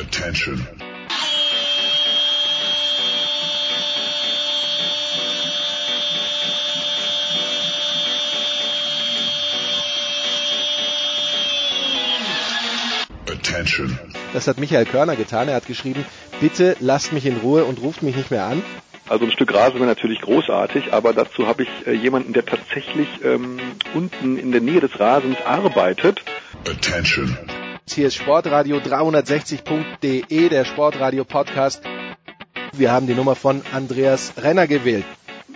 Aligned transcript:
Attention. 0.00 0.66
Attention. 13.26 13.98
Das 14.32 14.48
hat 14.48 14.58
Michael 14.58 14.86
Körner 14.86 15.16
getan. 15.16 15.48
Er 15.48 15.56
hat 15.56 15.66
geschrieben, 15.66 16.06
bitte 16.40 16.76
lasst 16.80 17.12
mich 17.12 17.26
in 17.26 17.36
Ruhe 17.36 17.64
und 17.66 17.82
ruft 17.82 18.02
mich 18.02 18.16
nicht 18.16 18.30
mehr 18.30 18.44
an. 18.44 18.62
Also 19.06 19.26
ein 19.26 19.32
Stück 19.32 19.52
Rasen 19.52 19.74
wäre 19.74 19.86
natürlich 19.86 20.22
großartig, 20.22 20.94
aber 20.94 21.12
dazu 21.12 21.46
habe 21.46 21.64
ich 21.64 21.68
äh, 21.86 21.92
jemanden, 21.92 22.32
der 22.32 22.46
tatsächlich 22.46 23.08
ähm, 23.22 23.58
unten 23.92 24.38
in 24.38 24.50
der 24.50 24.62
Nähe 24.62 24.80
des 24.80 24.98
Rasens 24.98 25.36
arbeitet. 25.44 26.22
Attention. 26.66 27.36
Hier 27.92 28.06
ist 28.06 28.14
Sportradio 28.14 28.78
360.de, 28.78 30.48
der 30.48 30.64
Sportradio 30.64 31.24
Podcast. 31.24 31.82
Wir 32.72 32.92
haben 32.92 33.08
die 33.08 33.14
Nummer 33.14 33.34
von 33.34 33.62
Andreas 33.72 34.34
Renner 34.36 34.68
gewählt. 34.68 35.04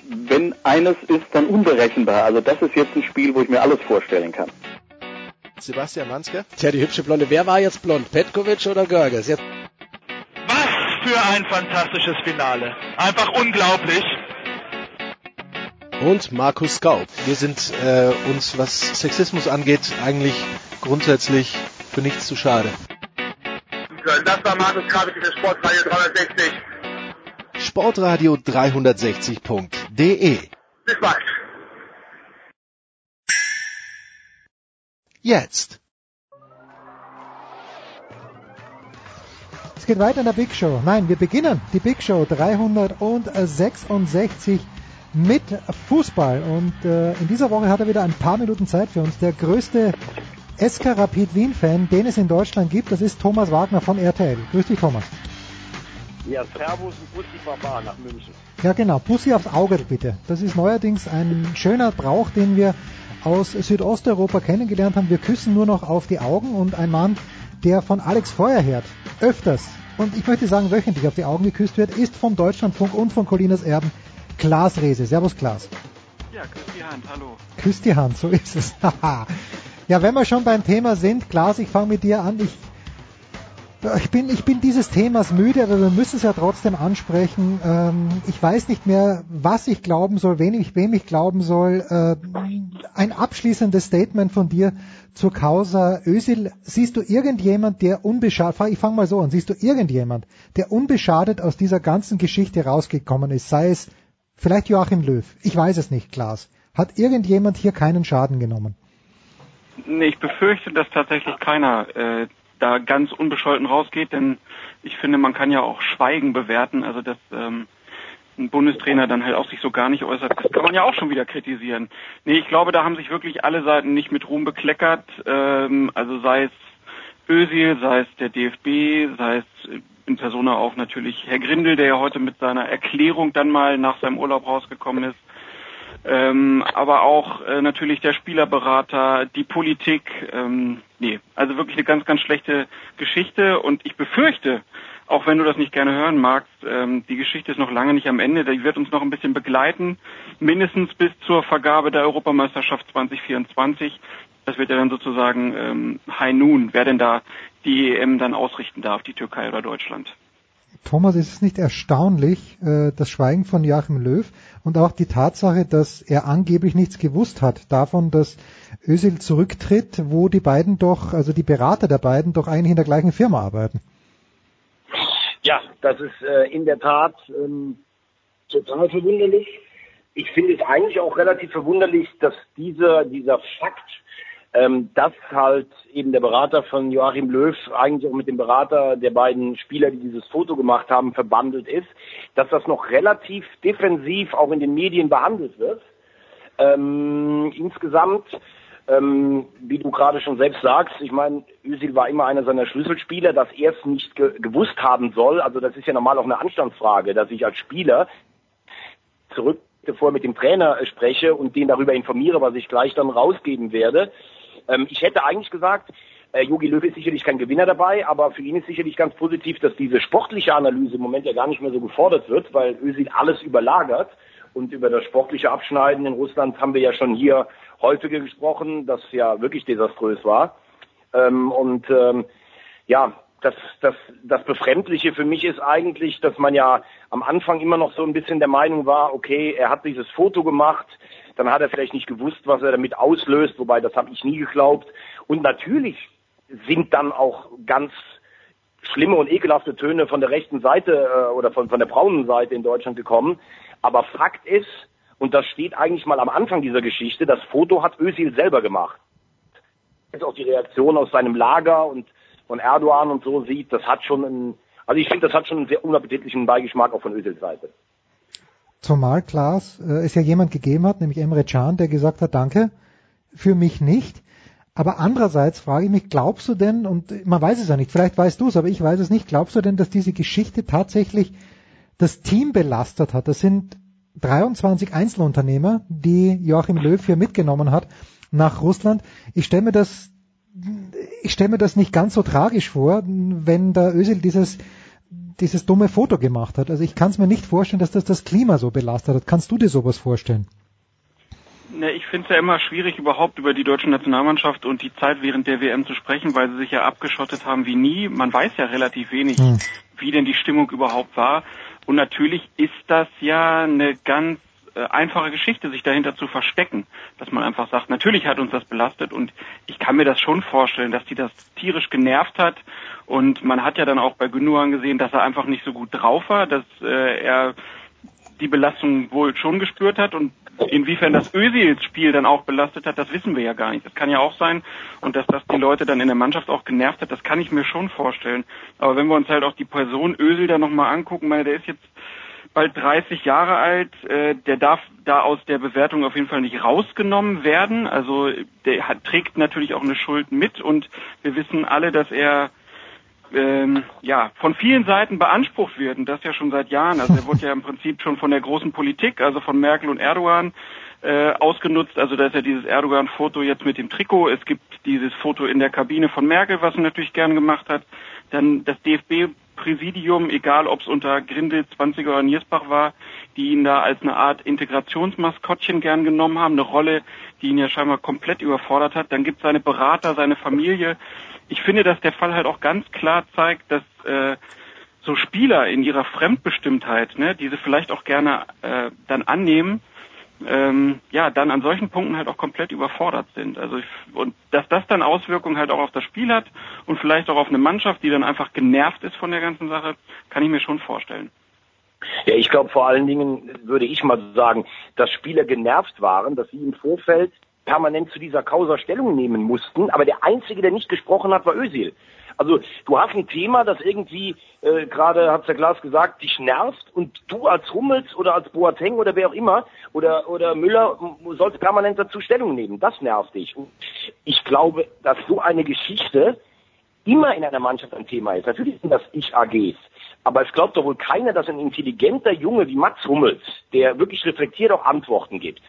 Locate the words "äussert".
120.04-120.32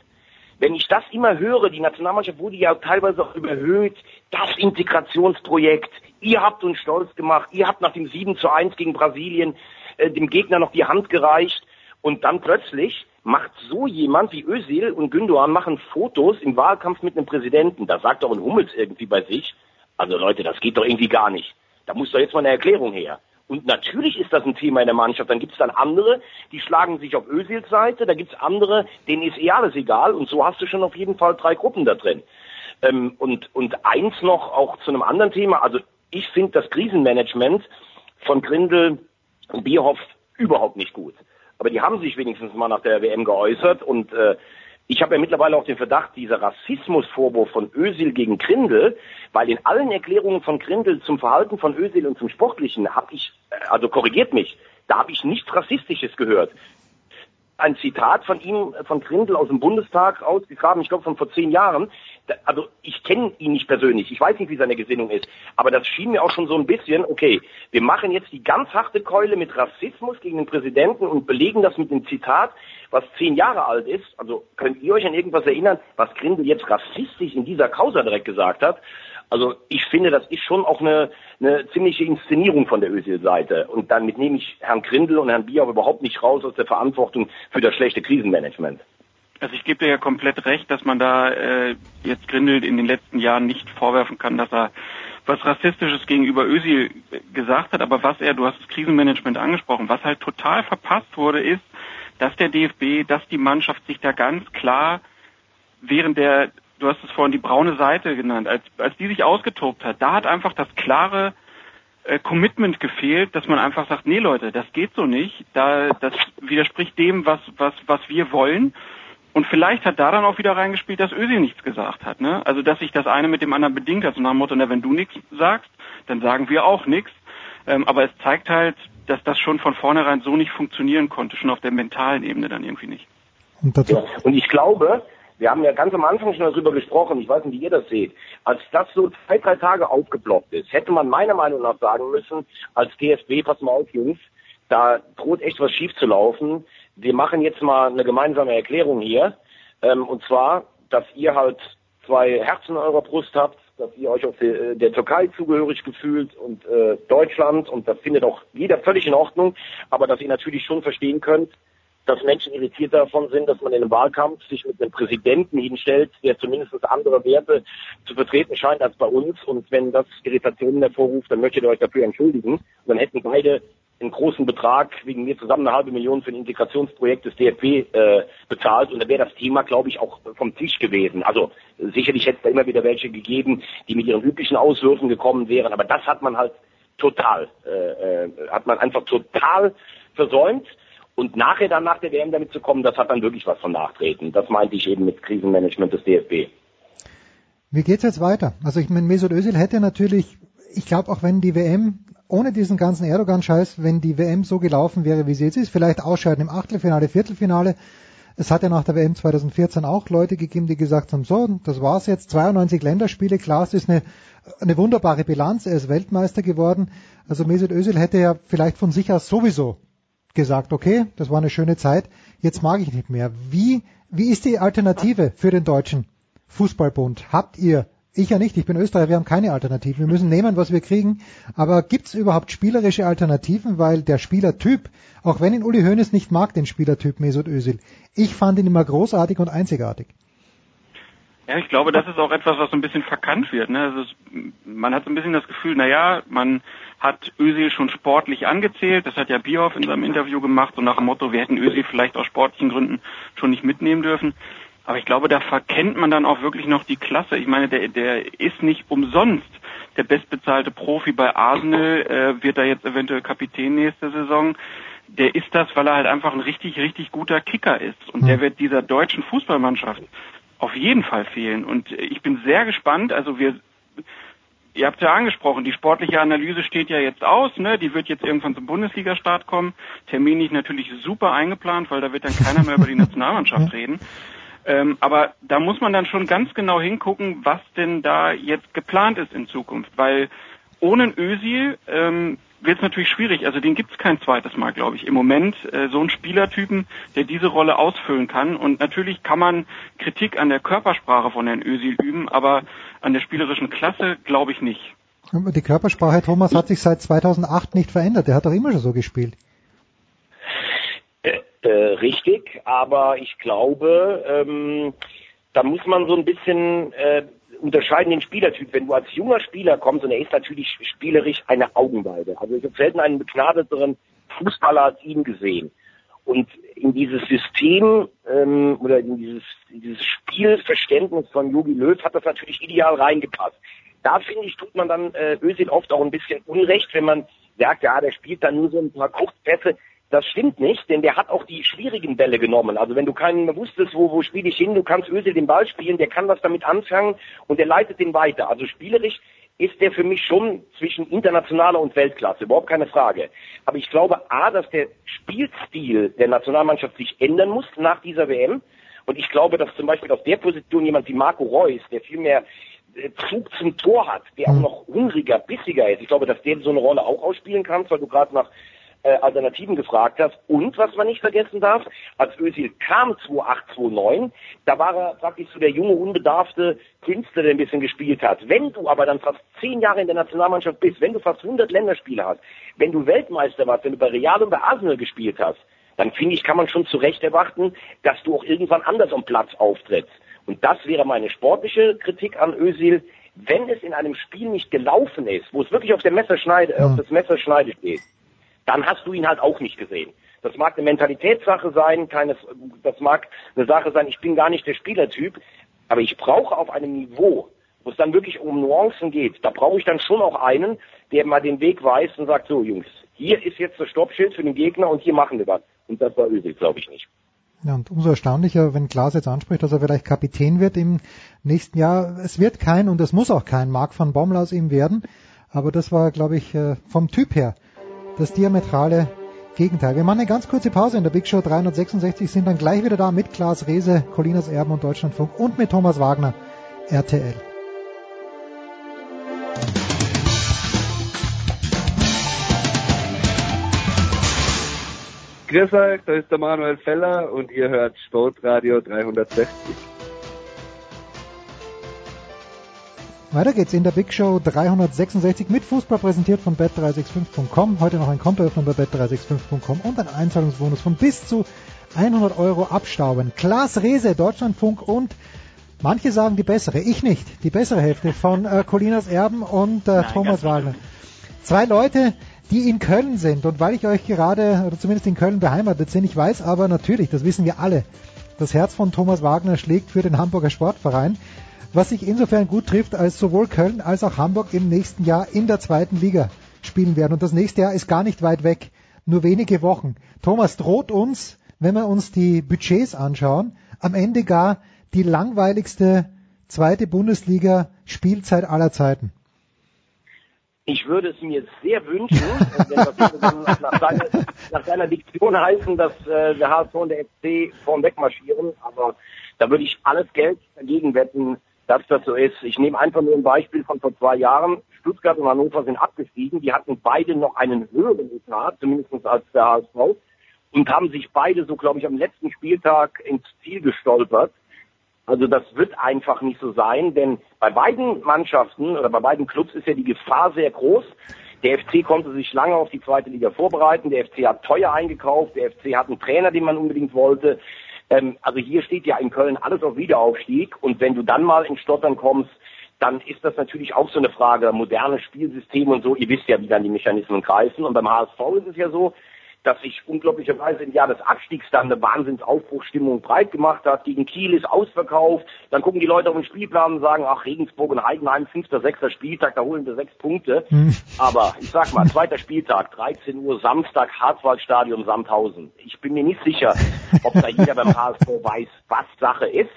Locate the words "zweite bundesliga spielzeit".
496.48-498.45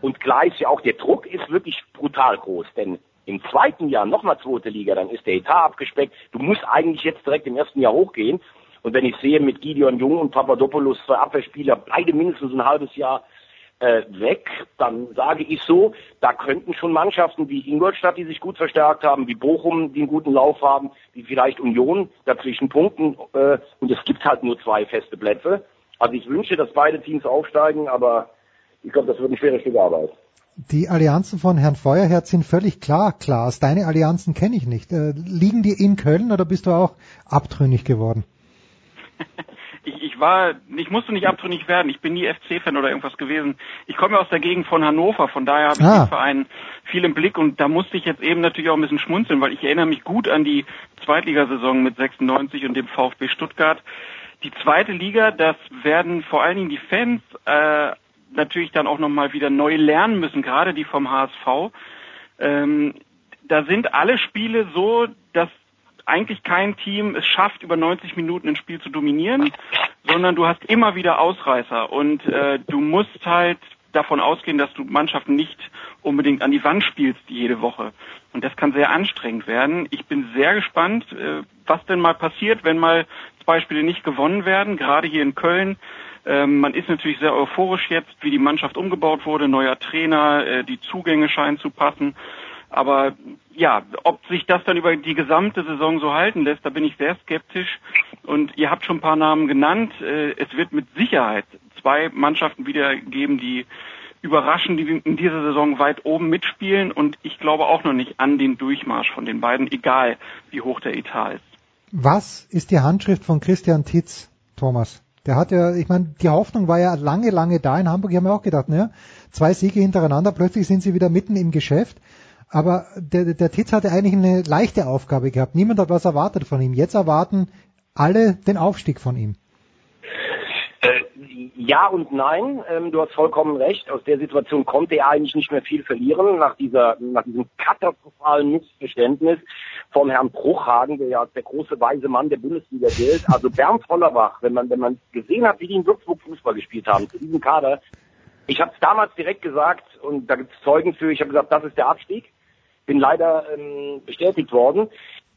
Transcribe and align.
Und 0.00 0.20
klar 0.20 0.44
ist 0.44 0.58
ja 0.58 0.68
auch, 0.68 0.80
der 0.80 0.94
Druck 0.94 1.26
ist 1.26 1.48
wirklich 1.50 1.82
brutal 1.92 2.36
groß, 2.36 2.66
denn 2.76 2.98
im 3.24 3.40
zweiten 3.50 3.88
Jahr 3.88 4.04
nochmal 4.04 4.38
zweite 4.38 4.68
Liga, 4.68 4.94
dann 4.94 5.10
ist 5.10 5.26
der 5.26 5.34
Etat 5.34 5.64
abgespeckt. 5.64 6.12
Du 6.32 6.38
musst 6.40 6.62
eigentlich 6.68 7.04
jetzt 7.04 7.24
direkt 7.24 7.46
im 7.46 7.56
ersten 7.56 7.80
Jahr 7.80 7.92
hochgehen. 7.92 8.40
Und 8.82 8.94
wenn 8.94 9.04
ich 9.04 9.16
sehe, 9.16 9.40
mit 9.40 9.60
Gideon 9.60 9.98
Jung 9.98 10.18
und 10.18 10.32
Papadopoulos 10.32 10.98
zwei 11.06 11.16
Abwehrspieler, 11.16 11.76
beide 11.76 12.12
mindestens 12.12 12.52
ein 12.52 12.64
halbes 12.64 12.94
Jahr 12.96 13.24
äh, 13.78 14.02
weg, 14.08 14.48
dann 14.78 15.08
sage 15.14 15.44
ich 15.44 15.60
so, 15.62 15.92
da 16.20 16.32
könnten 16.32 16.74
schon 16.74 16.92
Mannschaften 16.92 17.48
wie 17.48 17.68
Ingolstadt, 17.68 18.16
die 18.16 18.24
sich 18.24 18.40
gut 18.40 18.56
verstärkt 18.56 19.02
haben, 19.02 19.26
wie 19.26 19.34
Bochum, 19.34 19.92
die 19.92 20.00
einen 20.00 20.08
guten 20.08 20.32
Lauf 20.32 20.60
haben, 20.62 20.90
wie 21.12 21.22
vielleicht 21.22 21.60
Union 21.60 22.08
dazwischen 22.24 22.68
punkten. 22.68 23.16
Äh, 23.32 23.58
und 23.80 23.90
es 23.90 24.04
gibt 24.04 24.24
halt 24.24 24.42
nur 24.42 24.58
zwei 24.60 24.86
feste 24.86 25.16
Plätze. 25.16 25.64
Also 25.98 26.14
ich 26.14 26.28
wünsche, 26.28 26.56
dass 26.56 26.72
beide 26.72 27.00
Teams 27.00 27.24
aufsteigen, 27.24 27.88
aber 27.88 28.30
ich 28.82 28.92
glaube, 28.92 29.08
das 29.08 29.20
wird 29.20 29.30
ein 29.30 29.36
schweres 29.36 29.60
Stück 29.60 29.76
Arbeit. 29.76 30.10
Die 30.56 30.88
Allianzen 30.88 31.38
von 31.38 31.56
Herrn 31.56 31.76
Feuerherz 31.76 32.30
sind 32.30 32.44
völlig 32.44 32.80
klar, 32.80 33.14
Klaas. 33.18 33.58
Deine 33.58 33.86
Allianzen 33.86 34.34
kenne 34.34 34.56
ich 34.56 34.66
nicht. 34.66 34.92
Äh, 34.92 35.12
liegen 35.16 35.62
die 35.62 35.72
in 35.72 35.96
Köln 35.96 36.30
oder 36.30 36.44
bist 36.44 36.66
du 36.66 36.72
auch 36.72 36.94
abtrünnig 37.24 37.84
geworden? 37.84 38.24
ich, 39.84 40.02
ich 40.02 40.20
war, 40.20 40.54
ich 40.76 40.90
musste 40.90 41.12
nicht 41.12 41.26
abtrünnig 41.26 41.68
werden. 41.68 41.88
Ich 41.88 42.00
bin 42.00 42.14
nie 42.14 42.26
FC-Fan 42.26 42.76
oder 42.76 42.88
irgendwas 42.88 43.16
gewesen. 43.16 43.56
Ich 43.86 43.96
komme 43.96 44.18
aus 44.18 44.28
der 44.28 44.40
Gegend 44.40 44.66
von 44.66 44.84
Hannover, 44.84 45.28
von 45.28 45.46
daher 45.46 45.68
habe 45.68 45.80
ich 45.80 45.86
ah. 45.86 46.04
den 46.04 46.08
Verein 46.08 46.46
viel 46.84 47.04
im 47.04 47.14
Blick 47.14 47.38
und 47.38 47.60
da 47.60 47.68
musste 47.68 47.96
ich 47.96 48.04
jetzt 48.04 48.22
eben 48.22 48.40
natürlich 48.40 48.70
auch 48.70 48.76
ein 48.76 48.80
bisschen 48.80 48.98
schmunzeln, 48.98 49.40
weil 49.40 49.52
ich 49.52 49.62
erinnere 49.62 49.86
mich 49.86 50.04
gut 50.04 50.28
an 50.28 50.44
die 50.44 50.64
Zweitligasaison 51.04 51.82
mit 51.82 51.96
96 51.96 52.64
und 52.64 52.74
dem 52.74 52.88
VfB 52.88 53.28
Stuttgart. 53.28 53.82
Die 54.42 54.52
zweite 54.62 54.92
Liga, 54.92 55.30
das 55.30 55.56
werden 55.82 56.22
vor 56.24 56.42
allen 56.42 56.56
Dingen 56.56 56.70
die 56.70 56.78
Fans 56.78 57.22
äh, 57.44 57.92
natürlich 58.34 58.72
dann 58.72 58.86
auch 58.86 58.98
nochmal 58.98 59.32
wieder 59.32 59.50
neu 59.50 59.76
lernen 59.76 60.18
müssen, 60.18 60.42
gerade 60.42 60.74
die 60.74 60.84
vom 60.84 61.10
HSV. 61.10 61.72
Ähm, 62.38 62.94
da 63.44 63.64
sind 63.64 63.94
alle 63.94 64.18
Spiele 64.18 64.66
so, 64.74 65.06
eigentlich 66.12 66.42
kein 66.42 66.76
Team 66.76 67.16
es 67.16 67.26
schafft, 67.26 67.62
über 67.62 67.76
90 67.76 68.16
Minuten 68.16 68.48
ein 68.48 68.56
Spiel 68.56 68.80
zu 68.80 68.90
dominieren, 68.90 69.50
sondern 70.04 70.36
du 70.36 70.46
hast 70.46 70.62
immer 70.66 70.94
wieder 70.94 71.18
Ausreißer 71.18 71.90
und 71.90 72.24
äh, 72.26 72.58
du 72.68 72.80
musst 72.80 73.24
halt 73.24 73.58
davon 73.92 74.20
ausgehen, 74.20 74.58
dass 74.58 74.72
du 74.74 74.84
Mannschaften 74.84 75.34
nicht 75.34 75.58
unbedingt 76.02 76.42
an 76.42 76.50
die 76.50 76.62
Wand 76.64 76.84
spielst 76.84 77.20
jede 77.28 77.60
Woche. 77.60 77.92
Und 78.32 78.44
das 78.44 78.54
kann 78.56 78.72
sehr 78.72 78.90
anstrengend 78.90 79.46
werden. 79.46 79.86
Ich 79.90 80.06
bin 80.06 80.30
sehr 80.34 80.54
gespannt, 80.54 81.10
äh, 81.12 81.42
was 81.66 81.84
denn 81.86 82.00
mal 82.00 82.14
passiert, 82.14 82.64
wenn 82.64 82.78
mal 82.78 83.06
zwei 83.44 83.60
Spiele 83.60 83.82
nicht 83.82 84.04
gewonnen 84.04 84.44
werden, 84.44 84.76
gerade 84.76 85.08
hier 85.08 85.22
in 85.22 85.34
Köln. 85.34 85.76
Ähm, 86.24 86.60
man 86.60 86.74
ist 86.74 86.88
natürlich 86.88 87.18
sehr 87.18 87.34
euphorisch 87.34 87.90
jetzt, 87.90 88.14
wie 88.20 88.30
die 88.30 88.38
Mannschaft 88.38 88.76
umgebaut 88.76 89.26
wurde, 89.26 89.48
neuer 89.48 89.78
Trainer, 89.78 90.46
äh, 90.46 90.64
die 90.64 90.80
Zugänge 90.80 91.28
scheinen 91.28 91.58
zu 91.58 91.70
passen. 91.70 92.14
Aber 92.70 93.12
ja, 93.54 93.82
ob 94.04 94.24
sich 94.26 94.46
das 94.46 94.62
dann 94.64 94.76
über 94.76 94.96
die 94.96 95.14
gesamte 95.14 95.64
Saison 95.64 96.00
so 96.00 96.12
halten 96.12 96.44
lässt, 96.44 96.64
da 96.64 96.70
bin 96.70 96.84
ich 96.84 96.96
sehr 96.96 97.16
skeptisch. 97.22 97.80
Und 98.22 98.56
ihr 98.56 98.70
habt 98.70 98.84
schon 98.84 98.98
ein 98.98 99.02
paar 99.02 99.16
Namen 99.16 99.48
genannt. 99.48 99.92
Äh, 100.00 100.32
es 100.32 100.52
wird 100.56 100.72
mit 100.72 100.86
Sicherheit 100.96 101.44
zwei 101.80 102.08
Mannschaften 102.10 102.66
wieder 102.66 102.96
geben, 102.96 103.38
die 103.38 103.66
überraschen, 104.22 104.76
die 104.76 105.02
in 105.04 105.16
dieser 105.16 105.42
Saison 105.42 105.78
weit 105.78 106.04
oben 106.04 106.28
mitspielen. 106.28 106.92
Und 106.92 107.18
ich 107.22 107.38
glaube 107.38 107.66
auch 107.66 107.84
noch 107.84 107.92
nicht 107.92 108.18
an 108.18 108.38
den 108.38 108.56
Durchmarsch 108.56 109.10
von 109.10 109.24
den 109.24 109.40
beiden, 109.40 109.70
egal 109.70 110.16
wie 110.50 110.60
hoch 110.60 110.80
der 110.80 110.96
Etat 110.96 111.34
ist. 111.34 111.42
Was 111.90 112.46
ist 112.50 112.70
die 112.70 112.80
Handschrift 112.80 113.24
von 113.24 113.40
Christian 113.40 113.84
Titz, 113.84 114.30
Thomas? 114.56 115.02
Der 115.26 115.36
hat 115.36 115.52
ja, 115.52 115.74
ich 115.74 115.88
meine, 115.88 116.14
die 116.20 116.28
Hoffnung 116.28 116.66
war 116.66 116.80
ja 116.80 116.94
lange, 116.94 117.30
lange 117.30 117.60
da 117.60 117.78
in 117.78 117.88
Hamburg. 117.88 118.10
Ich 118.10 118.16
habe 118.16 118.26
mir 118.26 118.32
auch 118.32 118.42
gedacht, 118.42 118.68
ne, 118.68 118.90
zwei 119.30 119.52
Siege 119.54 119.78
hintereinander, 119.78 120.32
plötzlich 120.32 120.66
sind 120.66 120.82
sie 120.82 120.94
wieder 120.94 121.10
mitten 121.10 121.36
im 121.36 121.52
Geschäft. 121.52 122.00
Aber 122.52 122.84
der, 122.96 123.32
der 123.32 123.50
Titz 123.50 123.72
hatte 123.72 123.90
eigentlich 123.90 124.12
eine 124.12 124.42
leichte 124.42 124.86
Aufgabe 124.86 125.30
gehabt. 125.30 125.54
Niemand 125.54 125.80
hat 125.80 125.88
was 125.88 126.04
erwartet 126.04 126.44
von 126.44 126.60
ihm. 126.60 126.74
Jetzt 126.74 126.94
erwarten 126.94 127.48
alle 127.94 128.34
den 128.34 128.58
Aufstieg 128.58 129.00
von 129.00 129.16
ihm. 129.16 129.36
Äh, 130.82 131.00
ja 131.56 131.86
und 131.86 132.12
nein. 132.12 132.62
Ähm, 132.68 132.92
du 132.92 133.00
hast 133.00 133.14
vollkommen 133.14 133.56
recht. 133.56 133.90
Aus 133.90 134.04
der 134.04 134.18
Situation 134.18 134.66
konnte 134.66 134.96
er 134.96 135.08
eigentlich 135.08 135.34
nicht 135.34 135.50
mehr 135.50 135.62
viel 135.62 135.82
verlieren 135.82 136.38
nach 136.38 136.54
dieser, 136.56 136.98
nach 137.00 137.24
diesem 137.24 137.46
katastrophalen 137.56 138.52
Missverständnis 138.52 139.38
von 139.90 140.10
Herrn 140.10 140.30
Bruchhagen, 140.30 140.98
der 140.98 141.08
ja 141.08 141.20
als 141.20 141.32
der 141.32 141.44
große 141.44 141.80
weise 141.80 142.08
Mann 142.08 142.28
der 142.28 142.36
Bundesliga 142.36 142.88
gilt. 142.88 143.24
Also 143.30 143.48
Bernd 143.48 143.88
Hollerbach, 143.88 144.42
wenn 144.42 144.52
man, 144.52 144.68
wenn 144.68 144.80
man 144.80 145.00
gesehen 145.12 145.46
hat, 145.46 145.58
wie 145.60 145.68
die 145.68 145.76
in 145.76 145.86
Würzburg 145.86 146.20
Fußball 146.20 146.52
gespielt 146.52 146.86
haben, 146.86 147.08
zu 147.08 147.18
diesem 147.18 147.40
Kader. 147.40 147.80
Ich 148.46 148.60
habe 148.60 148.72
es 148.74 148.80
damals 148.80 149.14
direkt 149.14 149.40
gesagt 149.40 149.84
und 150.02 150.26
da 150.26 150.34
gibt 150.34 150.52
es 150.52 150.60
Zeugen 150.62 150.92
für. 150.92 151.10
Ich 151.10 151.20
habe 151.20 151.30
gesagt, 151.30 151.50
das 151.50 151.64
ist 151.64 151.78
der 151.78 151.88
Abstieg. 151.88 152.30
Bin 152.86 152.98
leider 152.98 153.44
ähm, 153.56 154.02
bestätigt 154.04 154.52
worden. 154.52 154.88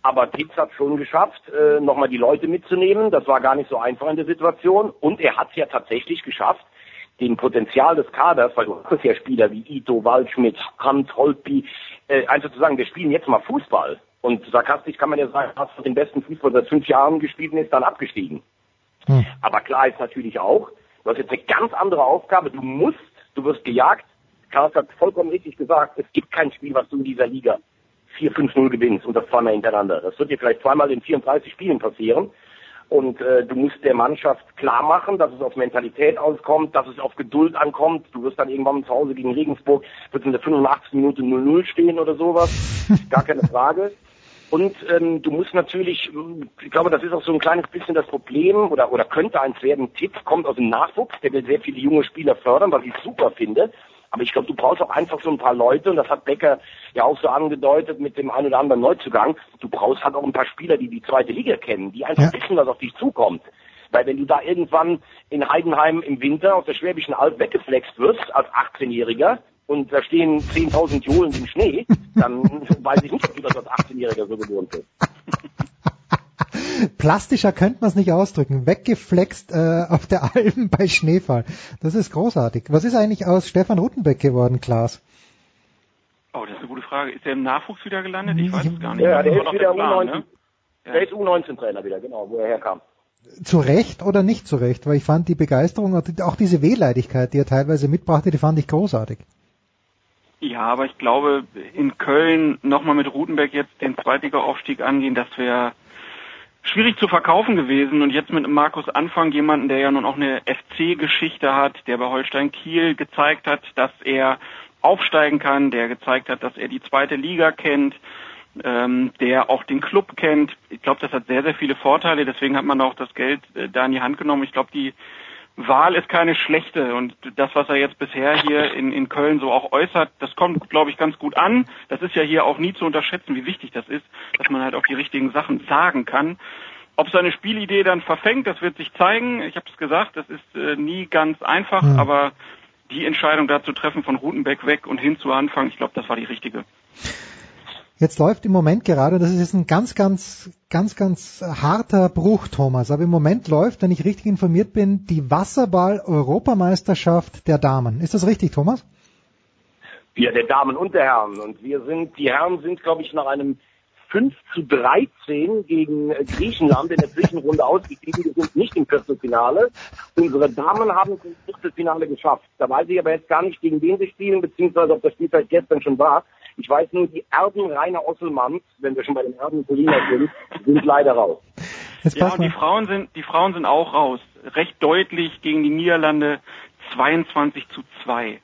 Aber 0.02 0.28
Pitz 0.28 0.56
hat 0.56 0.72
schon 0.74 0.98
geschafft, 0.98 1.42
äh, 1.50 1.80
nochmal 1.80 2.10
die 2.10 2.18
Leute 2.18 2.48
mitzunehmen. 2.48 3.10
Das 3.10 3.28
war 3.28 3.42
gar 3.42 3.56
nicht 3.56 3.70
so 3.70 3.78
einfach 3.78 4.08
in 4.08 4.18
der 4.18 4.26
Situation. 4.26 4.92
Und 5.00 5.20
er 5.20 5.36
hat 5.36 5.50
es 5.50 5.56
ja 5.56 5.66
tatsächlich 5.66 6.22
geschafft, 6.22 6.66
dem 7.20 7.38
Potenzial 7.38 7.96
des 7.96 8.12
Kaders, 8.12 8.52
weil 8.56 8.66
du 8.66 8.84
hast 8.84 9.04
ja 9.04 9.16
Spieler 9.16 9.50
wie 9.52 9.64
Ito, 9.68 10.04
Waldschmidt, 10.04 10.58
Hans, 10.78 11.16
Holtby, 11.16 11.66
äh, 12.08 12.28
einfach 12.28 12.52
zu 12.52 12.60
sagen, 12.60 12.78
wir 12.78 12.86
spielen 12.86 13.12
jetzt 13.12 13.28
mal 13.28 13.40
Fußball. 13.42 14.00
Und 14.22 14.46
sarkastisch 14.52 14.98
kann 14.98 15.10
man 15.10 15.20
ja 15.20 15.28
sagen, 15.30 15.52
hast 15.56 15.78
du 15.78 15.84
den 15.84 15.94
besten 15.94 16.22
Fußball 16.24 16.52
seit 16.52 16.68
fünf 16.68 16.88
Jahren 16.88 17.20
gespielt 17.20 17.54
und 17.54 17.60
ist 17.60 17.72
dann 17.72 17.84
abgestiegen. 17.84 18.42
Hm. 19.08 19.26
Aber 19.42 19.62
klar 19.62 19.88
ist 19.88 20.00
natürlich 20.00 20.40
auch, 20.40 20.70
du 21.04 21.10
hast 21.10 21.18
jetzt 21.18 21.32
eine 21.32 21.42
ganz 21.44 21.74
andere 21.74 22.04
Aufgabe. 22.04 22.50
Du 22.50 22.62
musst, 22.62 22.98
du 23.36 23.44
wirst 23.44 23.64
gejagt. 23.64 24.06
Karl 24.52 24.74
hat 24.74 24.88
vollkommen 24.98 25.30
richtig 25.30 25.58
gesagt, 25.58 26.00
es 26.00 26.06
gibt 26.14 26.32
kein 26.32 26.52
Spiel, 26.52 26.74
was 26.74 26.88
du 26.90 26.98
in 26.98 27.04
dieser 27.04 27.28
Liga 27.28 27.58
4-5-0 28.20 28.70
gewinnst 28.70 29.06
und 29.06 29.14
das 29.14 29.28
zweimal 29.28 29.54
hintereinander. 29.54 30.02
Das 30.02 30.18
wird 30.20 30.32
dir 30.32 30.38
vielleicht 30.38 30.62
zweimal 30.62 30.92
in 30.92 31.02
34 31.02 31.52
Spielen 31.52 31.80
passieren. 31.80 32.32
Und 32.88 33.20
äh, 33.20 33.44
du 33.44 33.56
musst 33.56 33.84
der 33.84 33.96
Mannschaft 33.96 34.46
klar 34.58 34.84
machen, 34.84 35.18
dass 35.18 35.34
es 35.34 35.42
auf 35.42 35.56
Mentalität 35.56 36.20
auskommt, 36.20 36.76
dass 36.76 36.88
es 36.88 37.00
auf 37.00 37.16
Geduld 37.16 37.56
ankommt. 37.56 38.06
Du 38.12 38.22
wirst 38.24 38.38
dann 38.38 38.50
irgendwann 38.50 38.84
zu 38.84 38.90
Hause 38.90 39.16
gegen 39.16 39.34
Regensburg, 39.34 39.84
wird 40.12 40.24
in 40.24 40.32
der 40.32 40.42
85. 40.42 40.94
Minute 40.94 41.22
0-0 41.24 41.66
stehen 41.66 42.00
oder 42.00 42.16
sowas. 42.16 42.88
Gar 43.10 43.24
keine 43.24 43.42
Frage. 43.42 43.92
Und 44.52 44.76
ähm, 44.90 45.24
du 45.24 45.32
musst 45.32 45.56
natürlich, 45.56 46.12
ich 46.62 46.72
glaube, 46.72 46.92
das 46.92 47.02
ist 47.02 47.12
auch 47.12 47.24
so 47.24 47.34
ein 47.34 47.40
kleines 47.40 47.68
bisschen 47.68 47.96
das 47.96 48.06
Problem 48.06 48.56
oder, 48.72 48.92
oder 48.92 49.04
könnte 49.04 49.42
eins 49.42 49.62
werden. 49.64 49.94
Tipp 49.96 50.14
kommt 50.24 50.46
aus 50.46 50.56
dem 50.56 50.70
Nachwuchs, 50.70 51.20
der 51.22 51.34
will 51.34 51.44
sehr 51.46 51.60
viele 51.60 51.80
junge 51.80 52.04
Spieler 52.04 52.36
fördern, 52.36 52.72
was 52.72 52.84
ich 52.84 52.94
super 53.04 53.32
finde. 53.32 53.72
Aber 54.12 54.24
ich 54.24 54.32
glaube, 54.32 54.48
du 54.48 54.54
brauchst 54.54 54.82
auch 54.82 54.90
einfach 54.90 55.22
so 55.22 55.30
ein 55.30 55.38
paar 55.38 55.54
Leute, 55.54 55.90
und 55.90 55.98
das 55.98 56.10
hat 56.10 56.26
Becker 56.26 56.60
ja 56.94 57.04
auch 57.04 57.20
so 57.20 57.28
angedeutet 57.28 58.00
mit 58.00 58.18
dem 58.18 58.32
einen 58.32 58.48
oder 58.48 58.60
anderen 58.60 58.82
Neuzugang. 58.82 59.36
Du 59.60 59.70
brauchst 59.70 60.04
halt 60.04 60.16
auch 60.16 60.24
ein 60.24 60.34
paar 60.34 60.46
Spieler, 60.46 60.78
die 60.78 60.90
die 60.90 61.02
zweite 61.02 61.32
Liga 61.32 61.58
kennen, 61.58 61.92
die 61.92 62.06
einfach 62.06 62.32
ja. 62.32 62.34
wissen, 62.34 62.58
was 62.58 62.68
auf 62.68 62.78
dich 62.78 62.94
zukommt. 62.96 63.42
Weil 63.92 64.06
wenn 64.06 64.18
du 64.18 64.26
da 64.26 64.42
irgendwann 64.42 65.00
in 65.30 65.48
Heidenheim 65.48 66.02
im 66.02 66.20
Winter 66.22 66.56
aus 66.56 66.66
der 66.66 66.74
Schwäbischen 66.74 67.14
Alb 67.14 67.40
weggeflext 67.40 67.98
wirst 67.98 68.34
als 68.34 68.48
18-Jähriger 68.50 69.38
und 69.68 69.92
da 69.92 70.04
stehen 70.04 70.40
10.000 70.40 71.04
Johlen 71.04 71.34
im 71.34 71.48
Schnee, 71.48 71.86
dann 72.16 72.44
weiß 72.80 73.04
ich 73.04 73.12
nicht, 73.12 73.28
ob 73.28 73.36
du 73.36 73.42
das 73.42 73.56
als 73.56 73.68
18-Jähriger 73.68 74.28
so 74.28 74.38
gewohnt 74.38 74.70
bist. 74.70 74.86
Plastischer 76.98 77.52
könnte 77.52 77.80
man 77.82 77.90
es 77.90 77.96
nicht 77.96 78.12
ausdrücken. 78.12 78.66
Weggeflext 78.66 79.52
äh, 79.52 79.86
auf 79.90 80.08
der 80.08 80.36
Alpen 80.36 80.70
bei 80.78 80.88
Schneefall. 80.88 81.46
Das 81.82 81.96
ist 81.96 82.12
großartig. 82.12 82.66
Was 82.70 82.84
ist 82.84 82.96
eigentlich 82.96 83.26
aus 83.26 83.48
Stefan 83.48 83.80
Rutenbeck 83.80 84.20
geworden, 84.20 84.62
Klaas? 84.62 85.02
Oh, 86.34 86.46
das 86.46 86.56
ist 86.56 86.60
eine 86.60 86.68
gute 86.68 86.82
Frage. 86.82 87.12
Ist 87.12 87.26
er 87.26 87.34
im 87.34 87.44
Nachwuchs 87.44 87.84
wieder 87.86 88.02
gelandet? 88.02 88.38
Ich 88.40 88.52
weiß 88.52 88.66
es 88.66 88.80
gar 88.80 88.96
nicht. 88.96 89.06
Ja, 89.06 89.24
der 89.24 89.34
ist 89.34 89.54
wieder 89.54 89.72
U19. 89.72 90.06
Ne? 90.06 90.24
Der 90.86 91.02
ist 91.02 91.14
U19-Trainer 91.14 91.84
wieder, 91.84 92.00
genau, 92.00 92.30
wo 92.30 92.38
er 92.38 92.48
herkam. 92.48 92.82
Zu 93.44 93.60
Recht 93.60 94.04
oder 94.04 94.22
nicht 94.22 94.48
zu 94.48 94.58
Recht? 94.58 94.86
Weil 94.86 94.98
ich 94.98 95.04
fand 95.04 95.28
die 95.28 95.36
Begeisterung, 95.36 95.96
auch 95.96 96.36
diese 96.36 96.62
Wehleidigkeit, 96.62 97.34
die 97.34 97.40
er 97.40 97.46
teilweise 97.46 97.88
mitbrachte, 97.88 98.30
die 98.30 98.38
fand 98.38 98.60
ich 98.60 98.68
großartig. 98.68 99.20
Ja, 100.42 100.62
aber 100.62 100.86
ich 100.86 100.98
glaube, 100.98 101.46
in 101.74 101.98
Köln 101.98 102.60
nochmal 102.62 102.96
mit 102.96 103.12
Rutenberg 103.12 103.54
jetzt 103.54 103.82
den 103.82 103.96
Zweitliga-Aufstieg 103.98 104.82
angehen, 104.82 105.16
das 105.16 105.28
wäre 105.38 105.72
schwierig 106.66 106.98
zu 106.98 107.08
verkaufen 107.08 107.56
gewesen 107.56 108.02
und 108.02 108.12
jetzt 108.12 108.32
mit 108.32 108.48
Markus 108.48 108.90
Anfang 108.90 109.32
jemanden, 109.32 109.70
der 109.70 109.80
ja 109.80 109.92
nun 109.92 110.06
auch 110.06 110.16
eine 110.16 110.42
FC-Geschichte 110.42 111.56
hat, 111.56 111.76
der 111.88 111.98
bei 111.98 112.06
Holstein 112.06 112.52
Kiel 112.52 112.96
gezeigt 112.96 113.48
hat, 113.48 113.62
dass 113.76 113.92
er 114.04 114.40
aufsteigen 114.82 115.40
kann, 115.40 115.72
der 115.72 115.88
gezeigt 115.88 116.30
hat, 116.30 116.44
dass 116.44 116.58
er 116.58 116.68
die 116.68 116.82
zweite 116.82 117.16
Liga 117.16 117.52
kennt, 117.52 117.96
ähm, 118.64 119.12
der 119.20 119.50
auch 119.50 119.64
den 119.64 119.82
Club 119.82 120.16
kennt. 120.16 120.56
Ich 120.70 120.82
glaube, 120.82 121.02
das 121.02 121.12
hat 121.12 121.28
sehr, 121.28 121.44
sehr 121.44 121.56
viele 121.56 121.76
Vorteile. 121.76 122.26
Deswegen 122.26 122.56
hat 122.56 122.66
man 122.66 122.82
auch 122.82 122.94
das 122.94 123.14
Geld 123.14 123.42
äh, 123.56 123.68
da 123.68 123.86
in 123.86 123.92
die 123.92 124.02
Hand 124.02 124.18
genommen. 124.18 124.44
Ich 124.44 124.52
glaube, 124.52 124.70
die 124.74 124.94
Wahl 125.58 125.96
ist 125.96 126.10
keine 126.10 126.36
schlechte 126.36 126.96
und 126.96 127.16
das, 127.38 127.50
was 127.54 127.70
er 127.70 127.76
jetzt 127.76 127.98
bisher 127.98 128.42
hier 128.42 128.74
in, 128.74 128.92
in 128.92 129.08
Köln 129.08 129.40
so 129.40 129.52
auch 129.52 129.72
äußert, 129.72 130.12
das 130.20 130.36
kommt, 130.36 130.70
glaube 130.70 130.92
ich, 130.92 130.98
ganz 130.98 131.18
gut 131.18 131.38
an. 131.38 131.66
Das 131.88 132.02
ist 132.02 132.14
ja 132.14 132.24
hier 132.24 132.44
auch 132.44 132.58
nie 132.58 132.74
zu 132.74 132.86
unterschätzen, 132.86 133.36
wie 133.36 133.46
wichtig 133.46 133.72
das 133.72 133.88
ist, 133.88 134.06
dass 134.38 134.50
man 134.50 134.62
halt 134.62 134.76
auch 134.76 134.86
die 134.86 134.96
richtigen 134.96 135.32
Sachen 135.32 135.66
sagen 135.68 136.04
kann. 136.04 136.38
Ob 136.98 137.10
seine 137.10 137.32
Spielidee 137.32 137.84
dann 137.84 138.02
verfängt, 138.02 138.48
das 138.48 138.62
wird 138.62 138.78
sich 138.78 138.94
zeigen. 138.94 139.42
Ich 139.44 139.56
habe 139.56 139.66
es 139.70 139.78
gesagt, 139.78 140.18
das 140.18 140.30
ist 140.30 140.56
äh, 140.56 140.76
nie 140.76 141.08
ganz 141.08 141.42
einfach, 141.42 141.84
mhm. 141.84 142.00
aber 142.00 142.34
die 142.92 143.06
Entscheidung 143.06 143.48
da 143.48 143.64
zu 143.64 143.72
treffen 143.72 144.04
von 144.04 144.16
Rutenbeck 144.16 144.66
weg 144.66 144.88
und 144.88 145.00
hin 145.00 145.18
zu 145.18 145.32
Anfang, 145.32 145.68
ich 145.68 145.78
glaube, 145.78 145.94
das 145.96 146.08
war 146.10 146.16
die 146.16 146.26
richtige. 146.26 146.66
Jetzt 147.98 148.20
läuft 148.20 148.46
im 148.46 148.52
Moment 148.52 148.84
gerade, 148.84 149.20
das 149.20 149.30
ist 149.30 149.40
jetzt 149.40 149.54
ein 149.54 149.68
ganz, 149.68 149.96
ganz, 149.96 150.52
ganz, 150.70 150.98
ganz 150.98 151.42
harter 151.42 152.10
Bruch, 152.10 152.50
Thomas, 152.50 152.92
aber 152.92 153.04
im 153.04 153.10
Moment 153.10 153.48
läuft, 153.48 153.82
wenn 153.82 153.92
ich 153.92 154.04
richtig 154.04 154.26
informiert 154.26 154.74
bin, 154.74 155.06
die 155.06 155.32
Wasserball-Europameisterschaft 155.32 157.48
der 157.48 157.58
Damen. 157.58 158.02
Ist 158.02 158.14
das 158.14 158.28
richtig, 158.28 158.52
Thomas? 158.52 158.86
Ja, 160.18 160.34
der 160.34 160.44
Damen 160.44 160.76
und 160.76 160.94
der 160.94 161.04
Herren. 161.04 161.40
Und 161.40 161.64
wir 161.64 161.86
sind, 161.86 162.18
die 162.18 162.30
Herren 162.30 162.62
sind, 162.62 162.84
glaube 162.84 163.02
ich, 163.02 163.14
nach 163.14 163.28
einem 163.28 163.60
5 164.10 164.36
zu 164.54 164.64
13 164.64 165.66
gegen 165.66 166.10
Griechenland 166.10 166.92
in 166.92 166.98
der 166.98 167.10
Zwischenrunde 167.10 167.66
ausgegeben. 167.66 168.26
Wir 168.26 168.34
sind 168.34 168.58
nicht 168.58 168.76
im 168.76 168.86
Viertelfinale. 168.86 169.70
Unsere 170.16 170.50
Damen 170.50 170.92
haben 170.92 171.14
es 171.14 171.24
im 171.24 171.38
Viertelfinale 171.46 172.10
geschafft. 172.10 172.44
Da 172.58 172.70
weiß 172.70 172.90
ich 172.90 173.00
aber 173.00 173.12
jetzt 173.12 173.30
gar 173.30 173.42
nicht, 173.42 173.62
gegen 173.62 173.82
wen 173.82 173.98
sie 173.98 174.08
spielen, 174.08 174.42
beziehungsweise 174.42 174.92
ob 174.94 175.02
das 175.02 175.14
Spiel 175.14 175.30
vielleicht 175.30 175.50
gestern 175.50 175.82
schon 175.82 175.98
war. 175.98 176.26
Ich 176.58 176.70
weiß 176.70 176.94
nur, 176.94 177.08
die 177.08 177.26
Erben 177.32 177.72
Rainer 177.72 178.06
Osselmanns, 178.08 178.62
wenn 178.80 178.96
wir 178.96 179.04
schon 179.04 179.16
bei 179.16 179.24
den 179.24 179.38
Erben 179.38 179.66
Colina 179.66 179.98
sind, 180.10 180.30
sind 180.66 180.86
leider 180.86 181.14
raus. 181.14 181.40
Ja, 182.14 182.34
und 182.34 182.42
die 182.42 182.50
Frauen 182.50 182.86
sind, 182.86 183.10
die 183.16 183.24
Frauen 183.24 183.54
sind 183.54 183.66
auch 183.66 183.94
raus. 183.94 184.20
Recht 184.44 184.76
deutlich 184.80 185.42
gegen 185.42 185.64
die 185.64 185.70
Niederlande 185.70 186.40
22 186.94 187.68
zu 187.70 187.82
2. 188.04 188.40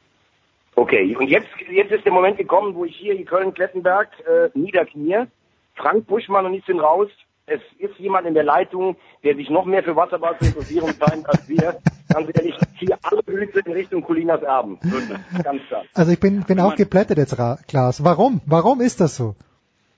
Okay, 0.76 1.16
und 1.16 1.28
jetzt, 1.28 1.50
jetzt 1.70 1.92
ist 1.92 2.06
der 2.06 2.12
Moment 2.12 2.38
gekommen, 2.38 2.74
wo 2.74 2.86
ich 2.86 2.96
hier 2.96 3.16
in 3.16 3.26
Köln-Klettenberg 3.26 4.10
äh, 4.26 4.50
niederknie. 4.58 5.28
Frank 5.76 6.08
Buschmann 6.08 6.46
und 6.46 6.54
ich 6.54 6.66
sind 6.66 6.80
raus 6.80 7.10
es 7.52 7.62
ist 7.80 7.98
jemand 8.00 8.26
in 8.28 8.34
der 8.34 8.44
Leitung, 8.44 8.96
der 9.24 9.36
sich 9.36 9.50
noch 9.50 9.66
mehr 9.66 9.84
für 9.84 9.96
Wasserball 9.96 10.38
zu 10.40 10.46
interessieren 10.46 10.94
scheint 10.98 11.28
als 11.28 11.48
wir. 11.50 11.78
Ganz 12.08 12.30
ehrlich, 12.34 12.56
hier 12.80 12.98
alle 13.04 13.22
Grüße 13.24 13.60
in 13.66 13.72
Richtung 13.74 14.04
Colinas 14.04 14.42
Erben. 14.42 14.80
Ganz 15.44 15.62
klar. 15.68 15.84
Also 15.94 16.12
ich 16.12 16.20
bin, 16.20 16.44
bin 16.44 16.60
auch 16.60 16.76
geplättet 16.76 17.18
jetzt, 17.18 17.36
Klaas. 17.68 18.04
Warum? 18.04 18.42
Warum 18.46 18.82
ist 18.82 19.02
das 19.02 19.16
so? 19.16 19.36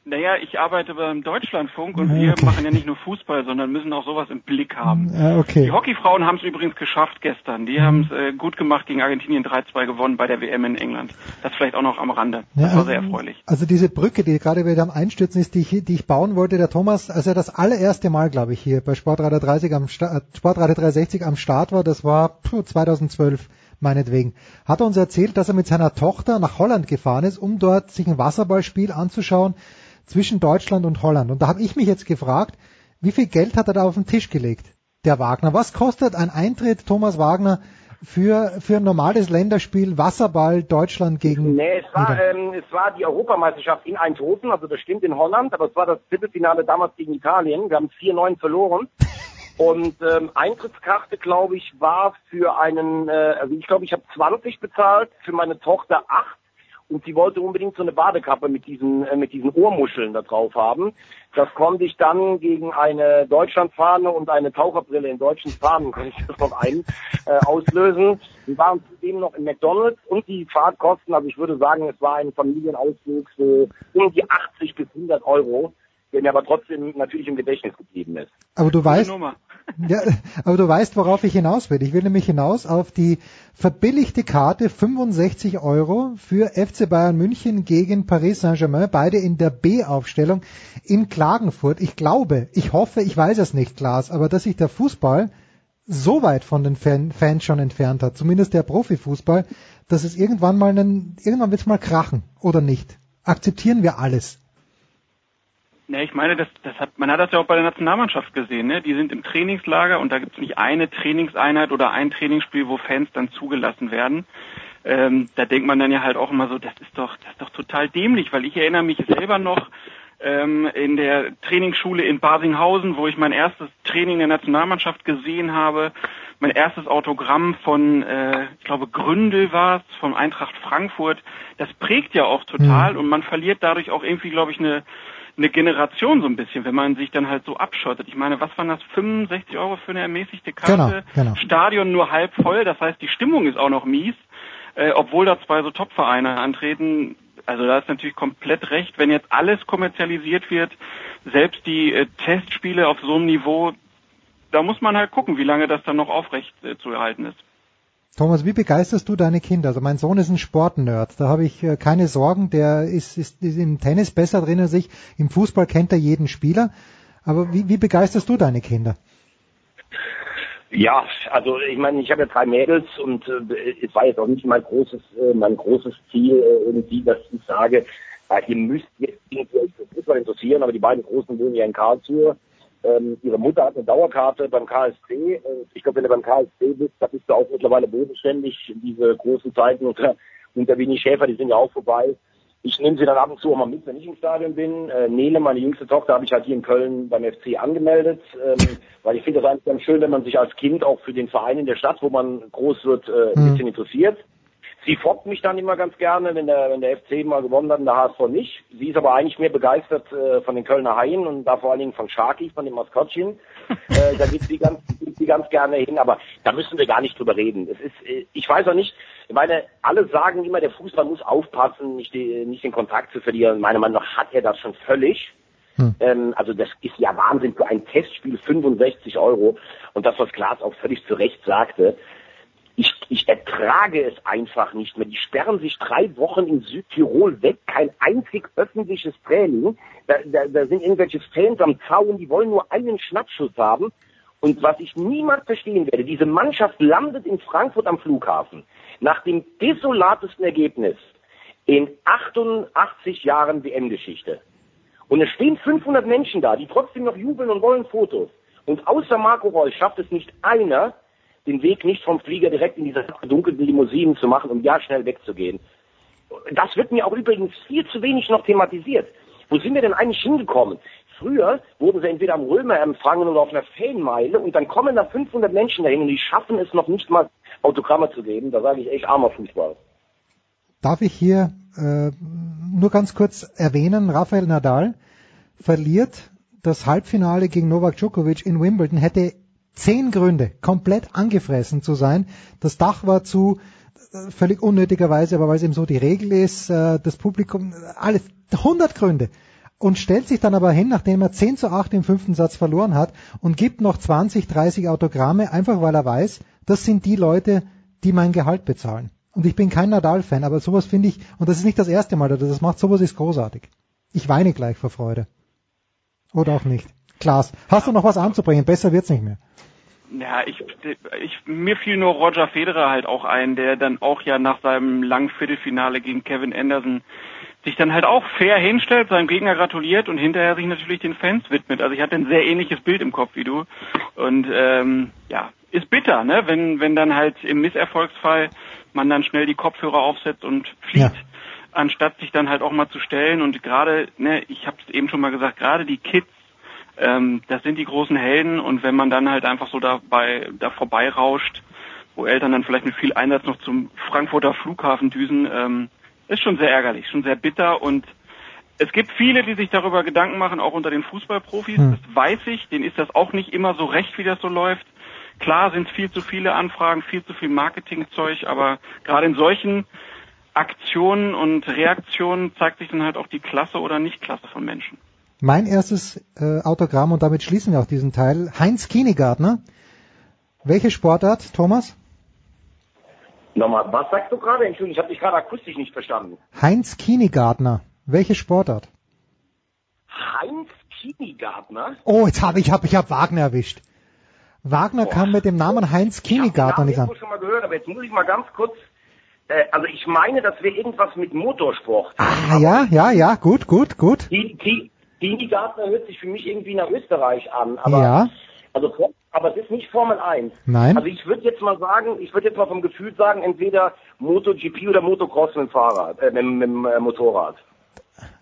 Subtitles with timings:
[0.05, 2.45] Naja, ich arbeite beim Deutschlandfunk und wir okay.
[2.45, 5.09] machen ja nicht nur Fußball, sondern müssen auch sowas im Blick haben.
[5.13, 5.63] Ja, okay.
[5.63, 7.65] Die Hockeyfrauen haben es übrigens geschafft gestern.
[7.65, 7.81] Die mhm.
[7.81, 11.13] haben es äh, gut gemacht gegen Argentinien 3-2 gewonnen bei der WM in England.
[11.41, 12.43] Das vielleicht auch noch am Rande.
[12.53, 13.41] Das ja, war sehr erfreulich.
[13.45, 16.57] Also diese Brücke, die gerade wieder am Einstürzen ist, die ich, die ich bauen wollte,
[16.57, 20.21] der Thomas, als er das allererste Mal, glaube ich, hier bei Sportradio 30 am Sta
[20.35, 23.47] Sportradio 360 am Start war, das war 2012
[23.79, 24.33] meinetwegen,
[24.65, 27.91] hat er uns erzählt, dass er mit seiner Tochter nach Holland gefahren ist, um dort
[27.91, 29.55] sich ein Wasserballspiel anzuschauen
[30.05, 31.31] zwischen Deutschland und Holland.
[31.31, 32.57] Und da habe ich mich jetzt gefragt,
[33.01, 34.73] wie viel Geld hat er da auf den Tisch gelegt,
[35.05, 35.53] der Wagner?
[35.53, 37.59] Was kostet ein Eintritt, Thomas Wagner,
[38.03, 41.55] für, für ein normales Länderspiel Wasserball Deutschland gegen.
[41.55, 45.53] Nee, es war, ähm, es war die Europameisterschaft in Eindhoven, also das stimmt in Holland,
[45.53, 47.69] aber es war das Viertelfinale damals gegen Italien.
[47.69, 48.89] Wir haben 4-9 verloren.
[49.57, 54.59] Und ähm, Eintrittskarte, glaube ich, war für einen, äh, also ich glaube, ich habe 20
[54.59, 56.25] bezahlt, für meine Tochter 8
[56.89, 60.53] und sie wollte unbedingt so eine Badekappe mit diesen, äh, mit diesen Ohrmuscheln da drauf
[60.55, 60.93] haben.
[61.35, 66.15] Das konnte ich dann gegen eine Deutschlandfahne und eine Taucherbrille in deutschen Farben, kann ich
[66.27, 66.85] das noch ein,
[67.25, 68.19] äh, auslösen.
[68.45, 72.15] Wir waren zudem noch in McDonalds und die Fahrtkosten, also ich würde sagen, es war
[72.15, 75.73] ein Familienausflug so um die 80 bis 100 Euro
[76.13, 78.31] der mir aber trotzdem natürlich im Gedächtnis geblieben ist.
[78.55, 79.11] Aber du weißt,
[79.89, 80.01] ja,
[80.45, 81.81] aber du weißt, worauf ich hinaus will.
[81.81, 83.17] Ich will nämlich hinaus auf die
[83.53, 90.41] verbilligte Karte 65 Euro für FC Bayern München gegen Paris Saint-Germain, beide in der B-Aufstellung
[90.83, 91.81] in Klagenfurt.
[91.81, 95.31] Ich glaube, ich hoffe, ich weiß es nicht, Klaas, aber dass sich der Fußball
[95.85, 99.45] so weit von den Fan Fans schon entfernt hat, zumindest der Profifußball,
[99.87, 102.99] dass es irgendwann mal einen, irgendwann wird es mal krachen, oder nicht?
[103.23, 104.39] Akzeptieren wir alles?
[105.87, 108.67] Ja, ich meine, das, das hat, man hat das ja auch bei der Nationalmannschaft gesehen.
[108.67, 108.81] Ne?
[108.81, 112.77] Die sind im Trainingslager und da gibt es nicht eine Trainingseinheit oder ein Trainingsspiel, wo
[112.77, 114.25] Fans dann zugelassen werden.
[114.85, 117.41] Ähm, da denkt man dann ja halt auch immer so, das ist doch, das ist
[117.41, 119.69] doch total dämlich, weil ich erinnere mich selber noch
[120.21, 125.91] ähm, in der Trainingsschule in Basinghausen, wo ich mein erstes Training der Nationalmannschaft gesehen habe,
[126.39, 131.21] mein erstes Autogramm von, äh, ich glaube, Gründel war es, von Eintracht Frankfurt.
[131.57, 132.99] Das prägt ja auch total mhm.
[132.99, 134.83] und man verliert dadurch auch irgendwie, glaube ich, eine
[135.37, 138.07] eine Generation so ein bisschen, wenn man sich dann halt so abschottet.
[138.07, 138.83] Ich meine, was waren das?
[138.93, 141.03] 65 Euro für eine ermäßigte Karte?
[141.13, 141.35] Genau, genau.
[141.35, 144.15] Stadion nur halb voll, das heißt, die Stimmung ist auch noch mies,
[144.75, 147.15] äh, obwohl da zwei so Top-Vereine antreten.
[147.45, 150.71] Also da ist natürlich komplett recht, wenn jetzt alles kommerzialisiert wird,
[151.25, 153.73] selbst die äh, Testspiele auf so einem Niveau,
[154.51, 157.37] da muss man halt gucken, wie lange das dann noch aufrecht äh, zu erhalten ist.
[158.15, 159.69] Thomas, wie begeisterst du deine Kinder?
[159.69, 163.41] Also mein Sohn ist ein Sportnerd, da habe ich äh, keine Sorgen, der ist, ist,
[163.41, 166.69] ist im Tennis besser drin als ich, im Fußball kennt er jeden Spieler.
[167.25, 168.97] Aber wie, wie begeisterst du deine Kinder?
[170.69, 174.27] Ja, also ich meine, ich habe ja drei Mädels und äh, es war jetzt auch
[174.27, 177.83] nicht mein großes, äh, mein großes Ziel äh, irgendwie, dass ich sage,
[178.29, 181.65] äh, ihr müsst jetzt irgendwie euch für Fußball interessieren, aber die beiden Großen wohnen ja
[181.65, 182.37] in Karlsruhe
[182.83, 185.41] ähm, ihre Mutter hat eine Dauerkarte beim KSC.
[185.73, 188.57] Ich glaube, wenn du beim KSC bist, da bist du auch mittlerweile bodenständig.
[188.75, 190.15] Diese großen Zeiten unter,
[190.55, 192.15] unter Winnie Schäfer, die sind ja auch vorbei.
[192.65, 194.89] Ich nehme sie dann ab und zu auch mal mit, wenn ich im Stadion bin.
[194.89, 198.77] Äh, Nele, meine jüngste Tochter, habe ich halt hier in Köln beim FC angemeldet, ähm,
[199.03, 201.27] weil ich finde das eigentlich ganz schön, wenn man sich als Kind auch für den
[201.27, 203.51] Verein in der Stadt, wo man groß wird, äh, ein mhm.
[203.51, 204.17] bisschen interessiert.
[204.85, 207.79] Sie foppt mich dann immer ganz gerne, wenn der, wenn der FC mal gewonnen hat
[207.79, 208.63] und der HSV nicht.
[208.77, 211.79] Sie ist aber eigentlich mehr begeistert äh, von den Kölner Haien und da vor allen
[211.79, 213.39] Dingen von Sharky, von dem Maskottchen.
[213.69, 216.99] äh, da geht sie ganz, geht sie ganz gerne hin, aber da müssen wir gar
[216.99, 217.67] nicht drüber reden.
[217.71, 218.93] Es ist, äh, ich weiß auch nicht,
[219.27, 223.21] ich meine, alle sagen immer, der Fußball muss aufpassen, nicht, die, nicht den Kontakt zu
[223.21, 223.61] verlieren.
[223.61, 225.33] Meiner Meinung nach hat er das schon völlig.
[225.77, 225.95] Hm.
[226.01, 229.57] Ähm, also das ist ja Wahnsinn für ein Testspiel 65 Euro.
[229.93, 231.97] Und das, was Klaas auch völlig zu Recht sagte,
[232.75, 235.07] ich, ich ertrage es einfach nicht mehr.
[235.07, 239.77] Die sperren sich drei Wochen in Südtirol weg, kein einzig öffentliches Training.
[240.07, 243.91] Da, da, da sind irgendwelche Fans am Zaun, die wollen nur einen Schnappschuss haben.
[244.39, 248.63] Und was ich niemals verstehen werde, diese Mannschaft landet in Frankfurt am Flughafen
[248.99, 250.97] nach dem desolatesten Ergebnis
[251.65, 254.41] in 88 Jahren WM-Geschichte.
[255.07, 258.29] Und es stehen 500 Menschen da, die trotzdem noch jubeln und wollen Fotos.
[258.65, 260.93] Und außer Marco Reus schafft es nicht einer,
[261.45, 265.05] den Weg nicht vom Flieger direkt in diese verdunkelten Limousinen zu machen, um ja schnell
[265.05, 265.59] wegzugehen.
[266.51, 269.07] Das wird mir auch übrigens viel zu wenig noch thematisiert.
[269.49, 270.79] Wo sind wir denn eigentlich hingekommen?
[271.19, 275.05] Früher wurden sie entweder am Römer empfangen oder auf einer Fanmeile und dann kommen da
[275.05, 277.29] 500 Menschen dahin und die schaffen es noch nicht mal
[277.61, 278.51] Autogramme zu geben.
[278.51, 279.75] Da sage ich echt armer Fußball.
[280.81, 282.11] Darf ich hier äh,
[282.73, 284.95] nur ganz kurz erwähnen, Rafael Nadal
[285.55, 286.31] verliert
[286.63, 289.33] das Halbfinale gegen Novak Djokovic in Wimbledon, hätte
[289.75, 292.27] zehn Gründe, komplett angefressen zu sein.
[292.59, 293.59] Das Dach war zu,
[294.13, 298.21] äh, völlig unnötigerweise, aber weil es eben so die Regel ist, äh, das Publikum, alles,
[298.51, 299.29] 100 Gründe.
[299.79, 302.93] Und stellt sich dann aber hin, nachdem er 10 zu 8 im fünften Satz verloren
[302.93, 307.63] hat und gibt noch 20, 30 Autogramme, einfach weil er weiß, das sind die Leute,
[308.03, 309.09] die mein Gehalt bezahlen.
[309.31, 312.15] Und ich bin kein Nadal-Fan, aber sowas finde ich, und das ist nicht das erste
[312.15, 313.63] Mal, dass das macht, sowas ist großartig.
[314.13, 315.27] Ich weine gleich vor Freude.
[316.33, 316.87] Oder auch nicht.
[317.23, 318.65] Klaas, hast du noch was anzubringen?
[318.65, 319.37] Besser wird's nicht mehr.
[320.19, 320.63] Ja, ich,
[321.23, 325.01] ich, mir fiel nur Roger Federer halt auch ein, der dann auch ja nach seinem
[325.01, 327.01] langen Viertelfinale gegen Kevin Anderson
[327.63, 331.49] sich dann halt auch fair hinstellt, seinem Gegner gratuliert und hinterher sich natürlich den Fans
[331.49, 331.81] widmet.
[331.81, 333.63] Also ich hatte ein sehr ähnliches Bild im Kopf wie du.
[334.15, 336.43] Und ähm, ja, ist bitter, ne?
[336.45, 338.49] Wenn, wenn dann halt im Misserfolgsfall
[338.91, 341.21] man dann schnell die Kopfhörer aufsetzt und fliegt, ja.
[341.71, 343.41] anstatt sich dann halt auch mal zu stellen.
[343.41, 346.27] Und gerade, ne, ich habe es eben schon mal gesagt, gerade die Kids
[346.97, 350.69] ähm, das sind die großen Helden und wenn man dann halt einfach so dabei da
[350.69, 351.61] vorbeirauscht,
[352.15, 355.89] wo Eltern dann vielleicht mit viel Einsatz noch zum Frankfurter Flughafen düsen, ähm,
[356.27, 358.05] ist schon sehr ärgerlich, schon sehr bitter und
[358.77, 361.77] es gibt viele, die sich darüber Gedanken machen, auch unter den Fußballprofis.
[361.77, 361.91] Hm.
[361.91, 362.67] Das weiß ich.
[362.69, 364.85] Denen ist das auch nicht immer so recht, wie das so läuft.
[365.39, 369.85] Klar sind viel zu viele Anfragen, viel zu viel Marketingzeug, aber gerade in solchen
[370.53, 374.97] Aktionen und Reaktionen zeigt sich dann halt auch die Klasse oder Nicht-Klasse von Menschen.
[375.45, 378.49] Mein erstes äh, Autogramm und damit schließen wir auch diesen Teil.
[378.57, 379.59] Heinz Kienigartner.
[380.63, 381.97] Welche Sportart, Thomas?
[383.53, 384.65] Nochmal, was sagst du gerade?
[384.65, 386.37] Entschuldigung, ich habe dich gerade akustisch nicht verstanden.
[386.61, 387.81] Heinz Kienigartner.
[388.05, 388.87] Welche Sportart?
[390.07, 390.69] Heinz
[391.01, 391.97] Kienigartner?
[392.05, 393.81] Oh, jetzt habe ich hab, ich hab Wagner erwischt.
[394.63, 397.09] Wagner kann mit dem Namen Heinz Kienigartner nicht Ich an.
[397.09, 398.71] habe schon mal gehört, aber jetzt muss ich mal ganz kurz.
[399.49, 402.15] Äh, also ich meine, dass wir irgendwas mit Motorsport.
[402.17, 404.31] Ah, ja, ja, ja, gut, gut, gut.
[404.31, 404.92] Die, die,
[405.23, 408.29] Kienigartner hört sich für mich irgendwie nach Österreich an, aber Ja.
[408.73, 408.93] also
[409.31, 410.53] aber es ist nicht Formel 1.
[410.67, 410.95] Nein.
[410.95, 414.87] Also ich würde jetzt mal sagen, ich würde jetzt mal vom Gefühl sagen, entweder MotoGP
[414.89, 417.55] oder Motocross mit dem Fahrrad, äh, mit, dem- mit dem äh, Motorrad.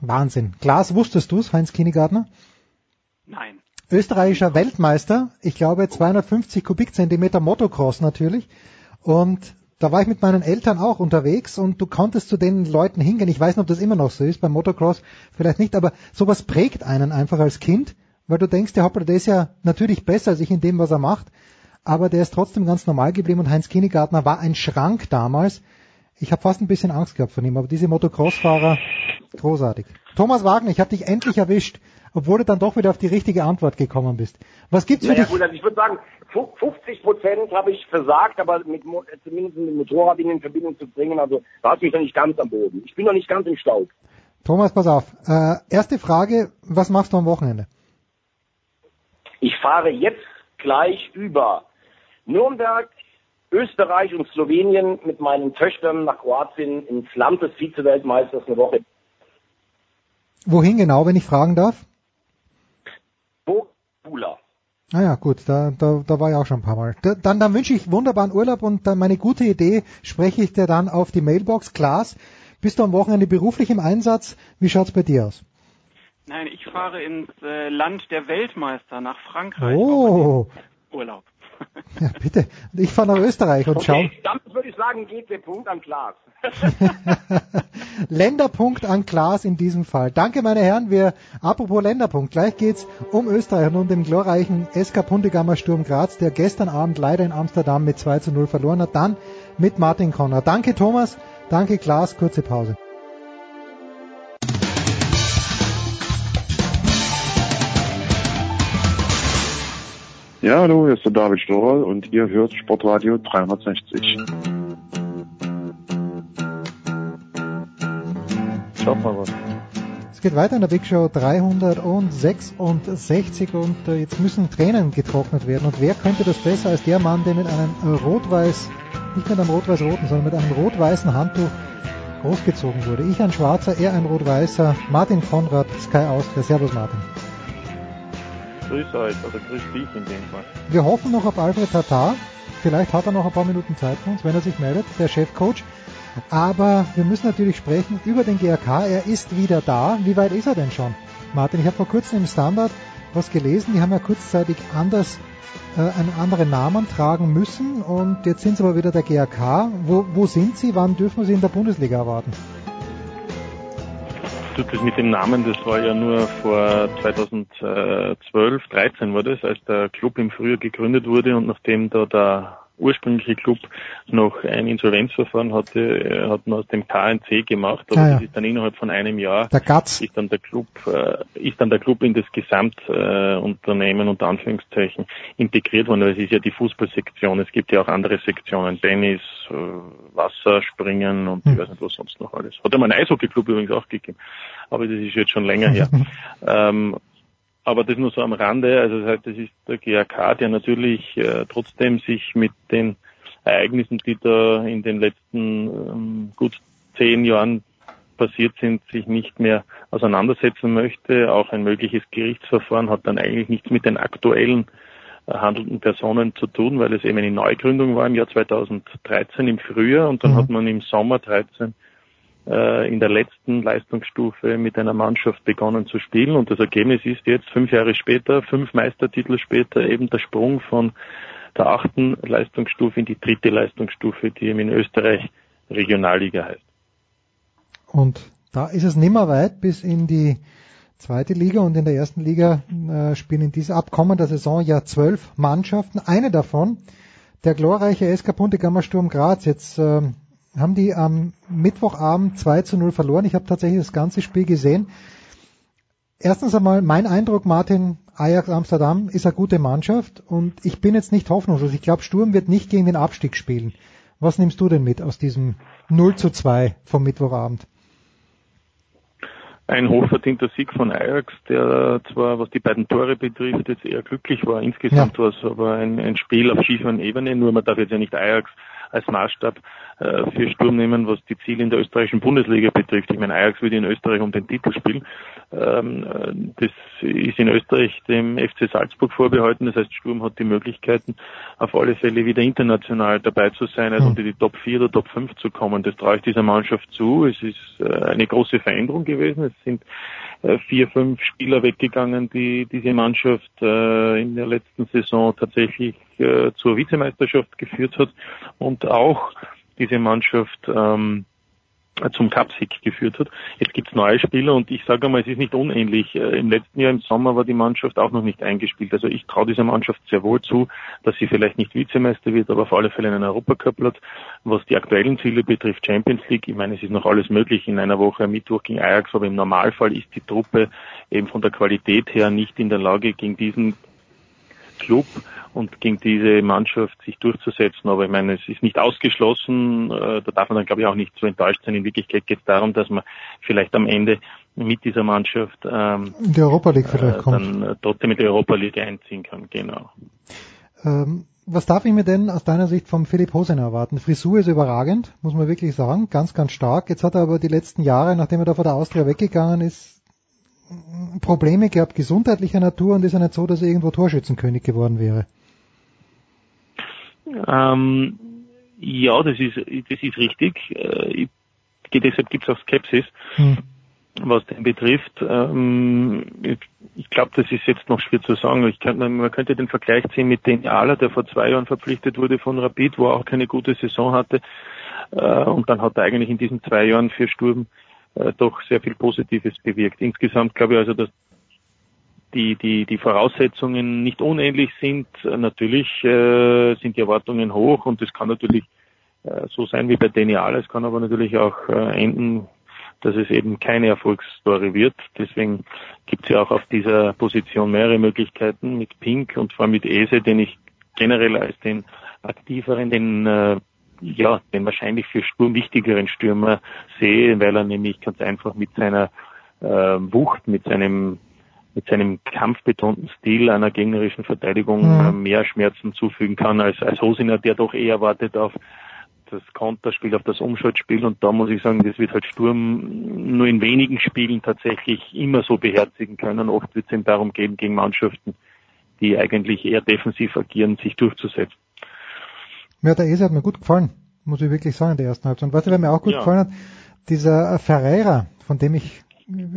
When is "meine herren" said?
90.41-90.89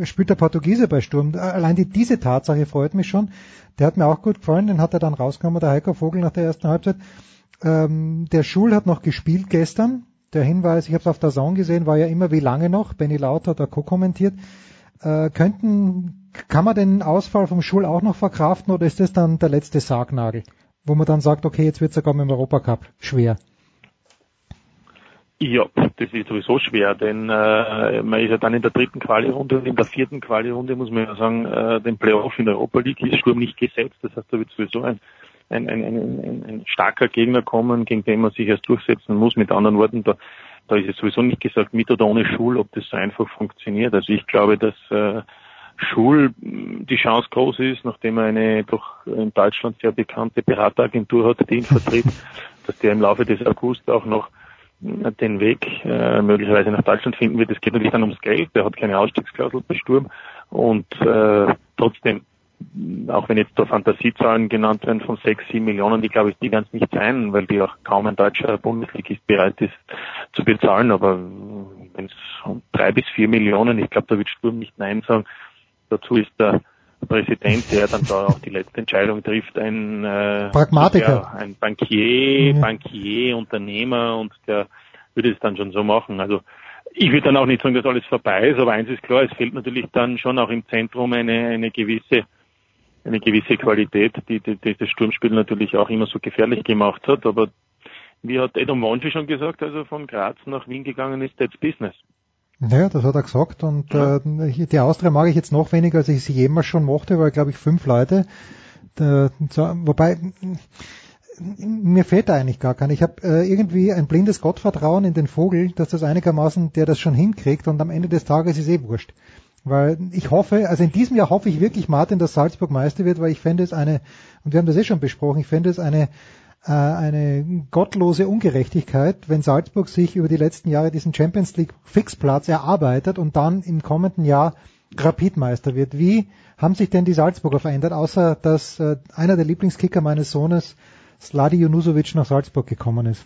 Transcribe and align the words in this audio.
spielt 0.03 0.29
der 0.29 0.35
Portugiese 0.35 0.87
bei 0.87 1.01
Sturm. 1.01 1.33
Allein 1.35 1.75
die, 1.75 1.85
diese 1.85 2.19
Tatsache 2.19 2.65
freut 2.65 2.93
mich 2.93 3.07
schon. 3.07 3.29
Der 3.79 3.87
hat 3.87 3.97
mir 3.97 4.05
auch 4.05 4.21
gut 4.21 4.39
gefallen, 4.39 4.67
den 4.67 4.79
hat 4.79 4.93
er 4.93 4.99
dann 4.99 5.13
rausgenommen, 5.13 5.59
der 5.59 5.71
Heiko 5.71 5.93
Vogel 5.93 6.21
nach 6.21 6.31
der 6.31 6.45
ersten 6.45 6.67
Halbzeit. 6.67 6.95
Ähm, 7.61 8.27
der 8.31 8.43
Schul 8.43 8.73
hat 8.73 8.85
noch 8.85 9.01
gespielt 9.01 9.49
gestern. 9.49 10.03
Der 10.33 10.43
Hinweis, 10.43 10.87
ich 10.87 10.93
habe 10.93 11.01
es 11.01 11.07
auf 11.07 11.19
der 11.19 11.29
Zone 11.31 11.55
gesehen, 11.55 11.85
war 11.85 11.97
ja 11.97 12.07
immer 12.07 12.31
wie 12.31 12.39
lange 12.39 12.69
noch. 12.69 12.93
Benny 12.93 13.17
Laut 13.17 13.47
hat 13.47 13.59
da 13.59 13.65
co-kommentiert. 13.65 14.33
Äh, 15.01 15.29
könnten, 15.29 16.31
kann 16.47 16.65
man 16.65 16.75
den 16.75 17.01
Ausfall 17.01 17.47
vom 17.47 17.61
Schul 17.61 17.85
auch 17.85 18.01
noch 18.01 18.15
verkraften 18.15 18.73
oder 18.73 18.85
ist 18.85 18.99
das 18.99 19.13
dann 19.13 19.39
der 19.39 19.49
letzte 19.49 19.79
Sargnagel? 19.79 20.43
Wo 20.85 20.95
man 20.95 21.05
dann 21.05 21.21
sagt, 21.21 21.45
okay, 21.45 21.63
jetzt 21.63 21.81
wird 21.81 21.93
sogar 21.93 22.13
mit 22.13 22.25
dem 22.25 22.31
Europacup 22.31 22.85
schwer. 22.99 23.37
Ja, 25.39 25.65
das 25.97 26.13
ist 26.13 26.29
sowieso 26.29 26.59
schwer, 26.59 26.95
denn 26.95 27.29
äh, 27.29 28.01
man 28.03 28.21
ist 28.21 28.29
ja 28.29 28.37
dann 28.37 28.53
in 28.53 28.61
der 28.61 28.71
dritten 28.71 28.99
Quali-Runde 28.99 29.57
und 29.57 29.67
in 29.67 29.75
der 29.75 29.85
vierten 29.85 30.21
Quali-Runde 30.21 30.77
muss 30.77 30.89
man 30.89 31.03
ja 31.03 31.15
sagen, 31.15 31.45
äh, 31.45 31.81
den 31.81 31.97
Playoff 31.97 32.39
in 32.39 32.45
der 32.45 32.55
Europa 32.55 32.79
League 32.79 33.01
ist 33.01 33.19
Sturm 33.19 33.39
nicht 33.39 33.57
gesetzt. 33.57 33.97
Das 34.01 34.15
heißt, 34.15 34.31
da 34.31 34.39
wird 34.39 34.49
sowieso 34.51 34.83
ein, 34.83 35.01
ein, 35.49 35.69
ein, 35.69 35.83
ein, 35.83 36.45
ein 36.47 36.63
starker 36.65 37.09
Gegner 37.09 37.41
kommen, 37.41 37.83
gegen 37.83 38.05
den 38.05 38.21
man 38.21 38.31
sich 38.31 38.47
erst 38.47 38.67
durchsetzen 38.69 39.15
muss. 39.15 39.35
Mit 39.35 39.51
anderen 39.51 39.77
Worten, 39.77 40.05
da, 40.05 40.15
da 40.69 40.77
ist 40.77 40.85
jetzt 40.87 40.99
sowieso 40.99 41.21
nicht 41.21 41.41
gesagt, 41.41 41.73
mit 41.73 41.91
oder 41.91 42.05
ohne 42.05 42.25
Schul, 42.25 42.57
ob 42.57 42.71
das 42.71 42.87
so 42.89 42.95
einfach 42.95 43.27
funktioniert. 43.29 43.93
Also 43.93 44.13
ich 44.13 44.25
glaube, 44.27 44.57
dass 44.57 44.75
äh, 44.89 45.21
Schul 45.77 46.33
die 46.39 46.95
Chance 46.95 47.27
groß 47.31 47.59
ist, 47.59 47.83
nachdem 47.83 48.17
er 48.17 48.25
eine 48.25 48.63
doch 48.63 49.05
in 49.05 49.33
Deutschland 49.33 49.77
sehr 49.81 49.91
bekannte 49.91 50.41
Berateragentur 50.41 51.27
hat, 51.27 51.49
die 51.49 51.55
ihn 51.55 51.63
vertritt, 51.63 52.05
dass 52.67 52.77
der 52.79 52.93
im 52.93 53.01
Laufe 53.01 53.25
des 53.25 53.45
August 53.45 53.89
auch 53.89 54.05
noch 54.05 54.29
den 54.79 55.39
Weg 55.39 55.85
äh, 55.85 56.21
möglicherweise 56.21 56.69
nach 56.71 56.83
Deutschland 56.83 57.15
finden 57.15 57.37
wird. 57.37 57.49
Es 57.49 57.61
geht 57.61 57.73
natürlich 57.73 57.91
dann 57.91 58.03
ums 58.03 58.19
Geld. 58.21 58.49
Der 58.55 58.65
hat 58.65 58.75
keine 58.75 58.99
Ausstiegsklausel 58.99 59.63
bei 59.67 59.75
Sturm. 59.75 60.09
Und 60.49 60.85
äh, 61.01 61.53
trotzdem, 61.77 62.21
auch 63.07 63.27
wenn 63.29 63.37
jetzt 63.37 63.53
da 63.55 63.65
Fantasiezahlen 63.65 64.49
genannt 64.49 64.85
werden 64.85 65.01
von 65.01 65.17
sechs, 65.23 65.43
sieben 65.51 65.65
Millionen, 65.65 66.01
die 66.01 66.09
glaube 66.09 66.31
ich, 66.31 66.37
die 66.39 66.51
werden 66.51 66.65
es 66.67 66.73
nicht 66.73 66.91
sein, 66.93 67.33
weil 67.33 67.47
die 67.47 67.61
auch 67.61 67.75
kaum 67.83 68.07
ein 68.07 68.15
deutscher 68.15 68.57
Bundesligist 68.57 69.25
bereit 69.27 69.59
ist 69.61 69.73
zu 70.33 70.43
bezahlen. 70.43 70.91
Aber 70.91 71.17
wenn 71.93 72.05
es 72.05 72.13
um 72.43 72.61
drei 72.71 72.91
bis 72.91 73.05
vier 73.15 73.27
Millionen, 73.27 73.79
ich 73.79 73.89
glaube, 73.89 74.07
da 74.07 74.17
wird 74.17 74.29
Sturm 74.29 74.59
nicht 74.59 74.77
Nein 74.77 75.03
sagen. 75.07 75.25
Dazu 75.97 76.15
ist 76.15 76.31
der 76.39 76.61
Präsident, 77.07 77.71
der 77.71 77.87
dann 77.87 78.03
da 78.03 78.27
auch 78.27 78.39
die 78.39 78.49
letzte 78.49 78.79
Entscheidung 78.79 79.23
trifft, 79.23 79.57
ein 79.57 80.03
äh, 80.03 80.49
Pragmatiker, 80.51 81.31
ja, 81.33 81.39
ein 81.39 81.55
Bankier, 81.55 82.55
mhm. 82.55 82.61
Bankier, 82.61 83.37
Unternehmer 83.37 84.17
und 84.17 84.33
der 84.47 84.67
würde 85.13 85.31
es 85.31 85.39
dann 85.39 85.55
schon 85.55 85.71
so 85.71 85.83
machen. 85.83 86.19
Also 86.19 86.41
ich 86.91 87.09
würde 87.11 87.25
dann 87.25 87.37
auch 87.37 87.45
nicht 87.45 87.61
sagen, 87.61 87.75
dass 87.75 87.85
alles 87.85 88.05
vorbei 88.05 88.49
ist, 88.49 88.59
aber 88.59 88.71
eins 88.71 88.89
ist 88.89 89.03
klar, 89.03 89.23
es 89.23 89.33
fehlt 89.33 89.53
natürlich 89.53 89.85
dann 89.91 90.17
schon 90.17 90.39
auch 90.39 90.49
im 90.49 90.65
Zentrum 90.67 91.13
eine, 91.13 91.47
eine 91.47 91.71
gewisse 91.71 92.25
eine 93.03 93.19
gewisse 93.19 93.55
Qualität, 93.57 94.15
die, 94.27 94.39
die, 94.39 94.55
die 94.55 94.75
das 94.75 94.89
Sturmspiel 94.89 95.29
natürlich 95.29 95.77
auch 95.77 95.89
immer 95.89 96.07
so 96.07 96.19
gefährlich 96.19 96.63
gemacht 96.63 97.07
hat. 97.07 97.25
Aber 97.25 97.49
wie 98.23 98.39
hat 98.39 98.57
Adam 98.57 98.81
Wonschi 98.81 99.11
schon 99.11 99.27
gesagt, 99.27 99.61
also 99.61 99.85
von 99.85 100.07
Graz 100.07 100.37
nach 100.45 100.67
Wien 100.67 100.83
gegangen 100.83 101.21
ist, 101.21 101.37
that's 101.37 101.55
business. 101.57 101.93
Ja, 102.59 102.89
das 102.89 103.03
hat 103.03 103.15
er 103.15 103.23
gesagt 103.23 103.63
und 103.63 103.93
ja. 103.93 104.17
äh, 104.17 104.65
die 104.65 104.79
Austria 104.79 105.11
mag 105.11 105.27
ich 105.27 105.35
jetzt 105.35 105.51
noch 105.51 105.71
weniger, 105.71 105.99
als 105.99 106.07
ich 106.07 106.23
sie 106.23 106.33
jemals 106.33 106.65
schon 106.65 106.83
mochte, 106.83 107.19
weil 107.19 107.31
glaube 107.31 107.51
ich 107.51 107.57
fünf 107.57 107.85
Leute. 107.85 108.25
Da, 108.95 109.29
wobei 109.83 110.17
mir 111.37 112.05
fehlt 112.05 112.29
da 112.29 112.35
eigentlich 112.35 112.59
gar 112.59 112.75
keiner. 112.75 112.93
Ich 112.93 113.03
habe 113.03 113.21
äh, 113.23 113.49
irgendwie 113.49 113.91
ein 113.91 114.07
blindes 114.07 114.39
Gottvertrauen 114.39 115.03
in 115.03 115.13
den 115.13 115.27
Vogel, 115.27 115.71
dass 115.71 115.89
das 115.89 116.03
einigermaßen, 116.03 116.71
der 116.73 116.85
das 116.85 116.97
schon 116.97 117.13
hinkriegt 117.13 117.67
und 117.67 117.81
am 117.81 117.89
Ende 117.89 118.07
des 118.07 118.23
Tages 118.23 118.57
ist 118.57 118.69
eh 118.69 118.81
wurscht. 118.83 119.13
Weil 119.65 119.97
ich 120.11 120.31
hoffe, 120.31 120.69
also 120.69 120.83
in 120.83 120.91
diesem 120.91 121.17
Jahr 121.17 121.29
hoffe 121.29 121.49
ich 121.49 121.59
wirklich, 121.59 121.89
Martin, 121.89 122.19
dass 122.19 122.33
Salzburg 122.33 122.69
Meister 122.71 123.03
wird, 123.03 123.19
weil 123.19 123.31
ich 123.31 123.41
fände 123.41 123.63
es 123.63 123.73
eine, 123.73 123.99
und 124.43 124.53
wir 124.53 124.59
haben 124.59 124.67
das 124.67 124.77
eh 124.77 124.83
schon 124.83 124.99
besprochen, 124.99 125.39
ich 125.39 125.47
fände 125.47 125.69
es 125.69 125.79
eine, 125.79 126.03
äh, 126.03 126.07
eine 126.71 127.65
gottlose 127.71 128.27
Ungerechtigkeit, 128.27 129.29
wenn 129.29 129.41
Salzburg 129.41 129.87
sich 129.87 130.15
über 130.15 130.27
die 130.27 130.37
letzten 130.37 130.69
Jahre 130.69 130.91
diesen 130.91 131.13
Champions 131.13 131.55
League 131.57 131.73
Fixplatz 131.83 132.47
erarbeitet 132.49 133.19
und 133.19 133.35
dann 133.35 133.61
im 133.61 133.81
kommenden 133.81 134.25
Jahr 134.25 134.55
Rapidmeister 134.97 135.75
wird. 135.75 135.97
Wie 135.97 136.27
haben 136.57 136.75
sich 136.75 136.89
denn 136.89 137.05
die 137.05 137.13
Salzburger 137.13 137.59
verändert, 137.59 137.93
außer 137.93 138.35
dass 138.35 138.79
äh, 138.79 138.97
einer 139.13 139.35
der 139.35 139.45
Lieblingskicker 139.45 140.01
meines 140.01 140.31
Sohnes 140.31 140.75
Sladi 141.19 141.57
Junusovic 141.57 142.15
nach 142.15 142.25
Salzburg 142.25 142.67
gekommen 142.67 143.05
ist. 143.05 143.25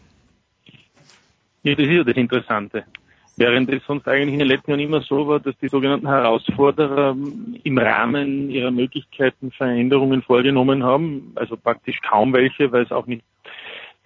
Ja, 1.63 1.75
das 1.75 1.85
ist 1.85 1.91
ja 1.91 2.03
das 2.03 2.15
Interessante. 2.15 2.85
Während 3.39 3.69
es 3.69 3.81
sonst 3.87 4.05
eigentlich 4.05 4.33
in 4.33 4.39
den 4.39 4.49
letzten 4.49 4.71
Jahren 4.71 4.81
immer 4.81 4.99
so 4.99 5.25
war, 5.25 5.39
dass 5.39 5.57
die 5.59 5.69
sogenannten 5.69 6.09
Herausforderer 6.09 7.15
im 7.63 7.77
Rahmen 7.77 8.49
ihrer 8.49 8.69
Möglichkeiten 8.69 9.51
Veränderungen 9.51 10.21
vorgenommen 10.23 10.83
haben, 10.83 11.31
also 11.35 11.55
praktisch 11.55 12.01
kaum 12.01 12.33
welche, 12.33 12.73
weil 12.73 12.83
es 12.83 12.91
auch 12.91 13.05
nicht 13.05 13.23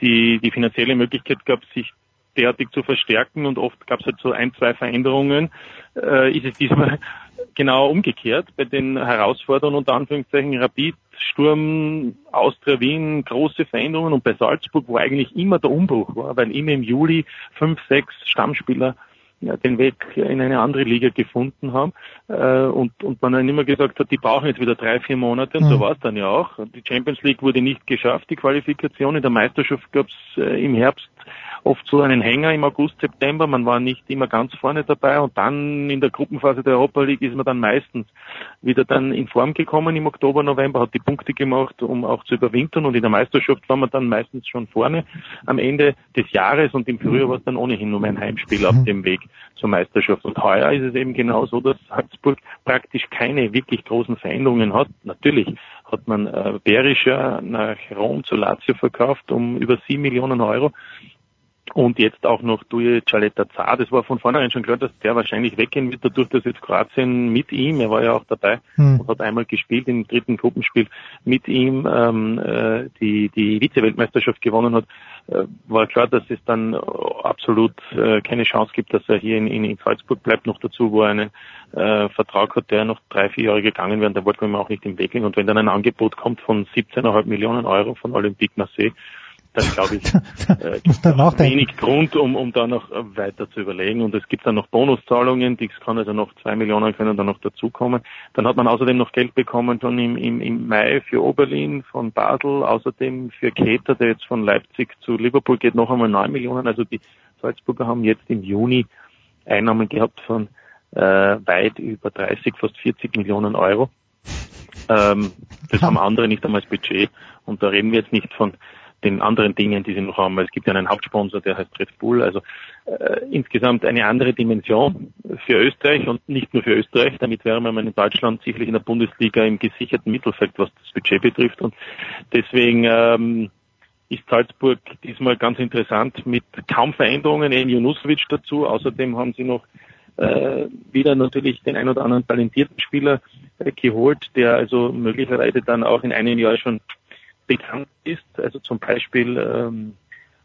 die, 0.02 0.38
die 0.38 0.52
finanzielle 0.52 0.96
Möglichkeit 0.96 1.44
gab, 1.48 1.66
sich 1.74 1.92
derartig 2.38 2.70
zu 2.74 2.84
verstärken. 2.84 3.48
Und 3.48 3.58
oft 3.58 3.88
gab 3.88 4.02
es 4.02 4.06
halt 4.06 4.20
so 4.22 4.34
ein, 4.34 4.54
zwei 4.54 4.76
Veränderungen, 4.76 5.50
äh, 5.96 6.32
ist 6.32 6.46
es 6.46 6.54
diesmal 6.60 7.00
genau 7.56 7.90
umgekehrt. 7.90 8.50
Bei 8.56 8.66
den 8.66 9.04
Herausforderungen 9.04 9.78
unter 9.78 9.96
Anführungszeichen 9.96 10.60
Rapid, 10.60 10.94
Sturm, 11.18 12.18
Austria 12.32 12.80
Wien, 12.80 13.24
große 13.24 13.66
Veränderungen. 13.66 14.14
Und 14.14 14.24
bei 14.24 14.36
Salzburg, 14.36 14.84
wo 14.86 14.98
eigentlich 14.98 15.36
immer 15.36 15.58
der 15.58 15.72
Umbruch 15.72 16.16
war, 16.16 16.38
weil 16.38 16.56
immer 16.56 16.74
im 16.74 16.84
Juli 16.84 17.26
fünf, 17.54 17.80
sechs 17.90 18.14
Stammspieler 18.26 18.96
den 19.64 19.78
Weg 19.78 19.96
in 20.16 20.42
eine 20.42 20.60
andere 20.60 20.84
Liga 20.84 21.10
gefunden 21.10 21.74
haben 21.74 21.94
äh, 22.28 22.66
und, 22.66 23.04
und 23.04 23.22
man 23.22 23.34
dann 23.34 23.50
immer 23.50 23.64
gesagt 23.64 24.00
hat, 24.00 24.12
die 24.12 24.18
brauchen 24.18 24.48
jetzt 24.48 24.60
wieder 24.60 24.76
drei, 24.76 25.00
vier 25.00 25.18
Monate 25.18 25.58
und 25.58 25.66
mhm. 25.66 25.70
so 25.70 25.80
war 25.80 25.92
es 25.92 26.00
dann 26.00 26.16
ja 26.16 26.28
auch. 26.28 26.52
Die 26.74 26.84
Champions 26.88 27.22
League 27.24 27.42
wurde 27.42 27.62
nicht 27.62 27.86
geschafft, 27.88 28.30
die 28.30 28.36
Qualifikation. 28.36 29.16
In 29.16 29.22
der 29.22 29.32
Meisterschaft 29.32 29.92
gab 29.92 30.08
es 30.08 30.38
äh, 30.38 30.64
im 30.64 30.76
Herbst 30.76 31.10
oft 31.64 31.86
so 31.88 32.02
einen 32.02 32.22
Hänger 32.22 32.54
im 32.54 32.64
August, 32.64 32.96
September. 33.00 33.48
Man 33.48 33.66
war 33.66 33.80
nicht 33.80 34.04
immer 34.08 34.28
ganz 34.28 34.54
vorne 34.56 34.84
dabei 34.84 35.20
und 35.20 35.38
dann 35.38 35.90
in 35.90 36.02
der 36.02 36.10
Gruppenphase 36.10 36.64
der 36.64 36.74
Europa 36.74 37.02
League 37.04 37.22
ist 37.22 37.36
man 37.36 37.46
dann 37.46 37.60
meistens 37.60 38.08
wieder 38.62 38.86
dann 38.86 39.14
in 39.14 39.28
Form 39.28 39.54
gekommen 39.54 39.96
im 39.96 40.08
Oktober, 40.08 40.44
November, 40.44 40.82
hat 40.82 40.94
die 40.94 41.00
Punkte 41.00 41.34
gemacht, 41.34 41.82
um 41.82 42.06
auch 42.06 42.24
zu 42.26 42.36
überwintern 42.36 42.86
und 42.86 42.96
in 42.96 43.02
der 43.02 43.10
Meisterschaft 43.10 43.68
war 43.68 43.78
man 43.78 43.90
dann 43.90 44.08
meistens 44.08 44.48
schon 44.48 44.68
vorne 44.68 45.06
am 45.46 45.60
Ende 45.60 45.96
des 46.16 46.32
Jahres 46.32 46.74
und 46.74 46.88
im 46.88 47.00
Frühjahr 47.00 47.30
war 47.30 47.38
es 47.38 47.44
dann 47.44 47.58
ohnehin 47.58 47.92
nur 47.92 48.04
ein 48.04 48.20
Heimspiel 48.20 48.66
auf 48.66 48.84
dem 48.84 49.04
Weg 49.06 49.22
zur 49.56 49.70
Meisterschaft. 49.70 50.26
Und 50.26 50.38
heuer 50.38 50.72
ist 50.72 50.84
es 50.84 50.96
eben 50.96 51.14
genau 51.14 51.46
so, 51.46 51.62
dass 51.62 51.78
Salzburg 51.88 52.40
praktisch 52.66 53.10
keine 53.10 53.54
wirklich 53.54 53.86
großen 53.86 54.18
Veränderungen 54.18 54.74
hat. 54.74 54.88
Natürlich 55.04 55.48
hat 55.90 56.08
man 56.08 56.28
äh, 56.28 56.60
Berischer 56.64 57.42
nach 57.42 57.78
Rom 57.96 58.24
zu 58.24 58.36
Lazio 58.36 58.76
verkauft 58.76 59.32
um 59.32 59.58
über 59.58 59.78
sieben 59.88 60.02
Millionen 60.02 60.42
Euro 60.42 60.72
und 61.74 61.98
jetzt 61.98 62.26
auch 62.26 62.42
noch 62.42 62.64
Duje 62.64 63.02
Cialetta 63.04 63.50
Zar. 63.50 63.78
Das 63.78 63.92
war 63.92 64.04
von 64.04 64.20
vornherein 64.20 64.52
schon 64.52 64.64
klar, 64.64 64.78
dass 64.78 64.92
der 65.00 65.16
wahrscheinlich 65.16 65.58
weggehen 65.58 65.92
wird, 65.92 66.06
dadurch, 66.06 66.30
dass 66.30 66.44
jetzt 66.46 66.62
Kroatien 66.62 67.30
mit 67.30 67.52
ihm, 67.52 67.82
er 67.82 67.90
war 67.90 68.04
ja 68.04 68.14
auch 68.14 68.26
dabei 68.26 68.60
hm. 68.76 69.00
und 69.00 69.08
hat 69.08 69.22
einmal 69.22 69.46
gespielt 69.46 69.88
im 69.88 70.08
dritten 70.08 70.38
Gruppenspiel, 70.38 70.88
mit 71.26 71.48
ihm 71.48 71.88
ähm, 71.92 72.40
äh, 72.40 72.90
die, 73.00 73.30
die 73.30 73.60
Vize-Weltmeisterschaft 73.60 74.42
gewonnen 74.42 74.76
hat, 74.76 74.86
äh, 75.28 75.46
war 75.68 75.88
klar, 75.88 76.08
dass 76.08 76.24
es 76.30 76.40
dann 76.46 76.76
absolut 76.76 77.74
äh, 77.92 78.22
keine 78.22 78.44
Chance 78.44 78.72
gibt, 78.76 78.94
dass 78.94 79.04
er 79.08 79.18
hier 79.18 79.38
in, 79.38 79.48
in, 79.48 79.64
in 79.64 79.78
Salzburg 79.84 80.22
bleibt. 80.22 80.46
Noch 80.46 80.60
dazu, 80.60 80.92
wo 80.92 81.04
er 81.04 81.10
einen 81.10 81.30
äh, 81.72 82.10
Vertrag 82.10 82.56
hat, 82.56 82.70
der 82.70 82.86
noch 82.86 83.00
drei, 83.10 83.30
vier 83.30 83.46
Jahre 83.46 83.62
gegangen 83.62 84.00
wäre, 84.00 84.12
da 84.12 84.26
wollten 84.26 84.42
wir 84.42 84.48
ihm 84.48 84.56
auch 84.56 84.70
nicht 84.70 84.86
im 84.86 84.98
Weg 85.00 85.14
liegen. 85.14 85.26
Und 85.26 85.38
wenn 85.38 85.48
dann 85.48 85.58
ein 85.58 85.70
Angebot 85.70 86.18
kommt 86.18 86.42
von 86.42 86.66
17,5 86.68 87.26
Millionen 87.26 87.66
Euro 87.66 87.96
von 87.96 88.14
Olympique 88.14 88.54
Marseille, 88.58 88.92
dann 89.54 89.66
glaube 89.72 89.96
ich, 89.96 90.06
äh, 90.50 91.40
wenig 91.40 91.78
Grund, 91.78 92.16
um, 92.16 92.36
um 92.36 92.52
da 92.52 92.66
noch 92.66 92.90
weiter 92.92 93.50
zu 93.52 93.62
überlegen. 93.62 94.02
Und 94.02 94.16
es 94.16 94.28
gibt 94.28 94.46
dann 94.48 94.56
noch 94.56 94.68
Bonuszahlungen, 94.68 95.58
die 95.58 95.68
kann 95.68 95.98
also 95.98 96.12
noch 96.12 96.34
zwei 96.42 96.56
Millionen 96.56 96.96
können 96.96 97.16
dann 97.16 97.28
noch 97.28 97.40
dazukommen. 97.40 98.02
Dann 98.34 98.48
hat 98.48 98.56
man 98.56 98.68
außerdem 98.68 98.98
noch 98.98 99.12
Geld 99.12 99.36
bekommen 99.36 99.80
schon 99.80 100.00
im, 100.00 100.18
im, 100.18 100.42
im 100.42 100.68
Mai 100.68 101.02
für 101.02 101.24
Oberlin 101.24 101.84
von 101.84 102.12
Basel, 102.12 102.64
außerdem 102.64 103.30
für 103.32 103.52
Keter, 103.52 103.96
der 103.96 104.10
jetzt 104.10 104.26
von 104.26 104.44
Leipzig 104.44 104.96
zu 105.02 105.18
Liverpool 105.18 105.58
geht, 105.58 105.76
noch 105.76 105.92
einmal 105.92 106.10
neun 106.10 106.32
Millionen. 106.32 106.66
Also 106.66 106.84
die 106.84 107.00
Salzburger 107.42 107.86
haben 107.86 108.04
jetzt 108.04 108.24
im 108.30 108.42
Juni 108.42 108.88
Einnahmen 109.46 109.88
gehabt 109.90 110.20
von 110.22 110.48
äh, 110.92 111.00
weit 111.00 111.78
über 111.78 112.10
30, 112.10 112.56
fast 112.58 112.78
40 112.78 113.16
Millionen 113.18 113.56
Euro. 113.56 113.90
Ähm, 114.90 115.32
das 115.70 115.82
haben 115.82 115.98
andere 115.98 116.28
nicht 116.28 116.44
einmal 116.44 116.62
als 116.62 116.70
Budget. 116.70 117.10
Und 117.46 117.62
da 117.62 117.68
reden 117.68 117.92
wir 117.92 118.00
jetzt 118.00 118.14
nicht 118.14 118.34
von 118.34 118.54
den 119.04 119.22
anderen 119.22 119.56
Dingen, 119.56 119.84
die 119.84 119.94
sie 119.94 120.02
noch 120.02 120.18
haben. 120.18 120.38
Es 120.40 120.52
gibt 120.52 120.68
ja 120.68 120.74
einen 120.74 120.90
Hauptsponsor, 120.90 121.42
der 121.42 121.58
heißt 121.58 121.80
Red 121.80 121.98
Bull. 122.00 122.22
Also 122.22 122.42
äh, 122.86 123.22
insgesamt 123.32 123.86
eine 123.86 124.06
andere 124.06 124.34
Dimension 124.34 125.14
für 125.46 125.58
Österreich 125.58 126.08
und 126.08 126.28
nicht 126.28 126.54
nur 126.54 126.64
für 126.64 126.74
Österreich. 126.74 127.18
Damit 127.20 127.46
wäre 127.46 127.62
man 127.62 127.86
in 127.86 127.96
Deutschland 127.96 128.42
sicherlich 128.44 128.68
in 128.68 128.74
der 128.74 128.82
Bundesliga 128.82 129.44
im 129.44 129.60
gesicherten 129.60 130.12
Mittelfeld, 130.12 130.52
was 130.58 130.70
das 130.82 130.94
Budget 130.94 131.22
betrifft. 131.22 131.62
Und 131.62 131.74
deswegen 132.32 132.86
ähm, 132.86 133.52
ist 134.10 134.24
Salzburg 134.30 134.80
diesmal 135.04 135.38
ganz 135.38 135.60
interessant 135.60 136.26
mit 136.26 136.44
kaum 136.74 136.94
Veränderungen, 136.94 137.52
eben 137.52 137.70
Junusovic 137.70 138.24
dazu. 138.30 138.68
Außerdem 138.68 139.18
haben 139.18 139.34
sie 139.34 139.44
noch 139.44 139.64
äh, 140.18 140.68
wieder 140.92 141.16
natürlich 141.16 141.62
den 141.64 141.76
ein 141.76 141.90
oder 141.90 142.04
anderen 142.04 142.28
talentierten 142.28 142.80
Spieler 142.80 143.22
äh, 143.60 143.72
geholt, 143.72 144.30
der 144.36 144.56
also 144.56 144.92
möglicherweise 144.92 145.62
dann 145.62 145.84
auch 145.84 146.04
in 146.04 146.14
einem 146.14 146.38
Jahr 146.38 146.58
schon 146.58 146.82
bekannt 147.48 147.88
ist. 148.04 148.24
Also 148.38 148.60
zum 148.60 148.80
Beispiel 148.80 149.38
ähm, 149.38 149.96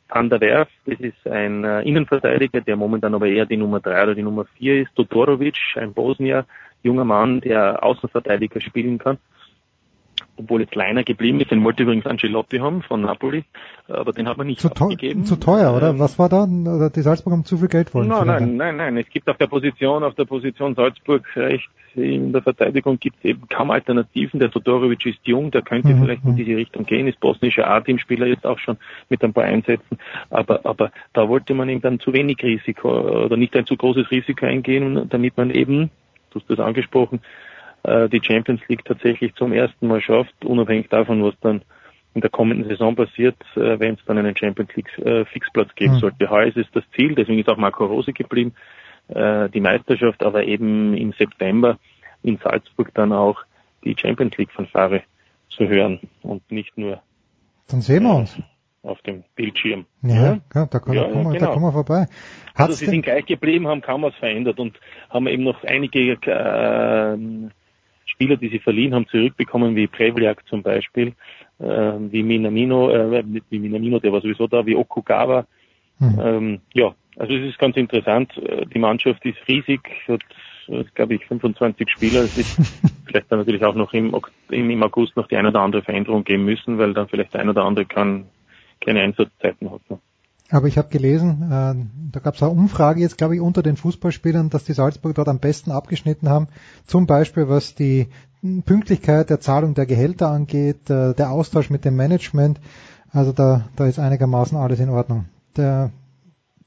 Van 0.08 0.30
der 0.30 0.40
Werf, 0.40 0.68
das 0.86 0.98
ist 1.00 1.26
ein 1.26 1.64
äh, 1.64 1.82
Innenverteidiger, 1.82 2.60
der 2.60 2.76
momentan 2.76 3.14
aber 3.14 3.26
eher 3.26 3.46
die 3.46 3.56
Nummer 3.56 3.80
drei 3.80 4.02
oder 4.02 4.14
die 4.14 4.22
Nummer 4.22 4.46
vier 4.56 4.82
ist. 4.82 4.94
Todorovic, 4.94 5.58
ein 5.76 5.92
Bosnier, 5.92 6.46
junger 6.82 7.04
Mann, 7.04 7.40
der 7.40 7.82
Außenverteidiger 7.82 8.60
spielen 8.60 8.98
kann 8.98 9.18
obwohl 10.38 10.62
es 10.62 10.70
kleiner 10.70 11.04
geblieben 11.04 11.40
ist. 11.40 11.50
Den 11.50 11.62
wollte 11.64 11.82
übrigens 11.82 12.06
Ancelotti 12.06 12.58
haben 12.58 12.82
von 12.82 13.02
Napoli, 13.02 13.44
aber 13.88 14.12
den 14.12 14.28
hat 14.28 14.36
man 14.38 14.46
nicht 14.46 14.60
zu 14.60 14.68
abgegeben. 14.68 15.24
Zu 15.24 15.36
teuer, 15.36 15.74
oder? 15.76 15.90
Ähm, 15.90 15.98
Was 15.98 16.18
war 16.18 16.28
da? 16.28 16.46
Die 16.46 17.02
Salzburg 17.02 17.32
haben 17.32 17.44
zu 17.44 17.58
viel 17.58 17.68
Geld 17.68 17.94
wollen? 17.94 18.08
No, 18.08 18.24
nein, 18.24 18.56
nein, 18.56 18.76
nein. 18.76 18.96
Es 18.96 19.08
gibt 19.10 19.28
auf 19.28 19.36
der 19.36 19.46
Position, 19.46 20.04
auf 20.04 20.14
der 20.14 20.24
Position 20.24 20.74
Salzburg 20.74 21.24
recht 21.36 21.68
in 21.94 22.32
der 22.32 22.42
Verteidigung 22.42 22.98
gibt 22.98 23.16
es 23.18 23.24
eben 23.24 23.48
kaum 23.48 23.70
Alternativen. 23.70 24.40
Der 24.40 24.50
Todorovic 24.50 25.04
ist 25.06 25.18
jung, 25.24 25.50
der 25.50 25.62
könnte 25.62 25.88
mhm. 25.88 26.02
vielleicht 26.02 26.24
in 26.24 26.36
diese 26.36 26.56
Richtung 26.56 26.84
gehen, 26.84 27.06
ist 27.06 27.20
bosnischer 27.20 27.68
A-Teamspieler 27.68 28.26
jetzt 28.26 28.46
auch 28.46 28.58
schon 28.58 28.78
mit 29.08 29.22
ein 29.24 29.32
paar 29.32 29.44
Einsätzen. 29.44 29.98
Aber, 30.30 30.64
aber 30.64 30.92
da 31.12 31.28
wollte 31.28 31.54
man 31.54 31.68
eben 31.68 31.80
dann 31.80 32.00
zu 32.00 32.12
wenig 32.12 32.42
Risiko 32.42 33.24
oder 33.24 33.36
nicht 33.36 33.56
ein 33.56 33.66
zu 33.66 33.76
großes 33.76 34.10
Risiko 34.10 34.46
eingehen, 34.46 35.08
damit 35.08 35.36
man 35.36 35.50
eben, 35.50 35.90
du 36.30 36.40
hast 36.40 36.50
das 36.50 36.60
angesprochen, 36.60 37.20
äh, 37.82 38.08
die 38.08 38.20
Champions 38.22 38.60
League 38.68 38.84
tatsächlich 38.84 39.34
zum 39.34 39.52
ersten 39.52 39.86
Mal 39.86 40.00
schafft, 40.00 40.44
unabhängig 40.44 40.88
davon, 40.88 41.22
was 41.22 41.34
dann 41.40 41.62
in 42.14 42.20
der 42.20 42.30
kommenden 42.30 42.68
Saison 42.68 42.96
passiert, 42.96 43.36
äh, 43.56 43.78
wenn 43.78 43.94
es 43.94 44.04
dann 44.06 44.18
einen 44.18 44.36
Champions 44.36 44.74
League 44.74 44.98
äh, 44.98 45.24
Fixplatz 45.24 45.74
geben 45.74 45.94
mhm. 45.94 45.98
sollte. 45.98 46.30
Heuer 46.30 46.46
ist 46.46 46.56
es 46.56 46.66
das 46.72 46.84
Ziel, 46.94 47.14
deswegen 47.14 47.40
ist 47.40 47.48
auch 47.48 47.56
Marco 47.56 47.84
Rose 47.84 48.12
geblieben, 48.12 48.54
die 49.10 49.60
Meisterschaft, 49.60 50.22
aber 50.22 50.44
eben 50.44 50.94
im 50.94 51.14
September 51.14 51.78
in 52.22 52.36
Salzburg 52.44 52.92
dann 52.92 53.10
auch 53.10 53.42
die 53.82 53.96
Champions 53.98 54.36
League 54.36 54.52
Fanfare 54.52 55.02
zu 55.48 55.66
hören 55.66 56.00
und 56.20 56.42
nicht 56.52 56.76
nur 56.76 57.00
dann 57.68 57.82
sehen 57.82 58.04
wir 58.04 58.14
uns 58.14 58.34
auf 58.82 59.00
dem 59.02 59.24
Bildschirm. 59.34 59.84
Ja, 60.02 60.14
ja 60.14 60.66
da, 60.66 60.78
kann, 60.78 60.94
ja, 60.94 61.04
da, 61.04 61.10
kommen, 61.10 61.24
wir, 61.24 61.38
genau. 61.38 61.46
da 61.46 61.52
kommen 61.52 61.66
wir 61.66 61.72
vorbei. 61.72 62.06
Hat's 62.54 62.60
also 62.60 62.72
sie 62.74 62.86
sind 62.86 63.02
gleich 63.02 63.26
geblieben, 63.26 63.68
haben 63.68 63.82
kaum 63.82 64.02
was 64.02 64.14
verändert 64.14 64.58
und 64.58 64.80
haben 65.10 65.26
eben 65.26 65.44
noch 65.44 65.62
einige 65.64 66.12
äh, 66.12 67.18
Spieler, 68.08 68.36
die 68.36 68.48
sie 68.48 68.58
verliehen 68.58 68.94
haben, 68.94 69.06
zurückbekommen, 69.08 69.76
wie 69.76 69.86
Prevliak 69.86 70.46
zum 70.48 70.62
Beispiel, 70.62 71.12
äh, 71.58 71.64
wie 71.64 72.22
Minamino, 72.22 72.90
äh, 72.90 73.24
wie 73.50 73.58
Minamino, 73.58 73.98
der 73.98 74.12
war 74.12 74.20
sowieso 74.20 74.46
da, 74.46 74.64
wie 74.66 74.76
Okugawa. 74.76 75.46
Mhm. 75.98 76.20
Ähm, 76.20 76.60
ja, 76.74 76.94
Also 77.16 77.34
es 77.34 77.50
ist 77.50 77.58
ganz 77.58 77.76
interessant. 77.76 78.36
Äh, 78.38 78.66
die 78.66 78.78
Mannschaft 78.78 79.24
ist 79.24 79.38
riesig, 79.48 79.80
hat, 80.06 80.22
glaube 80.94 81.14
ich, 81.14 81.24
25 81.26 81.90
Spieler. 81.90 82.22
Es 82.22 82.36
ist 82.36 82.56
vielleicht 83.06 83.30
dann 83.30 83.40
natürlich 83.40 83.64
auch 83.64 83.74
noch 83.74 83.92
im, 83.92 84.14
im 84.50 84.82
August 84.82 85.16
noch 85.16 85.28
die 85.28 85.36
eine 85.36 85.48
oder 85.48 85.60
andere 85.60 85.82
Veränderung 85.82 86.24
geben 86.24 86.44
müssen, 86.44 86.78
weil 86.78 86.94
dann 86.94 87.08
vielleicht 87.08 87.34
der 87.34 87.40
ein 87.40 87.48
oder 87.48 87.64
andere 87.64 87.86
kann, 87.86 88.26
keine 88.80 89.00
Einsatzzeiten 89.00 89.70
hat. 89.70 89.80
Ne? 89.90 89.98
Aber 90.50 90.66
ich 90.66 90.78
habe 90.78 90.88
gelesen, 90.88 91.42
äh, 91.42 91.74
da 92.12 92.20
gab 92.20 92.34
es 92.34 92.42
eine 92.42 92.52
Umfrage 92.52 93.00
jetzt, 93.00 93.18
glaube 93.18 93.34
ich, 93.34 93.40
unter 93.40 93.62
den 93.62 93.76
Fußballspielern, 93.76 94.48
dass 94.48 94.64
die 94.64 94.72
Salzburg 94.72 95.14
dort 95.14 95.28
am 95.28 95.40
besten 95.40 95.70
abgeschnitten 95.70 96.28
haben. 96.28 96.48
Zum 96.86 97.06
Beispiel 97.06 97.48
was 97.48 97.74
die 97.74 98.08
Pünktlichkeit 98.64 99.30
der 99.30 99.40
Zahlung 99.40 99.74
der 99.74 99.86
Gehälter 99.86 100.30
angeht, 100.30 100.88
äh, 100.88 101.12
der 101.14 101.30
Austausch 101.30 101.70
mit 101.70 101.84
dem 101.84 101.96
Management. 101.96 102.60
Also 103.10 103.32
da, 103.32 103.68
da 103.76 103.86
ist 103.86 103.98
einigermaßen 103.98 104.56
alles 104.56 104.80
in 104.80 104.88
Ordnung. 104.88 105.26
Der 105.56 105.90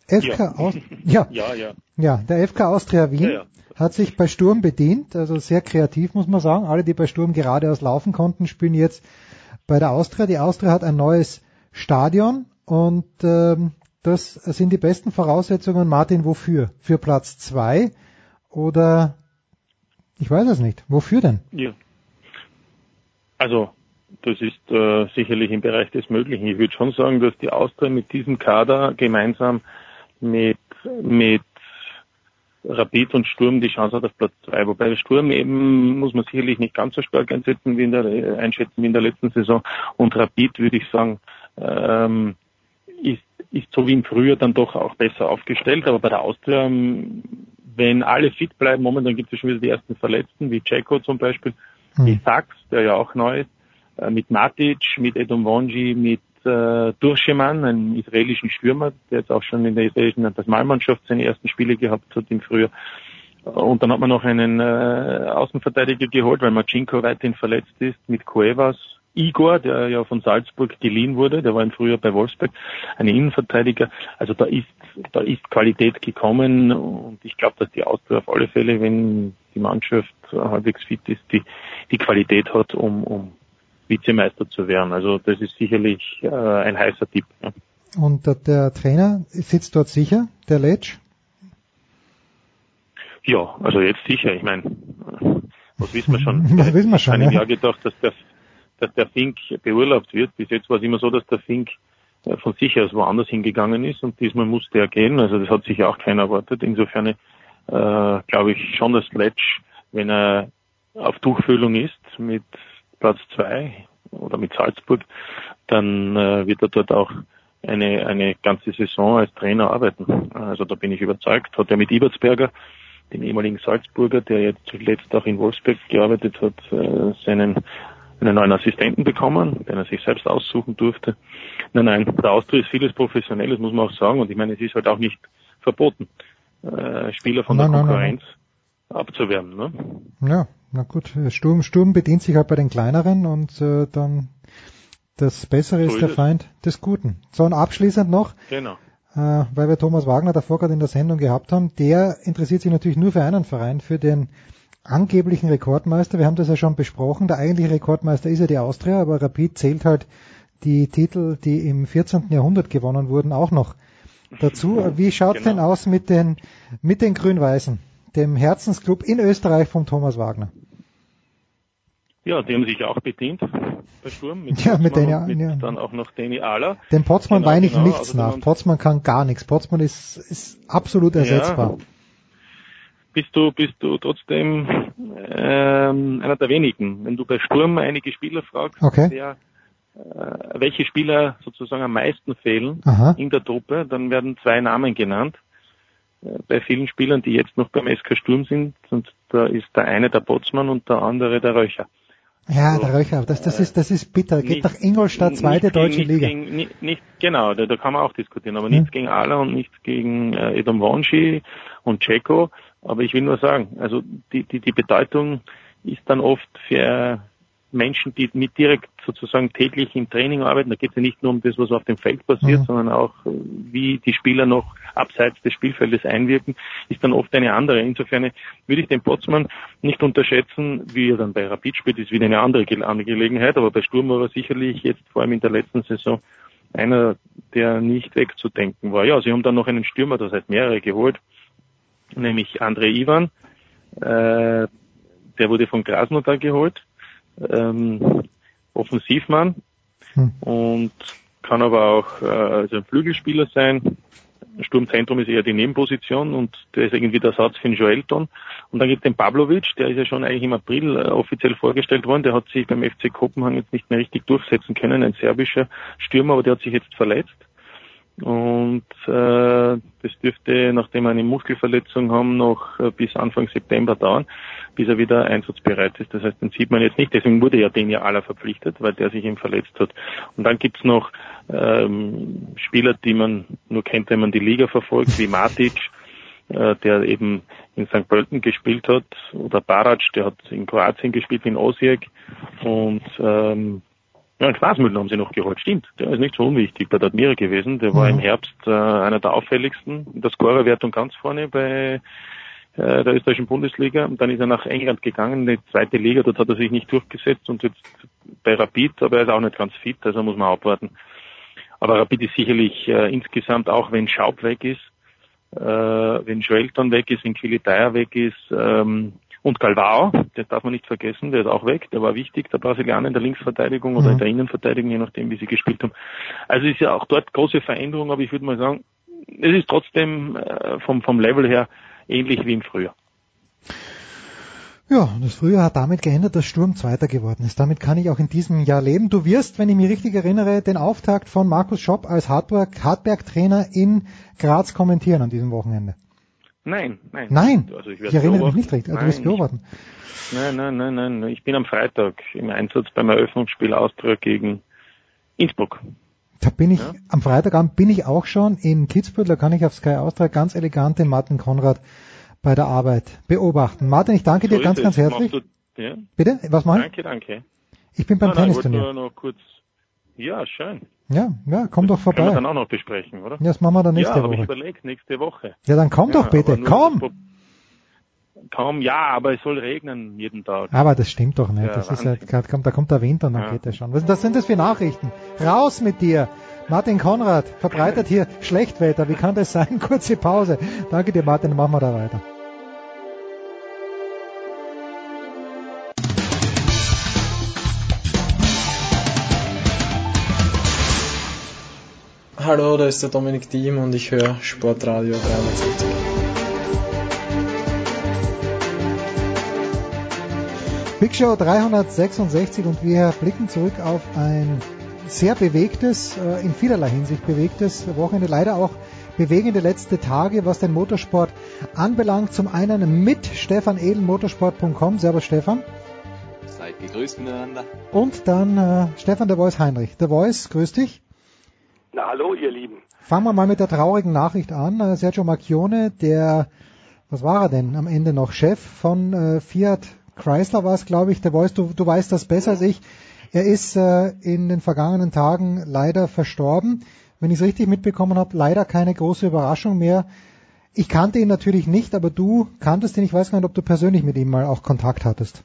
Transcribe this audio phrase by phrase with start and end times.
[0.08, 0.56] FK ja.
[0.56, 1.28] Aus ja.
[1.32, 1.72] ja, ja.
[1.98, 6.28] ja, der FK Austria Wien ja, hat sich bei Sturm bedient, also sehr kreativ muss
[6.28, 6.66] man sagen.
[6.66, 9.02] Alle, die bei Sturm geradeaus laufen konnten, spielen jetzt
[9.66, 10.26] bei der Austria.
[10.26, 13.72] Die Austria hat ein neues Stadion und ähm,
[14.04, 16.72] das sind die besten Voraussetzungen, Martin, wofür?
[16.80, 17.92] Für Platz zwei
[18.50, 19.16] oder
[20.20, 20.84] ich weiß es nicht.
[20.88, 21.40] Wofür denn?
[21.52, 21.74] Ja.
[23.38, 23.72] Also
[24.22, 26.48] das ist äh, sicherlich im Bereich des Möglichen.
[26.48, 29.62] Ich würde schon sagen, dass die Austria mit diesem Kader gemeinsam
[30.20, 30.60] mit,
[31.02, 31.42] mit
[32.64, 34.68] Rapid und Sturm die Chance hat auf Platz zwei.
[34.68, 38.84] Wobei Sturm eben muss man sicherlich nicht ganz so stark einsetzen wie in der, einschätzen
[38.84, 39.64] wie in der letzten Saison.
[39.98, 41.20] Und Rapid würde ich sagen,
[41.58, 42.36] ähm,
[43.02, 45.88] ist, ist so wie im Frühjahr dann doch auch besser aufgestellt.
[45.88, 47.24] Aber bei der Austria, ähm,
[47.76, 51.18] wenn alle fit bleiben, momentan gibt es schon wieder die ersten Verletzten, wie Ceko zum
[51.18, 51.54] Beispiel,
[51.98, 52.06] mhm.
[52.06, 53.50] wie Sachs, der ja auch neu ist,
[53.98, 59.44] äh, mit Matic, mit Edom Wonji, mit äh, Durcheman, einen israelischen Stürmer, der jetzt auch
[59.44, 62.72] schon in der israelischen Nationalmannschaft seine ersten Spiele gehabt hat im Frühjahr.
[63.44, 68.26] Und dann hat man noch einen äh, Außenverteidiger geholt, weil Machinko weiterhin verletzt ist, mit
[68.26, 68.78] Cuevas,
[69.14, 72.52] Igor, der ja von Salzburg geliehen wurde, der war im Frühjahr bei Wolfsburg,
[72.98, 73.90] ein Innenverteidiger.
[74.18, 74.68] Also da ist,
[75.12, 79.60] da ist Qualität gekommen und ich glaube, dass die Austria auf alle Fälle, wenn die
[79.60, 81.44] Mannschaft halbwegs fit ist, die,
[81.92, 83.34] die Qualität hat, um, um
[83.88, 84.94] Vizemeister zu werden.
[84.94, 87.26] Also das ist sicherlich äh, ein heißer Tipp.
[87.44, 87.52] Ja.
[87.98, 90.98] Und der, der Trainer sitzt dort sicher, der Letsch?
[93.24, 94.34] Ja, also jetzt sicher.
[94.34, 94.64] Ich meine,
[95.78, 96.44] was wissen wir schon?
[96.58, 97.22] Was wissen wir schon?
[97.22, 98.14] Ich habe ja gedacht, dass der
[98.82, 100.36] dass der Fink beurlaubt wird.
[100.36, 101.70] Bis jetzt war es immer so, dass der Fink
[102.26, 105.20] äh, von sich aus woanders hingegangen ist und diesmal musste er gehen.
[105.20, 106.64] Also das hat sich auch keiner erwartet.
[106.64, 107.16] Insofern äh,
[107.68, 109.62] glaube ich schon, dass Letsch,
[109.92, 110.50] wenn er
[110.96, 112.44] auf Tuchfühlung ist mit
[113.00, 115.02] Platz zwei oder mit Salzburg,
[115.68, 117.12] dann äh, wird er dort auch
[117.66, 120.32] eine, eine ganze Saison als Trainer arbeiten.
[120.34, 121.58] Also da bin ich überzeugt.
[121.58, 122.52] Hat er mit Ibertsberger,
[123.14, 127.56] dem ehemaligen Salzburger, der jetzt zuletzt auch in Wolfsburg gearbeitet hat, äh, seinen
[128.22, 131.16] einen neuen Assistenten bekommen, den er sich selbst aussuchen durfte.
[131.74, 134.20] Nein, nein, der Austria ist vieles Professionelles, muss man auch sagen.
[134.20, 135.18] Und ich meine, es ist halt auch nicht
[135.62, 136.08] verboten,
[136.64, 138.36] äh, Spieler von nein, der Konkurrenz nein,
[138.90, 139.00] nein.
[139.00, 139.56] abzuwerben.
[139.56, 139.72] Ne?
[140.22, 141.12] Ja, na gut.
[141.30, 144.30] Sturm, Sturm bedient sich halt bei den kleineren und äh, dann
[145.18, 147.18] das Bessere so ist der ist Feind des Guten.
[147.32, 148.34] So, und abschließend noch.
[148.50, 148.78] Genau.
[149.14, 152.72] Äh, weil wir Thomas Wagner davor gerade in der Sendung gehabt haben, der interessiert sich
[152.72, 154.30] natürlich nur für einen Verein, für den
[154.84, 156.18] angeblichen Rekordmeister.
[156.20, 157.28] Wir haben das ja schon besprochen.
[157.28, 160.08] Der eigentliche Rekordmeister ist ja die Austria, aber Rapid zählt halt
[160.64, 162.28] die Titel, die im 14.
[162.30, 163.76] Jahrhundert gewonnen wurden, auch noch
[164.40, 164.94] dazu.
[164.96, 165.50] Wie schaut genau.
[165.50, 166.38] denn aus mit den,
[166.82, 167.80] mit den Grün-Weißen,
[168.16, 170.52] dem Herzensclub in Österreich von Thomas Wagner?
[172.24, 173.42] Ja, die haben sich auch bedient
[174.04, 174.44] bei Sturm.
[174.44, 175.56] Mit ja, mit, denen, mit ja.
[175.56, 176.78] dann auch noch Dani Ahler.
[176.92, 178.40] Dem Potsmann genau, weine ich genau, nichts also nach.
[178.40, 179.44] Potsmann kann gar nichts.
[179.44, 181.78] Potsmann ist, ist absolut ersetzbar.
[181.80, 181.86] Ja,
[183.14, 184.68] bist du, bist du trotzdem
[185.30, 187.06] ähm, einer der wenigen.
[187.06, 189.08] Wenn du bei Sturm einige Spieler fragst, okay.
[189.10, 189.38] wer,
[189.96, 193.16] äh, welche Spieler sozusagen am meisten fehlen Aha.
[193.18, 195.38] in der Truppe, dann werden zwei Namen genannt.
[196.24, 199.86] Äh, bei vielen Spielern, die jetzt noch beim SK Sturm sind, und da ist der
[199.86, 201.88] eine der Botsmann und der andere der Röcher.
[202.48, 204.42] Ja, der Röcher, das, das ist, das ist bitter.
[204.42, 206.28] Geht nach Ingolstadt, zweite gegen, deutsche Liga.
[206.28, 208.78] Gegen, nicht, nicht, genau, da, da kann man auch diskutieren, aber hm.
[208.78, 211.44] nichts gegen Ala und nichts gegen äh, Edom Wonji
[211.84, 212.50] und Ceko.
[212.82, 214.02] Aber ich will nur sagen, also
[214.34, 215.42] die, die, die Bedeutung
[215.84, 217.22] ist dann oft für
[217.72, 220.70] Menschen, die mit direkt sozusagen täglich im Training arbeiten.
[220.70, 222.66] Da geht es ja nicht nur um das, was auf dem Feld passiert, mhm.
[222.66, 226.56] sondern auch, wie die Spieler noch abseits des Spielfeldes einwirken,
[226.90, 227.82] ist dann oft eine andere.
[227.82, 228.32] Insofern
[228.68, 229.48] würde ich den Potsmann
[229.82, 233.82] nicht unterschätzen, wie er dann bei Rapid spielt, ist wieder eine andere Angelegenheit, aber bei
[233.82, 236.22] Sturm war er sicherlich jetzt vor allem in der letzten Saison
[236.74, 237.16] einer,
[237.54, 239.06] der nicht wegzudenken war.
[239.06, 241.18] Ja, sie haben dann noch einen Stürmer, das heißt mehrere geholt,
[242.16, 243.32] nämlich André Ivan.
[243.98, 244.68] Äh,
[245.40, 246.82] der wurde von Krasnodar geholt.
[247.50, 248.24] Ähm,
[248.74, 249.56] Offensivmann
[250.14, 250.32] hm.
[250.42, 250.92] und
[251.42, 253.98] kann aber auch äh, also ein Flügelspieler sein.
[254.60, 258.28] Sturmzentrum ist eher die Nebenposition und der ist irgendwie der Satz für den Joelton.
[258.70, 261.56] Und dann gibt es den Pavlovic, der ist ja schon eigentlich im April äh, offiziell
[261.56, 262.24] vorgestellt worden.
[262.24, 266.34] Der hat sich beim FC Kopenhagen jetzt nicht mehr richtig durchsetzen können, ein serbischer Stürmer,
[266.34, 267.36] aber der hat sich jetzt verletzt.
[268.20, 274.28] Und äh, das dürfte, nachdem wir eine Muskelverletzung haben, noch äh, bis Anfang September dauern,
[274.76, 276.14] bis er wieder einsatzbereit ist.
[276.14, 277.14] Das heißt, den sieht man jetzt nicht.
[277.14, 279.92] Deswegen wurde ja den ja aller verpflichtet, weil der sich eben verletzt hat.
[280.38, 281.12] Und dann gibt's noch
[281.50, 285.74] ähm, Spieler, die man nur kennt, wenn man die Liga verfolgt, wie Matic,
[286.50, 287.42] äh, der eben
[287.76, 288.08] in St.
[288.08, 292.08] Pölten gespielt hat, oder Barac, der hat in Kroatien gespielt, in Osijek.
[292.64, 293.82] Und ähm,
[294.42, 295.60] ja, einen haben sie noch geholt.
[295.60, 297.78] Stimmt, der ist nicht so unwichtig bei der Admira gewesen.
[297.78, 298.16] Der war mhm.
[298.16, 302.02] im Herbst äh, einer der auffälligsten in der Scorerwertung ganz vorne bei
[302.76, 304.06] äh, der österreichischen Bundesliga.
[304.06, 306.24] Und dann ist er nach England gegangen, in die zweite Liga.
[306.24, 307.84] Dort hat er sich nicht durchgesetzt und jetzt
[308.44, 310.90] bei Rapid, aber er ist auch nicht ganz fit, also muss man abwarten.
[311.80, 314.82] Aber Rapid ist sicherlich äh, insgesamt, auch wenn Schaub weg ist,
[315.56, 319.14] äh, wenn Joelton weg ist, wenn Quilitaya weg ist, ähm,
[319.44, 322.60] und Galvao, das darf man nicht vergessen, der ist auch weg, der war wichtig, der
[322.60, 324.14] Brasilianer in der Linksverteidigung oder mhm.
[324.14, 325.94] in der Innenverteidigung, je nachdem, wie sie gespielt haben.
[326.48, 328.84] Also ist ja auch dort große Veränderung, aber ich würde mal sagen,
[329.28, 331.68] es ist trotzdem äh, vom, vom Level her
[332.08, 332.96] ähnlich wie im Frühjahr.
[334.90, 337.58] Ja, das Frühjahr hat damit geändert, dass Sturm Zweiter geworden ist.
[337.62, 339.10] Damit kann ich auch in diesem Jahr leben.
[339.10, 344.08] Du wirst, wenn ich mich richtig erinnere, den Auftakt von Markus Schopp als Hartberg-Trainer in
[344.38, 345.96] Graz kommentieren an diesem Wochenende.
[346.64, 347.28] Nein, nein.
[347.32, 348.94] Nein, also ich, ich erinnere mich nicht richtig.
[348.94, 349.62] Also nein, du wirst beobachten.
[350.32, 351.30] Nein, nein, nein, nein.
[351.30, 354.62] Ich bin am Freitag im Einsatz beim Eröffnungsspiel Austria gegen
[355.38, 355.80] Innsbruck.
[356.40, 356.94] Da bin ich, ja?
[357.10, 360.56] am Freitagabend bin ich auch schon in Kitzbühel, da kann ich auf Sky Austria ganz
[360.56, 361.80] elegant den Martin Konrad
[362.42, 363.88] bei der Arbeit beobachten.
[363.88, 365.32] Martin, ich danke so dir ganz, ganz herzlich.
[365.32, 365.42] Du,
[365.78, 365.96] ja?
[366.16, 366.40] Bitte?
[366.50, 366.82] Was machen?
[366.82, 367.44] Danke, danke.
[367.94, 368.94] Ich bin beim Tennisturnier.
[368.94, 369.38] Noch kurz,
[370.22, 370.82] ja, schön.
[371.10, 372.18] Ja, ja, komm doch vorbei.
[372.18, 373.36] Können wir dann auch noch besprechen, oder?
[373.36, 374.36] Ja, das machen wir dann nächste ja, Woche.
[374.36, 375.56] Ja, ich überlegt, nächste Woche.
[375.66, 377.02] Ja, dann komm ja, doch bitte, komm!
[378.50, 380.74] Kaum, ja, aber es soll regnen jeden Tag.
[380.74, 381.68] Aber das stimmt doch nicht.
[381.68, 382.14] Ja, das Wahnsinn.
[382.14, 383.52] ist ja, da kommt der Winter und dann ja.
[383.52, 383.94] geht das schon.
[383.94, 385.12] Was das sind das für Nachrichten?
[385.40, 386.28] Raus mit dir!
[386.68, 389.10] Martin Konrad verbreitet hier Schlechtwetter.
[389.10, 389.80] Wie kann das sein?
[389.88, 390.58] Kurze Pause.
[390.90, 391.56] Danke dir, Martin.
[391.56, 392.22] Machen wir da weiter.
[402.44, 405.88] Hallo, da ist der Dominik Diem und ich höre Sportradio 360.
[411.00, 414.60] Big Show 366 und wir blicken zurück auf ein
[415.08, 418.72] sehr bewegtes, äh, in vielerlei Hinsicht bewegtes Wochenende, leider auch
[419.18, 421.30] bewegende letzte Tage, was den Motorsport
[421.76, 422.34] anbelangt.
[422.34, 424.98] Zum einen mit Stefan Edel, motorsport.com.
[424.98, 425.62] Servus Stefan.
[426.58, 427.66] Seid gegrüßt miteinander.
[427.92, 429.96] Und dann äh, Stefan der Voice Heinrich.
[429.98, 431.01] Der Voice, grüß dich.
[431.94, 432.78] Na hallo, ihr Lieben.
[433.02, 434.80] Fangen wir mal mit der traurigen Nachricht an.
[434.80, 436.48] Äh, Sergio Macchione, der,
[437.10, 438.32] was war er denn am Ende noch?
[438.32, 441.20] Chef von äh, Fiat Chrysler war es, glaube ich.
[441.20, 442.80] Der Voice, du, du weißt das besser als ich.
[443.34, 446.86] Er ist äh, in den vergangenen Tagen leider verstorben.
[447.20, 450.06] Wenn ich es richtig mitbekommen habe, leider keine große Überraschung mehr.
[450.74, 453.04] Ich kannte ihn natürlich nicht, aber du kanntest ihn.
[453.04, 455.44] Ich weiß gar nicht, ob du persönlich mit ihm mal auch Kontakt hattest.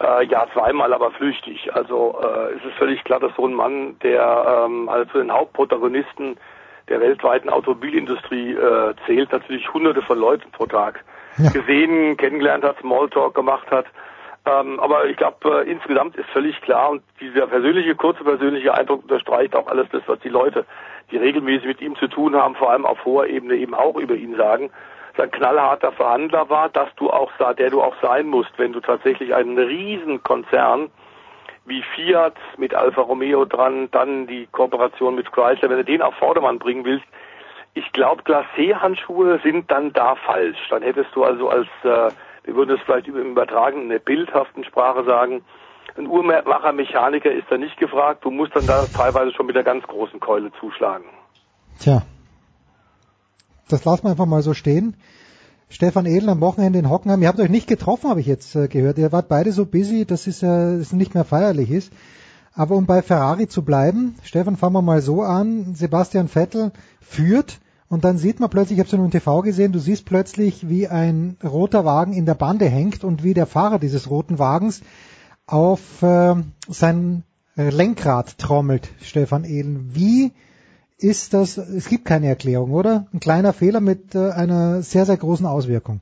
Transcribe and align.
Äh, 0.00 0.24
ja, 0.26 0.46
zweimal, 0.52 0.92
aber 0.94 1.10
flüchtig. 1.10 1.74
Also 1.74 2.18
äh, 2.22 2.54
es 2.54 2.64
ist 2.64 2.74
völlig 2.78 3.04
klar, 3.04 3.20
dass 3.20 3.34
so 3.36 3.46
ein 3.46 3.52
Mann, 3.52 3.98
der 4.02 4.64
ähm, 4.64 4.88
also 4.88 5.04
zu 5.10 5.18
den 5.18 5.30
Hauptprotagonisten 5.30 6.38
der 6.88 7.00
weltweiten 7.00 7.50
Automobilindustrie 7.50 8.54
äh, 8.54 8.94
zählt, 9.06 9.30
natürlich 9.30 9.72
hunderte 9.72 10.00
von 10.02 10.18
Leuten 10.18 10.50
pro 10.52 10.66
Tag 10.66 11.04
ja. 11.36 11.50
gesehen, 11.50 12.16
kennengelernt 12.16 12.64
hat, 12.64 12.78
Smalltalk 12.80 13.34
gemacht 13.34 13.70
hat. 13.70 13.86
Ähm, 14.46 14.80
aber 14.80 15.04
ich 15.04 15.18
glaube, 15.18 15.64
äh, 15.66 15.70
insgesamt 15.70 16.16
ist 16.16 16.28
völlig 16.30 16.58
klar 16.62 16.90
und 16.90 17.02
dieser 17.20 17.46
persönliche, 17.46 17.94
kurze 17.94 18.24
persönliche 18.24 18.72
Eindruck 18.72 19.02
unterstreicht 19.02 19.54
auch 19.54 19.66
alles 19.66 19.86
das, 19.92 20.02
was 20.06 20.18
die 20.20 20.30
Leute, 20.30 20.64
die 21.10 21.18
regelmäßig 21.18 21.66
mit 21.66 21.80
ihm 21.82 21.94
zu 21.96 22.08
tun 22.08 22.34
haben, 22.34 22.54
vor 22.54 22.70
allem 22.70 22.86
auf 22.86 23.04
hoher 23.04 23.26
Ebene 23.26 23.54
eben 23.54 23.74
auch 23.74 23.96
über 23.96 24.14
ihn 24.14 24.34
sagen 24.36 24.70
ein 25.18 25.30
knallharter 25.30 25.92
Verhandler 25.92 26.48
war, 26.50 26.68
dass 26.68 26.88
du 26.96 27.10
auch 27.10 27.30
der 27.58 27.70
du 27.70 27.82
auch 27.82 27.94
sein 28.02 28.26
musst, 28.26 28.52
wenn 28.58 28.72
du 28.72 28.80
tatsächlich 28.80 29.34
einen 29.34 29.58
Riesenkonzern 29.58 30.90
wie 31.66 31.82
Fiat 31.94 32.34
mit 32.56 32.74
Alfa 32.74 33.02
Romeo 33.02 33.44
dran, 33.44 33.88
dann 33.90 34.26
die 34.26 34.46
Kooperation 34.46 35.14
mit 35.14 35.30
Chrysler, 35.32 35.70
wenn 35.70 35.78
du 35.78 35.84
den 35.84 36.02
auf 36.02 36.14
Vordermann 36.14 36.58
bringen 36.58 36.84
willst, 36.84 37.06
ich 37.74 37.92
glaube, 37.92 38.22
Glacé-Handschuhe 38.22 39.40
sind 39.42 39.70
dann 39.70 39.92
da 39.92 40.16
falsch. 40.16 40.58
Dann 40.70 40.82
hättest 40.82 41.14
du 41.14 41.24
also 41.24 41.48
als, 41.48 41.68
äh, 41.84 42.10
wir 42.44 42.56
würden 42.56 42.76
es 42.76 42.82
vielleicht 42.82 43.06
Übertragen 43.06 43.82
in 43.82 43.88
der 43.88 44.00
bildhaften 44.00 44.64
Sprache 44.64 45.04
sagen, 45.04 45.42
ein 45.96 46.06
Uhrmacher, 46.06 46.72
Mechaniker 46.72 47.30
ist 47.30 47.46
da 47.50 47.56
nicht 47.56 47.76
gefragt. 47.76 48.24
Du 48.24 48.30
musst 48.30 48.54
dann 48.54 48.66
da 48.66 48.86
teilweise 48.86 49.32
schon 49.32 49.46
mit 49.46 49.56
der 49.56 49.64
ganz 49.64 49.86
großen 49.86 50.20
Keule 50.20 50.50
zuschlagen. 50.58 51.04
Tja, 51.78 52.02
das 53.72 53.84
lassen 53.84 54.04
wir 54.04 54.10
einfach 54.10 54.26
mal 54.26 54.42
so 54.42 54.54
stehen. 54.54 54.94
Stefan 55.68 56.06
Edel 56.06 56.28
am 56.28 56.40
Wochenende 56.40 56.80
in 56.80 56.90
Hockenheim. 56.90 57.22
Ihr 57.22 57.28
habt 57.28 57.38
euch 57.38 57.48
nicht 57.48 57.68
getroffen, 57.68 58.10
habe 58.10 58.20
ich 58.20 58.26
jetzt 58.26 58.56
äh, 58.56 58.66
gehört. 58.66 58.98
Ihr 58.98 59.12
wart 59.12 59.28
beide 59.28 59.52
so 59.52 59.64
busy, 59.64 60.04
dass 60.04 60.26
es 60.26 60.42
äh, 60.42 60.78
nicht 60.92 61.14
mehr 61.14 61.24
feierlich 61.24 61.70
ist. 61.70 61.92
Aber 62.52 62.74
um 62.74 62.86
bei 62.86 63.02
Ferrari 63.02 63.46
zu 63.46 63.62
bleiben, 63.62 64.16
Stefan, 64.24 64.56
fangen 64.56 64.74
wir 64.74 64.82
mal 64.82 65.00
so 65.00 65.22
an. 65.22 65.74
Sebastian 65.76 66.28
Vettel 66.28 66.72
führt 67.00 67.60
und 67.88 68.04
dann 68.04 68.18
sieht 68.18 68.40
man 68.40 68.50
plötzlich, 68.50 68.78
ich 68.78 68.80
habe 68.80 68.88
es 68.88 68.92
nur 68.92 69.04
im 69.04 69.10
TV 69.10 69.42
gesehen, 69.42 69.72
du 69.72 69.78
siehst 69.78 70.04
plötzlich, 70.04 70.68
wie 70.68 70.88
ein 70.88 71.36
roter 71.42 71.84
Wagen 71.84 72.12
in 72.12 72.26
der 72.26 72.34
Bande 72.34 72.66
hängt 72.66 73.04
und 73.04 73.22
wie 73.22 73.34
der 73.34 73.46
Fahrer 73.46 73.78
dieses 73.78 74.10
roten 74.10 74.38
Wagens 74.38 74.80
auf 75.46 76.02
äh, 76.02 76.36
sein 76.68 77.24
Lenkrad 77.56 78.38
trommelt, 78.38 78.88
Stefan 79.02 79.44
Ehlen. 79.44 79.90
Wie 79.92 80.32
ist 81.02 81.34
das, 81.34 81.56
es 81.56 81.88
gibt 81.88 82.04
keine 82.04 82.28
Erklärung, 82.28 82.72
oder? 82.72 83.06
Ein 83.12 83.20
kleiner 83.20 83.52
Fehler 83.52 83.80
mit 83.80 84.14
äh, 84.14 84.30
einer 84.30 84.82
sehr, 84.82 85.06
sehr 85.06 85.16
großen 85.16 85.46
Auswirkung. 85.46 86.00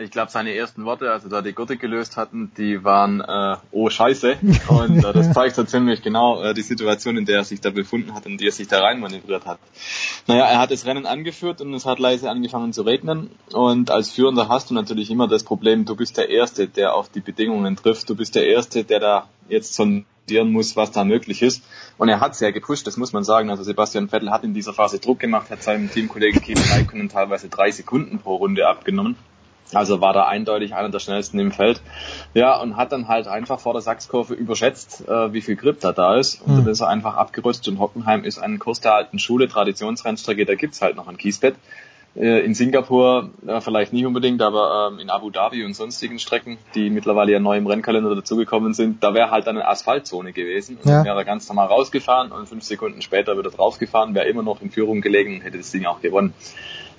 Ich 0.00 0.12
glaube, 0.12 0.30
seine 0.30 0.54
ersten 0.54 0.84
Worte, 0.84 1.10
als 1.10 1.24
er 1.24 1.30
da 1.30 1.42
die 1.42 1.52
Gurte 1.52 1.76
gelöst 1.76 2.16
hatten, 2.16 2.52
die 2.56 2.84
waren, 2.84 3.20
äh, 3.20 3.56
oh 3.72 3.90
Scheiße. 3.90 4.36
Und 4.68 4.98
äh, 4.98 5.12
das 5.12 5.32
zeigt 5.34 5.56
so 5.56 5.64
ziemlich 5.64 6.02
genau 6.02 6.40
äh, 6.40 6.54
die 6.54 6.62
Situation, 6.62 7.16
in 7.16 7.24
der 7.24 7.38
er 7.38 7.44
sich 7.44 7.60
da 7.60 7.70
befunden 7.70 8.14
hat 8.14 8.26
und 8.26 8.38
die 8.38 8.46
er 8.46 8.52
sich 8.52 8.68
da 8.68 8.80
rein 8.80 9.00
manövriert 9.00 9.44
hat. 9.46 9.58
Naja, 10.28 10.44
er 10.44 10.60
hat 10.60 10.70
das 10.70 10.86
Rennen 10.86 11.04
angeführt 11.04 11.60
und 11.60 11.74
es 11.74 11.84
hat 11.84 11.98
leise 11.98 12.30
angefangen 12.30 12.72
zu 12.72 12.82
regnen. 12.82 13.30
Und 13.52 13.90
als 13.90 14.10
Führender 14.10 14.48
hast 14.48 14.70
du 14.70 14.74
natürlich 14.74 15.10
immer 15.10 15.26
das 15.26 15.42
Problem, 15.42 15.84
du 15.84 15.96
bist 15.96 16.16
der 16.16 16.28
Erste, 16.28 16.68
der 16.68 16.94
auf 16.94 17.08
die 17.08 17.20
Bedingungen 17.20 17.74
trifft. 17.74 18.08
Du 18.08 18.14
bist 18.14 18.36
der 18.36 18.46
Erste, 18.46 18.84
der 18.84 19.00
da 19.00 19.28
jetzt 19.48 19.74
so 19.74 19.84
ein 19.84 20.06
studieren 20.28 20.52
muss, 20.52 20.76
was 20.76 20.92
da 20.92 21.04
möglich 21.04 21.40
ist. 21.42 21.62
Und 21.96 22.10
er 22.10 22.20
hat 22.20 22.36
sehr 22.36 22.52
gepusht, 22.52 22.86
das 22.86 22.98
muss 22.98 23.14
man 23.14 23.24
sagen. 23.24 23.48
Also 23.48 23.62
Sebastian 23.62 24.10
Vettel 24.10 24.30
hat 24.30 24.44
in 24.44 24.52
dieser 24.52 24.74
Phase 24.74 24.98
Druck 24.98 25.20
gemacht, 25.20 25.50
hat 25.50 25.62
seinem 25.62 25.90
Teamkollegen 25.90 26.42
Kimi 26.42 26.60
Räikkönen 26.60 27.08
teilweise 27.08 27.48
drei 27.48 27.70
Sekunden 27.70 28.18
pro 28.18 28.36
Runde 28.36 28.68
abgenommen. 28.68 29.16
Also 29.72 30.00
war 30.00 30.12
da 30.12 30.26
eindeutig 30.26 30.74
einer 30.74 30.90
der 30.90 30.98
schnellsten 30.98 31.38
im 31.38 31.52
Feld. 31.52 31.80
Ja, 32.34 32.58
und 32.60 32.76
hat 32.76 32.92
dann 32.92 33.08
halt 33.08 33.26
einfach 33.26 33.60
vor 33.60 33.72
der 33.72 33.82
Sachskurve 33.82 34.34
überschätzt, 34.34 35.06
äh, 35.08 35.32
wie 35.32 35.40
viel 35.40 35.56
Grip 35.56 35.80
da 35.80 35.92
da 35.92 36.16
ist. 36.16 36.42
Und 36.42 36.52
mhm. 36.52 36.56
dann 36.64 36.68
ist 36.68 36.80
er 36.80 36.88
einfach 36.88 37.16
abgerutscht 37.16 37.68
und 37.68 37.78
Hockenheim 37.78 38.24
ist 38.24 38.38
ein 38.38 38.58
Kurs 38.58 38.80
der 38.80 38.94
alten 38.94 39.18
Schule, 39.18 39.48
Traditionsrennstrecke, 39.48 40.44
da 40.46 40.54
gibt's 40.54 40.80
halt 40.82 40.96
noch 40.96 41.08
ein 41.08 41.16
Kiesbett. 41.16 41.56
Äh, 42.18 42.40
in 42.40 42.54
Singapur 42.54 43.30
äh, 43.46 43.60
vielleicht 43.60 43.92
nicht 43.92 44.04
unbedingt, 44.04 44.42
aber 44.42 44.90
ähm, 44.90 44.98
in 44.98 45.08
Abu 45.08 45.30
Dhabi 45.30 45.64
und 45.64 45.74
sonstigen 45.74 46.18
Strecken, 46.18 46.58
die 46.74 46.90
mittlerweile 46.90 47.30
ja 47.30 47.38
neu 47.38 47.56
im 47.56 47.66
Rennkalender 47.66 48.12
dazugekommen 48.14 48.74
sind, 48.74 49.04
da 49.04 49.14
wäre 49.14 49.30
halt 49.30 49.46
dann 49.46 49.56
eine 49.56 49.68
Asphaltzone 49.68 50.32
gewesen. 50.32 50.78
Und 50.82 50.90
ja. 50.90 50.96
dann 50.96 51.04
wäre 51.04 51.18
er 51.18 51.24
ganz 51.24 51.48
normal 51.48 51.68
rausgefahren 51.68 52.32
und 52.32 52.48
fünf 52.48 52.64
Sekunden 52.64 53.02
später 53.02 53.38
wieder 53.38 53.50
draufgefahren, 53.50 54.14
wäre 54.16 54.26
immer 54.26 54.42
noch 54.42 54.60
in 54.62 54.70
Führung 54.70 55.00
gelegen 55.00 55.36
und 55.36 55.40
hätte 55.42 55.58
das 55.58 55.70
Ding 55.70 55.86
auch 55.86 56.00
gewonnen. 56.00 56.34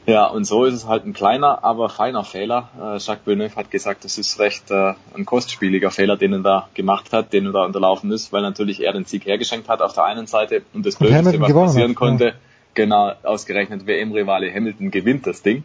Ja, 0.05 0.25
und 0.25 0.45
so 0.45 0.63
ist 0.63 0.73
es 0.73 0.87
halt 0.87 1.05
ein 1.05 1.11
kleiner, 1.11 1.65
aber 1.65 1.89
feiner 1.89 2.23
Fehler. 2.23 2.69
Äh, 2.79 2.97
Jacques 2.97 3.27
Villeneuve 3.27 3.57
hat 3.57 3.69
gesagt, 3.69 4.05
das 4.05 4.17
ist 4.17 4.39
recht 4.39 4.71
äh, 4.71 4.93
ein 5.13 5.25
kostspieliger 5.25 5.91
Fehler, 5.91 6.15
den 6.15 6.31
er 6.31 6.39
da 6.39 6.69
gemacht 6.73 7.11
hat, 7.11 7.33
den 7.33 7.47
er 7.47 7.51
da 7.51 7.65
unterlaufen 7.65 8.09
ist, 8.11 8.31
weil 8.31 8.41
natürlich 8.41 8.81
er 8.81 8.93
den 8.93 9.03
Sieg 9.03 9.25
hergeschenkt 9.25 9.67
hat 9.67 9.81
auf 9.81 9.93
der 9.93 10.05
einen 10.05 10.27
Seite 10.27 10.61
und 10.73 10.85
das 10.85 10.95
Blödeste, 10.95 11.41
was 11.41 11.53
passieren 11.53 11.91
hat, 11.91 11.97
konnte, 11.97 12.25
ja 12.25 12.33
genau 12.79 13.11
ausgerechnet 13.23 13.85
WM-Rivale 13.85 14.53
Hamilton 14.53 14.89
gewinnt 14.89 15.27
das 15.27 15.41
Ding. 15.41 15.63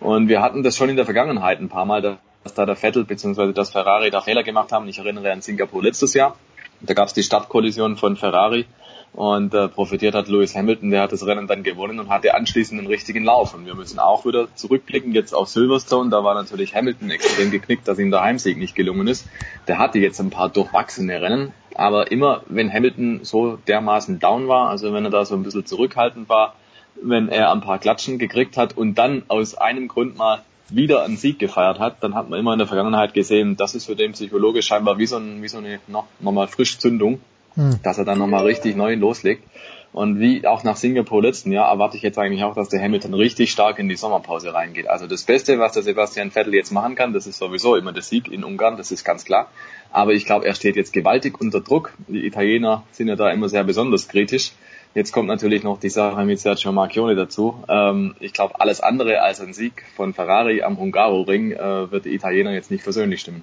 Und 0.00 0.28
wir 0.28 0.42
hatten 0.42 0.64
das 0.64 0.76
schon 0.76 0.88
in 0.88 0.96
der 0.96 1.04
Vergangenheit 1.04 1.60
ein 1.60 1.68
paar 1.68 1.84
Mal, 1.84 2.02
dass 2.02 2.54
da 2.54 2.66
der 2.66 2.74
Vettel 2.74 3.04
bzw. 3.04 3.52
das 3.52 3.70
Ferrari 3.70 4.10
da 4.10 4.20
Fehler 4.20 4.42
gemacht 4.42 4.72
haben. 4.72 4.88
Ich 4.88 4.98
erinnere 4.98 5.30
an 5.30 5.42
Singapur 5.42 5.80
letztes 5.80 6.12
Jahr. 6.14 6.36
Da 6.80 6.94
gab 6.94 7.06
es 7.06 7.14
die 7.14 7.22
Startkollision 7.22 7.96
von 7.96 8.16
Ferrari 8.16 8.66
und 9.12 9.54
äh, 9.54 9.68
profitiert 9.68 10.14
hat 10.14 10.28
Lewis 10.28 10.56
Hamilton, 10.56 10.90
der 10.90 11.02
hat 11.02 11.12
das 11.12 11.26
Rennen 11.26 11.46
dann 11.46 11.62
gewonnen 11.62 12.00
und 12.00 12.08
hatte 12.08 12.34
anschließend 12.34 12.80
einen 12.80 12.88
richtigen 12.88 13.24
Lauf. 13.24 13.54
Und 13.54 13.66
wir 13.66 13.74
müssen 13.76 13.98
auch 13.98 14.24
wieder 14.24 14.48
zurückblicken 14.56 15.12
jetzt 15.12 15.34
auf 15.34 15.48
Silverstone. 15.48 16.10
Da 16.10 16.24
war 16.24 16.34
natürlich 16.34 16.74
Hamilton 16.74 17.10
extrem 17.10 17.50
geknickt, 17.50 17.86
dass 17.86 17.98
ihm 17.98 18.10
der 18.10 18.22
Heimsieg 18.22 18.58
nicht 18.58 18.74
gelungen 18.74 19.06
ist. 19.06 19.26
Der 19.68 19.78
hatte 19.78 19.98
jetzt 19.98 20.20
ein 20.20 20.30
paar 20.30 20.48
durchwachsene 20.48 21.20
Rennen, 21.20 21.52
aber 21.80 22.12
immer 22.12 22.42
wenn 22.46 22.70
Hamilton 22.70 23.20
so 23.22 23.56
dermaßen 23.66 24.18
down 24.18 24.48
war, 24.48 24.68
also 24.68 24.92
wenn 24.92 25.04
er 25.06 25.10
da 25.10 25.24
so 25.24 25.34
ein 25.34 25.42
bisschen 25.42 25.64
zurückhaltend 25.64 26.28
war, 26.28 26.54
wenn 27.02 27.30
er 27.30 27.50
ein 27.50 27.62
paar 27.62 27.78
Klatschen 27.78 28.18
gekriegt 28.18 28.58
hat 28.58 28.76
und 28.76 28.96
dann 28.96 29.22
aus 29.28 29.54
einem 29.54 29.88
Grund 29.88 30.18
mal 30.18 30.44
wieder 30.68 31.04
einen 31.04 31.16
Sieg 31.16 31.38
gefeiert 31.38 31.78
hat, 31.78 32.04
dann 32.04 32.14
hat 32.14 32.28
man 32.28 32.38
immer 32.38 32.52
in 32.52 32.58
der 32.58 32.68
Vergangenheit 32.68 33.14
gesehen, 33.14 33.56
das 33.56 33.74
ist 33.74 33.86
für 33.86 33.96
den 33.96 34.12
psychologisch 34.12 34.66
scheinbar 34.66 34.98
wie 34.98 35.06
so, 35.06 35.16
ein, 35.16 35.42
wie 35.42 35.48
so 35.48 35.56
eine 35.56 35.80
noch, 35.88 36.04
nochmal 36.20 36.48
Frischzündung 36.48 37.20
hm. 37.54 37.80
dass 37.82 37.98
er 37.98 38.04
dann 38.04 38.18
nochmal 38.18 38.44
richtig 38.44 38.76
neu 38.76 38.94
loslegt. 38.94 39.44
Und 39.92 40.20
wie 40.20 40.46
auch 40.46 40.62
nach 40.62 40.76
Singapur 40.76 41.20
letzten 41.20 41.50
Jahr 41.50 41.68
erwarte 41.68 41.96
ich 41.96 42.02
jetzt 42.04 42.18
eigentlich 42.18 42.44
auch, 42.44 42.54
dass 42.54 42.68
der 42.68 42.80
Hamilton 42.80 43.12
richtig 43.12 43.50
stark 43.50 43.80
in 43.80 43.88
die 43.88 43.96
Sommerpause 43.96 44.54
reingeht. 44.54 44.88
Also 44.88 45.08
das 45.08 45.24
Beste, 45.24 45.58
was 45.58 45.72
der 45.72 45.82
Sebastian 45.82 46.30
Vettel 46.30 46.54
jetzt 46.54 46.70
machen 46.70 46.94
kann, 46.94 47.12
das 47.12 47.26
ist 47.26 47.38
sowieso 47.38 47.74
immer 47.74 47.92
der 47.92 48.02
Sieg 48.02 48.30
in 48.30 48.44
Ungarn, 48.44 48.76
das 48.76 48.92
ist 48.92 49.04
ganz 49.04 49.24
klar. 49.24 49.50
Aber 49.90 50.12
ich 50.12 50.26
glaube, 50.26 50.46
er 50.46 50.54
steht 50.54 50.76
jetzt 50.76 50.92
gewaltig 50.92 51.40
unter 51.40 51.60
Druck. 51.60 51.92
Die 52.06 52.24
Italiener 52.24 52.84
sind 52.92 53.08
ja 53.08 53.16
da 53.16 53.30
immer 53.30 53.48
sehr 53.48 53.64
besonders 53.64 54.06
kritisch. 54.06 54.52
Jetzt 54.94 55.12
kommt 55.12 55.28
natürlich 55.28 55.64
noch 55.64 55.78
die 55.78 55.88
Sache 55.88 56.24
mit 56.24 56.38
Sergio 56.38 56.70
Marchione 56.70 57.16
dazu. 57.16 57.62
Ähm, 57.68 58.14
ich 58.20 58.32
glaube, 58.32 58.60
alles 58.60 58.80
andere 58.80 59.22
als 59.22 59.40
ein 59.40 59.52
Sieg 59.52 59.84
von 59.96 60.14
Ferrari 60.14 60.62
am 60.62 60.78
Hungaroring 60.78 61.52
äh, 61.52 61.90
wird 61.90 62.04
die 62.04 62.14
Italiener 62.14 62.52
jetzt 62.52 62.70
nicht 62.70 62.84
persönlich 62.84 63.20
stimmen. 63.20 63.42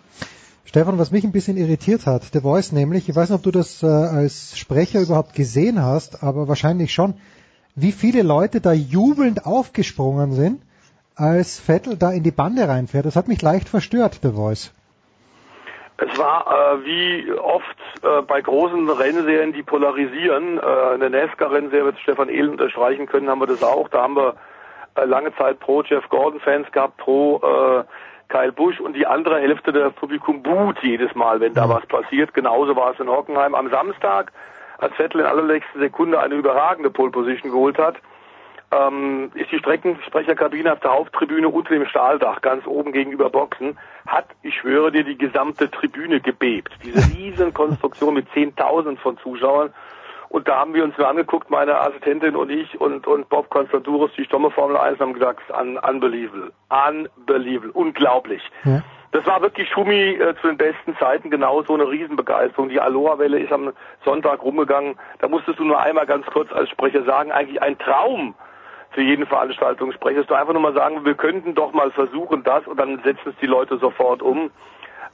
Stefan, 0.67 0.99
was 0.99 1.11
mich 1.11 1.23
ein 1.23 1.31
bisschen 1.31 1.55
irritiert 1.55 2.05
hat, 2.05 2.23
The 2.33 2.41
Voice 2.41 2.73
nämlich, 2.73 3.07
ich 3.07 3.15
weiß 3.15 3.29
nicht, 3.29 3.37
ob 3.37 3.43
du 3.43 3.51
das 3.51 3.81
äh, 3.83 3.87
als 3.87 4.59
Sprecher 4.59 4.99
überhaupt 4.99 5.33
gesehen 5.33 5.81
hast, 5.81 6.21
aber 6.21 6.49
wahrscheinlich 6.49 6.93
schon, 6.93 7.13
wie 7.75 7.93
viele 7.93 8.21
Leute 8.21 8.59
da 8.59 8.73
jubelnd 8.73 9.45
aufgesprungen 9.45 10.33
sind, 10.33 10.61
als 11.15 11.57
Vettel 11.57 11.95
da 11.95 12.11
in 12.11 12.23
die 12.23 12.31
Bande 12.31 12.67
reinfährt. 12.67 13.05
Das 13.05 13.15
hat 13.15 13.29
mich 13.29 13.41
leicht 13.41 13.69
verstört, 13.69 14.19
The 14.21 14.33
Voice. 14.33 14.73
Es 15.99 16.19
war 16.19 16.45
äh, 16.47 16.85
wie 16.85 17.31
oft 17.31 17.77
äh, 18.03 18.21
bei 18.23 18.41
großen 18.41 18.89
Rennserien, 18.89 19.53
die 19.53 19.63
polarisieren. 19.63 20.59
Äh, 20.59 20.95
in 20.95 20.99
der 20.99 21.09
NASCAR-Rennserie 21.09 21.85
wird 21.85 21.99
Stefan 21.99 22.27
Ehlen 22.27 22.51
unterstreichen 22.51 23.05
können, 23.05 23.29
haben 23.29 23.39
wir 23.39 23.47
das 23.47 23.63
auch. 23.63 23.87
Da 23.87 24.01
haben 24.01 24.17
wir 24.17 24.35
äh, 24.95 25.05
lange 25.05 25.33
Zeit 25.37 25.61
pro 25.61 25.81
Jeff 25.83 26.09
Gordon-Fans 26.09 26.69
gehabt, 26.73 26.97
pro 26.97 27.37
äh, 27.37 27.83
Kyle 28.29 28.51
Busch 28.51 28.79
und 28.79 28.93
die 28.93 29.07
andere 29.07 29.39
Hälfte 29.39 29.71
des 29.71 29.93
Publikum 29.93 30.43
buht 30.43 30.77
jedes 30.81 31.13
Mal, 31.15 31.39
wenn 31.39 31.53
da 31.53 31.67
mhm. 31.67 31.71
was 31.71 31.85
passiert. 31.85 32.33
Genauso 32.33 32.75
war 32.75 32.91
es 32.91 32.99
in 32.99 33.07
Hockenheim 33.07 33.55
am 33.55 33.69
Samstag, 33.69 34.31
als 34.77 34.93
Vettel 34.95 35.21
in 35.21 35.27
allerletzter 35.27 35.79
Sekunde 35.79 36.19
eine 36.19 36.35
überragende 36.35 36.89
Pole 36.89 37.11
Position 37.11 37.51
geholt 37.51 37.77
hat. 37.77 37.95
Ähm, 38.69 39.31
ist 39.33 39.49
die 39.49 39.59
Streckensprecherkabine 39.59 40.73
auf 40.73 40.81
der 40.81 40.91
Haupttribüne 40.91 41.47
unter 41.47 41.73
dem 41.73 41.85
Stahldach 41.85 42.41
ganz 42.41 42.67
oben 42.67 42.91
gegenüber 42.91 43.29
Boxen, 43.29 43.77
hat, 44.05 44.25
ich 44.41 44.55
schwöre 44.55 44.91
dir, 44.91 45.05
die 45.05 45.17
gesamte 45.17 45.71
Tribüne 45.71 46.19
gebebt. 46.19 46.73
Diese 46.83 46.99
riesen 47.17 47.53
Konstruktion 47.53 48.13
mit 48.13 48.27
Zehntausend 48.33 48.99
von 48.99 49.17
Zuschauern. 49.19 49.73
Und 50.29 50.47
da 50.47 50.59
haben 50.59 50.73
wir 50.73 50.83
uns 50.83 50.99
angeguckt, 50.99 51.49
meine 51.49 51.79
Assistentin 51.79 52.35
und 52.35 52.49
ich 52.49 52.79
und, 52.79 53.07
und 53.07 53.29
Bob 53.29 53.49
Konstanturos, 53.49 54.11
die 54.17 54.25
Stomme 54.25 54.51
Formel 54.51 54.77
1, 54.77 54.99
haben 54.99 55.13
gesagt, 55.13 55.41
un, 55.49 55.77
unbelievable, 55.77 56.51
unbelievable, 56.69 57.71
unglaublich. 57.73 58.41
Ja. 58.63 58.81
Das 59.11 59.25
war 59.25 59.41
wirklich 59.41 59.69
Schumi 59.69 60.15
äh, 60.15 60.35
zu 60.41 60.47
den 60.47 60.57
besten 60.57 60.95
Zeiten, 60.97 61.29
genau 61.29 61.63
so 61.63 61.73
eine 61.73 61.89
Riesenbegeisterung. 61.89 62.69
Die 62.69 62.79
Aloha-Welle 62.79 63.39
ist 63.39 63.53
am 63.53 63.71
Sonntag 64.03 64.43
rumgegangen. 64.43 64.95
Da 65.19 65.29
musstest 65.29 65.59
du 65.59 65.63
nur 65.63 65.79
einmal 65.79 66.05
ganz 66.05 66.25
kurz 66.27 66.51
als 66.51 66.69
Sprecher 66.69 67.03
sagen, 67.03 67.31
eigentlich 67.31 67.61
ein 67.61 67.77
Traum 67.77 68.35
für 68.91 69.01
jeden 69.01 69.25
Veranstaltungssprecher. 69.25 70.23
Du 70.23 70.33
einfach 70.33 70.53
nur 70.53 70.61
mal 70.61 70.73
sagen, 70.73 71.05
wir 71.05 71.15
könnten 71.15 71.55
doch 71.55 71.71
mal 71.71 71.91
versuchen 71.91 72.43
das 72.43 72.67
und 72.67 72.79
dann 72.79 73.01
setzen 73.03 73.29
es 73.29 73.35
die 73.41 73.47
Leute 73.47 73.77
sofort 73.77 74.21
um. 74.21 74.51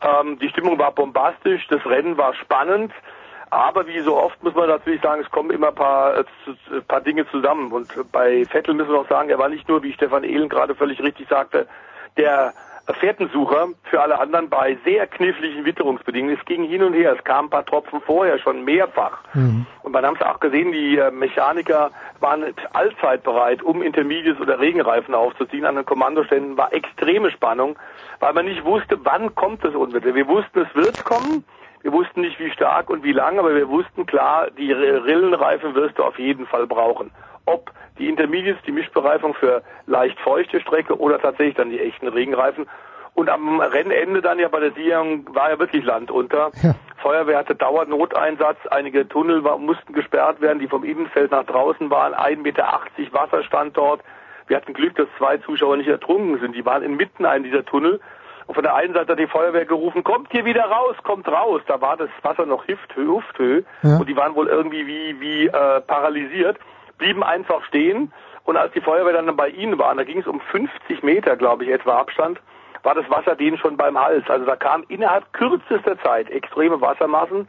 Ähm, 0.02 0.40
die 0.40 0.50
Stimmung 0.50 0.80
war 0.80 0.92
bombastisch, 0.92 1.68
das 1.68 1.86
Rennen 1.86 2.18
war 2.18 2.34
spannend. 2.34 2.92
Aber 3.54 3.86
wie 3.86 4.00
so 4.00 4.18
oft 4.18 4.42
muss 4.44 4.56
man 4.56 4.68
natürlich 4.68 5.02
sagen, 5.02 5.22
es 5.22 5.30
kommen 5.30 5.52
immer 5.52 5.68
ein 5.68 5.76
paar, 5.76 6.18
äh, 6.18 6.24
paar 6.88 7.02
Dinge 7.02 7.30
zusammen. 7.30 7.72
Und 7.72 7.88
bei 8.12 8.46
Vettel 8.46 8.74
müssen 8.74 8.92
wir 8.92 9.02
auch 9.02 9.08
sagen, 9.08 9.30
er 9.30 9.38
war 9.38 9.48
nicht 9.48 9.70
nur, 9.70 9.84
wie 9.84 9.94
Stefan 9.94 10.24
Ehlen 10.24 10.50
gerade 10.50 10.74
völlig 10.74 11.00
richtig 11.04 11.28
sagte, 11.30 11.68
der 12.18 12.54
Fährtensucher 13.00 13.68
für 13.84 14.02
alle 14.02 14.20
anderen 14.20 14.50
bei 14.50 14.76
sehr 14.84 15.06
kniffligen 15.06 15.66
Witterungsbedingungen. 15.66 16.36
Es 16.36 16.46
ging 16.46 16.64
hin 16.64 16.82
und 16.82 16.94
her, 16.94 17.14
es 17.16 17.24
kamen 17.24 17.48
ein 17.48 17.50
paar 17.52 17.66
Tropfen 17.66 18.02
vorher 18.02 18.40
schon 18.40 18.66
mehrfach. 18.66 19.20
Mhm. 19.36 19.68
Und 19.84 19.92
man 19.92 20.04
hat 20.04 20.16
es 20.16 20.22
auch 20.24 20.40
gesehen, 20.40 20.72
die 20.72 20.98
äh, 20.98 21.12
Mechaniker 21.12 21.92
waren 22.22 22.56
allzeit 22.74 23.22
bereit, 23.22 23.62
um 23.62 23.84
Intermediates 23.84 24.42
oder 24.42 24.60
Regenreifen 24.60 25.14
aufzuziehen. 25.14 25.66
An 25.66 25.76
den 25.76 25.86
Kommandoständen 25.86 26.58
war 26.58 26.74
extreme 26.74 27.30
Spannung, 27.30 27.78
weil 28.20 28.34
man 28.34 28.46
nicht 28.46 28.66
wusste, 28.66 28.98
wann 29.04 29.36
kommt 29.36 29.64
das 29.64 29.76
Unwetter. 29.76 30.16
Wir 30.16 30.28
wussten, 30.28 30.62
es 30.62 30.76
wird 30.76 31.06
kommen, 31.06 31.46
wir 31.84 31.92
wussten 31.92 32.22
nicht, 32.22 32.40
wie 32.40 32.50
stark 32.50 32.90
und 32.90 33.04
wie 33.04 33.12
lang, 33.12 33.38
aber 33.38 33.54
wir 33.54 33.70
wussten 33.70 34.06
klar, 34.06 34.50
die 34.58 34.72
Rillenreifen 34.72 35.76
wirst 35.76 36.00
du 36.00 36.04
auf 36.04 36.18
jeden 36.18 36.48
Fall 36.48 36.66
brauchen. 36.66 37.12
Ob 37.46 37.72
die 38.00 38.08
Intermediates, 38.08 38.64
die 38.66 38.72
Mischbereifung 38.72 39.34
für 39.34 39.62
leicht 39.86 40.18
feuchte 40.22 40.62
Strecke 40.62 40.98
oder 40.98 41.20
tatsächlich 41.20 41.56
dann 41.56 41.70
die 41.70 41.80
echten 41.80 42.08
Regenreifen. 42.08 42.68
Und 43.16 43.30
am 43.30 43.60
Rennende 43.60 44.22
dann 44.22 44.40
ja 44.40 44.48
bei 44.48 44.62
der 44.62 44.72
Siegung 44.72 45.28
war 45.36 45.52
ja 45.52 45.60
wirklich 45.60 45.84
Land 45.84 46.10
unter. 46.10 46.52
Ja. 46.64 46.76
Feuerwehr 47.02 47.40
hatte 47.40 47.54
Dauernoteinsatz, 47.54 48.60
einige 48.72 49.06
Tunnel 49.06 49.44
war, 49.44 49.58
mussten 49.58 49.92
gesperrt 49.92 50.40
werden, 50.40 50.60
die 50.60 50.70
vom 50.70 50.86
Innenfeld 50.86 51.32
nach 51.32 51.44
draußen 51.44 51.90
waren, 51.90 52.14
1,80 52.14 52.38
Meter 52.38 52.80
Wasserstand 53.12 53.76
dort. 53.76 54.00
Wir 54.48 54.56
hatten 54.56 54.74
Glück, 54.74 54.96
dass 54.96 55.10
zwei 55.18 55.36
Zuschauer 55.40 55.76
nicht 55.76 55.90
ertrunken 55.90 56.40
sind. 56.40 56.56
Die 56.56 56.66
waren 56.66 56.82
inmitten 56.82 57.26
einem 57.26 57.44
dieser 57.44 57.66
Tunnel 57.66 58.00
und 58.48 58.56
von 58.56 58.64
der 58.64 58.76
einen 58.76 58.94
Seite 58.94 59.14
hat 59.14 59.20
die 59.20 59.28
Feuerwehr 59.28 59.66
gerufen, 59.66 60.04
kommt 60.04 60.32
hier 60.32 60.46
wieder 60.46 60.66
raus, 60.66 60.96
kommt 61.04 61.28
raus. 61.28 61.62
Da 61.68 61.80
war 61.82 61.98
das 61.98 62.10
Wasser 62.22 62.46
noch 62.46 62.68
Hüfthöhe, 62.68 63.18
Hüfthöhe 63.18 63.64
ja. 63.84 63.98
und 63.98 64.08
die 64.08 64.16
waren 64.16 64.36
wohl 64.36 64.48
irgendwie 64.48 64.86
wie, 64.88 65.20
wie 65.20 65.48
äh, 65.48 65.82
paralysiert, 65.82 66.58
blieben 66.98 67.24
einfach 67.24 67.64
stehen. 67.66 68.12
Und 68.46 68.58
als 68.58 68.74
die 68.74 68.82
Feuerwehr 68.82 69.14
dann 69.14 69.36
bei 69.36 69.50
ihnen 69.50 69.78
war, 69.80 69.96
da 69.96 70.04
ging 70.04 70.20
es 70.20 70.28
um 70.28 70.42
50 70.42 71.04
Meter, 71.04 71.38
glaube 71.38 71.64
ich, 71.64 71.72
etwa 71.72 71.98
Abstand, 71.98 72.40
war 72.84 72.96
das 72.96 73.10
Wasser 73.10 73.36
denen 73.36 73.58
schon 73.58 73.78
beim 73.78 73.98
Hals. 73.98 74.30
Also 74.30 74.46
da 74.46 74.58
kam 74.58 74.84
innerhalb 74.90 75.32
kürzester 75.32 75.98
Zeit 76.02 76.30
extreme 76.30 76.82
Wassermassen. 76.82 77.48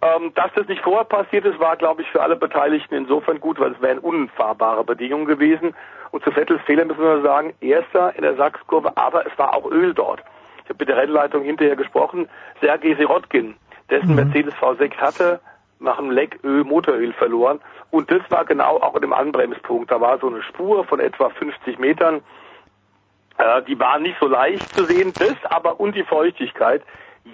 Ähm, 0.00 0.32
dass 0.34 0.50
das 0.54 0.66
nicht 0.66 0.82
vorher 0.82 1.04
passiert 1.04 1.44
ist, 1.44 1.60
war, 1.60 1.76
glaube 1.76 2.02
ich, 2.02 2.10
für 2.10 2.22
alle 2.22 2.34
Beteiligten 2.34 2.94
insofern 2.94 3.38
gut, 3.38 3.60
weil 3.60 3.72
es 3.72 3.80
wären 3.80 3.98
unfahrbare 3.98 4.82
Bedingungen 4.82 5.26
gewesen. 5.26 5.76
Und 6.12 6.22
zu 6.22 6.30
Vettels 6.30 6.62
Fehler 6.62 6.84
müssen 6.84 7.00
wir 7.00 7.22
sagen, 7.22 7.54
erster 7.60 8.14
in 8.14 8.22
der 8.22 8.36
Sachskurve, 8.36 8.96
aber 8.96 9.26
es 9.26 9.36
war 9.38 9.54
auch 9.54 9.68
Öl 9.70 9.92
dort. 9.92 10.20
Ich 10.62 10.68
habe 10.68 10.76
mit 10.78 10.88
der 10.88 10.96
Rennleitung 10.96 11.42
hinterher 11.42 11.74
gesprochen. 11.74 12.28
Sergei 12.60 12.94
Sirotkin, 12.94 13.56
dessen 13.90 14.10
mhm. 14.10 14.14
Mercedes 14.16 14.54
V6 14.54 14.96
hatte, 14.98 15.40
nach 15.80 15.98
einem 15.98 16.10
Leck 16.10 16.38
Öl, 16.44 16.62
Motoröl 16.62 17.12
verloren. 17.12 17.60
Und 17.90 18.10
das 18.10 18.22
war 18.30 18.44
genau 18.44 18.76
auch 18.76 18.94
in 18.94 19.02
dem 19.02 19.12
Anbremspunkt. 19.12 19.90
Da 19.90 20.00
war 20.00 20.18
so 20.18 20.28
eine 20.28 20.42
Spur 20.44 20.84
von 20.84 21.00
etwa 21.00 21.30
50 21.30 21.78
Metern. 21.80 22.22
Äh, 23.38 23.62
die 23.62 23.78
war 23.80 23.98
nicht 23.98 24.16
so 24.20 24.28
leicht 24.28 24.72
zu 24.74 24.84
sehen. 24.84 25.12
Das 25.18 25.34
aber 25.50 25.80
und 25.80 25.96
die 25.96 26.04
Feuchtigkeit. 26.04 26.82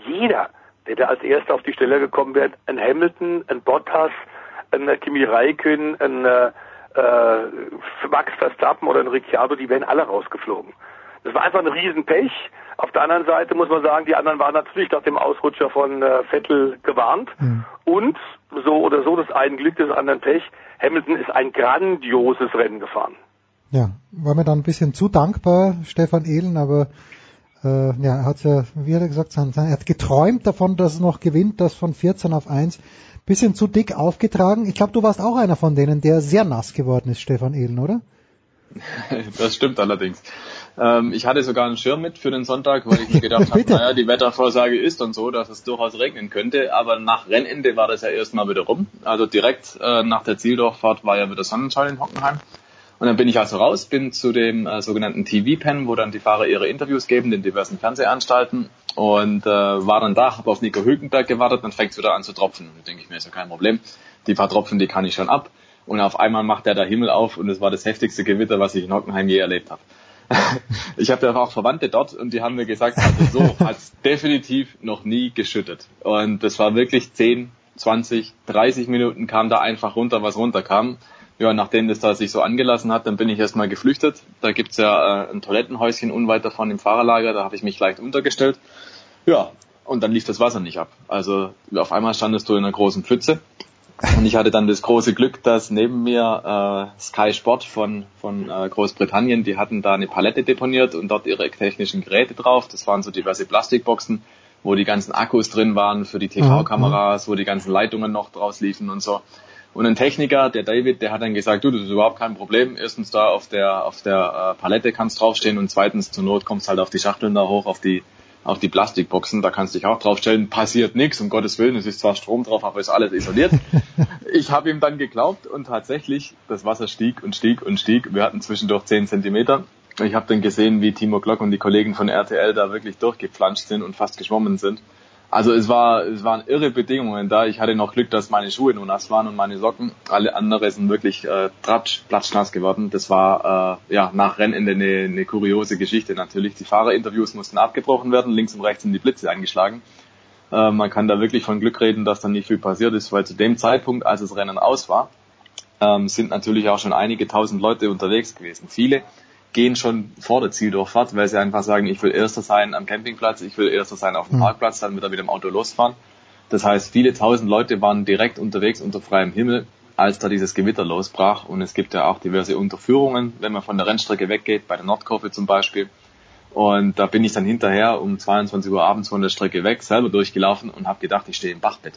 Jeder 0.06 0.48
der 0.88 0.96
da 0.96 1.04
als 1.06 1.22
erster 1.22 1.54
auf 1.54 1.62
die 1.62 1.72
Stelle 1.72 2.00
gekommen 2.00 2.34
wäre, 2.34 2.52
ein 2.66 2.80
Hamilton, 2.80 3.44
ein 3.48 3.60
Bottas, 3.60 4.10
ein 4.70 4.88
Kimi 5.00 5.22
Räikkönen, 5.22 6.00
ein 6.00 6.24
äh, 6.24 6.50
äh, 6.94 8.08
Max 8.08 8.32
Verstappen 8.38 8.88
oder 8.88 9.00
ein 9.00 9.08
Ricciardo, 9.08 9.56
die 9.56 9.68
wären 9.68 9.84
alle 9.84 10.02
rausgeflogen. 10.02 10.72
Das 11.24 11.34
war 11.34 11.42
einfach 11.42 11.60
ein 11.60 11.66
Riesenpech. 11.66 12.32
Auf 12.76 12.92
der 12.92 13.02
anderen 13.02 13.26
Seite 13.26 13.54
muss 13.54 13.68
man 13.68 13.82
sagen, 13.82 14.06
die 14.06 14.14
anderen 14.14 14.38
waren 14.38 14.54
natürlich 14.54 14.90
nach 14.92 15.02
dem 15.02 15.18
Ausrutscher 15.18 15.68
von 15.68 16.02
äh, 16.02 16.22
Vettel 16.30 16.78
gewarnt. 16.82 17.28
Mhm. 17.40 17.64
Und 17.84 18.16
so 18.64 18.76
oder 18.76 19.02
so, 19.02 19.16
das 19.16 19.30
einen 19.32 19.56
Glück, 19.56 19.76
das 19.76 19.90
anderen 19.90 20.20
Pech. 20.20 20.42
Hamilton 20.80 21.16
ist 21.16 21.30
ein 21.30 21.52
grandioses 21.52 22.54
Rennen 22.54 22.80
gefahren. 22.80 23.16
Ja, 23.70 23.90
war 24.12 24.34
mir 24.34 24.44
dann 24.44 24.60
ein 24.60 24.62
bisschen 24.62 24.94
zu 24.94 25.08
dankbar, 25.08 25.74
Stefan 25.84 26.24
Ehlen, 26.24 26.56
aber 26.56 26.86
äh, 27.64 27.92
ja, 28.00 28.16
er 28.18 28.24
hat 28.24 28.42
ja, 28.44 28.62
wie 28.74 28.94
hat 28.94 29.02
er 29.02 29.08
gesagt, 29.08 29.36
er 29.36 29.70
hat 29.70 29.84
geträumt 29.84 30.46
davon, 30.46 30.76
dass 30.76 30.98
er 30.98 31.02
noch 31.02 31.20
gewinnt, 31.20 31.60
das 31.60 31.74
von 31.74 31.92
14 31.92 32.32
auf 32.32 32.48
1. 32.48 32.80
Bisschen 33.28 33.54
zu 33.54 33.66
dick 33.66 33.94
aufgetragen. 33.94 34.66
Ich 34.66 34.74
glaube, 34.74 34.92
du 34.92 35.02
warst 35.02 35.20
auch 35.20 35.36
einer 35.36 35.54
von 35.54 35.74
denen, 35.74 36.00
der 36.00 36.22
sehr 36.22 36.44
nass 36.44 36.72
geworden 36.72 37.10
ist, 37.10 37.20
Stefan 37.20 37.52
Ehlen, 37.52 37.78
oder? 37.78 38.00
Das 39.38 39.54
stimmt 39.54 39.78
allerdings. 39.78 40.22
Ähm, 40.78 41.12
ich 41.12 41.26
hatte 41.26 41.42
sogar 41.42 41.66
einen 41.66 41.76
Schirm 41.76 42.00
mit 42.00 42.16
für 42.16 42.30
den 42.30 42.44
Sonntag, 42.44 42.86
weil 42.86 43.02
ich 43.02 43.10
mir 43.12 43.20
gedacht 43.20 43.50
habe, 43.50 43.64
naja, 43.68 43.92
die 43.92 44.08
Wettervorsage 44.08 44.80
ist 44.80 45.02
und 45.02 45.14
so, 45.14 45.30
dass 45.30 45.50
es 45.50 45.62
durchaus 45.62 45.98
regnen 45.98 46.30
könnte. 46.30 46.72
Aber 46.72 46.98
nach 46.98 47.28
Rennende 47.28 47.76
war 47.76 47.86
das 47.86 48.00
ja 48.00 48.08
erstmal 48.08 48.48
wieder 48.48 48.62
rum. 48.62 48.86
Also 49.04 49.26
direkt 49.26 49.78
äh, 49.78 50.02
nach 50.04 50.22
der 50.22 50.38
Zieldorffahrt 50.38 51.04
war 51.04 51.18
ja 51.18 51.30
wieder 51.30 51.44
Sonnenschein 51.44 51.90
in 51.90 52.00
Hockenheim. 52.00 52.38
Und 52.98 53.08
dann 53.08 53.16
bin 53.16 53.28
ich 53.28 53.38
also 53.38 53.58
raus, 53.58 53.84
bin 53.84 54.10
zu 54.12 54.32
dem 54.32 54.66
äh, 54.66 54.80
sogenannten 54.80 55.26
TV-Pen, 55.26 55.86
wo 55.86 55.94
dann 55.96 56.12
die 56.12 56.18
Fahrer 56.18 56.46
ihre 56.46 56.66
Interviews 56.66 57.06
geben, 57.06 57.30
den 57.30 57.42
diversen 57.42 57.78
Fernsehanstalten 57.78 58.70
und 58.94 59.46
äh, 59.46 59.48
war 59.48 60.00
dann 60.00 60.14
da, 60.14 60.38
habe 60.38 60.50
auf 60.50 60.62
Nico 60.62 60.82
Hülkenberg 60.82 61.26
gewartet, 61.26 61.62
dann 61.62 61.72
fängt 61.72 61.92
es 61.92 61.98
wieder 61.98 62.14
an 62.14 62.22
zu 62.22 62.32
tropfen. 62.32 62.70
Da 62.76 62.84
denke 62.86 63.02
ich 63.02 63.10
mir, 63.10 63.16
ist 63.16 63.26
ja 63.26 63.30
kein 63.30 63.48
Problem. 63.48 63.80
Die 64.26 64.34
paar 64.34 64.48
Tropfen, 64.48 64.78
die 64.78 64.86
kann 64.86 65.04
ich 65.04 65.14
schon 65.14 65.28
ab. 65.28 65.50
Und 65.86 66.00
auf 66.00 66.20
einmal 66.20 66.42
macht 66.42 66.66
der 66.66 66.74
da 66.74 66.84
Himmel 66.84 67.08
auf 67.08 67.36
und 67.38 67.48
es 67.48 67.60
war 67.60 67.70
das 67.70 67.84
heftigste 67.84 68.24
Gewitter, 68.24 68.60
was 68.60 68.74
ich 68.74 68.84
in 68.84 68.92
Hockenheim 68.92 69.28
je 69.28 69.38
erlebt 69.38 69.70
habe. 69.70 69.80
ich 70.96 71.10
habe 71.10 71.26
ja 71.26 71.34
auch 71.34 71.52
Verwandte 71.52 71.88
dort 71.88 72.12
und 72.12 72.34
die 72.34 72.42
haben 72.42 72.56
mir 72.56 72.66
gesagt, 72.66 72.98
also 72.98 73.56
so 73.56 73.64
hat's 73.64 73.92
definitiv 74.04 74.76
noch 74.82 75.04
nie 75.04 75.30
geschüttet. 75.30 75.86
Und 76.00 76.42
das 76.42 76.58
war 76.58 76.74
wirklich 76.74 77.14
10, 77.14 77.50
20, 77.76 78.34
30 78.46 78.88
Minuten 78.88 79.26
kam 79.26 79.48
da 79.48 79.60
einfach 79.60 79.96
runter, 79.96 80.22
was 80.22 80.36
runterkam. 80.36 80.98
Ja, 81.38 81.52
nachdem 81.52 81.86
das 81.86 82.00
da 82.00 82.14
sich 82.14 82.32
so 82.32 82.42
angelassen 82.42 82.92
hat, 82.92 83.06
dann 83.06 83.16
bin 83.16 83.28
ich 83.28 83.38
erstmal 83.38 83.68
geflüchtet. 83.68 84.22
Da 84.40 84.52
gibt's 84.52 84.76
ja 84.76 85.24
äh, 85.24 85.30
ein 85.30 85.40
Toilettenhäuschen 85.40 86.10
unweit 86.10 86.44
davon 86.44 86.70
im 86.70 86.78
Fahrerlager, 86.78 87.32
da 87.32 87.44
habe 87.44 87.54
ich 87.54 87.62
mich 87.62 87.78
leicht 87.78 88.00
untergestellt. 88.00 88.58
Ja, 89.24 89.52
und 89.84 90.02
dann 90.02 90.12
lief 90.12 90.24
das 90.24 90.40
Wasser 90.40 90.60
nicht 90.60 90.78
ab. 90.78 90.88
Also 91.06 91.54
auf 91.74 91.92
einmal 91.92 92.14
standest 92.14 92.48
du 92.48 92.56
in 92.56 92.64
einer 92.64 92.72
großen 92.72 93.04
Pfütze 93.04 93.40
und 94.16 94.26
ich 94.26 94.36
hatte 94.36 94.52
dann 94.52 94.68
das 94.68 94.80
große 94.82 95.12
Glück, 95.12 95.42
dass 95.42 95.70
neben 95.70 96.04
mir 96.04 96.92
äh, 96.96 97.00
Sky 97.00 97.32
Sport 97.32 97.64
von, 97.64 98.06
von 98.20 98.48
äh, 98.48 98.68
Großbritannien, 98.68 99.42
die 99.42 99.56
hatten 99.56 99.82
da 99.82 99.94
eine 99.94 100.06
Palette 100.06 100.44
deponiert 100.44 100.94
und 100.94 101.08
dort 101.08 101.26
ihre 101.26 101.50
technischen 101.50 102.02
Geräte 102.02 102.34
drauf. 102.34 102.68
Das 102.68 102.86
waren 102.86 103.02
so 103.02 103.10
diverse 103.10 103.44
Plastikboxen, 103.44 104.22
wo 104.62 104.76
die 104.76 104.84
ganzen 104.84 105.10
Akkus 105.10 105.50
drin 105.50 105.74
waren 105.74 106.04
für 106.04 106.20
die 106.20 106.28
TV-Kameras, 106.28 107.28
wo 107.28 107.34
die 107.34 107.44
ganzen 107.44 107.72
Leitungen 107.72 108.12
noch 108.12 108.30
draus 108.30 108.60
liefen 108.60 108.88
und 108.88 109.02
so. 109.02 109.20
Und 109.78 109.86
ein 109.86 109.94
Techniker, 109.94 110.50
der 110.50 110.64
David, 110.64 111.02
der 111.02 111.12
hat 111.12 111.22
dann 111.22 111.34
gesagt, 111.34 111.62
du, 111.62 111.70
das 111.70 111.82
ist 111.82 111.90
überhaupt 111.90 112.18
kein 112.18 112.34
Problem. 112.34 112.76
Erstens 112.76 113.12
da 113.12 113.28
auf 113.28 113.46
der 113.46 113.84
auf 113.84 114.02
der 114.02 114.56
äh, 114.56 114.60
Palette 114.60 114.90
kannst 114.90 115.20
draufstehen 115.20 115.56
und 115.56 115.70
zweitens 115.70 116.10
zur 116.10 116.24
Not 116.24 116.44
kommst 116.44 116.68
halt 116.68 116.80
auf 116.80 116.90
die 116.90 116.98
Schachteln 116.98 117.32
da 117.32 117.46
hoch, 117.46 117.64
auf 117.64 117.80
die 117.80 118.02
auch 118.42 118.58
die 118.58 118.68
Plastikboxen, 118.68 119.40
da 119.40 119.50
kannst 119.50 119.76
du 119.76 119.78
dich 119.78 119.86
auch 119.86 120.00
draufstellen, 120.00 120.48
passiert 120.48 120.96
nichts, 120.96 121.20
um 121.20 121.28
Gottes 121.28 121.60
Willen, 121.60 121.76
es 121.76 121.86
ist 121.86 122.00
zwar 122.00 122.16
Strom 122.16 122.42
drauf, 122.42 122.64
aber 122.64 122.80
ist 122.80 122.88
alles 122.88 123.12
isoliert. 123.12 123.52
ich 124.32 124.50
habe 124.50 124.68
ihm 124.68 124.80
dann 124.80 124.98
geglaubt 124.98 125.46
und 125.46 125.68
tatsächlich, 125.68 126.34
das 126.48 126.64
Wasser 126.64 126.88
stieg 126.88 127.22
und 127.22 127.36
stieg 127.36 127.62
und 127.62 127.78
stieg. 127.78 128.12
Wir 128.12 128.24
hatten 128.24 128.40
zwischendurch 128.40 128.84
10 128.84 129.06
Zentimeter. 129.06 129.62
Ich 130.02 130.14
habe 130.14 130.26
dann 130.26 130.40
gesehen, 130.40 130.80
wie 130.80 130.90
Timo 130.90 131.20
Glock 131.20 131.40
und 131.40 131.52
die 131.52 131.58
Kollegen 131.58 131.94
von 131.94 132.08
RTL 132.08 132.52
da 132.52 132.72
wirklich 132.72 132.98
durchgepflanscht 132.98 133.68
sind 133.68 133.82
und 133.82 133.94
fast 133.94 134.18
geschwommen 134.18 134.58
sind. 134.58 134.82
Also 135.30 135.52
es 135.52 135.68
war, 135.68 136.06
es 136.06 136.24
waren 136.24 136.44
irre 136.46 136.70
Bedingungen 136.70 137.28
da. 137.28 137.44
Ich 137.44 137.60
hatte 137.60 137.74
noch 137.74 137.92
Glück, 137.92 138.08
dass 138.10 138.30
meine 138.30 138.50
Schuhe 138.50 138.72
nur 138.72 138.86
nass 138.86 139.10
waren 139.10 139.26
und 139.26 139.36
meine 139.36 139.58
Socken. 139.58 139.92
Alle 140.08 140.34
andere 140.34 140.70
sind 140.70 140.88
wirklich 140.88 141.26
äh, 141.26 141.50
tratsch, 141.62 142.02
platschnass 142.08 142.50
geworden. 142.50 142.88
Das 142.88 143.10
war 143.10 143.80
äh, 143.90 143.94
ja 143.94 144.10
nach 144.14 144.38
Rennende 144.38 144.72
eine, 144.72 145.04
eine 145.04 145.24
kuriose 145.26 145.76
Geschichte 145.76 146.14
natürlich. 146.14 146.54
Die 146.54 146.64
Fahrerinterviews 146.64 147.34
mussten 147.34 147.58
abgebrochen 147.58 148.10
werden, 148.10 148.32
links 148.32 148.54
und 148.54 148.62
rechts 148.62 148.84
sind 148.84 148.94
die 148.94 148.98
Blitze 148.98 149.30
eingeschlagen. 149.30 149.82
Äh, 150.50 150.70
man 150.70 150.88
kann 150.88 151.08
da 151.08 151.20
wirklich 151.20 151.44
von 151.44 151.60
Glück 151.60 151.78
reden, 151.82 152.06
dass 152.06 152.20
da 152.20 152.28
nicht 152.28 152.46
viel 152.46 152.58
passiert 152.58 152.94
ist, 152.94 153.12
weil 153.12 153.26
zu 153.26 153.34
dem 153.34 153.58
Zeitpunkt, 153.58 154.06
als 154.06 154.22
das 154.22 154.34
Rennen 154.34 154.56
aus 154.56 154.88
war, 154.88 155.10
ähm, 155.82 156.08
sind 156.08 156.30
natürlich 156.30 156.70
auch 156.70 156.78
schon 156.78 156.94
einige 156.94 157.28
tausend 157.28 157.60
Leute 157.60 157.90
unterwegs 157.90 158.34
gewesen. 158.34 158.68
Viele 158.68 159.02
gehen 159.52 159.76
schon 159.76 160.10
vor 160.20 160.40
der 160.40 160.50
Zieldurchfahrt, 160.50 161.14
weil 161.16 161.28
sie 161.28 161.38
einfach 161.38 161.62
sagen, 161.62 161.86
ich 161.86 162.02
will 162.02 162.14
Erster 162.14 162.42
sein 162.42 162.74
am 162.74 162.86
Campingplatz, 162.86 163.40
ich 163.40 163.56
will 163.58 163.68
Erster 163.68 163.96
sein 163.96 164.16
auf 164.16 164.28
dem 164.28 164.38
mhm. 164.38 164.42
Parkplatz, 164.42 164.80
dann 164.80 164.96
wieder 164.96 165.08
mit 165.08 165.18
dem 165.18 165.28
Auto 165.28 165.48
losfahren. 165.48 165.94
Das 166.48 166.64
heißt, 166.64 166.92
viele 166.92 167.12
tausend 167.12 167.48
Leute 167.48 167.80
waren 167.80 168.04
direkt 168.04 168.38
unterwegs 168.38 168.80
unter 168.80 169.00
freiem 169.00 169.32
Himmel, 169.32 169.66
als 169.96 170.18
da 170.18 170.28
dieses 170.28 170.54
Gewitter 170.54 170.84
losbrach. 170.84 171.44
Und 171.44 171.60
es 171.60 171.74
gibt 171.74 171.92
ja 171.94 172.04
auch 172.04 172.20
diverse 172.20 172.56
Unterführungen, 172.56 173.34
wenn 173.40 173.52
man 173.52 173.62
von 173.62 173.76
der 173.76 173.86
Rennstrecke 173.86 174.28
weggeht, 174.28 174.66
bei 174.68 174.76
der 174.76 174.84
Nordkurve 174.84 175.30
zum 175.30 175.46
Beispiel. 175.46 175.90
Und 176.50 176.98
da 176.98 177.06
bin 177.06 177.24
ich 177.24 177.32
dann 177.32 177.44
hinterher 177.44 178.00
um 178.00 178.18
22 178.18 178.72
Uhr 178.72 178.82
abends 178.82 179.10
von 179.10 179.20
der 179.20 179.28
Strecke 179.28 179.64
weg, 179.64 179.82
selber 179.82 180.08
durchgelaufen 180.08 180.70
und 180.70 180.86
habe 180.86 181.00
gedacht, 181.00 181.28
ich 181.28 181.36
stehe 181.36 181.52
im 181.52 181.60
Bachbett. 181.60 181.94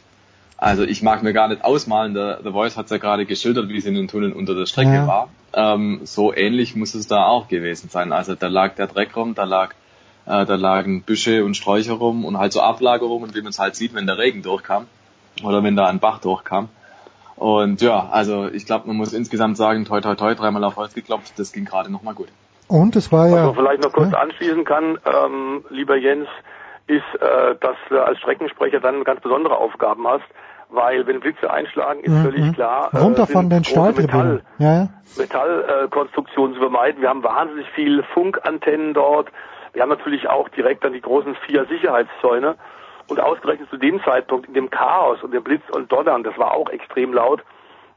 Also 0.58 0.84
ich 0.84 1.02
mag 1.02 1.22
mir 1.22 1.32
gar 1.32 1.48
nicht 1.48 1.64
ausmalen, 1.64 2.14
der 2.14 2.40
The 2.44 2.50
Voice 2.50 2.76
hat 2.76 2.84
es 2.84 2.90
ja 2.90 2.98
gerade 2.98 3.26
geschildert, 3.26 3.68
wie 3.68 3.78
es 3.78 3.86
in 3.86 3.94
den 3.94 4.08
Tunneln 4.08 4.32
unter 4.32 4.54
der 4.54 4.66
Strecke 4.66 4.94
ja. 4.94 5.06
war. 5.06 5.28
Ähm, 5.54 6.00
so 6.04 6.32
ähnlich 6.34 6.76
muss 6.76 6.94
es 6.94 7.06
da 7.06 7.26
auch 7.26 7.48
gewesen 7.48 7.88
sein. 7.88 8.12
Also 8.12 8.34
da 8.34 8.48
lag 8.48 8.74
der 8.74 8.86
Dreck 8.86 9.16
rum, 9.16 9.34
da 9.34 9.44
lag 9.44 9.74
äh, 10.26 10.46
da 10.46 10.54
lagen 10.54 11.02
Büsche 11.02 11.44
und 11.44 11.56
Sträucher 11.56 11.94
rum 11.94 12.24
und 12.24 12.38
halt 12.38 12.52
so 12.52 12.60
Ablagerungen, 12.60 13.34
wie 13.34 13.42
man 13.42 13.50
es 13.50 13.58
halt 13.58 13.74
sieht, 13.74 13.94
wenn 13.94 14.06
der 14.06 14.18
Regen 14.18 14.42
durchkam 14.42 14.86
oder 15.42 15.62
wenn 15.62 15.76
da 15.76 15.86
ein 15.86 15.98
Bach 15.98 16.20
durchkam. 16.20 16.68
Und 17.36 17.82
ja, 17.82 18.08
also 18.10 18.48
ich 18.48 18.66
glaube, 18.66 18.86
man 18.86 18.96
muss 18.96 19.12
insgesamt 19.12 19.56
sagen, 19.56 19.84
toi 19.84 20.00
toi 20.00 20.14
toi, 20.14 20.34
dreimal 20.34 20.62
auf 20.64 20.76
Holz 20.76 20.94
geklopft, 20.94 21.38
das 21.38 21.52
ging 21.52 21.64
gerade 21.64 21.90
nochmal 21.90 22.14
gut. 22.14 22.28
Und 22.68 22.94
es 22.94 23.10
war 23.10 23.28
ja. 23.28 23.48
Was 23.48 23.56
man 23.56 23.66
vielleicht 23.66 23.82
noch 23.82 23.92
kurz 23.92 24.12
ja. 24.12 24.18
anschließen 24.18 24.64
kann, 24.64 24.98
ähm, 25.04 25.64
lieber 25.68 25.96
Jens, 25.96 26.28
ist, 26.86 27.02
äh, 27.20 27.54
dass 27.60 27.76
du 27.88 28.02
als 28.02 28.18
Streckensprecher 28.18 28.80
dann 28.80 29.04
ganz 29.04 29.20
besondere 29.20 29.56
Aufgaben 29.56 30.06
hast 30.06 30.24
weil 30.72 31.06
wenn 31.06 31.20
Blitze 31.20 31.50
einschlagen, 31.50 32.00
ist 32.00 32.12
mhm. 32.12 32.22
völlig 32.22 32.52
klar, 32.54 32.90
äh, 32.92 32.98
runter 32.98 33.26
von 33.26 33.48
den. 33.48 33.62
Metall, 33.62 34.42
ja. 34.58 34.88
Metallkonstruktionen 35.16 36.52
äh, 36.52 36.54
zu 36.54 36.60
vermeiden. 36.60 37.02
Wir 37.02 37.10
haben 37.10 37.22
wahnsinnig 37.22 37.68
viel 37.70 38.02
Funkantennen 38.14 38.94
dort. 38.94 39.28
Wir 39.72 39.82
haben 39.82 39.90
natürlich 39.90 40.28
auch 40.28 40.48
direkt 40.50 40.84
dann 40.84 40.92
die 40.92 41.00
großen 41.00 41.34
vier 41.46 41.66
Sicherheitszäune. 41.66 42.56
Und 43.08 43.20
ausgerechnet 43.20 43.68
zu 43.68 43.76
dem 43.76 44.02
Zeitpunkt, 44.04 44.46
in 44.46 44.54
dem 44.54 44.70
Chaos 44.70 45.22
und 45.22 45.34
dem 45.34 45.42
Blitz 45.42 45.62
und 45.70 45.90
Donnern, 45.90 46.22
das 46.22 46.38
war 46.38 46.52
auch 46.52 46.70
extrem 46.70 47.12
laut, 47.12 47.42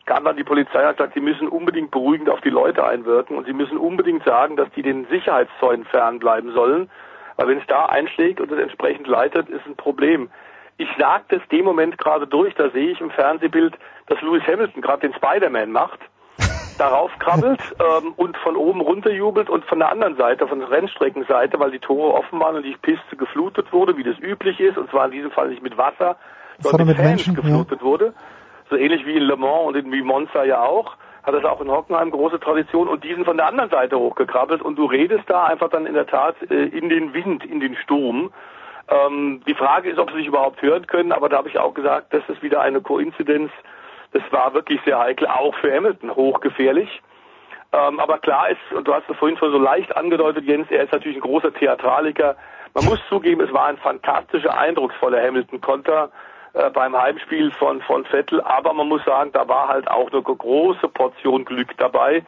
kam 0.05 0.25
dann 0.25 0.35
die 0.35 0.43
Polizei 0.43 0.87
und 0.87 0.97
sagt, 0.97 1.13
sie 1.13 1.19
müssen 1.19 1.47
unbedingt 1.47 1.91
beruhigend 1.91 2.29
auf 2.29 2.41
die 2.41 2.49
Leute 2.49 2.83
einwirken 2.85 3.37
und 3.37 3.45
sie 3.45 3.53
müssen 3.53 3.77
unbedingt 3.77 4.23
sagen, 4.25 4.57
dass 4.57 4.67
die 4.75 4.81
den 4.81 5.07
Sicherheitszäunen 5.07 5.85
fernbleiben 5.85 6.53
sollen, 6.53 6.89
weil 7.37 7.47
wenn 7.47 7.59
es 7.59 7.67
da 7.67 7.85
einschlägt 7.85 8.41
und 8.41 8.51
es 8.51 8.59
entsprechend 8.59 9.07
leitet, 9.07 9.47
ist 9.49 9.65
ein 9.65 9.75
Problem. 9.75 10.29
Ich 10.77 10.97
lag 10.97 11.21
das 11.29 11.41
dem 11.51 11.65
Moment 11.65 11.97
gerade 11.97 12.27
durch, 12.27 12.53
da 12.55 12.69
sehe 12.69 12.91
ich 12.91 13.01
im 13.01 13.09
Fernsehbild, 13.11 13.75
dass 14.07 14.21
Lewis 14.21 14.43
Hamilton 14.45 14.81
gerade 14.81 15.07
den 15.07 15.13
Spider-Man 15.13 15.71
macht, 15.71 15.99
darauf 16.77 17.11
krabbelt 17.19 17.61
ähm, 17.79 18.13
und 18.17 18.35
von 18.37 18.57
oben 18.57 18.81
runterjubelt 18.81 19.49
und 19.49 19.63
von 19.65 19.79
der 19.79 19.91
anderen 19.91 20.17
Seite, 20.17 20.47
von 20.47 20.59
der 20.59 20.69
Rennstreckenseite, 20.69 21.59
weil 21.59 21.71
die 21.71 21.79
Tore 21.79 22.13
offen 22.13 22.39
waren 22.39 22.57
und 22.57 22.63
die 22.63 22.75
Piste 22.81 23.15
geflutet 23.15 23.71
wurde, 23.71 23.95
wie 23.95 24.03
das 24.03 24.19
üblich 24.19 24.59
ist, 24.59 24.77
und 24.77 24.89
zwar 24.89 25.05
in 25.05 25.11
diesem 25.11 25.31
Fall 25.31 25.49
nicht 25.49 25.63
mit 25.63 25.77
Wasser, 25.77 26.17
sondern 26.59 26.87
mit, 26.87 26.97
mit 26.97 27.05
Fans 27.05 27.25
Menschen, 27.25 27.35
geflutet 27.35 27.79
ja. 27.79 27.85
wurde. 27.85 28.13
So 28.69 28.75
ähnlich 28.75 29.05
wie 29.05 29.15
in 29.15 29.23
Le 29.23 29.37
Mans 29.37 29.67
und 29.67 29.75
in 29.75 29.91
wie 29.91 30.01
Monza 30.01 30.43
ja 30.43 30.61
auch 30.61 30.97
hat 31.25 31.33
das 31.33 31.43
auch 31.43 31.59
in 31.59 31.71
Hockenheim 31.71 32.11
große 32.11 32.39
Tradition 32.39 32.87
und 32.87 33.03
die 33.03 33.13
sind 33.13 33.25
von 33.25 33.37
der 33.37 33.47
anderen 33.47 33.69
Seite 33.71 33.97
hochgekrabbelt 33.97 34.61
und 34.61 34.75
du 34.75 34.85
redest 34.85 35.23
da 35.27 35.45
einfach 35.45 35.69
dann 35.69 35.87
in 35.87 35.95
der 35.95 36.05
Tat 36.05 36.35
äh, 36.51 36.65
in 36.65 36.89
den 36.89 37.13
Wind, 37.13 37.43
in 37.43 37.59
den 37.59 37.75
Sturm 37.77 38.31
ähm, 38.89 39.41
die 39.47 39.55
Frage 39.55 39.89
ist, 39.89 39.99
ob 39.99 40.11
sie 40.11 40.17
sich 40.17 40.27
überhaupt 40.27 40.61
hören 40.61 40.85
können, 40.87 41.11
aber 41.11 41.29
da 41.29 41.37
habe 41.37 41.49
ich 41.49 41.57
auch 41.57 41.73
gesagt, 41.73 42.13
das 42.13 42.23
ist 42.27 42.43
wieder 42.43 42.61
eine 42.61 42.81
Koinzidenz. 42.81 43.51
Das 44.11 44.23
war 44.31 44.53
wirklich 44.53 44.79
sehr 44.85 44.99
heikel, 44.99 45.27
auch 45.27 45.55
für 45.55 45.73
Hamilton 45.73 46.15
hochgefährlich. 46.15 47.01
Ähm, 47.73 47.99
aber 47.99 48.19
klar 48.19 48.49
ist, 48.49 48.59
und 48.73 48.87
du 48.87 48.93
hast 48.93 49.09
es 49.09 49.17
vorhin 49.17 49.37
schon 49.37 49.51
so 49.51 49.57
leicht 49.57 49.95
angedeutet, 49.97 50.45
Jens, 50.45 50.69
er 50.69 50.83
ist 50.83 50.93
natürlich 50.93 51.17
ein 51.17 51.21
großer 51.21 51.53
Theatraliker. 51.53 52.37
Man 52.73 52.85
muss 52.85 52.99
zugeben, 53.09 53.41
es 53.41 53.51
war 53.51 53.65
ein 53.65 53.77
fantastischer, 53.77 54.57
eindrucksvoller 54.57 55.21
Hamilton-Konter 55.21 56.11
äh, 56.53 56.69
beim 56.69 56.95
Heimspiel 56.95 57.51
von, 57.51 57.81
von 57.81 58.05
Vettel, 58.05 58.39
aber 58.41 58.73
man 58.73 58.87
muss 58.87 59.03
sagen, 59.03 59.31
da 59.33 59.47
war 59.47 59.67
halt 59.67 59.89
auch 59.89 60.11
eine 60.11 60.21
große 60.21 60.87
Portion 60.89 61.43
Glück 61.43 61.75
dabei. 61.77 62.23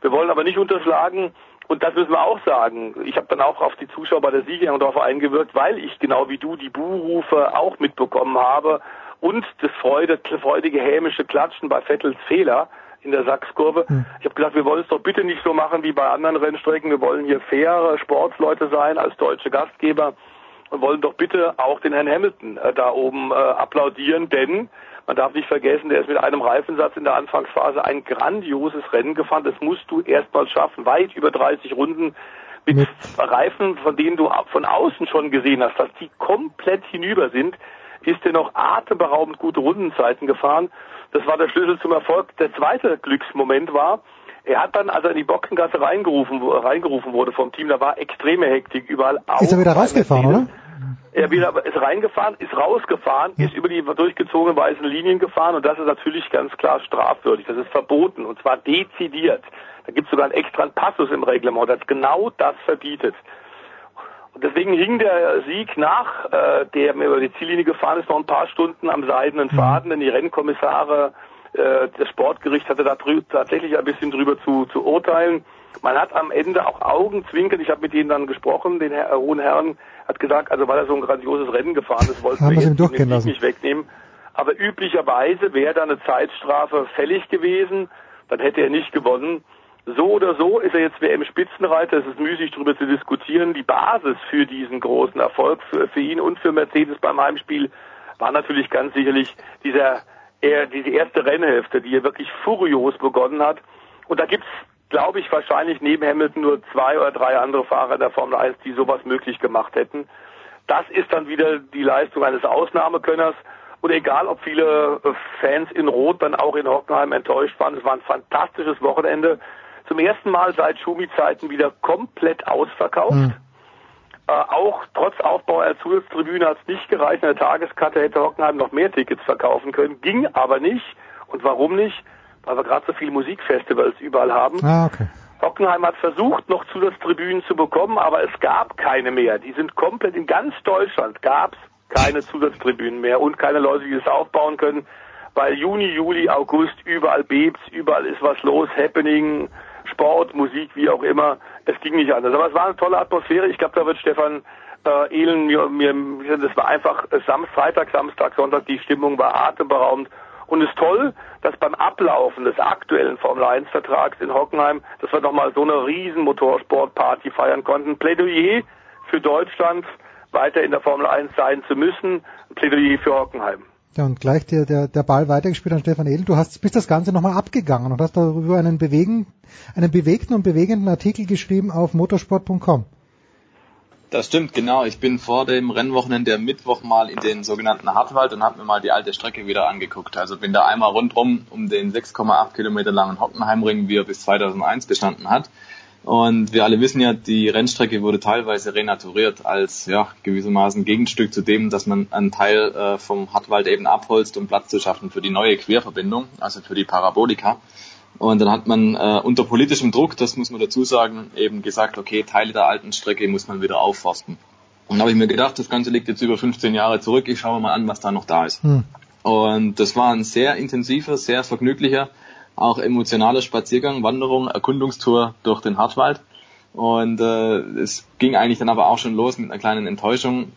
Wir 0.00 0.10
wollen 0.10 0.30
aber 0.30 0.44
nicht 0.44 0.58
unterschlagen, 0.58 1.32
Und 1.68 1.82
das 1.82 1.94
müssen 1.94 2.10
wir 2.10 2.22
auch 2.22 2.40
sagen. 2.44 2.94
Ich 3.04 3.16
habe 3.16 3.26
dann 3.28 3.42
auch 3.42 3.60
auf 3.60 3.76
die 3.76 3.88
Zuschauer 3.88 4.22
bei 4.22 4.30
der 4.30 4.42
Siegerehrung 4.42 4.82
eingewirkt, 4.96 5.54
weil 5.54 5.78
ich 5.78 5.98
genau 5.98 6.28
wie 6.28 6.38
du 6.38 6.56
die 6.56 6.70
Buhrufe 6.70 7.54
auch 7.56 7.78
mitbekommen 7.78 8.38
habe 8.38 8.80
und 9.20 9.44
das 9.60 9.70
Freude, 9.80 10.18
freudige 10.40 10.80
hämische 10.80 11.24
Klatschen 11.24 11.68
bei 11.68 11.80
Vettels 11.82 12.16
Fehler 12.26 12.68
in 13.02 13.12
der 13.12 13.24
Sachskurve. 13.24 13.84
Hm. 13.86 14.06
Ich 14.18 14.24
habe 14.24 14.34
gesagt, 14.34 14.54
wir 14.54 14.64
wollen 14.64 14.82
es 14.82 14.88
doch 14.88 15.00
bitte 15.00 15.24
nicht 15.24 15.42
so 15.44 15.52
machen 15.52 15.82
wie 15.82 15.92
bei 15.92 16.08
anderen 16.08 16.36
Rennstrecken. 16.36 16.90
Wir 16.90 17.00
wollen 17.00 17.26
hier 17.26 17.40
faire 17.40 17.98
Sportsleute 17.98 18.68
sein 18.68 18.98
als 18.98 19.16
deutsche 19.16 19.50
Gastgeber 19.50 20.14
und 20.70 20.80
wollen 20.80 21.00
doch 21.00 21.14
bitte 21.14 21.54
auch 21.58 21.80
den 21.80 21.92
Herrn 21.92 22.08
Hamilton 22.08 22.56
äh, 22.56 22.72
da 22.72 22.90
oben 22.90 23.30
äh, 23.30 23.34
applaudieren, 23.34 24.28
denn 24.28 24.68
man 25.08 25.16
darf 25.16 25.32
nicht 25.32 25.48
vergessen, 25.48 25.88
der 25.88 26.02
ist 26.02 26.08
mit 26.08 26.18
einem 26.18 26.42
Reifensatz 26.42 26.94
in 26.94 27.04
der 27.04 27.14
Anfangsphase 27.14 27.82
ein 27.82 28.04
grandioses 28.04 28.82
Rennen 28.92 29.14
gefahren. 29.14 29.42
Das 29.42 29.54
musst 29.60 29.90
du 29.90 30.02
erstmal 30.02 30.46
schaffen. 30.48 30.84
Weit 30.84 31.16
über 31.16 31.30
30 31.30 31.74
Runden 31.74 32.14
mit, 32.66 32.76
mit 32.76 32.88
Reifen, 33.16 33.78
von 33.78 33.96
denen 33.96 34.18
du 34.18 34.30
von 34.52 34.66
außen 34.66 35.06
schon 35.06 35.30
gesehen 35.30 35.62
hast, 35.62 35.78
dass 35.78 35.88
die 35.98 36.10
komplett 36.18 36.84
hinüber 36.90 37.30
sind, 37.30 37.56
ist 38.02 38.24
er 38.24 38.32
noch 38.32 38.54
atemberaubend 38.54 39.38
gute 39.38 39.60
Rundenzeiten 39.60 40.26
gefahren. 40.26 40.70
Das 41.12 41.26
war 41.26 41.38
der 41.38 41.48
Schlüssel 41.48 41.80
zum 41.80 41.92
Erfolg. 41.92 42.36
Der 42.36 42.52
zweite 42.54 42.98
Glücksmoment 42.98 43.72
war, 43.72 44.02
er 44.44 44.62
hat 44.62 44.76
dann, 44.76 44.90
als 44.90 45.04
er 45.04 45.12
in 45.12 45.16
die 45.16 45.24
Boxengasse 45.24 45.80
reingerufen, 45.80 46.42
reingerufen 46.42 47.14
wurde 47.14 47.32
vom 47.32 47.50
Team, 47.52 47.68
da 47.68 47.80
war 47.80 47.96
extreme 47.96 48.44
Hektik 48.44 48.90
überall. 48.90 49.20
Ist 49.40 49.52
er 49.52 49.58
wieder 49.58 49.72
rausgefahren, 49.72 50.26
oder? 50.26 50.46
Er 51.12 51.30
wieder 51.30 51.64
ist 51.64 51.80
reingefahren, 51.80 52.36
ist 52.38 52.56
rausgefahren, 52.56 53.32
ist 53.36 53.54
über 53.54 53.68
die 53.68 53.82
durchgezogenen 53.82 54.56
weißen 54.56 54.84
Linien 54.84 55.18
gefahren 55.18 55.54
und 55.54 55.64
das 55.64 55.78
ist 55.78 55.86
natürlich 55.86 56.28
ganz 56.30 56.56
klar 56.56 56.80
strafwürdig. 56.80 57.46
Das 57.46 57.56
ist 57.56 57.68
verboten 57.70 58.24
und 58.24 58.40
zwar 58.40 58.56
dezidiert. 58.56 59.42
Da 59.86 59.92
gibt 59.92 60.06
es 60.06 60.10
sogar 60.10 60.26
einen 60.26 60.34
extra 60.34 60.66
Passus 60.66 61.10
im 61.10 61.22
Reglement, 61.22 61.68
das 61.68 61.80
genau 61.86 62.30
das 62.36 62.54
verbietet. 62.64 63.14
Und 64.34 64.44
deswegen 64.44 64.72
hing 64.74 64.98
der 64.98 65.42
Sieg 65.42 65.76
nach, 65.76 66.26
äh, 66.30 66.66
der 66.74 66.94
mir 66.94 67.06
über 67.06 67.20
die 67.20 67.32
Ziellinie 67.34 67.64
gefahren 67.64 67.98
ist, 67.98 68.08
noch 68.08 68.18
ein 68.18 68.26
paar 68.26 68.46
Stunden 68.46 68.88
am 68.88 69.04
seidenen 69.06 69.50
Faden, 69.50 69.90
denn 69.90 70.00
die 70.00 70.08
Rennkommissare, 70.08 71.12
äh, 71.54 71.88
das 71.98 72.08
Sportgericht 72.10 72.68
hatte 72.68 72.84
da 72.84 72.96
tatsächlich 73.30 73.76
ein 73.76 73.84
bisschen 73.84 74.10
drüber 74.10 74.38
zu, 74.44 74.66
zu 74.66 74.84
urteilen. 74.84 75.44
Man 75.82 75.96
hat 75.96 76.14
am 76.14 76.30
Ende 76.30 76.66
auch 76.66 76.80
Augenzwinkern, 76.80 77.60
ich 77.60 77.70
habe 77.70 77.80
mit 77.82 77.94
ihnen 77.94 78.08
dann 78.08 78.26
gesprochen, 78.26 78.78
den 78.78 78.92
Herr, 78.92 79.16
hohen 79.16 79.38
Herren, 79.38 79.78
hat 80.06 80.18
gesagt, 80.20 80.50
also 80.50 80.66
weil 80.68 80.78
er 80.78 80.86
so 80.86 80.94
ein 80.94 81.00
grandioses 81.00 81.52
Rennen 81.52 81.74
gefahren 81.74 82.08
ist, 82.10 82.22
wollten 82.22 82.48
wir 82.50 82.62
jetzt 82.62 82.98
den 82.98 83.08
lassen. 83.08 83.28
nicht 83.28 83.42
wegnehmen. 83.42 83.84
Aber 84.34 84.58
üblicherweise 84.58 85.52
wäre 85.52 85.74
da 85.74 85.82
eine 85.82 86.00
Zeitstrafe 86.04 86.86
fällig 86.94 87.28
gewesen, 87.28 87.88
dann 88.28 88.40
hätte 88.40 88.60
er 88.60 88.70
nicht 88.70 88.92
gewonnen. 88.92 89.44
So 89.96 90.12
oder 90.12 90.34
so 90.34 90.60
ist 90.60 90.74
er 90.74 90.80
jetzt 90.80 91.00
WM-Spitzenreiter. 91.00 91.98
Es 91.98 92.06
ist 92.06 92.20
müßig 92.20 92.50
darüber 92.50 92.76
zu 92.76 92.86
diskutieren. 92.86 93.54
Die 93.54 93.62
Basis 93.62 94.16
für 94.30 94.44
diesen 94.44 94.80
großen 94.80 95.18
Erfolg 95.20 95.60
für, 95.70 95.88
für 95.88 96.00
ihn 96.00 96.20
und 96.20 96.38
für 96.38 96.52
Mercedes 96.52 96.98
beim 97.00 97.20
Heimspiel 97.20 97.70
war 98.18 98.32
natürlich 98.32 98.68
ganz 98.68 98.92
sicherlich 98.94 99.34
dieser, 99.64 100.02
er, 100.40 100.66
diese 100.66 100.90
erste 100.90 101.24
Rennhälfte, 101.24 101.80
die 101.80 101.96
er 101.96 102.02
wirklich 102.02 102.28
furios 102.44 102.96
begonnen 102.98 103.40
hat. 103.40 103.58
Und 104.08 104.20
da 104.20 104.26
gibt's 104.26 104.46
glaube 104.88 105.20
ich, 105.20 105.30
wahrscheinlich 105.30 105.80
neben 105.80 106.06
Hamilton 106.06 106.42
nur 106.42 106.62
zwei 106.72 106.98
oder 106.98 107.12
drei 107.12 107.38
andere 107.38 107.64
Fahrer 107.64 107.94
in 107.94 108.00
der 108.00 108.10
Formel 108.10 108.36
1, 108.36 108.56
die 108.64 108.72
sowas 108.72 109.04
möglich 109.04 109.38
gemacht 109.38 109.74
hätten. 109.74 110.08
Das 110.66 110.84
ist 110.90 111.12
dann 111.12 111.28
wieder 111.28 111.58
die 111.58 111.82
Leistung 111.82 112.24
eines 112.24 112.44
Ausnahmekönners. 112.44 113.34
Und 113.80 113.90
egal, 113.90 114.26
ob 114.26 114.40
viele 114.42 115.00
äh, 115.04 115.12
Fans 115.40 115.70
in 115.72 115.88
Rot 115.88 116.22
dann 116.22 116.34
auch 116.34 116.56
in 116.56 116.66
Hockenheim 116.66 117.12
enttäuscht 117.12 117.58
waren, 117.60 117.76
es 117.76 117.84
war 117.84 117.92
ein 117.92 118.00
fantastisches 118.00 118.80
Wochenende. 118.82 119.38
Zum 119.86 119.98
ersten 119.98 120.30
Mal 120.30 120.52
seit 120.54 120.78
Schumi-Zeiten 120.78 121.48
wieder 121.48 121.72
komplett 121.80 122.46
ausverkauft. 122.46 123.14
Mhm. 123.14 123.34
Äh, 124.26 124.32
auch 124.32 124.82
trotz 124.94 125.18
Aufbau 125.20 125.60
einer 125.60 125.78
Zusatztribüne 125.78 126.46
hat 126.46 126.58
es 126.60 126.68
nicht 126.68 126.88
gereicht. 126.88 127.22
In 127.22 127.28
der 127.28 127.36
Tageskarte 127.36 128.00
hätte 128.00 128.20
Hockenheim 128.20 128.56
noch 128.56 128.72
mehr 128.72 128.90
Tickets 128.90 129.22
verkaufen 129.22 129.72
können. 129.72 130.00
Ging 130.00 130.26
aber 130.34 130.58
nicht. 130.60 130.84
Und 131.28 131.44
warum 131.44 131.76
nicht? 131.76 132.04
Weil 132.48 132.56
wir 132.56 132.64
gerade 132.64 132.86
so 132.86 132.94
viele 132.94 133.10
Musikfestivals 133.10 133.94
überall 134.00 134.32
haben. 134.32 134.58
Ah, 134.64 134.86
okay. 134.86 135.06
Hockenheim 135.42 135.84
hat 135.86 135.96
versucht, 135.96 136.48
noch 136.48 136.64
Zusatztribünen 136.72 137.44
zu 137.44 137.54
bekommen, 137.54 137.98
aber 137.98 138.24
es 138.24 138.40
gab 138.40 138.76
keine 138.76 139.10
mehr. 139.10 139.38
Die 139.38 139.52
sind 139.52 139.76
komplett 139.76 140.16
in 140.16 140.26
ganz 140.26 140.54
Deutschland 140.64 141.20
gab 141.22 141.52
es 141.52 142.02
keine 142.02 142.20
Zusatztribünen 142.22 143.00
mehr 143.00 143.20
und 143.20 143.38
keine 143.38 143.58
Leute, 143.58 143.84
die 143.84 143.94
das 143.94 144.06
aufbauen 144.06 144.56
können, 144.56 144.86
weil 145.34 145.54
Juni, 145.54 145.86
Juli, 145.94 146.28
August 146.28 146.74
überall 146.84 147.22
bebt's, 147.22 147.60
überall 147.70 148.06
ist 148.06 148.20
was 148.22 148.42
los, 148.42 148.68
Happening, 148.76 149.48
Sport, 149.84 150.34
Musik, 150.34 150.70
wie 150.74 150.88
auch 150.88 151.02
immer. 151.02 151.36
Es 151.66 151.78
ging 151.80 151.96
nicht 151.96 152.12
anders. 152.12 152.34
Aber 152.34 152.48
es 152.48 152.54
war 152.54 152.66
eine 152.66 152.76
tolle 152.76 152.98
Atmosphäre. 152.98 153.46
Ich 153.46 153.58
glaube, 153.58 153.74
da 153.78 153.86
wird 153.86 153.98
Stefan 153.98 154.42
äh, 154.84 155.14
Ehlen 155.14 155.46
mir, 155.46 155.68
mir, 155.68 156.38
das 156.38 156.56
war 156.56 156.66
einfach 156.66 157.04
Samstag, 157.26 157.54
Freitag, 157.54 157.90
Samstag, 157.90 158.34
Sonntag, 158.36 158.66
die 158.66 158.78
Stimmung 158.80 159.18
war 159.18 159.34
atemberaubend 159.34 160.08
und 160.48 160.62
es 160.62 160.68
ist 160.70 160.78
toll, 160.78 161.12
dass 161.42 161.56
beim 161.58 161.74
Ablaufen 161.74 162.44
des 162.44 162.58
aktuellen 162.58 163.18
Formel 163.18 163.44
1 163.44 163.68
Vertrags 163.68 164.18
in 164.20 164.32
Hockenheim, 164.32 164.80
dass 165.00 165.12
wir 165.12 165.20
nochmal 165.20 165.52
so 165.54 165.62
eine 165.62 165.84
riesen 165.86 166.22
Motorsportparty 166.24 167.30
feiern 167.30 167.62
konnten. 167.62 167.98
Plädoyer 167.98 168.62
für 169.10 169.20
Deutschland, 169.20 169.84
weiter 170.32 170.62
in 170.62 170.70
der 170.70 170.80
Formel 170.80 171.06
1 171.06 171.30
sein 171.36 171.62
zu 171.68 171.76
müssen. 171.76 172.24
Plädoyer 172.54 172.98
für 172.98 173.14
Hockenheim. 173.14 173.62
Ja, 173.96 174.04
und 174.04 174.20
gleich 174.20 174.46
der, 174.46 174.64
der, 174.64 174.88
der 174.88 175.02
Ball 175.02 175.28
weitergespielt 175.28 175.74
an 175.74 175.80
Stefan 175.80 176.06
Edel. 176.06 176.24
Du 176.24 176.36
hast, 176.36 176.62
bist 176.62 176.76
das 176.76 176.88
Ganze 176.88 177.12
nochmal 177.12 177.36
abgegangen 177.36 177.92
und 177.92 178.00
hast 178.00 178.16
darüber 178.16 178.56
einen, 178.56 178.78
bewegen, 178.78 179.26
einen 179.74 179.90
bewegten 179.90 180.34
und 180.34 180.44
bewegenden 180.44 180.88
Artikel 180.88 181.26
geschrieben 181.26 181.70
auf 181.70 181.94
motorsport.com. 181.94 182.86
Das 184.10 184.24
stimmt, 184.24 184.54
genau. 184.54 184.84
Ich 184.86 185.00
bin 185.00 185.18
vor 185.18 185.44
dem 185.44 185.70
Rennwochenende 185.70 186.34
am 186.34 186.42
Mittwoch 186.42 186.82
mal 186.82 187.10
in 187.10 187.18
den 187.18 187.44
sogenannten 187.44 187.92
Hartwald 187.92 188.32
und 188.32 188.42
habe 188.42 188.58
mir 188.58 188.64
mal 188.64 188.80
die 188.80 188.90
alte 188.90 189.12
Strecke 189.12 189.46
wieder 189.46 189.68
angeguckt. 189.68 190.16
Also 190.16 190.38
bin 190.38 190.54
da 190.54 190.64
einmal 190.64 190.92
rundrum 190.92 191.46
um 191.50 191.68
den 191.68 191.92
6,8 191.92 192.54
Kilometer 192.54 192.90
langen 192.90 193.20
Hockenheimring, 193.20 193.88
wie 193.88 193.96
er 193.96 194.04
bis 194.04 194.22
2001 194.22 194.86
bestanden 194.86 195.28
hat. 195.28 195.50
Und 196.04 196.54
wir 196.54 196.64
alle 196.64 196.80
wissen 196.80 197.02
ja, 197.02 197.12
die 197.12 197.50
Rennstrecke 197.50 198.00
wurde 198.00 198.18
teilweise 198.18 198.74
renaturiert 198.74 199.44
als 199.44 199.84
ja 199.84 200.08
gewissermaßen 200.22 200.86
Gegenstück 200.86 201.34
zu 201.34 201.42
dem, 201.42 201.68
dass 201.68 201.86
man 201.86 202.06
einen 202.10 202.30
Teil 202.30 202.74
äh, 202.74 202.96
vom 202.96 203.34
Hartwald 203.34 203.66
eben 203.66 203.86
abholzt, 203.86 204.38
um 204.38 204.46
Platz 204.46 204.68
zu 204.68 204.80
schaffen 204.80 205.10
für 205.10 205.20
die 205.20 205.28
neue 205.28 205.58
Querverbindung, 205.58 206.28
also 206.40 206.62
für 206.62 206.74
die 206.74 206.84
Parabolika. 206.84 207.60
Und 208.18 208.40
dann 208.40 208.50
hat 208.50 208.66
man 208.66 208.96
äh, 208.96 209.20
unter 209.22 209.44
politischem 209.44 209.92
Druck, 209.92 210.16
das 210.16 210.36
muss 210.36 210.50
man 210.50 210.60
dazu 210.60 210.84
sagen, 210.84 211.30
eben 211.36 211.62
gesagt, 211.62 211.98
okay, 211.98 212.24
Teile 212.24 212.52
der 212.52 212.66
alten 212.66 212.92
Strecke 212.92 213.28
muss 213.28 213.46
man 213.46 213.62
wieder 213.62 213.80
aufforsten. 213.80 214.38
Und 214.88 214.96
dann 214.96 215.02
habe 215.02 215.10
ich 215.10 215.16
mir 215.16 215.28
gedacht, 215.28 215.58
das 215.58 215.68
Ganze 215.68 215.90
liegt 215.90 216.08
jetzt 216.08 216.22
über 216.22 216.36
15 216.36 216.74
Jahre 216.74 216.98
zurück, 217.00 217.28
ich 217.28 217.38
schaue 217.38 217.60
mal 217.60 217.72
an, 217.72 217.86
was 217.86 218.00
da 218.00 218.10
noch 218.10 218.24
da 218.24 218.44
ist. 218.44 218.62
Hm. 218.62 218.84
Und 219.22 219.78
das 219.78 219.94
war 219.94 220.12
ein 220.12 220.24
sehr 220.24 220.56
intensiver, 220.56 221.16
sehr 221.16 221.44
vergnüglicher, 221.44 222.08
auch 222.56 222.78
emotionaler 222.78 223.42
Spaziergang, 223.42 224.02
Wanderung, 224.02 224.48
Erkundungstour 224.48 225.34
durch 225.42 225.60
den 225.60 225.76
Hartwald. 225.78 226.20
Und 226.72 227.20
äh, 227.20 227.58
es 227.80 228.06
ging 228.18 228.34
eigentlich 228.34 228.58
dann 228.58 228.68
aber 228.68 228.88
auch 228.88 228.98
schon 228.98 229.14
los 229.14 229.38
mit 229.38 229.50
einer 229.50 229.60
kleinen 229.60 229.86
Enttäuschung 229.86 230.52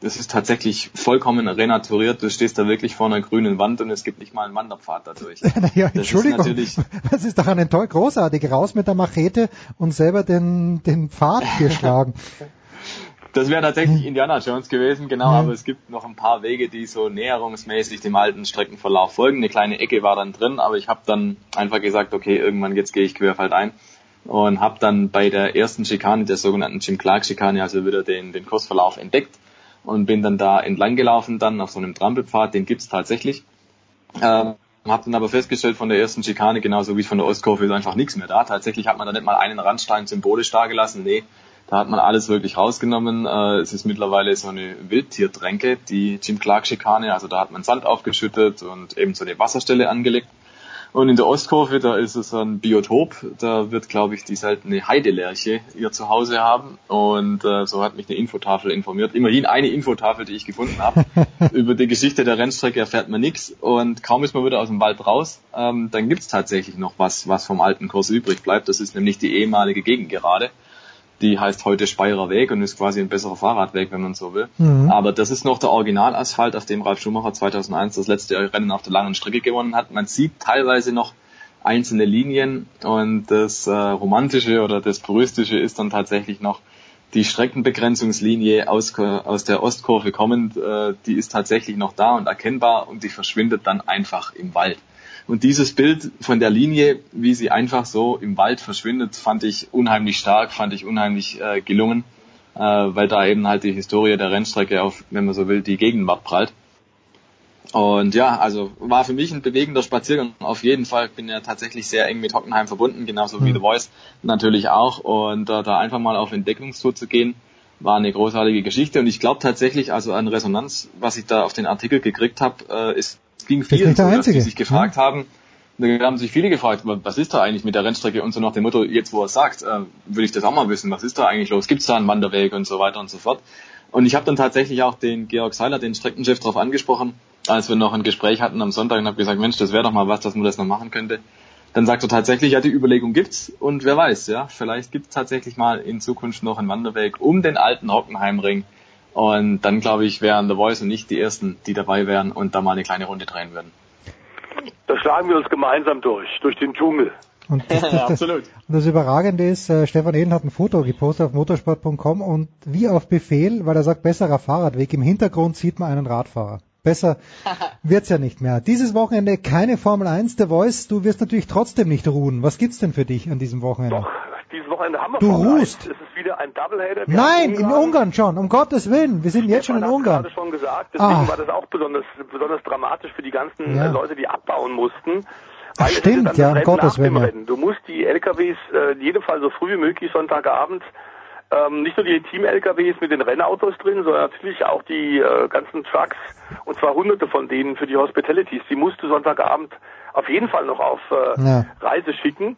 das 0.00 0.16
ist 0.16 0.30
tatsächlich 0.30 0.90
vollkommen 0.94 1.48
renaturiert. 1.48 2.22
Du 2.22 2.28
stehst 2.28 2.58
da 2.58 2.66
wirklich 2.68 2.94
vor 2.94 3.06
einer 3.06 3.20
grünen 3.22 3.58
Wand 3.58 3.80
und 3.80 3.90
es 3.90 4.04
gibt 4.04 4.18
nicht 4.18 4.34
mal 4.34 4.44
einen 4.44 4.54
Wanderpfad 4.54 5.06
dadurch. 5.06 5.40
ja, 5.74 5.90
Entschuldigung, 5.92 6.38
das 6.38 6.46
ist, 6.48 6.80
das 7.10 7.24
ist 7.24 7.38
doch 7.38 7.46
ein 7.46 7.70
toll 7.70 7.86
großartig. 7.86 8.50
Raus 8.50 8.74
mit 8.74 8.86
der 8.86 8.94
Machete 8.94 9.48
und 9.78 9.92
selber 9.92 10.22
den, 10.22 10.82
den 10.82 11.08
Pfad 11.08 11.44
geschlagen. 11.58 12.14
Das 13.32 13.50
wäre 13.50 13.60
tatsächlich 13.60 14.06
Indiana 14.06 14.38
Jones 14.38 14.70
gewesen, 14.70 15.08
genau, 15.08 15.26
aber 15.26 15.52
es 15.52 15.64
gibt 15.64 15.90
noch 15.90 16.06
ein 16.06 16.14
paar 16.14 16.42
Wege, 16.42 16.70
die 16.70 16.86
so 16.86 17.10
näherungsmäßig 17.10 18.00
dem 18.00 18.16
alten 18.16 18.46
Streckenverlauf 18.46 19.12
folgen. 19.12 19.36
Eine 19.36 19.50
kleine 19.50 19.78
Ecke 19.78 20.02
war 20.02 20.16
dann 20.16 20.32
drin, 20.32 20.58
aber 20.58 20.76
ich 20.76 20.88
habe 20.88 21.00
dann 21.04 21.36
einfach 21.54 21.82
gesagt, 21.82 22.14
okay, 22.14 22.38
irgendwann 22.38 22.74
jetzt 22.76 22.94
gehe 22.94 23.02
ich 23.02 23.14
querfeld 23.14 23.52
ein 23.52 23.72
und 24.24 24.60
habe 24.60 24.78
dann 24.80 25.10
bei 25.10 25.28
der 25.28 25.54
ersten 25.54 25.84
Schikane, 25.84 26.24
der 26.24 26.38
sogenannten 26.38 26.78
Jim 26.78 26.96
Clark 26.96 27.26
Schikane, 27.26 27.60
also 27.60 27.84
wieder 27.84 28.02
den, 28.02 28.32
den 28.32 28.46
Kursverlauf 28.46 28.96
entdeckt 28.96 29.38
und 29.86 30.06
bin 30.06 30.22
dann 30.22 30.36
da 30.36 30.60
entlang 30.60 30.96
gelaufen, 30.96 31.38
dann 31.38 31.60
auf 31.60 31.70
so 31.70 31.78
einem 31.78 31.94
Trampelpfad, 31.94 32.52
den 32.52 32.66
gibt's 32.66 32.88
tatsächlich. 32.88 33.44
Ähm, 34.20 34.54
habe 34.86 35.04
dann 35.04 35.14
aber 35.14 35.28
festgestellt 35.28 35.76
von 35.76 35.88
der 35.88 35.98
ersten 35.98 36.22
Schikane, 36.22 36.60
genauso 36.60 36.96
wie 36.96 37.02
von 37.02 37.18
der 37.18 37.26
Ostkurve, 37.26 37.64
ist 37.64 37.70
einfach 37.70 37.94
nichts 37.94 38.16
mehr 38.16 38.26
da. 38.26 38.44
Tatsächlich 38.44 38.86
hat 38.86 38.98
man 38.98 39.06
da 39.06 39.12
nicht 39.12 39.24
mal 39.24 39.36
einen 39.36 39.58
Randstein 39.58 40.06
symbolisch 40.06 40.50
da 40.50 40.66
gelassen. 40.66 41.02
Nee, 41.02 41.24
da 41.68 41.78
hat 41.78 41.88
man 41.88 41.98
alles 41.98 42.28
wirklich 42.28 42.56
rausgenommen. 42.56 43.26
Äh, 43.26 43.60
es 43.60 43.72
ist 43.72 43.84
mittlerweile 43.84 44.34
so 44.36 44.48
eine 44.48 44.76
Wildtiertränke, 44.88 45.76
die 45.88 46.18
Jim 46.22 46.38
Clark 46.38 46.66
Schikane. 46.66 47.14
Also 47.14 47.26
da 47.28 47.40
hat 47.40 47.50
man 47.50 47.64
Sand 47.64 47.86
aufgeschüttet 47.86 48.62
und 48.62 48.96
eben 48.96 49.14
so 49.14 49.24
eine 49.24 49.38
Wasserstelle 49.38 49.88
angelegt. 49.88 50.28
Und 50.96 51.10
in 51.10 51.16
der 51.16 51.26
Ostkurve, 51.26 51.78
da 51.78 51.94
ist 51.96 52.14
es 52.14 52.32
ein 52.32 52.58
Biotop. 52.58 53.16
Da 53.38 53.70
wird, 53.70 53.90
glaube 53.90 54.14
ich, 54.14 54.24
die 54.24 54.34
seltene 54.34 54.88
Heidelerche 54.88 55.60
ihr 55.78 55.92
Zuhause 55.92 56.40
haben. 56.40 56.78
Und 56.88 57.44
äh, 57.44 57.66
so 57.66 57.82
hat 57.82 57.98
mich 57.98 58.08
eine 58.08 58.16
Infotafel 58.16 58.70
informiert. 58.70 59.14
Immerhin 59.14 59.44
eine 59.44 59.68
Infotafel, 59.68 60.24
die 60.24 60.34
ich 60.34 60.46
gefunden 60.46 60.78
habe. 60.78 61.04
Über 61.52 61.74
die 61.74 61.86
Geschichte 61.86 62.24
der 62.24 62.38
Rennstrecke 62.38 62.80
erfährt 62.80 63.10
man 63.10 63.20
nichts. 63.20 63.54
Und 63.60 64.02
kaum 64.02 64.24
ist 64.24 64.32
man 64.32 64.46
wieder 64.46 64.58
aus 64.58 64.68
dem 64.68 64.80
Wald 64.80 65.06
raus, 65.06 65.42
ähm, 65.54 65.90
dann 65.90 66.08
gibt's 66.08 66.28
tatsächlich 66.28 66.78
noch 66.78 66.94
was, 66.96 67.28
was 67.28 67.44
vom 67.44 67.60
alten 67.60 67.88
Kurs 67.88 68.08
übrig 68.08 68.42
bleibt. 68.42 68.70
Das 68.70 68.80
ist 68.80 68.94
nämlich 68.94 69.18
die 69.18 69.36
ehemalige 69.36 69.82
Gegengerade 69.82 70.50
die 71.20 71.38
heißt 71.38 71.64
heute 71.64 71.86
Speyerer 71.86 72.28
Weg 72.28 72.50
und 72.50 72.62
ist 72.62 72.76
quasi 72.76 73.00
ein 73.00 73.08
besserer 73.08 73.36
Fahrradweg, 73.36 73.90
wenn 73.90 74.02
man 74.02 74.14
so 74.14 74.34
will. 74.34 74.48
Mhm. 74.58 74.90
Aber 74.90 75.12
das 75.12 75.30
ist 75.30 75.44
noch 75.44 75.58
der 75.58 75.70
Originalasphalt, 75.70 76.56
auf 76.56 76.66
dem 76.66 76.82
Ralf 76.82 77.00
Schumacher 77.00 77.32
2001 77.32 77.94
das 77.94 78.06
letzte 78.06 78.52
Rennen 78.52 78.70
auf 78.70 78.82
der 78.82 78.92
langen 78.92 79.14
Strecke 79.14 79.40
gewonnen 79.40 79.74
hat. 79.74 79.90
Man 79.90 80.06
sieht 80.06 80.38
teilweise 80.40 80.92
noch 80.92 81.14
einzelne 81.62 82.04
Linien 82.04 82.68
und 82.84 83.26
das 83.26 83.66
äh, 83.66 83.72
Romantische 83.72 84.62
oder 84.62 84.80
das 84.80 85.00
Puristische 85.00 85.58
ist 85.58 85.78
dann 85.78 85.90
tatsächlich 85.90 86.40
noch 86.40 86.60
die 87.14 87.24
Streckenbegrenzungslinie 87.24 88.68
aus, 88.68 88.98
aus 88.98 89.44
der 89.44 89.62
Ostkurve 89.62 90.12
kommend, 90.12 90.56
äh, 90.56 90.94
die 91.06 91.14
ist 91.14 91.32
tatsächlich 91.32 91.76
noch 91.76 91.92
da 91.92 92.16
und 92.16 92.26
erkennbar 92.26 92.88
und 92.88 93.02
die 93.02 93.08
verschwindet 93.08 93.62
dann 93.66 93.80
einfach 93.80 94.34
im 94.34 94.54
Wald. 94.54 94.78
Und 95.26 95.42
dieses 95.42 95.74
Bild 95.74 96.12
von 96.20 96.38
der 96.38 96.50
Linie, 96.50 97.00
wie 97.10 97.34
sie 97.34 97.50
einfach 97.50 97.84
so 97.84 98.16
im 98.16 98.36
Wald 98.36 98.60
verschwindet, 98.60 99.16
fand 99.16 99.42
ich 99.42 99.68
unheimlich 99.72 100.18
stark, 100.18 100.52
fand 100.52 100.72
ich 100.72 100.84
unheimlich 100.84 101.40
äh, 101.40 101.60
gelungen, 101.60 102.04
äh, 102.54 102.60
weil 102.60 103.08
da 103.08 103.26
eben 103.26 103.46
halt 103.46 103.64
die 103.64 103.72
Historie 103.72 104.16
der 104.16 104.30
Rennstrecke 104.30 104.82
auf, 104.82 105.04
wenn 105.10 105.24
man 105.24 105.34
so 105.34 105.48
will, 105.48 105.62
die 105.62 105.78
Gegenwart 105.78 106.22
prallt. 106.22 106.52
Und 107.72 108.14
ja, 108.14 108.38
also 108.38 108.70
war 108.78 109.04
für 109.04 109.12
mich 109.12 109.32
ein 109.32 109.42
bewegender 109.42 109.82
Spaziergang 109.82 110.34
auf 110.38 110.62
jeden 110.62 110.86
Fall. 110.86 111.08
Bin 111.08 111.28
ja 111.28 111.40
tatsächlich 111.40 111.88
sehr 111.88 112.06
eng 112.06 112.20
mit 112.20 112.32
Hockenheim 112.32 112.68
verbunden, 112.68 113.06
genauso 113.06 113.44
wie 113.44 113.50
mhm. 113.50 113.54
The 113.54 113.60
Voice 113.60 113.90
natürlich 114.22 114.68
auch. 114.68 115.00
Und 115.00 115.50
äh, 115.50 115.62
da 115.64 115.78
einfach 115.78 115.98
mal 115.98 116.16
auf 116.16 116.32
Entdeckungstour 116.32 116.94
zu 116.94 117.08
gehen, 117.08 117.34
war 117.80 117.96
eine 117.96 118.12
großartige 118.12 118.62
Geschichte. 118.62 119.00
Und 119.00 119.08
ich 119.08 119.18
glaube 119.18 119.40
tatsächlich, 119.40 119.92
also 119.92 120.12
an 120.12 120.28
Resonanz, 120.28 120.88
was 121.00 121.16
ich 121.16 121.26
da 121.26 121.42
auf 121.42 121.52
den 121.52 121.66
Artikel 121.66 121.98
gekriegt 121.98 122.40
habe, 122.40 122.64
äh, 122.70 122.98
ist 122.98 123.18
es 123.38 123.46
ging 123.46 123.62
vielen 123.62 123.94
so, 123.94 124.10
dass 124.10 124.24
sie 124.24 124.40
sich 124.40 124.56
gefragt 124.56 124.96
ja. 124.96 125.02
haben, 125.02 125.26
da 125.78 125.86
haben 126.06 126.16
sich 126.16 126.30
viele 126.30 126.48
gefragt, 126.48 126.82
was 126.84 127.18
ist 127.18 127.34
da 127.34 127.42
eigentlich 127.42 127.64
mit 127.64 127.74
der 127.74 127.84
Rennstrecke 127.84 128.22
und 128.22 128.32
so 128.32 128.40
nach 128.40 128.52
dem 128.52 128.62
Motto, 128.62 128.82
jetzt 128.82 129.12
wo 129.12 129.22
er 129.22 129.28
sagt, 129.28 129.62
äh, 129.62 129.80
will 130.06 130.24
ich 130.24 130.32
das 130.32 130.44
auch 130.44 130.54
mal 130.54 130.68
wissen, 130.68 130.90
was 130.90 131.02
ist 131.02 131.18
da 131.18 131.26
eigentlich 131.26 131.50
los, 131.50 131.66
gibt 131.66 131.82
es 131.82 131.86
da 131.86 131.96
einen 131.96 132.06
Wanderweg 132.06 132.52
und 132.52 132.66
so 132.66 132.78
weiter 132.78 132.98
und 133.00 133.10
so 133.10 133.18
fort. 133.18 133.42
Und 133.92 134.06
ich 134.06 134.14
habe 134.14 134.24
dann 134.24 134.36
tatsächlich 134.36 134.82
auch 134.82 134.94
den 134.94 135.28
Georg 135.28 135.54
Seiler, 135.54 135.78
den 135.78 135.94
Streckenchef, 135.94 136.38
darauf 136.38 136.56
angesprochen, 136.56 137.14
als 137.46 137.68
wir 137.68 137.76
noch 137.76 137.92
ein 137.92 138.02
Gespräch 138.02 138.40
hatten 138.40 138.60
am 138.62 138.72
Sonntag 138.72 138.98
und 138.98 139.06
habe 139.06 139.16
gesagt, 139.16 139.38
Mensch, 139.38 139.56
das 139.58 139.72
wäre 139.72 139.82
doch 139.82 139.92
mal 139.92 140.08
was, 140.08 140.20
dass 140.20 140.34
man 140.34 140.44
das 140.44 140.58
noch 140.58 140.64
machen 140.64 140.90
könnte. 140.90 141.20
Dann 141.72 141.84
sagt 141.84 142.02
er 142.02 142.08
tatsächlich, 142.08 142.52
ja, 142.52 142.60
die 142.60 142.70
Überlegung 142.70 143.12
gibt's 143.12 143.52
und 143.60 143.84
wer 143.84 143.96
weiß, 143.98 144.28
ja, 144.28 144.46
vielleicht 144.46 144.92
gibt's 144.92 145.14
tatsächlich 145.14 145.58
mal 145.58 145.78
in 145.78 146.00
Zukunft 146.00 146.42
noch 146.42 146.58
einen 146.58 146.68
Wanderweg 146.68 147.20
um 147.20 147.42
den 147.42 147.58
alten 147.58 147.92
Hockenheimring 147.92 148.64
und 149.16 149.62
dann 149.62 149.80
glaube 149.80 150.04
ich, 150.04 150.20
wären 150.20 150.46
The 150.46 150.56
Voice 150.56 150.82
und 150.82 150.88
nicht 150.88 151.08
die 151.08 151.18
Ersten, 151.18 151.56
die 151.66 151.72
dabei 151.72 152.06
wären 152.06 152.32
und 152.32 152.54
da 152.54 152.60
mal 152.60 152.72
eine 152.72 152.82
kleine 152.82 153.06
Runde 153.06 153.24
drehen 153.24 153.54
würden. 153.54 153.72
Da 154.86 154.98
schlagen 154.98 155.30
wir 155.30 155.36
uns 155.38 155.48
gemeinsam 155.48 156.02
durch, 156.02 156.28
durch 156.42 156.54
den 156.56 156.74
Dschungel. 156.74 157.12
Und 157.48 157.64
das, 157.70 157.80
das, 157.80 157.90
das, 157.92 158.10
Absolut. 158.10 158.42
Und 158.68 158.74
das 158.74 158.84
Überragende 158.84 159.48
ist, 159.48 159.70
äh, 159.70 159.86
Stefan 159.86 160.14
Ehlen 160.14 160.34
hat 160.34 160.44
ein 160.44 160.50
Foto 160.50 160.82
gepostet 160.82 161.28
auf 161.28 161.32
motorsport.com 161.32 162.20
und 162.20 162.48
wie 162.66 162.88
auf 162.88 163.08
Befehl, 163.08 163.64
weil 163.64 163.76
er 163.76 163.84
sagt, 163.84 164.02
besserer 164.02 164.38
Fahrradweg, 164.38 164.92
im 164.92 165.00
Hintergrund 165.00 165.56
sieht 165.56 165.80
man 165.80 165.92
einen 165.92 166.06
Radfahrer. 166.06 166.58
Besser 166.82 167.16
wird's 167.82 168.10
ja 168.10 168.18
nicht 168.18 168.42
mehr. 168.42 168.60
Dieses 168.60 168.92
Wochenende 168.92 169.38
keine 169.38 169.78
Formel 169.78 170.08
1, 170.08 170.36
The 170.36 170.48
Voice, 170.48 170.88
du 170.88 171.04
wirst 171.04 171.20
natürlich 171.20 171.46
trotzdem 171.46 171.88
nicht 171.88 172.06
ruhen. 172.06 172.42
Was 172.42 172.58
gibt's 172.58 172.80
denn 172.80 172.92
für 172.92 173.06
dich 173.06 173.30
an 173.30 173.38
diesem 173.38 173.62
Wochenende? 173.62 173.96
Doch, 173.96 174.10
dieses 174.52 174.68
Wochenende 174.68 175.00
haben 175.00 175.14
wir 175.14 175.20
Du 175.20 175.30
ruhst. 175.30 175.86
Es 175.86 175.92
ist 175.92 176.16
wieder 176.16 176.38
ein 176.38 176.52
Doubleheader. 176.54 177.06
Wir 177.06 177.16
Nein, 177.16 177.54
in 177.54 177.70
Ungarn 177.70 178.12
schon, 178.12 178.38
um 178.38 178.48
Gottes 178.48 178.90
Willen. 178.90 179.24
Wir 179.24 179.30
sind 179.30 179.48
jetzt 179.48 179.66
schon 179.66 179.78
in 179.78 179.84
Ungarn. 179.84 180.24
Ich 180.26 180.34
gerade 180.34 180.34
schon 180.34 180.50
gesagt, 180.50 180.94
deswegen 180.94 181.12
ah. 181.12 181.28
war 181.28 181.36
das 181.36 181.48
auch 181.48 181.66
besonders, 181.66 182.04
besonders 182.30 182.62
dramatisch 182.62 183.12
für 183.12 183.22
die 183.22 183.30
ganzen 183.30 183.76
ja. 183.76 183.90
Leute, 183.90 184.16
die 184.16 184.28
abbauen 184.28 184.72
mussten. 184.72 185.26
Weil 185.78 185.88
Stimmt, 185.88 186.36
ja, 186.38 186.52
um 186.52 186.62
Gottes 186.62 186.98
Willen. 186.98 187.46
Du 187.46 187.56
musst 187.56 187.80
die 187.86 188.04
LKWs 188.06 188.56
äh, 188.72 188.92
in 188.92 189.00
jedem 189.00 189.22
Fall 189.22 189.40
so 189.40 189.50
früh 189.50 189.72
wie 189.72 189.76
möglich 189.76 190.10
Sonntagabend 190.12 190.82
ähm, 191.50 191.82
nicht 191.82 191.96
nur 191.96 192.04
die 192.04 192.20
Team-LKWs 192.20 193.00
mit 193.00 193.10
den 193.10 193.20
Rennautos 193.20 193.76
drin, 193.78 194.02
sondern 194.02 194.22
natürlich 194.30 194.64
auch 194.64 194.82
die 194.82 195.18
äh, 195.18 195.48
ganzen 195.48 195.84
Trucks 195.84 196.16
und 196.64 196.76
zwar 196.78 196.94
hunderte 196.94 197.28
von 197.28 197.48
denen 197.48 197.76
für 197.76 197.86
die 197.86 197.96
Hospitalities. 197.96 198.62
Die 198.68 198.76
musst 198.76 199.00
du 199.02 199.08
Sonntagabend 199.08 199.72
auf 200.12 200.28
jeden 200.28 200.48
Fall 200.48 200.64
noch 200.64 200.80
auf 200.80 201.00
äh, 201.10 201.40
ja. 201.40 201.64
Reise 201.80 202.12
schicken. 202.14 202.56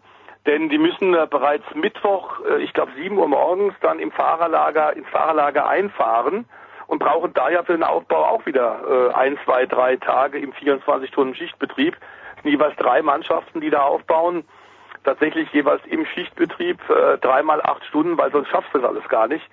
Denn 0.48 0.70
die 0.70 0.78
müssen 0.78 1.12
bereits 1.12 1.66
Mittwoch, 1.74 2.40
äh, 2.48 2.62
ich 2.62 2.72
glaube 2.72 2.92
7 2.96 3.18
Uhr 3.18 3.28
morgens, 3.28 3.74
dann 3.82 3.98
im 3.98 4.10
Fahrerlager, 4.10 4.96
ins 4.96 5.06
Fahrerlager 5.08 5.68
einfahren 5.68 6.46
und 6.86 7.00
brauchen 7.00 7.34
daher 7.34 7.64
für 7.64 7.74
den 7.74 7.82
Aufbau 7.82 8.24
auch 8.24 8.46
wieder 8.46 9.10
äh, 9.10 9.14
ein, 9.14 9.38
zwei, 9.44 9.66
drei 9.66 9.96
Tage 9.96 10.38
im 10.38 10.54
24-Stunden-Schichtbetrieb. 10.54 11.98
Es 12.36 12.42
sind 12.42 12.50
jeweils 12.50 12.74
drei 12.76 13.02
Mannschaften, 13.02 13.60
die 13.60 13.68
da 13.68 13.82
aufbauen. 13.82 14.42
Tatsächlich 15.04 15.52
jeweils 15.52 15.82
im 15.84 16.06
Schichtbetrieb 16.06 16.80
äh, 16.88 17.18
dreimal 17.18 17.60
acht 17.60 17.84
Stunden, 17.84 18.16
weil 18.16 18.32
sonst 18.32 18.48
schaffst 18.48 18.72
du 18.72 18.78
das 18.78 18.88
alles 18.88 19.06
gar 19.08 19.28
nicht. 19.28 19.46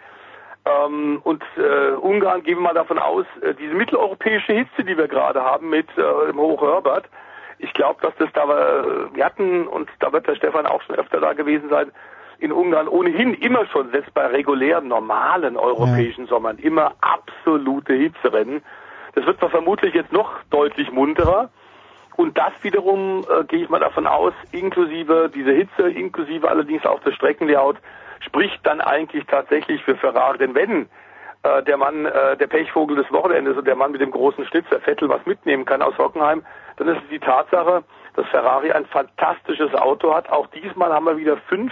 Ähm, 0.65 1.19
und 1.25 1.43
äh, 1.57 1.91
Ungarn 1.91 2.41
gehen 2.43 2.59
wir 2.59 2.63
mal 2.63 2.73
davon 2.73 2.99
aus, 2.99 3.25
äh, 3.41 3.53
diese 3.53 3.73
mitteleuropäische 3.73 4.53
Hitze, 4.53 4.85
die 4.85 4.97
wir 4.97 5.09
gerade 5.09 5.43
haben 5.43 5.69
mit 5.69 5.89
äh, 5.97 6.27
dem 6.27 6.37
Hoch 6.37 6.61
Herbert, 6.61 7.09
ich 7.57 7.73
glaube, 7.73 8.01
dass 8.01 8.15
das 8.17 8.29
da, 8.33 8.43
äh, 8.43 9.15
wir 9.15 9.25
hatten, 9.25 9.67
und 9.67 9.89
da 9.99 10.11
wird 10.11 10.27
der 10.27 10.35
Stefan 10.35 10.65
auch 10.65 10.81
schon 10.83 10.95
öfter 10.95 11.19
da 11.19 11.33
gewesen 11.33 11.69
sein, 11.69 11.91
in 12.37 12.51
Ungarn 12.51 12.87
ohnehin 12.87 13.33
immer 13.33 13.65
schon, 13.67 13.91
selbst 13.91 14.13
bei 14.13 14.27
regulären, 14.27 14.87
normalen 14.87 15.57
europäischen 15.57 16.25
ja. 16.25 16.29
Sommern, 16.29 16.57
immer 16.57 16.93
absolute 17.01 17.93
Hitzerennen. 17.93 18.61
Das 19.13 19.25
wird 19.25 19.39
zwar 19.39 19.49
vermutlich 19.49 19.93
jetzt 19.93 20.11
noch 20.11 20.31
deutlich 20.49 20.91
munterer. 20.91 21.49
Und 22.17 22.37
das 22.37 22.51
wiederum, 22.61 23.25
äh, 23.29 23.43
gehe 23.45 23.63
ich 23.63 23.69
mal 23.69 23.79
davon 23.79 24.07
aus, 24.07 24.33
inklusive 24.51 25.29
diese 25.33 25.51
Hitze, 25.51 25.89
inklusive 25.89 26.49
allerdings 26.49 26.85
auch 26.85 26.99
das 27.01 27.13
Streckenlayout, 27.15 27.77
spricht 28.19 28.65
dann 28.65 28.81
eigentlich 28.81 29.25
tatsächlich 29.25 29.83
für 29.83 29.95
Ferrari. 29.95 30.37
Denn 30.37 30.55
wenn 30.55 30.89
äh, 31.43 31.63
der 31.63 31.77
Mann, 31.77 32.05
äh, 32.05 32.37
der 32.37 32.47
Pechvogel 32.47 32.95
des 32.95 33.11
Wochenendes 33.11 33.57
und 33.57 33.67
der 33.67 33.75
Mann 33.75 33.91
mit 33.91 34.01
dem 34.01 34.11
großen 34.11 34.45
Schnitzer 34.45 34.79
Vettel 34.79 35.09
was 35.09 35.25
mitnehmen 35.25 35.65
kann 35.65 35.81
aus 35.81 35.97
Hockenheim, 35.97 36.43
dann 36.77 36.87
ist 36.87 37.03
es 37.03 37.09
die 37.09 37.19
Tatsache, 37.19 37.83
dass 38.15 38.27
Ferrari 38.27 38.71
ein 38.71 38.85
fantastisches 38.85 39.73
Auto 39.75 40.13
hat. 40.13 40.29
Auch 40.29 40.47
diesmal 40.47 40.93
haben 40.93 41.05
wir 41.05 41.17
wieder 41.17 41.37
fünf 41.49 41.71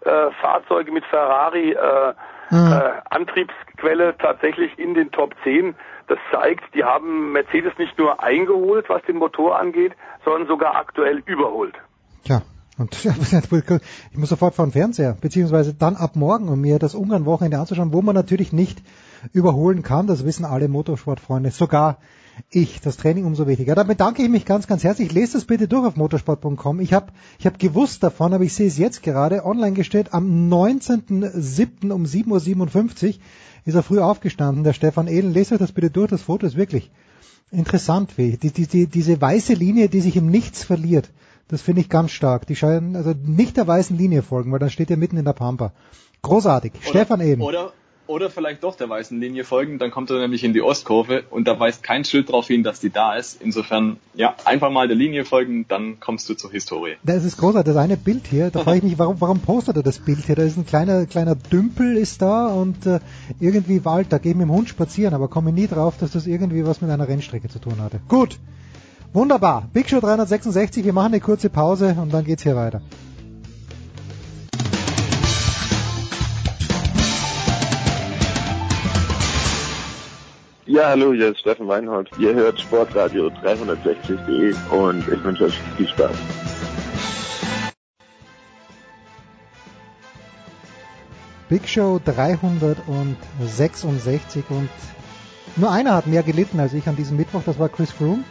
äh, 0.00 0.30
Fahrzeuge 0.40 0.92
mit 0.92 1.04
Ferrari 1.06 1.72
äh, 1.72 2.14
mhm. 2.50 2.72
äh, 2.72 2.92
Antriebsquelle 3.10 4.16
tatsächlich 4.18 4.78
in 4.78 4.94
den 4.94 5.10
Top 5.10 5.34
10. 5.44 5.74
Das 6.08 6.18
zeigt, 6.32 6.74
die 6.74 6.84
haben 6.84 7.32
Mercedes 7.32 7.72
nicht 7.78 7.96
nur 7.98 8.22
eingeholt, 8.22 8.88
was 8.88 9.02
den 9.02 9.16
Motor 9.16 9.58
angeht, 9.58 9.92
sondern 10.24 10.48
sogar 10.48 10.76
aktuell 10.76 11.22
überholt. 11.26 11.74
Tja, 12.24 12.42
und 12.78 13.04
ich 14.12 14.18
muss 14.18 14.28
sofort 14.28 14.54
vor 14.54 14.66
den 14.66 14.72
Fernseher, 14.72 15.16
beziehungsweise 15.20 15.74
dann 15.74 15.96
ab 15.96 16.16
morgen, 16.16 16.48
um 16.48 16.60
mir 16.60 16.78
das 16.78 16.94
Ungarn-Wochenende 16.94 17.58
anzuschauen, 17.58 17.92
wo 17.92 18.02
man 18.02 18.14
natürlich 18.14 18.52
nicht 18.52 18.82
überholen 19.32 19.82
kann. 19.82 20.06
Das 20.06 20.24
wissen 20.24 20.44
alle 20.44 20.68
Motorsportfreunde, 20.68 21.50
sogar 21.50 21.98
ich. 22.50 22.80
Das 22.80 22.96
Training 22.96 23.24
umso 23.24 23.46
wichtiger. 23.46 23.74
Da 23.74 23.82
bedanke 23.82 24.22
ich 24.22 24.28
mich 24.28 24.44
ganz, 24.44 24.66
ganz 24.66 24.84
herzlich. 24.84 25.12
Lest 25.12 25.34
das 25.34 25.44
bitte 25.44 25.68
durch 25.68 25.86
auf 25.86 25.96
motorsport.com. 25.96 26.80
Ich 26.80 26.92
habe 26.92 27.12
ich 27.38 27.46
hab 27.46 27.58
gewusst 27.58 28.02
davon, 28.02 28.32
aber 28.32 28.44
ich 28.44 28.54
sehe 28.54 28.66
es 28.66 28.78
jetzt 28.78 29.02
gerade 29.02 29.44
online 29.44 29.72
gestellt. 29.72 30.12
Am 30.12 30.50
19.07. 30.50 31.90
um 31.90 32.04
7.57 32.04 33.06
Uhr 33.06 33.14
ist 33.64 33.74
er 33.74 33.82
früh 33.82 34.00
aufgestanden, 34.00 34.64
der 34.64 34.72
Stefan 34.72 35.06
Ehlen. 35.06 35.32
Lest 35.32 35.52
euch 35.52 35.58
das 35.58 35.72
bitte 35.72 35.90
durch. 35.90 36.10
Das 36.10 36.22
Foto 36.22 36.46
ist 36.46 36.56
wirklich 36.56 36.90
interessant. 37.50 38.18
Wie. 38.18 38.36
Die, 38.36 38.50
die, 38.50 38.66
die, 38.66 38.86
diese 38.86 39.20
weiße 39.20 39.54
Linie, 39.54 39.88
die 39.88 40.00
sich 40.00 40.16
im 40.16 40.26
Nichts 40.26 40.64
verliert. 40.64 41.10
Das 41.48 41.62
finde 41.62 41.82
ich 41.82 41.88
ganz 41.88 42.12
stark. 42.12 42.46
Die 42.46 42.56
scheinen 42.56 42.96
also 42.96 43.12
nicht 43.12 43.56
der 43.56 43.66
weißen 43.66 43.96
Linie 43.96 44.22
folgen, 44.22 44.52
weil 44.52 44.58
dann 44.58 44.70
steht 44.70 44.90
er 44.90 44.96
mitten 44.96 45.16
in 45.16 45.24
der 45.24 45.32
Pampa. 45.32 45.72
Großartig. 46.22 46.72
Oder, 46.74 46.88
Stefan 46.88 47.20
Ehlen. 47.20 47.42
Oder 47.42 47.72
oder 48.12 48.30
vielleicht 48.30 48.62
doch 48.62 48.76
der 48.76 48.88
weißen 48.88 49.18
Linie 49.18 49.44
folgen, 49.44 49.78
dann 49.78 49.90
kommt 49.90 50.10
er 50.10 50.18
nämlich 50.20 50.44
in 50.44 50.52
die 50.52 50.60
Ostkurve 50.60 51.24
und 51.30 51.48
da 51.48 51.58
weist 51.58 51.82
kein 51.82 52.04
Schild 52.04 52.28
darauf 52.28 52.46
hin, 52.46 52.62
dass 52.62 52.78
die 52.78 52.90
da 52.90 53.14
ist. 53.16 53.40
Insofern, 53.40 53.96
ja, 54.14 54.34
einfach 54.44 54.70
mal 54.70 54.86
der 54.86 54.96
Linie 54.96 55.24
folgen, 55.24 55.64
dann 55.66 55.98
kommst 55.98 56.28
du 56.28 56.34
zur 56.34 56.50
Historie. 56.50 56.96
Das 57.02 57.24
ist 57.24 57.38
großartig, 57.38 57.72
das 57.72 57.82
eine 57.82 57.96
Bild 57.96 58.26
hier, 58.26 58.50
da 58.50 58.60
frage 58.60 58.78
ich 58.78 58.84
mich, 58.84 58.98
warum, 58.98 59.20
warum 59.20 59.40
postet 59.40 59.76
er 59.76 59.82
das 59.82 59.98
Bild 59.98 60.26
hier? 60.26 60.36
Da 60.36 60.42
ist 60.42 60.56
ein 60.56 60.66
kleiner, 60.66 61.06
kleiner 61.06 61.34
Dümpel 61.34 61.96
ist 61.96 62.20
da 62.20 62.48
und 62.48 62.86
äh, 62.86 63.00
irgendwie 63.40 63.84
Wald, 63.84 64.12
da 64.12 64.18
gehen 64.18 64.38
wir 64.38 64.46
mit 64.46 64.54
dem 64.54 64.58
Hund 64.58 64.68
spazieren, 64.68 65.14
aber 65.14 65.28
komme 65.28 65.52
nie 65.52 65.66
drauf, 65.66 65.96
dass 65.98 66.12
das 66.12 66.26
irgendwie 66.26 66.66
was 66.66 66.80
mit 66.82 66.90
einer 66.90 67.08
Rennstrecke 67.08 67.48
zu 67.48 67.58
tun 67.58 67.80
hatte. 67.80 68.00
Gut, 68.08 68.38
wunderbar. 69.12 69.68
Big 69.72 69.88
Show 69.88 70.00
366, 70.00 70.84
wir 70.84 70.92
machen 70.92 71.12
eine 71.12 71.20
kurze 71.20 71.48
Pause 71.48 71.96
und 72.00 72.12
dann 72.12 72.24
geht's 72.24 72.42
hier 72.42 72.56
weiter. 72.56 72.82
Ja, 80.72 80.88
hallo, 80.88 81.12
hier 81.12 81.30
ist 81.32 81.40
Steffen 81.40 81.68
Weinhold. 81.68 82.08
Ihr 82.18 82.32
hört 82.32 82.58
Sportradio 82.58 83.26
360.de 83.26 84.54
und 84.70 85.06
ich 85.06 85.22
wünsche 85.22 85.44
euch 85.44 85.60
viel 85.76 85.86
Spaß. 85.86 86.16
Big 91.50 91.68
Show 91.68 92.00
366 92.02 94.44
und 94.48 94.70
nur 95.56 95.70
einer 95.70 95.94
hat 95.94 96.06
mehr 96.06 96.22
gelitten 96.22 96.58
als 96.58 96.72
ich 96.72 96.88
an 96.88 96.96
diesem 96.96 97.18
Mittwoch, 97.18 97.42
das 97.44 97.58
war 97.58 97.68
Chris 97.68 97.92
Froome. 97.92 98.24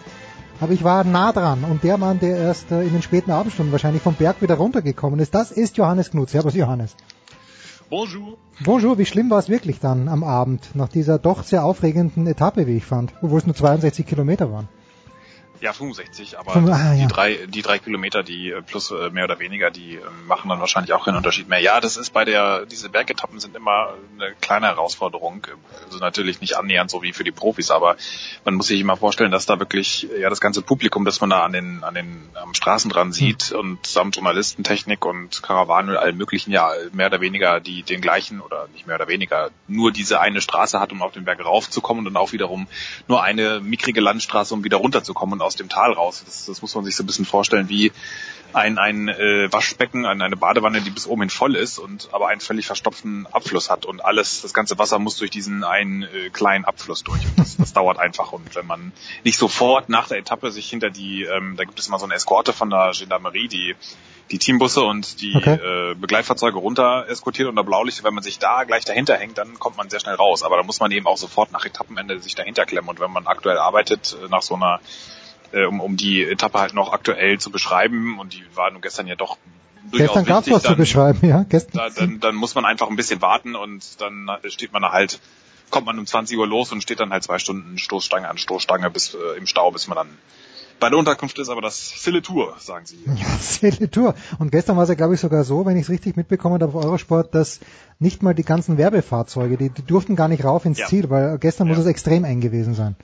Aber 0.60 0.74
ich 0.74 0.84
war 0.84 1.04
nah 1.04 1.34
dran 1.34 1.64
und 1.64 1.84
der 1.84 2.00
Mann, 2.00 2.20
der 2.20 2.38
erst 2.38 2.72
äh, 2.72 2.82
in 2.82 2.94
den 2.94 3.04
späten 3.04 3.30
Abendstunden 3.30 3.72
wahrscheinlich 3.72 4.02
vom 4.02 4.16
Berg 4.16 4.42
wieder 4.42 4.56
runtergekommen 4.56 5.20
ist, 5.20 5.36
das 5.36 5.52
ist 5.52 5.78
Johannes 5.78 6.10
Knut. 6.10 6.32
Servus 6.32 6.56
Johannes. 6.56 6.96
Bonjour. 7.92 8.38
Bonjour, 8.64 8.98
wie 9.00 9.06
schlimm 9.06 9.30
war 9.30 9.40
es 9.40 9.50
wirklich 9.50 9.82
dann 9.82 10.08
am 10.08 10.24
Abend 10.24 10.74
nach 10.76 10.88
dieser 10.88 11.20
doch 11.20 11.44
sehr 11.44 11.66
aufregenden 11.66 12.26
Etappe, 12.26 12.66
wie 12.66 12.78
ich 12.78 12.86
fand, 12.86 13.14
obwohl 13.22 13.40
es 13.40 13.46
nur 13.46 13.54
62 13.54 14.06
Kilometer 14.06 14.50
waren? 14.50 14.70
Ja, 15.62 15.74
65, 15.74 16.40
aber 16.40 16.54
Fünf- 16.54 16.72
ah, 16.72 16.94
die 16.96 17.02
ja. 17.02 17.08
drei, 17.08 17.38
die 17.48 17.62
drei 17.62 17.78
Kilometer, 17.78 18.24
die 18.24 18.50
äh, 18.50 18.64
plus 18.64 18.90
äh, 18.90 19.12
mehr 19.12 19.26
oder 19.26 19.38
weniger, 19.38 19.70
die 19.70 19.98
äh, 19.98 20.00
machen 20.26 20.50
dann 20.50 20.60
wahrscheinlich 20.60 20.92
auch 20.92 21.06
keinen 21.06 21.18
Unterschied 21.18 21.50
mehr. 21.50 21.60
Ja, 21.60 21.80
das 21.80 21.98
ist 21.98 22.12
bei 22.12 22.26
der, 22.26 22.66
diese 22.66 22.90
Bergetappen 22.90 23.40
sind 23.40 23.56
immer 23.56 23.94
eine 24.18 24.34
kleine 24.42 24.66
Herausforderung. 24.66 25.46
Also 25.86 26.00
natürlich 26.00 26.42
nicht 26.42 26.58
annähernd 26.58 26.90
so 26.90 27.04
wie 27.04 27.14
für 27.14 27.24
die 27.24 27.32
Profis, 27.32 27.70
aber 27.70 27.96
man 28.44 28.56
muss 28.56 28.68
sich 28.68 28.80
immer 28.80 28.98
vorstellen, 28.98 29.32
dass 29.32 29.46
da 29.46 29.60
wirklich, 29.60 30.08
ja, 30.20 30.32
das 30.32 30.42
ganze 30.42 30.64
Publikum, 30.64 31.06
das 31.06 31.22
man 31.22 31.30
da 31.30 31.44
an 31.44 31.54
den, 31.54 31.84
an 31.84 31.94
den, 31.94 32.30
am 32.34 32.56
Straßenrand 32.56 33.14
sieht 33.14 33.52
und 33.52 33.86
samt 33.86 34.16
Journalisten, 34.16 34.64
Technik 34.64 35.06
und 35.06 35.44
Karawanen 35.44 35.92
und 35.92 35.98
allem 35.98 36.18
möglichen, 36.18 36.50
ja, 36.50 36.72
mehr 36.92 37.08
oder 37.08 37.22
weniger 37.22 37.60
die, 37.60 37.84
den 37.84 38.02
gleichen 38.02 38.42
oder 38.42 38.68
nicht 38.74 38.88
mehr 38.88 38.96
oder 38.96 39.08
weniger 39.08 39.52
nur 39.68 39.92
diese 39.92 40.20
eine 40.20 40.42
Straße 40.42 40.80
hat, 40.80 40.92
um 40.92 41.04
auf 41.04 41.12
den 41.12 41.24
Berg 41.24 41.46
raufzukommen 41.46 42.08
und 42.08 42.14
dann 42.14 42.22
auch 42.22 42.32
wiederum 42.32 42.68
nur 43.08 43.22
eine 43.22 43.60
mickrige 43.60 44.02
Landstraße, 44.02 44.56
um 44.56 44.64
wieder 44.64 44.78
runterzukommen 44.78 45.34
und 45.34 45.42
aus 45.51 45.51
dem 45.56 45.70
Tal 45.70 45.94
raus. 45.94 46.24
Das, 46.26 46.46
das 46.46 46.62
muss 46.62 46.76
man 46.76 46.84
sich 46.86 46.96
so 46.96 47.04
ein 47.04 47.08
bisschen 47.08 47.26
vorstellen 47.26 47.70
wie 47.70 47.92
ein, 48.54 48.78
ein 48.78 49.08
äh, 49.08 49.52
Waschbecken, 49.52 50.06
eine, 50.06 50.26
eine 50.26 50.36
Badewanne, 50.36 50.82
die 50.82 50.90
bis 50.90 51.08
oben 51.08 51.22
hin 51.22 51.30
voll 51.30 51.56
ist 51.56 51.80
und 51.80 52.10
aber 52.12 52.28
einen 52.28 52.42
völlig 52.42 52.66
verstopften 52.66 53.26
Abfluss 53.28 53.70
hat 53.70 53.86
und 53.86 54.04
alles, 54.04 54.42
das 54.42 54.54
ganze 54.54 54.78
Wasser 54.78 55.00
muss 55.00 55.18
durch 55.18 55.32
diesen 55.32 55.64
einen 55.64 56.04
äh, 56.04 56.30
kleinen 56.32 56.66
Abfluss 56.66 57.04
durch 57.04 57.22
und 57.26 57.40
das, 57.40 57.58
das 57.58 57.74
dauert 57.74 57.98
einfach 57.98 58.34
und 58.34 58.54
wenn 58.56 58.68
man 58.68 58.92
nicht 59.24 59.38
sofort 59.38 59.90
nach 59.90 60.10
der 60.10 60.18
Etappe 60.18 60.52
sich 60.52 60.70
hinter 60.70 60.90
die, 60.90 61.24
ähm, 61.24 61.56
da 61.56 61.64
gibt 61.64 61.80
es 61.80 61.88
mal 61.88 61.98
so 61.98 62.06
eine 62.06 62.16
Eskorte 62.16 62.52
von 62.52 62.70
der 62.70 62.92
Gendarmerie, 62.94 63.48
die 63.48 63.76
die 64.32 64.40
Teambusse 64.40 64.82
und 64.82 65.22
die 65.22 65.36
Okay. 65.36 65.56
äh, 65.56 65.96
Begleitfahrzeuge 65.96 66.58
runter 66.58 67.06
eskortiert 67.10 67.50
unter 67.50 67.64
Blaulicht. 67.64 68.04
Wenn 68.04 68.14
man 68.14 68.24
sich 68.24 68.40
da 68.40 68.64
gleich 68.64 68.86
dahinter 68.86 69.18
hängt, 69.18 69.38
dann 69.38 69.60
kommt 69.60 69.78
man 69.78 69.90
sehr 69.90 70.00
schnell 70.00 70.16
raus. 70.16 70.44
Aber 70.44 70.58
da 70.58 70.64
muss 70.64 70.80
man 70.80 70.92
eben 70.92 71.06
auch 71.06 71.18
sofort 71.18 71.52
nach 71.52 71.66
Etappenende 71.66 72.20
sich 72.20 72.36
dahinter 72.36 72.66
klemmen. 72.66 72.90
Und 72.90 73.00
wenn 73.00 73.12
man 73.12 73.28
aktuell 73.28 73.58
arbeitet, 73.58 74.16
äh, 74.24 74.30
nach 74.30 74.42
so 74.42 74.56
einer, 74.56 74.80
äh, 75.52 75.66
um, 75.66 75.80
um 75.80 75.98
die 75.98 76.24
Etappe 76.24 76.60
halt 76.60 76.74
noch 76.74 76.94
aktuell 76.94 77.40
zu 77.40 77.52
beschreiben, 77.52 78.20
und 78.20 78.34
die 78.34 78.44
war 78.56 78.72
nun 78.72 78.82
gestern 78.82 79.08
ja 79.08 79.16
doch 79.16 79.38
Gestern 79.92 80.26
gab's 80.26 80.46
wichtig, 80.46 80.54
was 80.54 80.62
zu 80.62 80.70
dann, 80.70 80.78
beschreiben, 80.78 81.28
ja. 81.28 81.44
Gestern. 81.50 81.78
da, 81.78 81.90
dann, 81.90 82.20
dann 82.20 82.36
muss 82.36 82.56
man 82.56 82.66
einfach 82.66 82.90
ein 82.90 82.96
bisschen 82.96 83.22
warten 83.22 83.56
und 83.56 84.00
dann 84.00 84.30
steht 84.46 84.72
man 84.72 84.84
halt, 84.84 85.20
kommt 85.70 85.86
man 85.86 85.98
um 85.98 86.06
20 86.06 86.38
Uhr 86.38 86.48
los 86.48 86.72
und 86.72 86.82
steht 86.82 87.00
dann 87.00 87.12
halt 87.12 87.24
zwei 87.24 87.40
Stunden 87.40 87.78
Stoßstange 87.78 88.30
an 88.30 88.38
Stoßstange 88.38 88.90
bis 88.90 89.16
äh, 89.16 89.38
im 89.38 89.48
Stau, 89.48 89.72
bis 89.72 89.88
man 89.88 89.98
dann 89.98 90.18
bei 90.82 90.90
der 90.90 90.98
Unterkunft 90.98 91.38
ist, 91.38 91.50
aber 91.50 91.62
das 91.62 91.94
Tour, 92.24 92.56
sagen 92.58 92.88
sie. 92.88 92.98
Ja, 93.06 93.88
Tour. 93.92 94.16
Und 94.40 94.52
gestern 94.52 94.76
war 94.78 94.84
es 94.84 94.90
ja, 94.90 94.96
glaube 94.96 95.14
ich, 95.14 95.20
sogar 95.20 95.44
so, 95.44 95.64
wenn 95.66 95.78
ich 95.78 95.84
es 95.84 95.90
richtig 95.90 96.18
mitbekommen 96.18 96.56
habe 96.56 96.66
auf 96.66 96.84
Eurosport, 96.84 97.36
dass 97.36 97.60
nicht 98.00 98.24
mal 98.24 98.34
die 98.34 98.44
ganzen 98.44 98.80
Werbefahrzeuge, 98.80 99.58
die, 99.58 99.70
die 99.70 99.84
durften 99.84 100.16
gar 100.16 100.28
nicht 100.28 100.44
rauf 100.44 100.66
ins 100.66 100.80
Ja. 100.80 100.88
Ziel, 100.88 101.12
weil 101.12 101.38
gestern 101.38 101.68
muss 101.68 101.78
es 101.78 101.86
extrem 101.86 102.24
eng 102.24 102.42
gewesen 102.42 102.74
sein. 102.74 102.96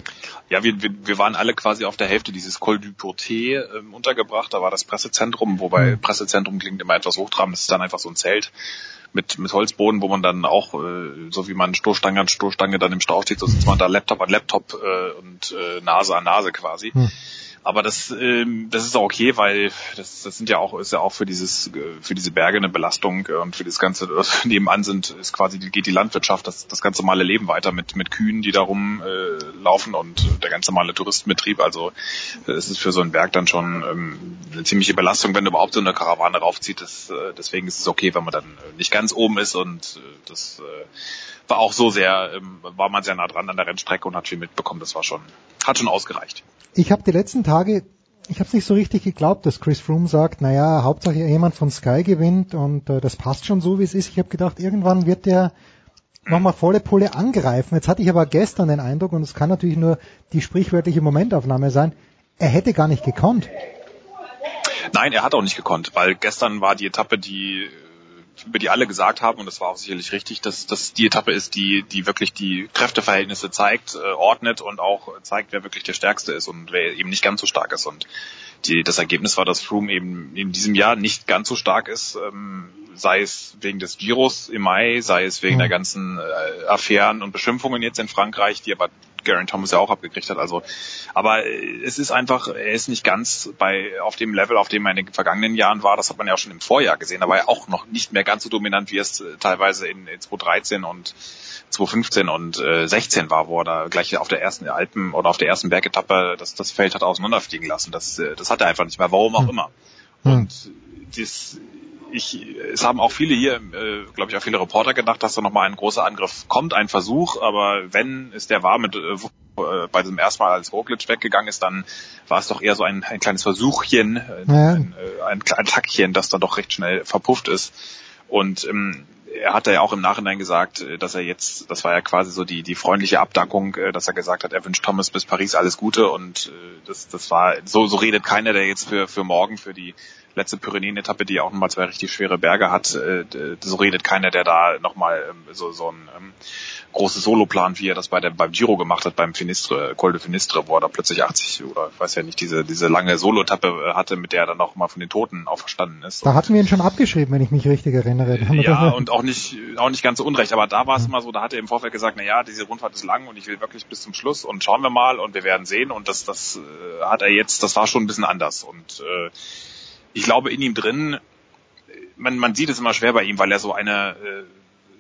Ja, 0.50 0.64
wir, 0.64 0.82
wir, 0.82 0.90
wir 1.06 1.18
waren 1.20 1.36
alle 1.36 1.54
quasi 1.54 1.86
auf 1.86 1.98
der 1.98 2.08
Hälfte 2.08 2.32
dieses 2.32 2.60
Col 2.60 2.80
du 2.80 2.90
Porté 2.90 3.64
ähm, 3.78 3.94
untergebracht. 3.94 4.52
Da 4.52 4.60
war 4.60 4.72
das 4.72 4.84
Pressezentrum, 4.84 5.60
wobei 5.60 5.98
Pressezentrum 5.98 6.58
klingt 6.58 6.82
immer 6.82 6.96
etwas 6.96 7.18
hochtrabend. 7.18 7.54
Das 7.54 7.62
ist 7.62 7.72
dann 7.72 7.84
einfach 7.84 8.00
so 8.00 8.10
ein 8.10 8.16
Zelt 8.16 8.52
mit, 9.14 9.38
mit 9.38 9.54
Holzboden, 9.54 10.02
wo 10.02 10.08
man 10.08 10.24
dann 10.24 10.46
auch, 10.46 10.74
äh, 10.74 11.30
so 11.30 11.48
wie 11.48 11.54
man 11.54 11.76
Stoßstange 11.76 12.20
an 12.20 12.28
Stoßstange 12.28 12.80
dann 12.80 12.92
im 12.92 13.02
Stau 13.02 13.22
steht, 13.22 13.40
so 13.40 13.46
sitzt 13.46 13.68
man 13.68 13.78
da 13.78 13.86
Laptop 13.86 14.20
an 14.22 14.30
Laptop 14.30 14.74
äh, 14.74 15.12
und 15.20 15.52
äh, 15.52 15.82
Nase 15.84 16.16
an 16.16 16.24
Nase 16.24 16.52
quasi. 16.52 16.92
Aber 17.68 17.84
das, 17.84 18.12
ähm, 18.12 18.70
das 18.70 18.86
ist 18.86 18.96
auch 18.96 19.02
okay, 19.02 19.36
weil 19.36 19.74
das, 19.98 20.24
das 20.24 20.38
sind 20.38 20.50
ja 20.50 20.58
auch, 20.58 20.80
ist 20.80 20.94
ja 20.94 21.00
auch 21.00 21.12
für 21.12 21.26
dieses, 21.26 21.68
äh, 21.68 22.00
für 22.00 22.16
diese 22.16 22.32
Berge 22.32 22.60
eine 22.60 22.70
Belastung 22.70 23.28
äh, 23.28 23.34
und 23.34 23.58
für 23.58 23.66
das 23.66 23.78
ganze, 23.78 24.08
was 24.16 24.46
nebenan 24.46 24.86
sind, 24.86 25.10
ist 25.10 25.34
quasi, 25.34 25.60
geht 25.60 25.86
die 25.86 25.92
Landwirtschaft, 25.92 26.48
das, 26.48 26.68
das 26.68 26.82
ganz 26.82 26.98
normale 26.98 27.26
Leben 27.26 27.50
weiter 27.50 27.74
mit, 27.74 27.98
mit 27.98 28.10
Kühen, 28.10 28.42
die 28.42 28.54
darum 28.54 29.02
äh, 29.02 29.62
laufen 29.62 29.96
und 29.96 30.42
der 30.42 30.50
ganz 30.50 30.70
normale 30.70 30.94
Touristenbetrieb. 30.94 31.60
Also 31.60 31.92
äh, 32.48 32.54
es 32.54 32.70
ist 32.70 32.80
für 32.80 32.94
so 32.94 33.02
einen 33.02 33.12
Berg 33.12 33.34
dann 33.34 33.48
schon 33.48 33.84
ähm, 33.84 34.38
eine 34.54 34.64
ziemliche 34.64 34.94
Belastung, 34.94 35.36
wenn 35.36 35.46
überhaupt 35.46 35.74
so 35.74 35.82
eine 35.82 35.94
Karawane 35.94 36.38
raufzieht. 36.38 36.80
Das, 36.80 37.10
äh, 37.10 37.34
deswegen 37.38 37.68
ist 37.68 37.82
es 37.82 37.88
okay, 37.90 38.16
wenn 38.16 38.24
man 38.24 38.32
dann 38.32 38.46
äh, 38.46 38.78
nicht 38.78 38.92
ganz 38.92 39.12
oben 39.12 39.40
ist 39.40 39.56
und 39.56 39.98
äh, 39.98 40.16
das 40.26 40.62
äh, 40.62 40.86
war 41.50 41.60
auch 41.60 41.74
so 41.74 41.90
sehr, 41.90 42.32
ähm, 42.36 42.60
war 42.62 42.90
man 42.90 43.04
sehr 43.04 43.16
nah 43.16 43.28
dran 43.28 43.50
an 43.50 43.58
der 43.58 43.68
Rennstrecke 43.68 44.08
und 44.08 44.16
hat 44.16 44.28
viel 44.28 44.38
mitbekommen. 44.38 44.80
Das 44.80 44.96
war 44.96 45.04
schon, 45.04 45.22
hat 45.66 45.78
schon 45.78 45.88
ausgereicht. 45.88 46.44
Ich 46.74 46.92
habe 46.92 47.04
die 47.04 47.12
letzten 47.12 47.44
Tage, 47.44 47.84
ich 48.28 48.40
habe 48.40 48.48
es 48.48 48.54
nicht 48.54 48.66
so 48.66 48.74
richtig 48.74 49.04
geglaubt, 49.04 49.46
dass 49.46 49.60
Chris 49.60 49.80
Froome 49.80 50.08
sagt, 50.08 50.42
naja, 50.42 50.84
Hauptsache 50.84 51.16
jemand 51.16 51.56
von 51.56 51.72
Sky 51.72 52.04
gewinnt 52.04 52.54
und 52.54 52.90
äh, 52.90 53.00
das 53.00 53.16
passt 53.16 53.46
schon 53.46 53.62
so, 53.62 53.80
wie 53.80 53.84
es 53.84 53.94
ist. 53.94 54.10
Ich 54.10 54.20
habe 54.20 54.30
gedacht, 54.30 54.60
irgendwann 54.60 55.06
wird 55.06 55.26
der 55.26 55.54
nochmal 56.26 56.54
volle 56.54 56.80
Pulle 56.80 57.16
angreifen. 57.16 57.76
Jetzt 57.76 57.88
hatte 57.88 58.02
ich 58.02 58.10
aber 58.10 58.26
gestern 58.26 58.68
den 58.68 58.80
Eindruck, 58.80 59.14
und 59.14 59.22
es 59.22 59.34
kann 59.34 59.50
natürlich 59.50 59.78
nur 59.78 59.98
die 60.34 60.42
sprichwörtliche 60.42 61.02
Momentaufnahme 61.02 61.72
sein, 61.72 61.94
er 62.38 62.50
hätte 62.50 62.74
gar 62.74 62.88
nicht 62.88 63.04
gekonnt. 63.04 63.50
Nein, 64.94 65.14
er 65.14 65.24
hat 65.24 65.34
auch 65.34 65.42
nicht 65.42 65.56
gekonnt, 65.56 65.92
weil 65.96 66.16
gestern 66.16 66.62
war 66.62 66.76
die 66.76 66.86
Etappe, 66.86 67.18
die 67.18 67.68
über 68.46 68.60
die 68.60 68.70
alle 68.70 68.88
gesagt 68.88 69.22
haben, 69.22 69.40
und 69.40 69.46
das 69.46 69.62
war 69.62 69.70
auch 69.70 69.78
sicherlich 69.78 70.12
richtig, 70.12 70.42
dass 70.42 70.68
das 70.68 70.94
die 70.94 71.08
Etappe 71.08 71.32
ist, 71.32 71.56
die, 71.56 71.84
die 71.84 72.06
wirklich 72.06 72.34
die 72.34 72.70
Kräfteverhältnisse 72.74 73.50
zeigt, 73.50 73.96
äh, 73.96 74.00
ordnet 74.14 74.62
und 74.62 74.80
auch 74.80 75.20
zeigt, 75.22 75.52
wer 75.52 75.64
wirklich 75.64 75.84
der 75.84 75.94
Stärkste 75.94 76.34
ist 76.34 76.48
und 76.48 76.72
wer 76.72 76.94
eben 76.94 77.10
nicht 77.10 77.24
ganz 77.24 77.42
so 77.42 77.48
stark 77.48 77.72
ist. 77.72 77.86
Und 77.86 78.06
die, 78.66 78.84
das 78.84 78.98
Ergebnis 78.98 79.38
war, 79.38 79.46
dass 79.46 79.62
Froome 79.62 79.92
eben 79.92 80.36
in 80.36 80.52
diesem 80.52 80.76
Jahr 80.76 80.96
nicht 80.96 81.28
ganz 81.28 81.48
so 81.48 81.56
stark 81.56 81.88
ist, 81.88 82.16
ähm, 82.16 82.70
sei 82.96 83.22
es 83.22 83.56
wegen 83.62 83.80
des 83.80 83.98
Giros 83.98 84.50
im 84.50 84.64
Mai, 84.64 85.02
sei 85.02 85.26
es 85.26 85.44
wegen 85.44 85.60
der 85.60 85.70
ganzen 85.70 86.18
äh, 86.18 86.66
Affären 86.68 87.22
und 87.22 87.32
Beschimpfungen 87.32 87.82
jetzt 87.82 88.00
in 88.00 88.08
Frankreich, 88.08 88.62
die 88.62 88.74
aber 88.74 88.90
Geraint 89.28 89.50
Thomas 89.50 89.72
ja 89.72 89.78
auch 89.78 89.92
abgekriegt 89.92 90.30
hat. 90.30 90.38
Also, 90.38 90.64
aber 91.14 91.46
äh, 91.46 91.84
es 91.84 92.00
ist 92.00 92.12
einfach, 92.12 92.48
er 92.48 92.72
ist 92.72 92.88
nicht 92.88 93.04
ganz 93.04 93.50
bei 93.58 94.02
auf 94.02 94.16
dem 94.16 94.34
Level, 94.34 94.58
auf 94.58 94.70
dem 94.70 94.86
er 94.86 94.92
in 94.92 95.06
den 95.06 95.14
vergangenen 95.14 95.56
Jahren 95.56 95.84
war. 95.84 95.96
Das 95.98 96.10
hat 96.10 96.18
man 96.18 96.28
ja 96.28 96.34
auch 96.34 96.40
schon 96.40 96.52
im 96.52 96.62
Vorjahr 96.62 96.98
gesehen. 96.98 97.22
Da 97.22 97.30
war 97.30 97.38
er 97.38 97.50
auch 97.50 97.68
noch 97.68 97.86
nicht 97.86 98.14
mehr 98.14 98.24
ganz 98.24 98.44
so 98.44 98.50
dominant, 98.50 98.92
wie 98.92 98.98
es 98.98 99.20
äh, 99.20 99.38
teilweise 99.40 99.88
in, 99.88 100.08
in 100.08 100.20
2013 100.20 100.84
und 100.84 101.14
2015 101.70 102.30
und 102.30 102.60
äh, 102.60 102.88
16 102.88 103.30
war, 103.30 103.48
wo 103.48 103.60
er 103.62 103.66
da 103.66 103.88
gleich 103.90 104.18
auf 104.18 104.30
der 104.30 104.42
ersten 104.42 104.70
Alpen 104.70 105.14
oder 105.14 105.30
auf 105.30 105.38
der 105.38 105.50
ersten 105.50 105.70
Bergetappe 105.70 106.36
das, 106.40 106.56
das 106.56 106.72
Feld 106.72 106.96
hat 106.96 107.04
auseinanderfliegen 107.04 107.68
lassen. 107.68 107.92
Das, 107.92 108.18
äh, 108.20 108.36
das 108.36 108.50
hat 108.50 108.62
er 108.62 108.68
einfach 108.68 108.86
nicht 108.86 109.00
mehr. 109.00 109.12
Warum 109.12 109.36
auch 109.36 109.50
immer. 109.50 109.70
Und 110.24 110.72
das, 111.18 111.58
ich, 112.12 112.40
es 112.74 112.84
haben 112.84 113.00
auch 113.00 113.12
viele 113.12 113.36
hier, 113.36 113.56
äh, 113.56 114.06
glaube 114.14 114.32
ich, 114.32 114.38
auch 114.38 114.42
viele 114.42 114.60
Reporter 114.60 114.94
gedacht, 114.94 115.22
dass 115.24 115.36
da 115.36 115.42
nochmal 115.42 115.68
ein 115.68 115.76
großer 115.76 116.06
Angriff 116.06 116.48
kommt, 116.48 116.74
ein 116.74 116.88
Versuch, 116.88 117.42
aber 117.42 117.94
wenn 117.94 118.32
es 118.34 118.48
der 118.48 118.64
war 118.64 118.78
mit 118.80 118.96
äh, 118.96 119.00
äh, 119.58 119.88
bei 119.92 120.02
diesem 120.02 120.18
ersten 120.20 120.44
Mal 120.44 120.52
als 120.52 120.72
Roglic 120.72 121.08
weggegangen 121.10 121.48
ist, 121.48 121.64
dann 121.64 121.86
war 122.28 122.40
es 122.40 122.48
doch 122.48 122.62
eher 122.62 122.76
so 122.76 122.84
ein, 122.84 123.04
ein 123.04 123.20
kleines 123.20 123.44
Versuchchen, 123.44 124.22
Ja. 124.48 124.74
ein, 124.74 124.96
äh, 124.98 125.24
ein 125.24 125.44
kleines 125.44 125.72
Tackchen, 125.72 126.14
das 126.14 126.30
dann 126.30 126.42
doch 126.42 126.58
recht 126.58 126.74
schnell 126.74 127.04
verpufft 127.06 127.48
ist. 127.48 127.74
Und 128.28 128.66
ähm, 128.66 129.06
er 129.42 129.54
hat 129.54 129.68
ja 129.68 129.82
auch 129.82 129.94
im 129.94 130.02
Nachhinein 130.02 130.38
gesagt, 130.38 130.82
äh, 130.82 130.98
dass 130.98 131.16
er 131.16 131.22
jetzt, 131.22 131.72
das 131.72 131.84
war 131.84 131.94
ja 131.94 132.02
quasi 132.02 132.32
so 132.32 132.44
die, 132.44 132.62
die 132.62 132.76
freundliche 132.76 133.20
Abdankung, 133.20 133.76
dass 133.94 134.08
er 134.08 134.14
gesagt 134.14 134.44
hat, 134.44 134.54
er 134.54 134.64
wünscht 134.64 134.84
Thomas 134.84 135.10
bis 135.10 135.26
Paris 135.26 135.56
alles 135.56 135.78
Gute 135.78 136.08
und 136.10 136.52
das, 136.86 137.08
das 137.08 137.32
war, 137.32 137.56
so, 137.66 137.88
so 137.88 137.98
redet 137.98 138.24
keiner, 138.24 138.54
der 138.54 138.68
jetzt 138.68 138.88
für, 138.88 139.08
für 139.08 139.24
morgen, 139.24 139.58
für 139.58 139.74
die 139.74 139.96
letzte 140.38 140.58
Pyrenäen-Etappe, 140.58 141.26
die 141.26 141.34
ja 141.34 141.44
auch 141.44 141.52
nochmal 141.52 141.70
zwei 141.70 141.86
richtig 141.86 142.14
schwere 142.14 142.38
Berge 142.38 142.72
hat, 142.72 142.96
äh, 142.96 143.26
so 143.60 143.76
redet 143.76 144.04
keiner, 144.04 144.32
der 144.32 144.44
da 144.44 144.78
nochmal 144.82 145.22
ähm, 145.30 145.54
so, 145.54 145.72
so 145.72 145.92
ein 145.92 146.08
ähm, 146.18 146.34
großes 146.94 147.24
Solo 147.24 147.46
plant, 147.46 147.80
wie 147.80 147.90
er 147.90 147.96
das 147.96 148.08
bei 148.08 148.20
der, 148.20 148.30
beim 148.30 148.52
Giro 148.52 148.78
gemacht 148.78 149.06
hat, 149.06 149.16
beim 149.16 149.34
Finistre, 149.34 149.94
Col 149.96 150.14
de 150.14 150.22
Finistre, 150.22 150.68
wo 150.68 150.78
er 150.78 150.82
da 150.82 150.88
plötzlich 150.88 151.24
80 151.24 151.66
oder 151.66 151.90
ich 151.94 152.00
weiß 152.00 152.16
ja 152.16 152.24
nicht, 152.24 152.40
diese, 152.40 152.64
diese 152.64 152.88
lange 152.88 153.18
Solo-Etappe 153.18 153.68
äh, 153.68 153.94
hatte, 153.94 154.16
mit 154.16 154.32
der 154.32 154.42
er 154.42 154.48
dann 154.48 154.58
nochmal 154.58 154.88
von 154.88 155.00
den 155.00 155.10
Toten 155.10 155.48
auferstanden 155.48 156.04
ist. 156.04 156.26
Da 156.26 156.34
hatten 156.34 156.54
wir 156.54 156.62
ihn 156.62 156.68
schon 156.68 156.82
abgeschrieben, 156.82 157.34
wenn 157.34 157.42
ich 157.42 157.52
mich 157.52 157.68
richtig 157.68 157.94
erinnere. 157.94 158.40
Wir 158.40 158.62
Ja, 158.62 158.90
und 158.90 159.10
auch 159.10 159.24
nicht, 159.24 159.58
auch 159.78 159.90
nicht 159.90 160.04
ganz 160.04 160.20
so 160.20 160.26
unrecht. 160.26 160.54
Aber 160.54 160.68
da 160.68 160.88
war 160.88 160.98
es 160.98 161.06
immer 161.06 161.22
so, 161.22 161.32
da 161.32 161.42
hat 161.42 161.54
er 161.54 161.60
im 161.60 161.68
Vorfeld 161.68 161.94
gesagt, 161.94 162.16
na 162.18 162.24
ja, 162.24 162.44
diese 162.44 162.64
Rundfahrt 162.64 162.94
ist 162.94 163.04
lang 163.04 163.28
und 163.28 163.38
ich 163.38 163.48
will 163.48 163.60
wirklich 163.60 163.86
bis 163.86 164.02
zum 164.02 164.14
Schluss 164.14 164.46
und 164.46 164.64
schauen 164.64 164.82
wir 164.82 164.90
mal 164.90 165.20
und 165.20 165.34
wir 165.34 165.44
werden 165.44 165.66
sehen. 165.66 165.92
Und 165.92 166.08
das, 166.08 166.26
das 166.26 166.58
äh, 166.58 167.06
hat 167.06 167.22
er 167.22 167.30
jetzt, 167.30 167.64
das 167.64 167.76
war 167.76 167.88
schon 167.88 168.04
ein 168.04 168.08
bisschen 168.08 168.26
anders. 168.26 168.64
Und 168.64 169.02
äh, 169.02 169.30
ich 170.14 170.24
glaube 170.24 170.52
in 170.52 170.62
ihm 170.62 170.74
drin, 170.74 171.20
man, 172.16 172.38
man 172.38 172.56
sieht 172.56 172.70
es 172.70 172.80
immer 172.80 172.94
schwer 172.94 173.14
bei 173.14 173.24
ihm, 173.24 173.38
weil 173.40 173.52
er 173.52 173.60
so 173.60 173.74
eine 173.74 174.12
äh, 174.12 174.44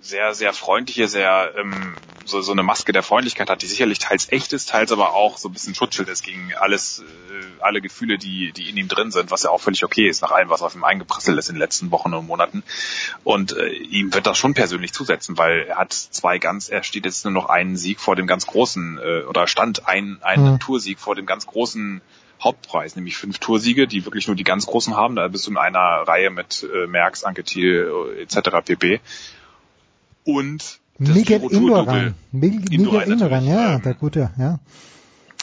sehr, 0.01 0.34
sehr 0.34 0.53
freundliche, 0.53 1.07
sehr 1.07 1.53
ähm, 1.57 1.97
so, 2.27 2.41
so 2.41 2.51
eine 2.51 2.63
Maske 2.63 2.91
der 2.91 3.03
Freundlichkeit 3.03 3.49
hat, 3.49 3.61
die 3.61 3.67
sicherlich 3.67 3.99
teils 3.99 4.31
echt 4.31 4.51
ist, 4.53 4.69
teils 4.69 4.91
aber 4.91 5.13
auch 5.13 5.38
so 5.38 5.47
ein 5.47 5.53
bisschen 5.53 5.75
Schutzschild 5.75 6.09
ist 6.09 6.23
gegen 6.23 6.53
alles, 6.55 6.99
äh, 6.99 7.61
alle 7.61 7.81
Gefühle, 7.81 8.17
die, 8.17 8.51
die 8.51 8.69
in 8.69 8.77
ihm 8.77 8.88
drin 8.89 9.11
sind, 9.11 9.31
was 9.31 9.43
ja 9.43 9.49
auch 9.49 9.61
völlig 9.61 9.84
okay 9.85 10.07
ist, 10.07 10.21
nach 10.21 10.31
allem, 10.31 10.49
was 10.49 10.61
auf 10.61 10.75
ihm 10.75 10.84
eingeprasselt 10.84 11.38
ist 11.39 11.49
in 11.49 11.55
den 11.55 11.59
letzten 11.61 11.89
Wochen 11.91 12.13
und 12.13 12.27
Monaten. 12.27 12.63
Und 13.23 13.55
äh, 13.55 13.69
ihm 13.69 14.13
wird 14.13 14.27
das 14.27 14.38
schon 14.38 14.53
persönlich 14.53 14.93
zusetzen, 14.93 15.38
weil 15.38 15.67
er 15.67 15.77
hat 15.77 15.93
zwei 15.93 16.38
ganz, 16.38 16.69
er 16.69 16.84
steht 16.84 17.05
jetzt 17.05 17.23
nur 17.23 17.34
noch 17.34 17.47
einen 17.47 17.77
Sieg 17.77 17.99
vor 17.99 18.15
dem 18.15 18.27
ganz 18.27 18.45
großen, 18.45 18.99
äh, 18.99 19.21
oder 19.23 19.47
stand 19.47 19.88
ein, 19.88 20.19
einen 20.21 20.55
Mhm. 20.55 20.59
Toursieg 20.59 20.99
vor 20.99 21.15
dem 21.15 21.25
ganz 21.25 21.47
großen 21.47 22.01
Hauptpreis, 22.41 22.95
nämlich 22.95 23.18
fünf 23.18 23.39
Toursiege, 23.39 23.88
die 23.88 24.05
wirklich 24.05 24.27
nur 24.27 24.35
die 24.35 24.43
ganz 24.43 24.65
großen 24.65 24.95
haben. 24.95 25.15
Da 25.15 25.27
bist 25.27 25.47
du 25.47 25.51
in 25.51 25.57
einer 25.57 25.80
Reihe 25.80 26.30
mit 26.30 26.64
äh, 26.64 26.88
Merckx, 26.88 27.23
Anke 27.23 27.43
Thiel 27.43 27.91
äh, 28.18 28.22
etc. 28.22 28.49
pp. 28.64 28.99
Und 30.23 30.80
das 30.99 31.15
Miguel. 31.15 31.41
Indurain. 31.49 32.15
Miguel 32.31 33.03
natürlich, 33.03 33.45
ja, 33.45 33.76
ähm, 33.76 33.81
der 33.81 33.93
gute, 33.93 34.31
ja. 34.38 34.59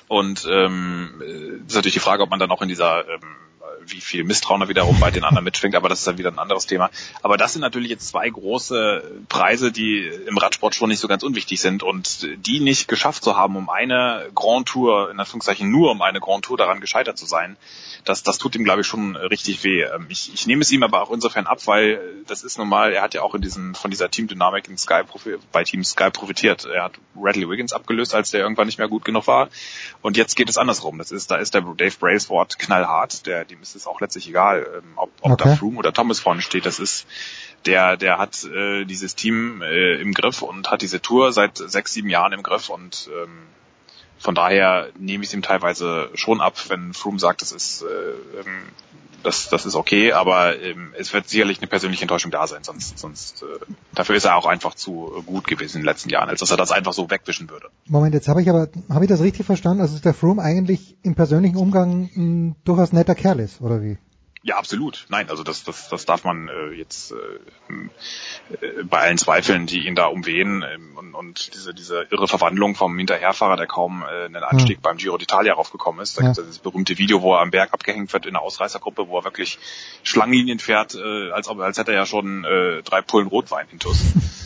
Und 0.09 0.47
ähm, 0.51 1.23
äh, 1.23 1.67
ist 1.67 1.75
natürlich 1.75 1.95
die 1.95 2.01
Frage, 2.01 2.23
ob 2.23 2.31
man 2.31 2.39
dann 2.39 2.51
auch 2.51 2.63
in 2.63 2.69
dieser 2.69 3.09
ähm, 3.09 3.21
wie 3.87 4.01
viel 4.01 4.25
Misstrauen 4.25 4.61
da 4.61 4.69
wiederum 4.69 4.99
bei 5.01 5.11
den 5.11 5.25
anderen 5.25 5.45
mitschwingt, 5.45 5.75
aber 5.75 5.89
das 5.89 6.01
ist 6.01 6.07
dann 6.07 6.19
wieder 6.19 6.31
ein 6.31 6.39
anderes 6.39 6.67
Thema. 6.67 6.91
Aber 7.23 7.37
das 7.37 7.53
sind 7.53 7.63
natürlich 7.63 7.91
jetzt 7.91 8.09
zwei 8.09 8.29
große 8.29 9.25
Preise, 9.29 9.73
die 9.73 10.07
im 10.27 10.39
Radsport 10.39 10.75
schon 10.75 10.89
nicht 10.89 11.01
so 11.01 11.09
ganz 11.09 11.23
unwichtig 11.23 11.61
sind 11.61 11.83
und 11.83 12.29
die 12.47 12.61
nicht 12.61 12.89
geschafft 12.89 13.25
zu 13.25 13.37
haben, 13.37 13.57
um 13.57 13.69
eine 13.69 14.31
Grand 14.35 14.69
Tour, 14.69 15.11
in 15.11 15.21
Anführungszeichen 15.21 15.71
nur 15.71 15.91
um 15.91 16.03
eine 16.03 16.21
Grand 16.21 16.45
Tour 16.45 16.57
daran 16.57 16.81
gescheitert 16.81 17.19
zu 17.19 17.27
sein, 17.27 17.57
das, 18.05 18.23
das 18.23 18.39
tut 18.39 18.55
ihm, 18.55 18.65
glaube 18.65 18.83
ich, 18.83 18.87
schon 18.87 19.17
richtig 19.17 19.65
weh. 19.65 19.83
Ähm, 19.83 20.07
Ich, 20.09 20.33
ich 20.33 20.47
nehme 20.47 20.63
es 20.63 20.71
ihm 20.71 20.83
aber 20.83 21.03
auch 21.03 21.11
insofern 21.11 21.47
ab, 21.47 21.67
weil 21.67 22.01
das 22.27 22.43
ist 22.43 22.59
normal, 22.59 22.93
er 22.93 23.03
hat 23.03 23.15
ja 23.15 23.23
auch 23.23 23.35
in 23.35 23.43
diesem, 23.43 23.75
von 23.75 23.91
dieser 23.91 24.11
Teamdynamik 24.11 24.69
in 24.69 24.79
Sky 24.79 25.03
bei 25.53 25.65
Team 25.65 25.85
Sky 25.85 26.11
profitiert. 26.11 26.65
Er 26.65 26.85
hat 26.85 26.93
Radley 27.17 27.49
Wiggins 27.49 27.73
abgelöst, 27.73 28.15
als 28.15 28.31
der 28.31 28.41
irgendwann 28.41 28.67
nicht 28.67 28.79
mehr 28.79 28.89
gut 28.89 29.05
genug 29.05 29.27
war. 29.27 29.49
Und 30.03 30.17
jetzt 30.17 30.37
geht 30.37 30.49
es 30.49 30.59
andersrum. 30.59 30.99
Das 30.99 31.11
ist, 31.11 31.31
da 31.31 31.37
ist 31.37 31.55
der 31.55 31.63
Dave 31.63 31.97
Braceward 31.99 32.59
knallhart, 32.59 33.27
der, 33.27 33.45
dem 33.55 33.63
ist 33.63 33.75
es 33.75 33.87
auch 33.87 34.01
letztlich 34.01 34.29
egal, 34.29 34.67
ähm, 34.79 34.93
ob, 34.97 35.11
ob 35.21 35.39
da 35.39 35.45
Okay. 35.45 35.57
Froome 35.57 35.79
oder 35.79 35.93
Thomas 35.93 36.21
vorne 36.21 36.43
steht. 36.43 36.67
Das 36.67 36.79
ist, 36.79 37.07
der, 37.67 37.97
der 37.97 38.19
hat 38.19 38.45
äh, 38.45 38.85
dieses 38.85 39.15
Team 39.15 39.63
äh, 39.63 40.01
im 40.01 40.13
Griff 40.13 40.43
und 40.43 40.71
hat 40.71 40.83
diese 40.83 41.01
Tour 41.01 41.33
seit 41.33 41.59
sechs, 41.59 41.93
sieben 41.93 42.09
Jahren 42.09 42.33
im 42.33 42.43
Griff 42.43 42.69
und 42.69 43.09
ähm, 43.13 43.43
von 44.19 44.35
daher 44.35 44.89
nehme 44.99 45.23
ich 45.23 45.31
es 45.31 45.35
ihm 45.35 45.43
teilweise 45.43 46.09
schon 46.15 46.41
ab, 46.41 46.55
wenn 46.69 46.95
Froome 46.95 47.19
sagt, 47.19 47.43
das 47.43 47.53
ist 47.53 47.83
äh, 47.83 48.41
ähm, 48.41 48.63
das, 49.25 49.49
das 49.49 49.67
ist 49.67 49.75
okay, 49.75 50.13
aber 50.13 50.61
ähm, 50.61 50.93
es 50.97 51.13
wird 51.13 51.29
sicherlich 51.29 51.59
eine 51.59 51.67
persönliche 51.67 52.03
Enttäuschung 52.03 52.31
da 52.31 52.47
sein, 52.47 52.63
sonst, 52.63 52.99
sonst 52.99 53.43
äh, 53.43 53.47
dafür 53.95 54.17
ist 54.17 54.25
er 54.25 54.37
auch 54.37 54.47
einfach 54.47 54.75
zu 54.75 55.23
gut 55.27 55.47
gewesen 55.47 55.77
in 55.77 55.83
den 55.83 55.87
letzten 55.87 56.11
Jahren, 56.11 56.29
als 56.29 56.41
dass 56.41 56.51
er 56.51 56.57
das 56.57 56.71
einfach 56.71 56.93
so 56.93 57.11
wegwischen 57.11 57.51
würde. 57.51 57.69
Moment, 57.87 58.15
jetzt 58.15 58.29
habe 58.29 58.43
ich 58.43 58.49
aber, 58.49 58.69
habe 58.89 59.05
ich 59.05 59.09
das 59.09 59.21
richtig 59.21 59.47
verstanden? 59.47 59.81
Also 59.81 59.97
ist 59.97 60.05
der 60.05 60.15
Froome 60.15 60.43
eigentlich 60.43 60.97
im 61.03 61.15
persönlichen 61.15 61.57
Umgang 61.57 62.11
ein 62.17 62.57
durchaus 62.65 62.93
netter 62.93 63.15
Kerl 63.15 63.41
ist, 63.41 63.61
oder 63.61 63.83
wie? 63.83 63.99
Ja, 64.47 64.59
absolut. 64.59 65.07
Nein, 65.09 65.31
also 65.31 65.43
das, 65.43 65.65
das, 65.65 65.89
das 65.89 66.05
darf 66.05 66.23
man 66.25 66.49
äh, 66.49 66.75
jetzt 66.75 67.13
äh, 67.13 68.55
äh, 68.67 68.83
bei 68.85 68.99
allen 69.01 69.17
Zweifeln, 69.17 69.65
die 69.65 69.87
ihn 69.87 69.95
da 69.95 70.05
umwehen 70.05 70.63
ähm, 70.71 70.99
und, 70.99 71.15
und 71.15 71.55
diese, 71.55 71.73
diese 71.73 72.07
irre 72.11 72.29
Verwandlung 72.29 72.75
vom 72.75 72.97
Hinterherfahrer, 72.99 73.57
der 73.57 73.67
kaum 73.67 74.03
äh, 74.03 74.27
einen 74.27 74.37
Anstieg 74.45 74.83
beim 74.83 74.99
Giro 74.99 75.17
d'Italia 75.17 75.53
raufgekommen 75.53 76.03
ist. 76.03 76.19
Da 76.19 76.23
Ja. 76.23 76.29
gibt 76.29 76.39
es 76.39 76.47
das 76.47 76.59
berühmte 76.59 76.99
Video, 76.99 77.23
wo 77.23 77.33
er 77.35 77.41
am 77.41 77.53
Berg 77.53 77.73
abgehängt 77.73 78.13
wird 78.13 78.27
in 78.27 78.35
der 78.35 78.43
Ausreißergruppe, 78.43 79.09
wo 79.09 79.17
er 79.17 79.25
wirklich 79.25 79.59
Schlangenlinien 80.03 80.59
fährt, 80.59 80.95
äh, 80.95 81.31
als, 81.31 81.49
ob, 81.49 81.61
als 81.61 81.79
hätte 81.79 81.93
er 81.93 81.99
ja 82.01 82.07
schon 82.07 82.45
äh, 82.45 82.83
drei 82.83 83.01
Pullen 83.01 83.29
Rotwein 83.29 83.67
intus. 83.73 83.99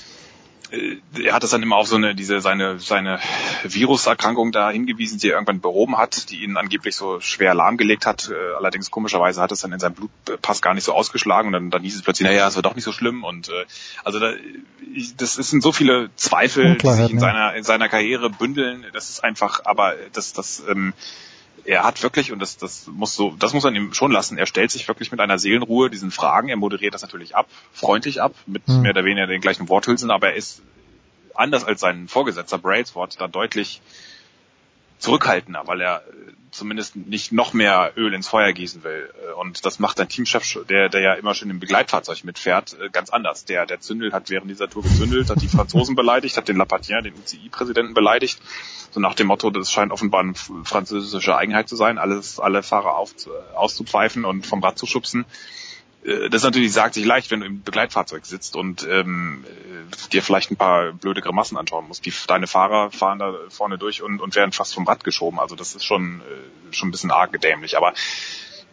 Äh, 0.70 0.97
er 1.23 1.35
hat 1.35 1.43
das 1.43 1.51
dann 1.51 1.62
immer 1.62 1.77
auf 1.77 1.89
so 1.89 1.97
eine, 1.97 2.15
diese, 2.15 2.40
seine, 2.40 2.78
seine 2.78 3.19
Viruserkrankung 3.65 4.53
da 4.53 4.70
hingewiesen, 4.70 5.19
die 5.19 5.28
er 5.28 5.35
irgendwann 5.35 5.61
behoben 5.61 5.99
hat, 5.99 6.31
die 6.31 6.43
ihn 6.45 6.57
angeblich 6.57 6.97
so 6.97 7.20
schwer 7.20 7.55
lahmgelegt 7.55 8.07
hat. 8.07 8.31
Äh, 8.31 8.57
Allerdings 8.57 8.90
komischerweise 8.90 9.40
hat 9.40 9.53
es 9.53 9.61
dann 9.61 9.73
in 9.73 9.78
seinem 9.78 9.95
Blutpass 9.95 10.62
gar 10.62 10.74
nicht 10.74 10.85
so 10.85 10.93
ausgeschlagen 10.93 11.49
und 11.49 11.53
dann, 11.53 11.70
dann 11.70 11.82
hieß 11.82 11.97
es 11.97 12.03
plötzlich, 12.03 12.28
naja, 12.28 12.49
es 12.49 12.57
war 12.57 12.62
doch 12.62 12.74
nicht 12.74 12.85
so 12.85 12.93
schlimm 12.93 13.24
und 13.24 13.49
äh, 13.49 13.65
also 14.05 14.19
da, 14.19 14.32
das 15.16 15.35
sind 15.35 15.62
so 15.62 15.73
viele 15.73 16.11
Zweifel, 16.16 16.77
die 16.77 16.89
sich 16.89 17.11
in 17.11 17.20
seiner, 17.20 17.55
in 17.55 17.65
seiner 17.65 17.89
Karriere 17.89 18.31
bündeln. 18.31 18.86
Das 18.93 19.11
ist 19.11 19.23
einfach, 19.24 19.61
aber 19.65 19.95
das, 20.12 20.32
das, 20.32 20.62
ähm, 20.69 20.93
er 21.65 21.85
hat 21.85 22.03
wirklich, 22.03 22.33
und 22.33 22.41
das, 22.41 22.57
das 22.57 22.87
muss 22.87 23.15
so, 23.15 23.35
das 23.39 23.53
muss 23.53 23.65
man 23.65 23.75
ihm 23.75 23.95
schon 23.95 24.11
lassen, 24.11 24.39
er 24.39 24.47
stellt 24.47 24.71
sich 24.71 24.89
wirklich 24.89 25.11
mit 25.11 25.21
einer 25.21 25.39
Seelenruhe 25.39 25.91
diesen 25.91 26.11
Fragen, 26.11 26.49
er 26.49 26.57
moderiert 26.57 26.95
das 26.95 27.03
natürlich 27.03 27.37
ab, 27.37 27.49
freundlich 27.73 28.21
ab, 28.21 28.35
mit 28.47 28.67
Hm. 28.67 28.83
mehr 28.83 28.91
oder 28.93 29.05
weniger 29.05 29.27
den 29.27 29.41
gleichen 29.41 29.69
Worthülsen, 29.69 30.11
aber 30.11 30.31
er 30.31 30.37
ist 30.37 30.63
anders 31.35 31.65
als 31.65 31.81
sein 31.81 32.09
Vorgesetzter 32.09 32.59
Brailsford 32.59 33.21
da 33.21 33.29
deutlich 33.29 33.81
zurückhaltender, 34.99 35.62
weil 35.66 35.81
er 35.81 35.99
äh, 35.99 36.33
zumindest 36.51 36.97
nicht 36.97 37.33
noch 37.33 37.53
mehr 37.53 37.93
Öl 37.97 38.15
ins 38.15 38.29
Feuer 38.29 38.53
gießen 38.53 38.83
will. 38.85 39.11
Äh, 39.29 39.33
Und 39.33 39.65
das 39.65 39.79
macht 39.79 40.01
ein 40.01 40.09
Teamchef, 40.09 40.59
der, 40.69 40.89
der 40.89 41.01
ja 41.01 41.15
immer 41.15 41.35
schon 41.35 41.51
im 41.51 41.61
Begleitfahrzeug 41.61 42.25
mitfährt, 42.25 42.77
äh, 42.81 42.91
ganz 42.91 43.11
anders. 43.11 43.45
Der, 43.45 43.66
der 43.66 43.81
Zündel 43.81 44.12
hat 44.12 44.31
während 44.31 44.51
dieser 44.51 44.69
Tour 44.69 44.83
gezündelt, 44.83 45.31
hat 45.31 45.41
die 45.41 45.49
Franzosen 45.49 45.95
beleidigt, 45.95 46.37
hat 46.37 46.49
den 46.49 46.57
Lapatien, 46.57 47.03
den 47.05 47.15
UCI-Präsidenten 47.15 47.95
beleidigt. 47.95 48.41
So 48.91 49.01
nach 49.01 49.15
dem 49.15 49.27
Motto, 49.27 49.51
das 49.51 49.70
scheint 49.70 49.93
offenbar 49.93 50.20
eine 50.20 50.35
französische 50.65 51.37
Eigenheit 51.37 51.69
zu 51.69 51.77
sein, 51.77 51.99
alles, 51.99 52.41
alle 52.41 52.62
Fahrer 52.62 52.97
auf, 52.97 53.15
auszupfeifen 53.55 54.25
und 54.25 54.47
vom 54.47 54.62
Rad 54.62 54.79
zu 54.79 54.87
schubsen. 54.87 55.27
Äh, 56.09 56.31
Das 56.31 56.43
natürlich 56.43 56.73
sagt 56.73 56.95
sich 56.95 57.05
leicht, 57.05 57.31
wenn 57.31 57.41
du 57.41 57.47
im 57.47 57.63
Begleitfahrzeug 57.63 58.25
sitzt 58.27 58.57
und 58.57 58.87
ähm, 58.91 59.45
äh, 59.47 60.09
dir 60.13 60.23
vielleicht 60.23 60.51
ein 60.51 60.57
paar 60.57 60.93
blöde 60.93 61.21
Grimassen 61.21 61.57
anschauen 61.57 61.89
musst. 61.89 62.07
Die, 62.07 62.13
deine 62.27 62.47
Fahrer 62.47 62.91
fahren 62.91 63.19
da 63.19 63.35
vorne 63.49 63.79
durch 63.79 64.03
und, 64.03 64.21
und 64.21 64.35
werden 64.35 64.53
fast 64.53 64.75
vom 64.75 64.87
Rad 64.87 65.05
geschoben. 65.05 65.39
Also 65.39 65.57
das 65.57 65.75
ist 65.75 65.85
schon, 65.85 66.21
äh, 66.21 66.75
schon 66.75 66.89
ein 66.89 66.93
bisschen 66.93 67.11
arg 67.11 67.33
gedämlich. 67.33 67.77
Aber 67.77 67.93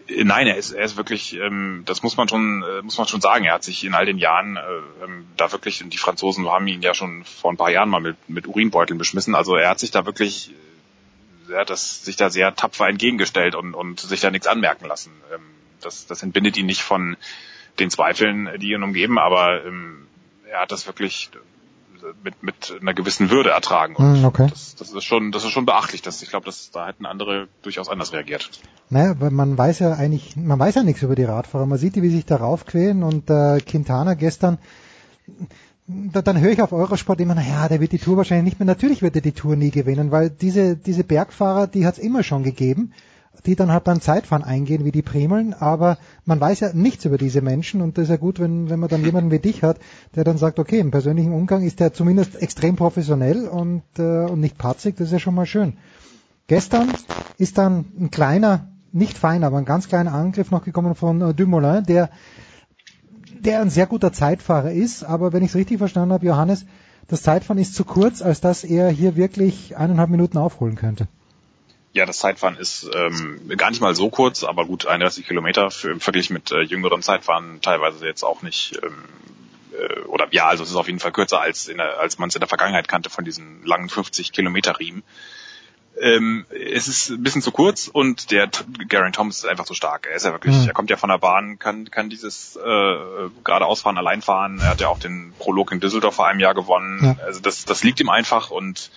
äh, 0.07 0.23
nein, 0.23 0.47
er 0.47 0.57
ist, 0.57 0.71
er 0.71 0.85
ist 0.85 0.97
wirklich, 0.97 1.35
ähm, 1.35 1.83
das 1.85 2.03
muss 2.03 2.17
man 2.17 2.27
schon, 2.27 2.63
äh, 2.63 2.81
muss 2.81 2.97
man 2.97 3.07
schon 3.07 3.21
sagen. 3.21 3.45
Er 3.45 3.53
hat 3.53 3.63
sich 3.63 3.83
in 3.83 3.93
all 3.93 4.05
den 4.05 4.17
Jahren 4.17 4.57
äh, 4.57 5.03
ähm, 5.03 5.27
da 5.37 5.51
wirklich, 5.51 5.83
und 5.83 5.93
die 5.93 5.97
Franzosen 5.97 6.47
haben 6.47 6.67
ihn 6.67 6.81
ja 6.81 6.93
schon 6.93 7.25
vor 7.25 7.51
ein 7.51 7.57
paar 7.57 7.71
Jahren 7.71 7.89
mal 7.89 8.01
mit, 8.01 8.17
mit 8.29 8.47
Urinbeuteln 8.47 8.97
beschmissen. 8.97 9.35
Also 9.35 9.55
er 9.55 9.69
hat 9.69 9.79
sich 9.79 9.91
da 9.91 10.05
wirklich, 10.05 10.51
er 11.49 11.61
hat 11.61 11.69
das, 11.69 12.03
sich 12.03 12.15
da 12.15 12.29
sehr 12.29 12.55
tapfer 12.55 12.87
entgegengestellt 12.87 13.55
und, 13.55 13.73
und 13.73 13.99
sich 13.99 14.21
da 14.21 14.31
nichts 14.31 14.47
anmerken 14.47 14.85
lassen. 14.85 15.11
Ähm, 15.33 15.41
das, 15.81 16.07
das 16.07 16.23
entbindet 16.23 16.57
ihn 16.57 16.65
nicht 16.65 16.81
von 16.81 17.17
den 17.79 17.89
Zweifeln, 17.89 18.49
die 18.59 18.71
ihn 18.71 18.83
umgeben, 18.83 19.19
aber 19.19 19.65
ähm, 19.65 20.07
er 20.49 20.61
hat 20.61 20.71
das 20.71 20.87
wirklich 20.87 21.29
mit, 22.23 22.43
mit 22.43 22.73
einer 22.81 22.93
gewissen 22.93 23.29
Würde 23.29 23.49
ertragen. 23.49 23.95
Und 23.95 24.17
Hm, 24.17 24.25
okay. 24.25 24.47
das, 24.49 24.75
das 24.75 24.91
ist 24.91 25.03
schon, 25.03 25.31
das 25.31 25.43
ist 25.43 25.51
schon 25.51 25.65
beachtlich. 25.65 26.01
Das, 26.01 26.21
ich 26.21 26.29
glaube, 26.29 26.49
da 26.73 26.87
hätten 26.87 27.05
andere 27.05 27.47
durchaus 27.61 27.89
anders 27.89 28.13
reagiert. 28.13 28.49
Naja, 28.89 29.15
weil 29.19 29.31
man 29.31 29.57
weiß 29.57 29.79
ja 29.79 29.93
eigentlich, 29.93 30.35
man 30.35 30.59
weiß 30.59 30.75
ja 30.75 30.83
nichts 30.83 31.01
über 31.01 31.15
die 31.15 31.23
Radfahrer. 31.23 31.65
Man 31.65 31.77
sieht 31.77 31.95
die, 31.95 32.03
wie 32.03 32.09
sich 32.09 32.25
da 32.25 32.37
raufquälen 32.37 33.03
und 33.03 33.29
äh, 33.29 33.59
Quintana 33.59 34.13
gestern, 34.13 34.57
da, 35.87 36.21
dann 36.21 36.39
höre 36.39 36.51
ich 36.51 36.61
auf 36.61 36.71
Eurosport 36.71 37.19
immer, 37.19 37.35
naja, 37.35 37.67
der 37.67 37.79
wird 37.79 37.91
die 37.91 37.99
Tour 37.99 38.17
wahrscheinlich 38.17 38.45
nicht 38.45 38.59
mehr. 38.59 38.65
Natürlich 38.67 39.01
wird 39.01 39.15
er 39.15 39.21
die 39.21 39.33
Tour 39.33 39.55
nie 39.55 39.71
gewinnen, 39.71 40.11
weil 40.11 40.29
diese, 40.29 40.75
diese 40.75 41.03
Bergfahrer, 41.03 41.67
die 41.67 41.85
hat 41.85 41.95
es 41.95 41.99
immer 41.99 42.23
schon 42.23 42.43
gegeben, 42.43 42.93
die 43.45 43.55
dann 43.55 43.71
halt 43.71 43.83
beim 43.83 44.01
Zeitfahren 44.01 44.43
eingehen 44.43 44.85
wie 44.85 44.91
die 44.91 45.01
Primeln, 45.01 45.53
aber 45.53 45.97
man 46.25 46.39
weiß 46.39 46.59
ja 46.61 46.73
nichts 46.73 47.05
über 47.05 47.17
diese 47.17 47.41
Menschen 47.41 47.81
und 47.81 47.97
das 47.97 48.03
ist 48.03 48.09
ja 48.09 48.17
gut, 48.17 48.39
wenn, 48.39 48.69
wenn 48.69 48.79
man 48.79 48.89
dann 48.89 49.03
jemanden 49.03 49.31
wie 49.31 49.39
dich 49.39 49.63
hat, 49.63 49.77
der 50.15 50.23
dann 50.23 50.37
sagt, 50.37 50.59
okay, 50.59 50.79
im 50.79 50.91
persönlichen 50.91 51.33
Umgang 51.33 51.63
ist 51.63 51.79
der 51.79 51.93
zumindest 51.93 52.41
extrem 52.41 52.75
professionell 52.75 53.47
und, 53.47 53.83
äh, 53.97 54.25
und 54.25 54.39
nicht 54.39 54.57
patzig, 54.57 54.95
das 54.97 55.07
ist 55.07 55.13
ja 55.13 55.19
schon 55.19 55.35
mal 55.35 55.45
schön. 55.45 55.77
Gestern 56.47 56.89
ist 57.37 57.57
dann 57.57 57.85
ein 57.99 58.11
kleiner, 58.11 58.67
nicht 58.91 59.17
feiner, 59.17 59.47
aber 59.47 59.57
ein 59.57 59.65
ganz 59.65 59.87
kleiner 59.87 60.13
Angriff 60.13 60.51
noch 60.51 60.63
gekommen 60.63 60.95
von 60.95 61.21
äh, 61.21 61.33
Dumoulin, 61.33 61.83
der, 61.83 62.09
der 63.39 63.61
ein 63.61 63.69
sehr 63.69 63.87
guter 63.87 64.13
Zeitfahrer 64.13 64.71
ist, 64.71 65.03
aber 65.03 65.33
wenn 65.33 65.43
ich 65.43 65.49
es 65.49 65.55
richtig 65.55 65.79
verstanden 65.79 66.13
habe, 66.13 66.25
Johannes, 66.25 66.65
das 67.07 67.21
Zeitfahren 67.21 67.59
ist 67.59 67.75
zu 67.75 67.85
kurz, 67.85 68.21
als 68.21 68.41
dass 68.41 68.63
er 68.63 68.89
hier 68.89 69.15
wirklich 69.15 69.77
eineinhalb 69.77 70.09
Minuten 70.09 70.37
aufholen 70.37 70.75
könnte. 70.75 71.07
Ja, 71.95 72.05
das 72.05 72.17
Zeitfahren 72.19 72.57
ist 72.57 72.89
ähm, 72.93 73.39
gar 73.55 73.69
nicht 73.69 73.81
mal 73.81 73.95
so 73.95 74.09
kurz, 74.09 74.43
aber 74.43 74.65
gut 74.65 74.85
31 74.85 75.25
Kilometer 75.25 75.71
für, 75.71 75.91
im 75.91 76.01
Vergleich 76.01 76.29
mit 76.29 76.51
äh, 76.51 76.59
jüngerem 76.59 77.01
Zeitfahren 77.01 77.61
teilweise 77.61 78.05
jetzt 78.05 78.23
auch 78.23 78.41
nicht. 78.41 78.77
Ähm, 78.83 79.05
äh, 79.71 80.01
oder 80.01 80.27
ja, 80.31 80.45
also 80.47 80.63
es 80.63 80.71
ist 80.71 80.75
auf 80.75 80.87
jeden 80.87 80.99
Fall 80.99 81.13
kürzer 81.13 81.39
als 81.39 81.69
in 81.69 81.77
der, 81.77 81.97
als 81.97 82.17
man 82.17 82.27
es 82.27 82.35
in 82.35 82.41
der 82.41 82.49
Vergangenheit 82.49 82.89
kannte 82.89 83.09
von 83.09 83.23
diesen 83.23 83.65
langen 83.65 83.87
50 83.87 84.33
Kilometer 84.33 84.77
Riemen. 84.77 85.03
Ähm, 85.97 86.45
es 86.49 86.89
ist 86.89 87.11
ein 87.11 87.23
bisschen 87.23 87.41
zu 87.41 87.51
kurz 87.53 87.87
und 87.87 88.29
der 88.31 88.49
Geraint 88.89 89.15
Thomas 89.15 89.37
ist 89.37 89.45
einfach 89.45 89.63
zu 89.63 89.73
stark. 89.73 90.05
Er 90.09 90.17
ist 90.17 90.25
ja 90.25 90.33
wirklich, 90.33 90.53
Mhm. 90.53 90.67
er 90.67 90.73
kommt 90.73 90.89
ja 90.89 90.97
von 90.97 91.09
der 91.09 91.19
Bahn, 91.19 91.59
kann 91.59 91.89
kann 91.89 92.09
dieses 92.09 92.57
äh, 92.57 92.95
geradeausfahren, 93.45 93.97
allein 93.97 94.21
fahren. 94.21 94.59
Er 94.59 94.71
hat 94.71 94.81
ja 94.81 94.89
auch 94.89 94.99
den 94.99 95.33
Prolog 95.39 95.71
in 95.71 95.79
Düsseldorf 95.79 96.15
vor 96.15 96.27
einem 96.27 96.41
Jahr 96.41 96.53
gewonnen. 96.53 97.15
Ja. 97.17 97.25
Also 97.25 97.39
das 97.39 97.63
das 97.63 97.85
liegt 97.85 98.01
ihm 98.01 98.09
einfach 98.09 98.51
und 98.51 98.91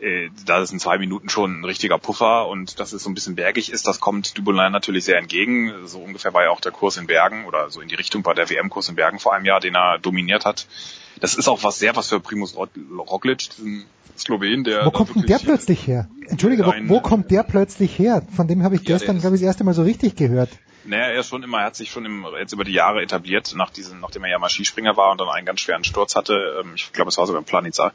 äh, 0.00 0.28
da 0.46 0.62
ist 0.62 0.72
in 0.72 0.80
zwei 0.80 0.98
Minuten 0.98 1.28
schon 1.28 1.60
ein 1.60 1.64
richtiger 1.64 1.98
Puffer 1.98 2.48
und 2.48 2.80
dass 2.80 2.92
es 2.92 3.02
so 3.02 3.10
ein 3.10 3.14
bisschen 3.14 3.36
bergig 3.36 3.72
ist, 3.72 3.86
das 3.86 4.00
kommt 4.00 4.36
Dumoulin 4.36 4.72
natürlich 4.72 5.04
sehr 5.04 5.18
entgegen. 5.18 5.72
So 5.86 6.00
ungefähr 6.00 6.34
war 6.34 6.44
ja 6.44 6.50
auch 6.50 6.60
der 6.60 6.72
Kurs 6.72 6.96
in 6.96 7.06
Bergen 7.06 7.46
oder 7.46 7.70
so 7.70 7.80
in 7.80 7.88
die 7.88 7.94
Richtung 7.94 8.24
war 8.24 8.34
der 8.34 8.50
WM-Kurs 8.50 8.88
in 8.88 8.96
Bergen 8.96 9.18
vor 9.18 9.34
einem 9.34 9.44
Jahr, 9.44 9.60
den 9.60 9.76
er 9.76 9.98
dominiert 9.98 10.44
hat. 10.44 10.66
das 11.20 11.34
ist 11.34 11.48
auch 11.48 11.62
was 11.62 11.78
sehr 11.78 11.96
was 11.96 12.08
für 12.08 12.20
Primus 12.20 12.56
Roglic, 12.56 13.38
diesen 13.56 13.86
Slowen, 14.16 14.64
der 14.64 14.86
Wo 14.86 14.90
kommt 14.90 15.14
denn 15.14 15.26
der 15.26 15.38
plötzlich 15.38 15.86
her? 15.86 16.08
Entschuldige, 16.28 16.64
wo, 16.64 16.72
wo 16.86 17.00
kommt 17.00 17.30
der 17.30 17.42
plötzlich 17.42 17.98
her? 17.98 18.22
Von 18.34 18.46
dem 18.46 18.62
habe 18.62 18.76
ich 18.76 18.82
Ja, 18.82 18.96
gestern, 18.96 19.20
glaube 19.20 19.36
ich, 19.36 19.42
das 19.42 19.48
erste 19.48 19.64
Mal 19.64 19.74
so 19.74 19.82
richtig 19.82 20.14
gehört. 20.16 20.50
Naja, 20.86 21.06
er 21.06 21.22
schon 21.22 21.42
immer, 21.42 21.58
er 21.60 21.66
hat 21.66 21.76
sich 21.76 21.90
schon 21.90 22.04
im, 22.04 22.26
jetzt 22.38 22.52
über 22.52 22.64
die 22.64 22.72
Jahre 22.72 23.02
etabliert, 23.02 23.54
nach 23.54 23.70
diesem, 23.70 24.00
nachdem 24.00 24.24
er 24.24 24.30
ja 24.30 24.38
mal 24.38 24.48
Skispringer 24.48 24.96
war 24.96 25.10
und 25.10 25.20
dann 25.20 25.28
einen 25.28 25.46
ganz 25.46 25.60
schweren 25.60 25.84
Sturz 25.84 26.14
hatte. 26.16 26.60
Ähm, 26.60 26.72
Ich 26.74 26.92
glaube, 26.92 27.08
es 27.08 27.18
war 27.18 27.26
sogar 27.26 27.40
im 27.40 27.46
Planica, 27.46 27.92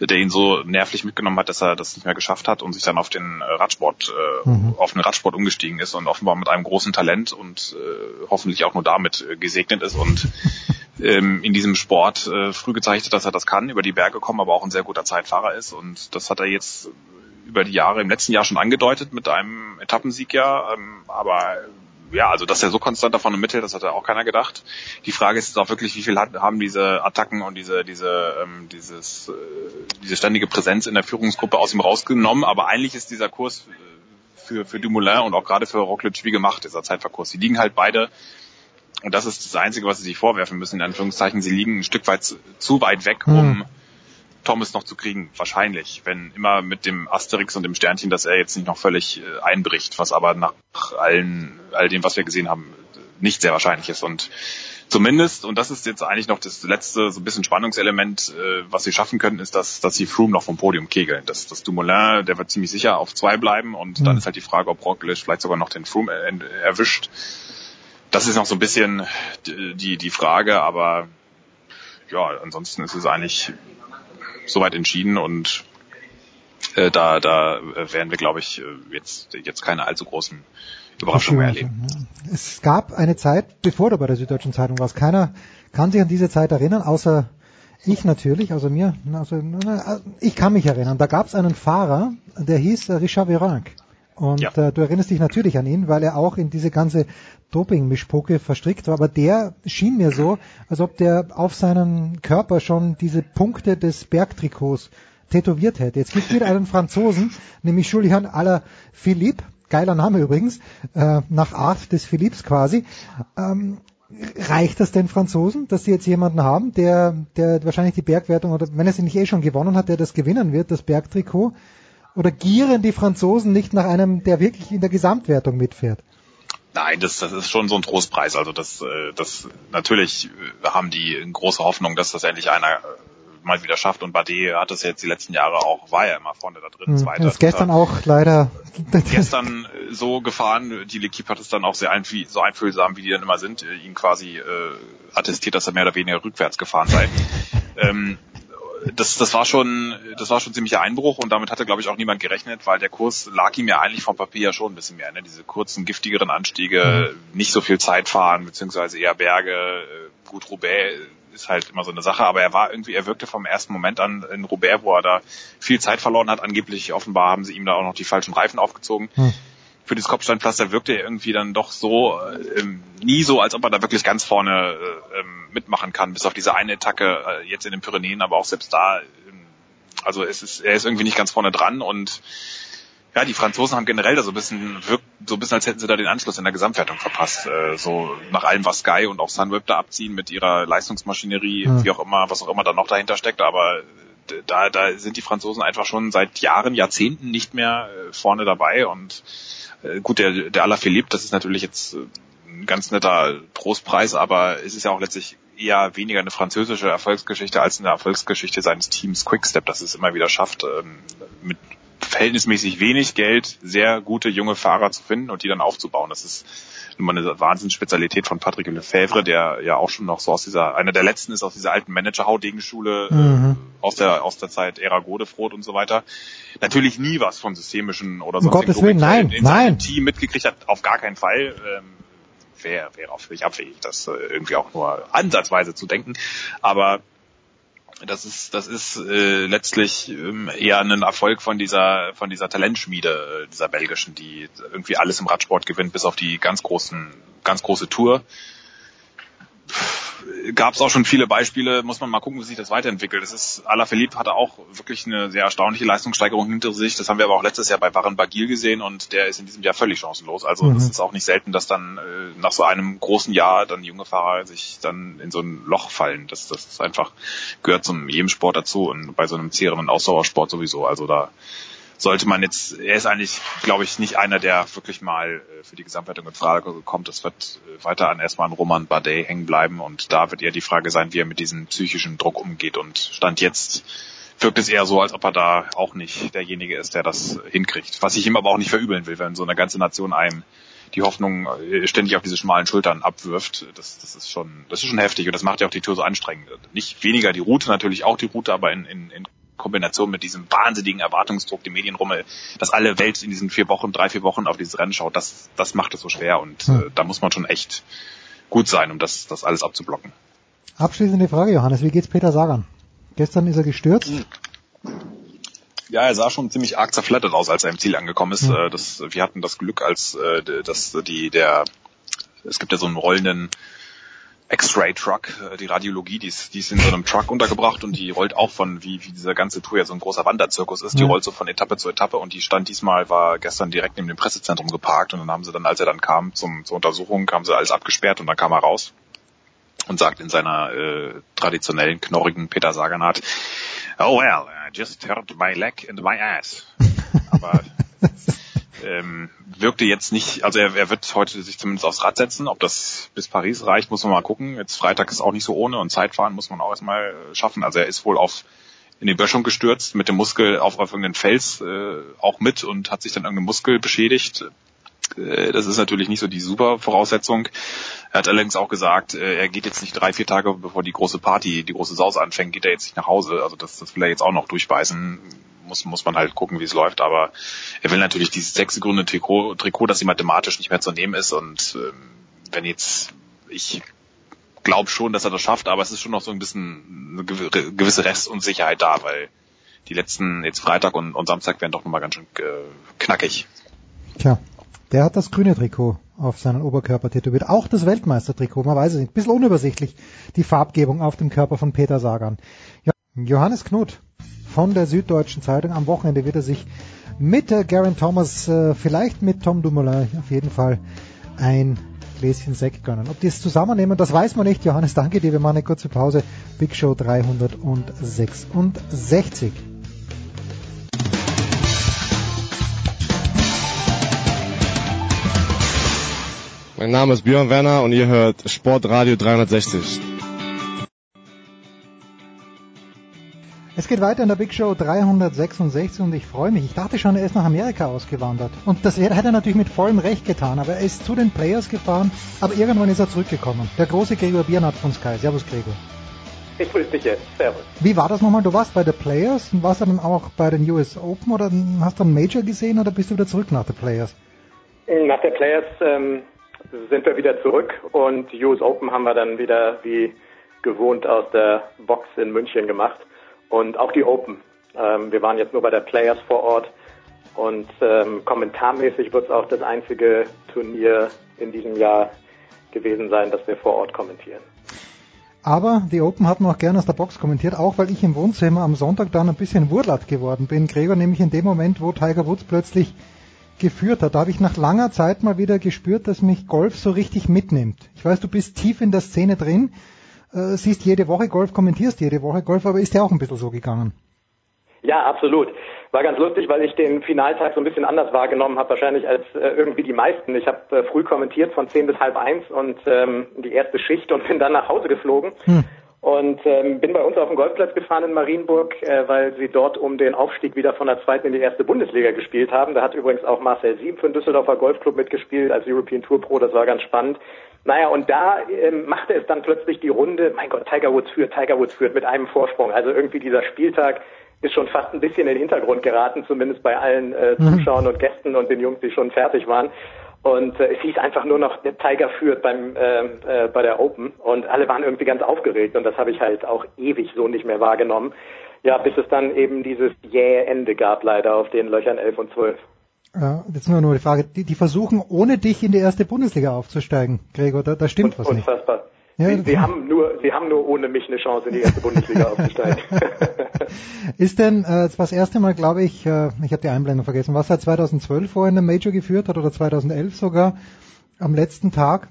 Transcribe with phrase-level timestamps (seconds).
[0.00, 2.82] der ihn so nervlich mitgenommen hat, dass er das nicht mehr geschafft hat und sich
[2.82, 4.74] dann auf den äh, Radsport, äh, Mhm.
[4.78, 8.74] auf den Radsport umgestiegen ist und offenbar mit einem großen Talent und äh, hoffentlich auch
[8.74, 10.28] nur damit äh, gesegnet ist und
[11.02, 14.20] ähm, in diesem Sport äh, früh gezeigt hat, dass er das kann, über die Berge
[14.20, 16.88] kommen, aber auch ein sehr guter Zeitfahrer ist und das hat er jetzt
[17.46, 21.56] über die Jahre, im letzten Jahr schon angedeutet mit einem Etappensieg ja, ähm, aber
[22.12, 24.62] ja, also dass er so konstant davon ermittelt, das hat ja auch keiner gedacht.
[25.06, 28.34] Die Frage ist jetzt auch wirklich, wie viel hat, haben diese Attacken und diese diese
[28.42, 29.32] ähm, dieses äh,
[30.02, 32.44] diese ständige Präsenz in der Führungsgruppe aus ihm rausgenommen.
[32.44, 36.30] Aber eigentlich ist dieser Kurs äh, für für Dumoulin und auch gerade für Roglic wie
[36.30, 37.30] gemacht, dieser Zeitverkurs.
[37.30, 38.08] Die liegen halt beide
[39.02, 41.40] und das ist das Einzige, was sie sich vorwerfen müssen, in Anführungszeichen.
[41.40, 43.64] Sie liegen ein Stück weit zu, zu weit weg, um
[44.48, 48.38] Thomas noch zu kriegen, wahrscheinlich, wenn immer mit dem Asterix und dem Sternchen, dass er
[48.38, 50.54] jetzt nicht noch völlig äh, einbricht, was aber nach
[50.98, 52.72] allen, all dem, was wir gesehen haben,
[53.20, 54.02] nicht sehr wahrscheinlich ist.
[54.02, 54.30] Und
[54.88, 58.84] zumindest, und das ist jetzt eigentlich noch das letzte, so ein bisschen Spannungselement, äh, was
[58.84, 61.24] sie schaffen können, ist, dass, dass sie Froome noch vom Podium kegeln.
[61.26, 64.18] Das, das Dumoulin, der wird ziemlich sicher auf zwei bleiben und dann Mhm.
[64.18, 67.10] ist halt die Frage, ob Roglic vielleicht sogar noch den Froome er, erwischt.
[68.10, 69.06] Das ist noch so ein bisschen
[69.46, 71.06] die, die Frage, aber
[72.10, 73.52] ja, ansonsten ist es eigentlich
[74.48, 75.64] soweit entschieden und
[76.76, 80.42] äh, da, da äh, werden wir, glaube ich, äh, jetzt, jetzt keine allzu großen
[81.00, 82.08] Überraschungen mehr erleben.
[82.32, 85.32] Es gab eine Zeit, bevor du bei der Süddeutschen Zeitung warst, keiner
[85.72, 87.28] kann sich an diese Zeit erinnern, außer
[87.84, 89.40] ich natürlich, also mir, also,
[90.20, 90.98] ich kann mich erinnern.
[90.98, 93.70] Da gab es einen Fahrer, der hieß äh, Richard Virenque.
[94.18, 97.06] Und äh, du erinnerst dich natürlich an ihn, weil er auch in diese ganze
[97.52, 98.94] Doping-Mischpoke verstrickt war.
[98.94, 100.38] Aber der schien mir so,
[100.68, 104.90] als ob der auf seinem Körper schon diese Punkte des Bergtrikots
[105.30, 106.00] tätowiert hätte.
[106.00, 107.30] Jetzt gibt es wieder einen Franzosen,
[107.62, 110.58] nämlich Julian Alaphilippe, geiler Name übrigens,
[110.94, 112.84] äh, nach Art des Philipps quasi.
[113.36, 113.78] Ähm,
[114.36, 118.66] reicht das den Franzosen, dass sie jetzt jemanden haben, der, der wahrscheinlich die Bergwertung, oder
[118.72, 121.52] wenn er sie nicht eh schon gewonnen hat, der das gewinnen wird, das Bergtrikot?
[122.18, 126.00] Oder gieren die Franzosen nicht nach einem, der wirklich in der Gesamtwertung mitfährt?
[126.74, 128.34] Nein, das, das ist schon so ein Trostpreis.
[128.34, 130.28] Also das, äh, das natürlich
[130.64, 132.78] äh, haben die große Hoffnung, dass das endlich einer äh,
[133.44, 134.02] mal wieder schafft.
[134.02, 136.94] Und Bardet hat das jetzt die letzten Jahre auch, war ja immer vorne da drin,
[136.94, 137.22] Hm, Zweiter.
[137.22, 138.50] das ist gestern auch leider.
[139.12, 140.88] gestern so gefahren.
[140.88, 143.64] Die L'Equipe hat es dann auch sehr einfühl so einfühlsam, wie die dann immer sind,
[143.84, 144.42] ihn quasi äh,
[145.14, 147.08] attestiert, dass er mehr oder weniger rückwärts gefahren sei.
[147.76, 148.18] ähm,
[148.94, 151.96] das, das war schon, das war schon ziemlicher Einbruch und damit hatte, glaube ich, auch
[151.96, 154.96] niemand gerechnet, weil der Kurs lag ihm ja eigentlich vom Papier ja schon ein bisschen
[154.96, 155.12] mehr.
[155.12, 155.22] Ne?
[155.22, 159.52] Diese kurzen, giftigeren Anstiege, nicht so viel Zeit fahren, beziehungsweise eher Berge.
[159.52, 160.98] äh, Gut, Roubaix
[161.32, 164.00] ist halt immer so eine Sache, aber er war irgendwie, er wirkte vom ersten Moment
[164.00, 165.20] an in Roubaix, wo er da
[165.60, 166.42] viel Zeit verloren hat.
[166.42, 169.08] Angeblich offenbar haben sie ihm da auch noch die falschen Reifen aufgezogen.
[169.88, 173.64] Für das Kopfsteinpflaster wirkte er irgendwie dann doch so äh, ähm, nie so, als ob
[173.64, 177.48] er da wirklich ganz vorne äh, ähm, mitmachen kann, bis auf diese eine Attacke äh,
[177.48, 179.40] jetzt in den Pyrenäen, aber auch selbst da, ähm,
[180.04, 182.20] also es ist, er ist irgendwie nicht ganz vorne dran und
[183.14, 185.78] ja, die Franzosen haben generell da so ein bisschen wirkt so ein bisschen, als hätten
[185.78, 187.46] sie da den Anschluss in der Gesamtwertung verpasst.
[187.46, 191.82] Äh, so nach allem, was Sky und auch Sunweb da abziehen mit ihrer Leistungsmaschinerie, Ja.
[191.82, 193.82] wie auch immer, was auch immer da noch dahinter steckt, aber
[194.46, 198.86] da, da sind die Franzosen einfach schon seit Jahren, Jahrzehnten nicht mehr äh, vorne dabei
[198.86, 199.22] und
[199.82, 201.98] äh, gut, der, der Alaphilippe, das ist natürlich jetzt äh,
[202.48, 207.60] ein ganz netter Trostpreis, aber es ist ja auch letztlich eher weniger eine französische Erfolgsgeschichte
[207.60, 210.98] als eine Erfolgsgeschichte seines Teams Quickstep, das es immer wieder schafft, ähm,
[211.42, 211.58] mit
[212.00, 216.10] verhältnismäßig wenig Geld sehr gute junge Fahrer zu finden und die dann aufzubauen.
[216.10, 216.46] Das ist
[216.98, 220.92] mal eine Wahnsinnsspezialität von Patrick Lefebvre, der ja auch schon noch so aus dieser, einer
[220.92, 223.56] der letzten ist aus dieser alten Manager-Haudegen-Schule Mhm.
[223.80, 226.02] aus der aus der Zeit Ära Godefroth und so weiter.
[226.60, 229.78] Natürlich nie was von systemischen oder Um sonstigen Gottes Willen, nein, in, nein.
[229.78, 231.54] Team mitgekriegt hat, auf gar keinen Fall.
[231.78, 231.84] Ähm,
[232.62, 236.14] wäre wäre auch völlig abwegig, das äh, irgendwie auch nur ansatzweise zu denken.
[236.60, 237.00] Aber
[238.06, 243.44] das ist das ist äh, letztlich ähm, eher ein Erfolg von dieser von dieser Talentschmiede
[243.44, 247.12] äh, dieser belgischen, die irgendwie alles im Radsport gewinnt, bis auf die ganz großen
[247.44, 248.22] ganz große Tour.
[250.54, 253.22] Gab es auch schon viele Beispiele, muss man mal gucken, wie sich das weiterentwickelt.
[253.22, 256.96] Es ist Alaphilippe hatte auch wirklich eine sehr erstaunliche Leistungssteigerung hinter sich.
[256.96, 259.46] Das haben wir aber auch letztes Jahr bei Warren Bagil gesehen und der ist in
[259.46, 260.44] diesem Jahr völlig chancenlos.
[260.44, 260.74] Also Mhm.
[260.74, 264.04] das ist auch nicht selten, dass dann äh, nach so einem großen Jahr dann junge
[264.04, 266.26] Fahrer sich dann in so ein Loch fallen.
[266.28, 267.12] Das, das ist einfach
[267.62, 270.86] gehört zum jedem Sport dazu und bei so einem zehrenden Ausdauersport sowieso.
[270.86, 271.30] Also da
[271.98, 275.76] sollte man jetzt, er ist eigentlich, glaube ich, nicht einer, der wirklich mal äh, für
[275.76, 277.08] die Gesamtwertung in Frage kommt.
[277.08, 280.52] Das wird äh, weiter an erstmal an Roman Bardet hängen bleiben und da wird eher
[280.52, 283.84] die Frage sein, wie er mit diesem psychischen Druck umgeht und Stand jetzt
[284.40, 288.00] wirkt es eher so, als ob er da auch nicht derjenige ist, der das hinkriegt.
[288.02, 290.44] Was ich ihm aber auch nicht verübeln will, wenn so eine ganze Nation einem
[290.94, 293.66] die Hoffnung äh, ständig auf diese schmalen Schultern abwirft.
[293.74, 295.96] Das, das ist schon, das ist schon heftig und das macht ja auch die Tour
[295.96, 296.48] so anstrengend.
[296.72, 299.26] Nicht weniger die Route, natürlich auch die Route, aber in, in, in
[299.58, 302.24] Kombination mit diesem wahnsinnigen Erwartungsdruck, die Medienrummel,
[302.58, 305.50] dass alle Welt in diesen vier Wochen, drei, vier Wochen auf dieses Rennen schaut, das,
[305.56, 306.80] das macht es so schwer und hm.
[306.80, 307.82] äh, da muss man schon echt
[308.48, 310.12] gut sein, um das, das alles abzublocken.
[310.78, 312.64] Abschließende Frage, Johannes, wie geht's Peter Sagan?
[313.16, 314.12] Gestern ist er gestürzt.
[315.90, 318.48] Ja, er sah schon ziemlich arg zerflattert aus, als er im Ziel angekommen ist.
[318.48, 318.70] Mhm.
[318.70, 321.64] Das, wir hatten das Glück, als äh, dass die der
[322.44, 323.50] es gibt ja so einen rollenden
[324.50, 328.10] X-Ray-Truck, äh, die Radiologie, die ist, die ist in so einem Truck untergebracht und die
[328.10, 331.04] rollt auch von, wie, wie dieser ganze Tour ja so ein großer Wanderzirkus ist, die
[331.04, 334.16] rollt so von Etappe zu Etappe und die stand diesmal, war gestern direkt neben dem
[334.16, 337.44] Pressezentrum geparkt und dann haben sie dann, als er dann kam zum, zur Untersuchung, haben
[337.44, 338.94] sie alles abgesperrt und dann kam er raus
[339.86, 343.20] und sagt in seiner äh, traditionellen, knorrigen Peter Saganart,
[343.98, 346.66] oh well, I just hurt my leg and my ass.
[347.30, 347.60] Aber
[348.84, 352.48] ähm, wirkte jetzt nicht, also er, er wird heute sich zumindest aufs Rad setzen.
[352.48, 354.56] Ob das bis Paris reicht, muss man mal gucken.
[354.56, 357.64] Jetzt Freitag ist auch nicht so ohne und Zeitfahren muss man auch erstmal schaffen.
[357.64, 358.44] Also er ist wohl auf
[359.00, 362.90] in die Böschung gestürzt, mit dem Muskel auf, auf irgendeinen Fels äh, auch mit und
[362.90, 364.44] hat sich dann irgendeinen Muskel beschädigt.
[365.16, 367.48] Äh, das ist natürlich nicht so die super Voraussetzung.
[368.12, 370.92] Er hat allerdings auch gesagt, äh, er geht jetzt nicht drei, vier Tage, bevor die
[370.92, 373.42] große Party, die große Sause anfängt, geht er jetzt nicht nach Hause.
[373.42, 375.20] Also das, das will er jetzt auch noch durchbeißen.
[375.68, 377.00] Muss, muss man halt gucken, wie es läuft.
[377.00, 377.30] Aber
[377.82, 381.32] er will natürlich dieses sechsgründe Trikot, Trikot, das ihm mathematisch nicht mehr zu nehmen ist.
[381.32, 382.10] Und ähm,
[382.52, 383.12] wenn jetzt,
[383.48, 383.82] ich
[384.64, 387.24] glaube schon, dass er das schafft, aber es ist schon noch so ein bisschen eine
[387.24, 389.28] gewisse Restunsicherheit da, weil
[389.88, 392.42] die letzten, jetzt Freitag und, und Samstag werden doch nochmal ganz schön äh,
[392.98, 393.46] knackig.
[394.18, 394.38] Tja,
[394.92, 397.48] der hat das grüne Trikot auf seinen Oberkörper tätowiert.
[397.48, 399.10] Auch das Weltmeistertrikot, man weiß es nicht.
[399.10, 399.94] Ein bisschen unübersichtlich,
[400.36, 402.38] die Farbgebung auf dem Körper von Peter Sagan.
[403.14, 404.00] Johannes Knut
[404.58, 405.70] von der Süddeutschen Zeitung.
[405.70, 406.66] Am Wochenende wird er sich
[407.20, 410.80] mit äh, Garen Thomas, äh, vielleicht mit Tom Dumoulin, auf jeden Fall
[411.36, 411.78] ein
[412.18, 413.06] Gläschen Sekt gönnen.
[413.08, 414.64] Ob die es zusammennehmen, das weiß man nicht.
[414.64, 415.30] Johannes, danke dir.
[415.30, 416.24] Wir machen eine kurze Pause.
[416.58, 419.52] Big Show 366.
[426.78, 430.17] Mein Name ist Björn Werner und ihr hört Sportradio 360.
[433.78, 436.64] Es geht weiter in der Big Show 366 und ich freue mich.
[436.64, 438.50] Ich dachte schon, er ist nach Amerika ausgewandert.
[438.66, 441.70] Und das hätte er natürlich mit vollem Recht getan, aber er ist zu den Players
[441.70, 442.10] gefahren,
[442.40, 443.70] aber irgendwann ist er zurückgekommen.
[443.78, 445.14] Der große Gregor Biernat von Sky.
[445.16, 445.74] Servus Gregor.
[446.58, 447.22] Ich grüße dich jetzt.
[447.38, 447.62] Servus.
[447.78, 448.42] Wie war das nochmal?
[448.42, 451.48] Du warst bei den Players und warst du dann auch bei den US Open oder
[451.80, 454.12] hast du einen Major gesehen oder bist du wieder zurück nach den Players?
[454.88, 456.22] Nach der Players ähm,
[456.90, 460.12] sind wir wieder zurück und US Open haben wir dann wieder wie
[460.62, 462.98] gewohnt aus der Box in München gemacht
[463.48, 464.38] und auch die Open.
[464.74, 466.70] Ähm, wir waren jetzt nur bei der Players vor Ort
[467.34, 472.10] und ähm, kommentarmäßig wird es auch das einzige Turnier in diesem Jahr
[472.72, 474.42] gewesen sein, das wir vor Ort kommentieren.
[475.42, 478.14] Aber die Open hat man auch gerne aus der Box kommentiert, auch weil ich im
[478.14, 480.66] Wohnzimmer am Sonntag dann ein bisschen Wurlat geworden bin.
[480.66, 482.92] Gregor, nämlich in dem Moment, wo Tiger Woods plötzlich
[483.58, 484.14] geführt hat.
[484.14, 487.78] Da habe ich nach langer Zeit mal wieder gespürt, dass mich Golf so richtig mitnimmt.
[487.94, 489.72] Ich weiß, du bist tief in der Szene drin,
[490.32, 493.36] äh, siehst jede Woche Golf, kommentierst jede Woche Golf, aber ist ja auch ein bisschen
[493.36, 493.92] so gegangen.
[494.82, 495.48] Ja, absolut.
[495.90, 499.24] War ganz lustig, weil ich den Finaltag so ein bisschen anders wahrgenommen habe, wahrscheinlich als
[499.34, 500.34] äh, irgendwie die meisten.
[500.36, 504.12] Ich habe äh, früh kommentiert von zehn bis halb eins und ähm, die erste Schicht
[504.12, 505.32] und bin dann nach Hause geflogen.
[505.44, 505.64] Hm
[506.00, 509.76] und ähm, bin bei uns auf dem Golfplatz gefahren in Marienburg, äh, weil sie dort
[509.76, 512.74] um den Aufstieg wieder von der zweiten in die erste Bundesliga gespielt haben.
[512.74, 516.38] Da hat übrigens auch Marcel Sieben für den Düsseldorfer Golfclub mitgespielt als European Tour Pro.
[516.38, 517.18] Das war ganz spannend.
[517.64, 520.32] Naja, und da ähm, machte es dann plötzlich die Runde.
[520.34, 522.72] Mein Gott, Tiger Woods führt, Tiger Woods führt mit einem Vorsprung.
[522.72, 524.00] Also irgendwie dieser Spieltag
[524.40, 527.58] ist schon fast ein bisschen in den Hintergrund geraten, zumindest bei allen äh, mhm.
[527.58, 529.70] Zuschauern und Gästen und den Jungs, die schon fertig waren.
[530.22, 533.04] Und äh, es hieß einfach nur noch, der Tiger führt beim äh,
[533.44, 536.44] äh, bei der Open und alle waren irgendwie ganz aufgeregt und das habe ich halt
[536.44, 538.12] auch ewig so nicht mehr wahrgenommen.
[538.64, 542.32] Ja, bis es dann eben dieses jähe Ende gab leider auf den Löchern 11 und
[542.34, 542.58] 12.
[543.20, 546.52] Ja, jetzt nur noch die Frage, die, die versuchen ohne dich in die erste Bundesliga
[546.52, 548.46] aufzusteigen, Gregor, da, da stimmt und, was nicht.
[548.46, 548.84] Unfassbar.
[549.16, 551.80] Ja, sie, sie, haben nur, sie haben nur ohne mich eine Chance, in die erste
[551.80, 552.78] Bundesliga aufzusteigen.
[554.18, 557.04] Ist denn, äh, das war das erste Mal, glaube ich, äh, ich habe die Einblendung
[557.04, 560.56] vergessen, was er 2012 vorher in der Major geführt hat oder 2011 sogar,
[561.18, 562.08] am letzten Tag.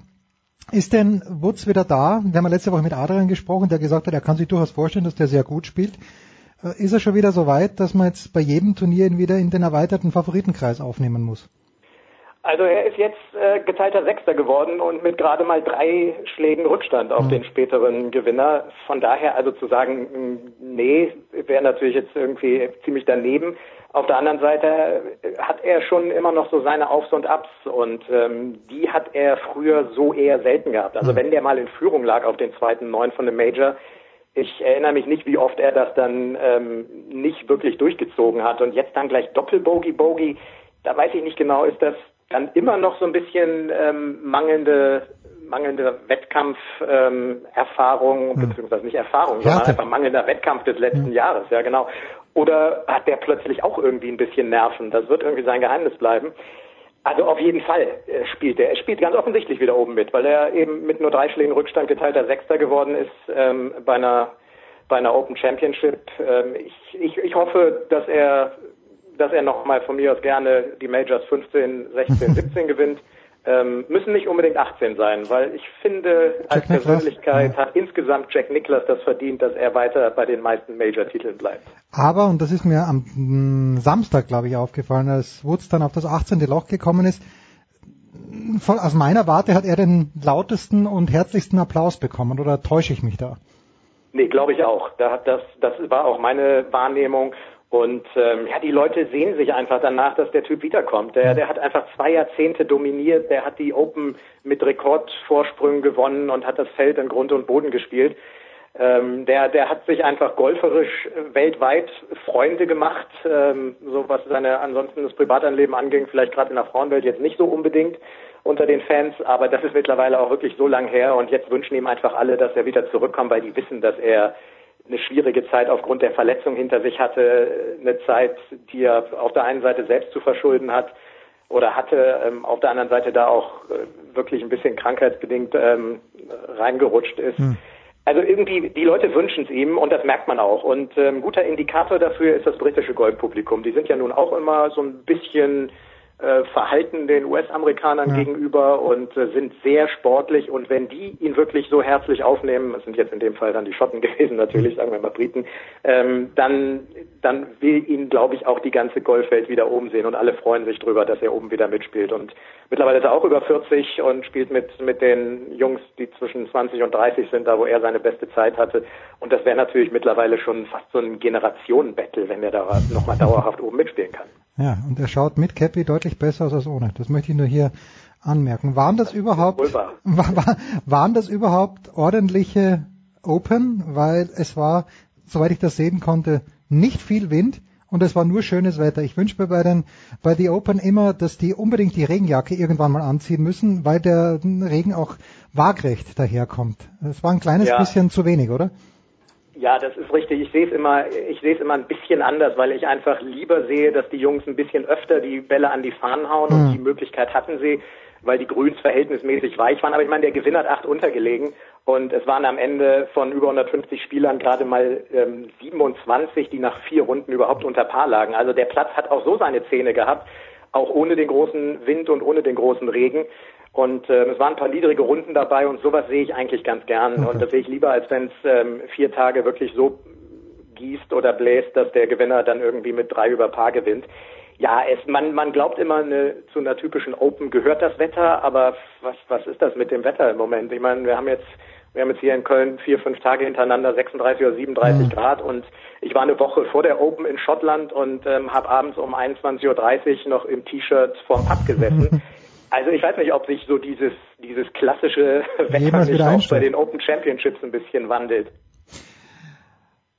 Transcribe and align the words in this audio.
Ist 0.70 0.92
denn 0.92 1.22
Woods 1.26 1.66
wieder 1.66 1.84
da? 1.84 2.20
Wir 2.22 2.36
haben 2.36 2.44
ja 2.44 2.50
letzte 2.50 2.72
Woche 2.72 2.82
mit 2.82 2.92
Adrian 2.92 3.28
gesprochen, 3.28 3.70
der 3.70 3.78
gesagt 3.78 4.06
hat, 4.06 4.12
er 4.12 4.20
kann 4.20 4.36
sich 4.36 4.48
durchaus 4.48 4.72
vorstellen, 4.72 5.06
dass 5.06 5.14
der 5.14 5.28
sehr 5.28 5.44
gut 5.44 5.66
spielt. 5.66 5.98
Äh, 6.62 6.82
ist 6.82 6.92
er 6.92 7.00
schon 7.00 7.14
wieder 7.14 7.32
so 7.32 7.46
weit, 7.46 7.80
dass 7.80 7.94
man 7.94 8.08
jetzt 8.08 8.32
bei 8.32 8.40
jedem 8.40 8.74
Turnier 8.74 9.06
ihn 9.06 9.18
wieder 9.18 9.36
in 9.36 9.50
den 9.50 9.62
erweiterten 9.62 10.12
Favoritenkreis 10.12 10.80
aufnehmen 10.80 11.22
muss? 11.22 11.48
Also 12.42 12.62
er 12.62 12.86
ist 12.86 12.96
jetzt 12.96 13.18
äh, 13.38 13.60
geteilter 13.60 14.04
Sechster 14.04 14.32
geworden 14.32 14.80
und 14.80 15.02
mit 15.02 15.18
gerade 15.18 15.44
mal 15.44 15.60
drei 15.60 16.14
Schlägen 16.34 16.64
Rückstand 16.66 17.12
auf 17.12 17.26
mhm. 17.26 17.30
den 17.30 17.44
späteren 17.44 18.10
Gewinner. 18.10 18.64
Von 18.86 19.00
daher 19.00 19.34
also 19.34 19.50
zu 19.52 19.66
sagen, 19.66 20.54
nee, 20.60 21.12
wäre 21.32 21.62
natürlich 21.62 21.96
jetzt 21.96 22.14
irgendwie 22.14 22.70
ziemlich 22.84 23.04
daneben. 23.04 23.56
Auf 23.92 24.06
der 24.06 24.16
anderen 24.18 24.38
Seite 24.38 24.66
äh, 25.22 25.36
hat 25.38 25.62
er 25.62 25.82
schon 25.82 26.10
immer 26.10 26.32
noch 26.32 26.50
so 26.50 26.62
seine 26.62 26.88
Aufs 26.88 27.12
und 27.12 27.26
Abs 27.26 27.48
und 27.64 28.04
ähm, 28.10 28.60
die 28.70 28.88
hat 28.88 29.10
er 29.14 29.36
früher 29.52 29.90
so 29.94 30.14
eher 30.14 30.40
selten 30.40 30.72
gehabt. 30.72 30.96
Also 30.96 31.12
mhm. 31.12 31.16
wenn 31.16 31.30
der 31.30 31.42
mal 31.42 31.58
in 31.58 31.68
Führung 31.68 32.04
lag 32.04 32.24
auf 32.24 32.36
den 32.36 32.54
zweiten 32.54 32.90
Neun 32.90 33.12
von 33.12 33.26
dem 33.26 33.36
Major, 33.36 33.76
ich 34.38 34.64
erinnere 34.64 34.92
mich 34.92 35.06
nicht, 35.06 35.26
wie 35.26 35.36
oft 35.36 35.58
er 35.58 35.72
das 35.72 35.92
dann 35.94 36.38
ähm, 36.40 36.86
nicht 37.08 37.48
wirklich 37.48 37.78
durchgezogen 37.78 38.44
hat 38.44 38.60
und 38.60 38.74
jetzt 38.74 38.94
dann 38.96 39.08
gleich 39.08 39.28
Doppel-Bogey-Bogey. 39.32 40.36
Da 40.84 40.96
weiß 40.96 41.10
ich 41.14 41.22
nicht 41.22 41.36
genau, 41.36 41.64
ist 41.64 41.82
das 41.82 41.94
dann 42.30 42.50
immer 42.54 42.76
noch 42.76 42.96
so 42.98 43.06
ein 43.06 43.12
bisschen 43.12 43.70
ähm, 43.72 44.18
mangelnde 44.22 45.08
mangelnde 45.48 45.98
Wettkampferfahrung, 46.08 48.30
ähm, 48.30 48.36
hm. 48.36 48.48
beziehungsweise 48.48 48.84
nicht 48.84 48.96
Erfahrung, 48.96 49.40
sondern 49.40 49.62
einfach 49.62 49.86
mangelnder 49.86 50.26
Wettkampf 50.26 50.64
des 50.64 50.78
letzten 50.78 51.06
hm. 51.06 51.12
Jahres, 51.12 51.48
ja 51.50 51.62
genau. 51.62 51.88
Oder 52.34 52.84
hat 52.86 53.08
der 53.08 53.16
plötzlich 53.16 53.64
auch 53.64 53.78
irgendwie 53.78 54.08
ein 54.08 54.18
bisschen 54.18 54.50
Nerven? 54.50 54.90
Das 54.90 55.08
wird 55.08 55.22
irgendwie 55.22 55.44
sein 55.44 55.62
Geheimnis 55.62 55.96
bleiben. 55.96 56.32
Also 57.08 57.24
auf 57.24 57.40
jeden 57.40 57.62
Fall 57.62 57.86
äh, 58.06 58.26
spielt 58.34 58.60
er. 58.60 58.68
Er 58.68 58.76
spielt 58.76 59.00
ganz 59.00 59.16
offensichtlich 59.16 59.60
wieder 59.60 59.74
oben 59.74 59.94
mit, 59.94 60.12
weil 60.12 60.26
er 60.26 60.52
eben 60.52 60.84
mit 60.84 61.00
nur 61.00 61.10
drei 61.10 61.30
Schlägen 61.30 61.52
Rückstand 61.52 61.88
geteilter 61.88 62.26
Sechster 62.26 62.58
geworden 62.58 62.94
ist 62.94 63.34
ähm, 63.34 63.72
bei 63.86 63.94
einer 63.94 64.32
bei 64.88 64.98
einer 64.98 65.14
Open 65.14 65.34
Championship. 65.34 66.00
Ähm, 66.20 66.54
ich, 66.54 67.00
ich, 67.00 67.16
ich 67.16 67.34
hoffe, 67.34 67.86
dass 67.88 68.06
er 68.08 68.52
dass 69.16 69.32
er 69.32 69.40
nochmal 69.40 69.80
von 69.80 69.96
mir 69.96 70.12
aus 70.12 70.20
gerne 70.20 70.64
die 70.82 70.86
Majors 70.86 71.24
15, 71.24 71.92
16, 71.94 72.34
17 72.34 72.68
gewinnt. 72.68 73.00
Ähm, 73.48 73.86
müssen 73.88 74.12
nicht 74.12 74.28
unbedingt 74.28 74.58
18 74.58 74.96
sein, 74.96 75.30
weil 75.30 75.54
ich 75.54 75.62
finde, 75.80 76.34
als 76.50 76.68
Jack 76.68 76.84
Persönlichkeit 76.84 77.52
ja. 77.52 77.56
hat 77.56 77.74
insgesamt 77.74 78.26
Jack 78.30 78.50
Nicklaus 78.50 78.82
das 78.86 79.00
verdient, 79.04 79.40
dass 79.40 79.54
er 79.54 79.74
weiter 79.74 80.10
bei 80.10 80.26
den 80.26 80.42
meisten 80.42 80.76
Major-Titeln 80.76 81.38
bleibt. 81.38 81.62
Aber, 81.90 82.26
und 82.26 82.42
das 82.42 82.52
ist 82.52 82.66
mir 82.66 82.82
am 82.86 83.06
mm, 83.16 83.78
Samstag, 83.78 84.28
glaube 84.28 84.48
ich, 84.48 84.56
aufgefallen, 84.56 85.08
als 85.08 85.42
Woods 85.46 85.70
dann 85.70 85.80
auf 85.80 85.92
das 85.92 86.04
18. 86.04 86.40
Loch 86.40 86.66
gekommen 86.66 87.06
ist, 87.06 87.22
aus 88.66 88.92
meiner 88.92 89.26
Warte 89.26 89.54
hat 89.54 89.64
er 89.64 89.76
den 89.76 90.12
lautesten 90.22 90.86
und 90.86 91.10
herzlichsten 91.10 91.58
Applaus 91.58 91.98
bekommen, 91.98 92.38
oder 92.40 92.60
täusche 92.60 92.92
ich 92.92 93.02
mich 93.02 93.16
da? 93.16 93.38
Nee, 94.12 94.28
glaube 94.28 94.52
ich 94.52 94.62
auch. 94.62 94.90
Da 94.98 95.16
das, 95.24 95.40
das 95.62 95.72
war 95.88 96.04
auch 96.04 96.18
meine 96.18 96.66
Wahrnehmung. 96.70 97.32
Und 97.70 98.06
ähm, 98.16 98.46
ja, 98.46 98.58
die 98.60 98.70
Leute 98.70 99.06
sehen 99.12 99.36
sich 99.36 99.52
einfach 99.52 99.80
danach, 99.82 100.14
dass 100.14 100.30
der 100.30 100.42
Typ 100.42 100.62
wiederkommt. 100.62 101.14
Der, 101.16 101.34
der 101.34 101.48
hat 101.48 101.58
einfach 101.58 101.84
zwei 101.96 102.12
Jahrzehnte 102.12 102.64
dominiert, 102.64 103.30
der 103.30 103.44
hat 103.44 103.58
die 103.58 103.74
Open 103.74 104.16
mit 104.42 104.62
Rekordvorsprüngen 104.64 105.82
gewonnen 105.82 106.30
und 106.30 106.46
hat 106.46 106.58
das 106.58 106.68
Feld 106.76 106.96
in 106.96 107.10
Grund 107.10 107.30
und 107.30 107.46
Boden 107.46 107.70
gespielt. 107.70 108.16
Ähm, 108.78 109.26
der, 109.26 109.48
der 109.48 109.68
hat 109.68 109.84
sich 109.86 110.02
einfach 110.04 110.36
golferisch 110.36 111.08
weltweit 111.32 111.90
Freunde 112.24 112.66
gemacht, 112.66 113.08
ähm, 113.24 113.76
so 113.84 114.08
was 114.08 114.20
seine 114.28 114.60
ansonsten 114.60 115.02
das 115.02 115.12
Privatanleben 115.14 115.74
anging, 115.74 116.06
vielleicht 116.06 116.32
gerade 116.32 116.50
in 116.50 116.56
der 116.56 116.66
Frauenwelt 116.66 117.04
jetzt 117.04 117.20
nicht 117.20 117.38
so 117.38 117.44
unbedingt 117.44 117.98
unter 118.44 118.66
den 118.66 118.80
Fans, 118.82 119.14
aber 119.24 119.48
das 119.48 119.64
ist 119.64 119.74
mittlerweile 119.74 120.20
auch 120.20 120.30
wirklich 120.30 120.54
so 120.56 120.68
lang 120.68 120.86
her 120.86 121.16
und 121.16 121.30
jetzt 121.30 121.50
wünschen 121.50 121.74
ihm 121.74 121.86
einfach 121.86 122.14
alle, 122.14 122.36
dass 122.36 122.54
er 122.54 122.66
wieder 122.66 122.88
zurückkommt, 122.90 123.30
weil 123.30 123.40
die 123.40 123.56
wissen, 123.56 123.80
dass 123.80 123.98
er 123.98 124.36
eine 124.88 124.98
schwierige 124.98 125.48
Zeit 125.50 125.68
aufgrund 125.68 126.02
der 126.02 126.12
Verletzung 126.12 126.56
hinter 126.56 126.80
sich 126.80 126.98
hatte, 126.98 127.76
eine 127.80 127.98
Zeit, 128.06 128.36
die 128.72 128.84
er 128.84 129.04
auf 129.20 129.32
der 129.32 129.44
einen 129.44 129.62
Seite 129.62 129.84
selbst 129.86 130.12
zu 130.12 130.20
verschulden 130.20 130.72
hat 130.72 130.92
oder 131.48 131.74
hatte, 131.74 132.20
ähm, 132.26 132.44
auf 132.44 132.60
der 132.60 132.70
anderen 132.70 132.88
Seite 132.88 133.12
da 133.12 133.26
auch 133.26 133.64
äh, 133.70 134.16
wirklich 134.16 134.42
ein 134.42 134.48
bisschen 134.48 134.76
krankheitsbedingt 134.76 135.54
ähm, 135.54 136.00
reingerutscht 136.58 137.18
ist. 137.18 137.38
Hm. 137.38 137.56
Also 138.04 138.22
irgendwie, 138.22 138.70
die 138.70 138.84
Leute 138.84 139.14
wünschen 139.14 139.44
es 139.44 139.50
ihm 139.50 139.76
und 139.76 139.92
das 139.92 140.02
merkt 140.02 140.28
man 140.28 140.38
auch. 140.38 140.64
Und 140.64 140.96
ein 140.96 141.16
ähm, 141.16 141.20
guter 141.20 141.42
Indikator 141.42 141.98
dafür 141.98 142.36
ist 142.36 142.46
das 142.46 142.56
britische 142.56 142.94
Golfpublikum. 142.94 143.62
Die 143.62 143.72
sind 143.72 143.88
ja 143.88 143.96
nun 143.96 144.12
auch 144.12 144.32
immer 144.32 144.70
so 144.70 144.80
ein 144.80 145.04
bisschen 145.04 145.70
äh, 146.20 146.42
Verhalten 146.52 147.06
den 147.06 147.26
US-Amerikanern 147.26 148.10
ja. 148.10 148.16
gegenüber 148.16 148.82
und 148.82 149.16
äh, 149.16 149.28
sind 149.28 149.52
sehr 149.62 149.88
sportlich 149.88 150.50
und 150.50 150.68
wenn 150.68 150.88
die 150.88 151.16
ihn 151.20 151.36
wirklich 151.36 151.68
so 151.68 151.80
herzlich 151.80 152.24
aufnehmen, 152.24 152.72
das 152.72 152.82
sind 152.82 152.96
jetzt 152.96 153.12
in 153.12 153.20
dem 153.20 153.34
Fall 153.34 153.52
dann 153.52 153.64
die 153.64 153.72
Schotten 153.72 154.00
gewesen 154.00 154.36
natürlich, 154.36 154.74
sagen 154.74 154.90
wir 154.90 154.98
mal 154.98 155.10
Briten, 155.10 155.46
ähm, 155.84 156.32
dann, 156.34 156.88
dann 157.22 157.46
will 157.60 157.88
ihn, 157.88 158.08
glaube 158.08 158.34
ich, 158.34 158.46
auch 158.48 158.58
die 158.58 158.72
ganze 158.72 159.00
Golfwelt 159.00 159.48
wieder 159.48 159.70
oben 159.70 159.90
sehen 159.90 160.06
und 160.06 160.16
alle 160.16 160.34
freuen 160.34 160.64
sich 160.64 160.80
drüber, 160.80 161.04
dass 161.04 161.22
er 161.22 161.32
oben 161.32 161.52
wieder 161.52 161.68
mitspielt 161.68 162.12
und 162.12 162.34
mittlerweile 162.68 162.98
ist 162.98 163.04
er 163.04 163.12
auch 163.12 163.24
über 163.24 163.40
40 163.40 164.02
und 164.02 164.26
spielt 164.26 164.50
mit, 164.50 164.80
mit 164.80 165.00
den 165.00 165.56
Jungs, 165.56 165.80
die 165.98 166.10
zwischen 166.18 166.50
20 166.50 166.82
und 166.82 166.92
30 166.92 167.30
sind, 167.30 167.46
da 167.46 167.56
wo 167.56 167.64
er 167.64 167.80
seine 167.80 168.00
beste 168.00 168.28
Zeit 168.30 168.56
hatte 168.56 168.84
und 169.20 169.32
das 169.32 169.44
wäre 169.44 169.56
natürlich 169.56 169.92
mittlerweile 169.92 170.36
schon 170.38 170.66
fast 170.66 170.90
so 170.90 170.98
ein 170.98 171.20
Generationenbattle, 171.20 172.28
wenn 172.28 172.42
er 172.42 172.50
da 172.50 172.66
nochmal 172.92 173.16
dauerhaft 173.16 173.60
oben 173.60 173.76
mitspielen 173.76 174.10
kann. 174.10 174.26
Ja, 174.58 174.78
und 174.88 174.98
er 174.98 175.06
schaut 175.06 175.38
mit 175.38 175.54
Cappy 175.54 175.84
deutlich 175.84 176.18
besser 176.18 176.46
aus 176.46 176.52
als 176.52 176.66
ohne. 176.66 176.92
Das 176.94 177.08
möchte 177.08 177.30
ich 177.30 177.38
nur 177.38 177.46
hier 177.46 177.70
anmerken. 178.20 178.74
Waren 178.74 178.96
das, 178.96 179.08
das 179.08 179.14
überhaupt, 179.14 179.72
war, 179.72 179.92
war, 180.04 180.56
waren 180.86 181.14
das 181.14 181.28
überhaupt 181.28 181.94
ordentliche 181.94 182.84
Open? 183.22 183.82
Weil 183.86 184.28
es 184.34 184.56
war, 184.56 184.86
soweit 185.26 185.52
ich 185.52 185.60
das 185.60 185.76
sehen 185.76 186.00
konnte, 186.00 186.42
nicht 186.68 187.00
viel 187.00 187.30
Wind 187.30 187.62
und 187.86 188.02
es 188.02 188.16
war 188.16 188.24
nur 188.24 188.42
schönes 188.42 188.78
Wetter. 188.78 189.02
Ich 189.02 189.16
wünsche 189.16 189.36
mir 189.38 189.46
bei 189.46 189.62
den, 189.62 189.84
bei 190.22 190.34
die 190.34 190.50
Open 190.50 190.78
immer, 190.78 191.14
dass 191.14 191.38
die 191.38 191.54
unbedingt 191.54 191.94
die 191.96 192.04
Regenjacke 192.04 192.54
irgendwann 192.54 192.92
mal 192.92 193.02
anziehen 193.02 193.42
müssen, 193.42 193.84
weil 193.84 194.00
der 194.00 194.40
Regen 194.42 194.92
auch 194.92 195.16
waagrecht 195.52 196.18
daherkommt. 196.18 196.88
Es 197.08 197.22
war 197.22 197.30
ein 197.30 197.40
kleines 197.40 197.68
ja. 197.68 197.78
bisschen 197.78 198.10
zu 198.10 198.24
wenig, 198.24 198.50
oder? 198.50 198.70
Ja, 199.58 199.76
das 199.76 199.96
ist 199.96 200.12
richtig. 200.12 200.40
Ich 200.40 200.52
sehe 200.52 200.66
es 200.66 200.72
immer, 200.72 201.08
ich 201.08 201.40
sehe 201.40 201.56
es 201.56 201.60
immer 201.60 201.74
ein 201.74 201.88
bisschen 201.88 202.22
anders, 202.22 202.56
weil 202.56 202.70
ich 202.70 202.86
einfach 202.86 203.20
lieber 203.20 203.66
sehe, 203.66 203.90
dass 203.90 204.08
die 204.08 204.16
Jungs 204.16 204.46
ein 204.46 204.54
bisschen 204.54 204.84
öfter 204.86 205.18
die 205.18 205.40
Bälle 205.40 205.72
an 205.72 205.82
die 205.82 205.90
Fahnen 205.90 206.30
hauen 206.30 206.48
mhm. 206.50 206.60
und 206.60 206.72
die 206.74 206.78
Möglichkeit 206.78 207.34
hatten 207.34 207.58
sie, 207.58 207.82
weil 208.22 208.38
die 208.38 208.46
Grüns 208.46 208.78
verhältnismäßig 208.78 209.58
weich 209.58 209.82
waren. 209.82 209.94
Aber 209.94 210.02
ich 210.04 210.08
meine, 210.08 210.22
der 210.22 210.30
Gewinner 210.30 210.60
hat 210.60 210.68
acht 210.68 210.86
untergelegen 210.86 211.54
und 211.84 212.12
es 212.12 212.24
waren 212.24 212.44
am 212.44 212.56
Ende 212.56 213.08
von 213.14 213.32
über 213.32 213.48
150 213.48 214.00
Spielern 214.00 214.38
gerade 214.38 214.64
mal 214.64 215.02
ähm, 215.12 215.48
27, 215.60 216.50
die 216.50 216.60
nach 216.60 216.80
vier 216.82 217.02
Runden 217.02 217.32
überhaupt 217.32 217.64
unter 217.64 217.84
Paar 217.84 218.06
lagen. 218.06 218.36
Also 218.36 218.52
der 218.52 218.66
Platz 218.66 218.90
hat 218.90 219.10
auch 219.10 219.24
so 219.24 219.38
seine 219.38 219.68
Zähne 219.70 219.92
gehabt, 219.92 220.28
auch 220.70 220.90
ohne 220.90 221.16
den 221.16 221.26
großen 221.26 221.84
Wind 221.84 222.10
und 222.10 222.22
ohne 222.22 222.44
den 222.44 222.54
großen 222.54 222.88
Regen. 222.88 223.24
Und 223.72 224.08
äh, 224.10 224.24
es 224.24 224.38
waren 224.38 224.54
ein 224.54 224.58
paar 224.58 224.68
niedrige 224.68 225.02
Runden 225.02 225.34
dabei 225.34 225.66
und 225.68 225.80
sowas 225.82 226.06
sehe 226.08 226.22
ich 226.22 226.34
eigentlich 226.34 226.64
ganz 226.64 226.84
gern. 226.86 227.14
Okay. 227.14 227.30
Und 227.30 227.42
das 227.42 227.50
sehe 227.50 227.60
ich 227.60 227.68
lieber, 227.68 227.90
als 227.90 228.10
wenn 228.10 228.26
es 228.26 228.32
ähm, 228.44 228.82
vier 228.94 229.12
Tage 229.12 229.44
wirklich 229.44 229.72
so 229.74 229.98
gießt 230.74 231.12
oder 231.12 231.32
bläst, 231.32 231.76
dass 231.76 231.90
der 231.92 232.06
Gewinner 232.06 232.42
dann 232.42 232.60
irgendwie 232.60 232.92
mit 232.92 233.14
drei 233.14 233.28
über 233.28 233.48
Paar 233.48 233.72
gewinnt. 233.72 234.06
Ja, 234.58 234.82
es, 234.90 234.98
man, 235.06 235.34
man 235.34 235.52
glaubt 235.52 235.78
immer, 235.78 235.96
eine, 235.96 236.34
zu 236.52 236.58
einer 236.58 236.76
typischen 236.76 237.14
Open 237.14 237.50
gehört 237.50 237.80
das 237.80 237.96
Wetter, 237.98 238.42
aber 238.42 238.74
was, 239.02 239.16
was 239.28 239.46
ist 239.46 239.62
das 239.62 239.76
mit 239.76 239.90
dem 239.90 240.02
Wetter 240.02 240.30
im 240.30 240.36
Moment? 240.36 240.72
Ich 240.72 240.80
meine, 240.80 241.04
wir 241.04 241.16
haben 241.16 241.28
jetzt, 241.28 241.46
wir 241.92 242.02
haben 242.02 242.10
jetzt 242.10 242.20
hier 242.20 242.34
in 242.34 242.42
Köln 242.42 242.78
vier, 242.80 242.98
fünf 242.98 243.20
Tage 243.20 243.44
hintereinander 243.44 243.94
36 243.94 244.44
oder 244.44 244.56
37 244.56 245.06
mhm. 245.06 245.10
Grad 245.10 245.42
und 245.42 245.64
ich 246.00 246.12
war 246.14 246.22
eine 246.22 246.38
Woche 246.40 246.64
vor 246.66 246.82
der 246.82 247.00
Open 247.00 247.24
in 247.24 247.38
Schottland 247.38 247.92
und 247.92 248.26
ähm, 248.26 248.52
habe 248.52 248.68
abends 248.68 248.98
um 248.98 249.14
21.30 249.14 250.24
Uhr 250.24 250.30
noch 250.30 250.44
im 250.44 250.64
T-Shirt 250.64 251.16
vorm 251.26 251.46
Pub 251.46 251.64
gesessen. 251.64 252.20
Also 252.70 252.90
ich 252.90 253.02
weiß 253.02 253.16
nicht, 253.16 253.32
ob 253.32 253.46
sich 253.46 253.64
so 253.66 253.78
dieses, 253.78 254.12
dieses 254.42 254.70
klassische 254.74 255.42
Wetter 255.58 256.04
nicht 256.04 256.20
auch 256.20 256.48
bei 256.48 256.60
den 256.60 256.74
Open 256.74 257.00
Championships 257.00 257.62
ein 257.62 257.70
bisschen 257.70 258.08
wandelt. 258.08 258.50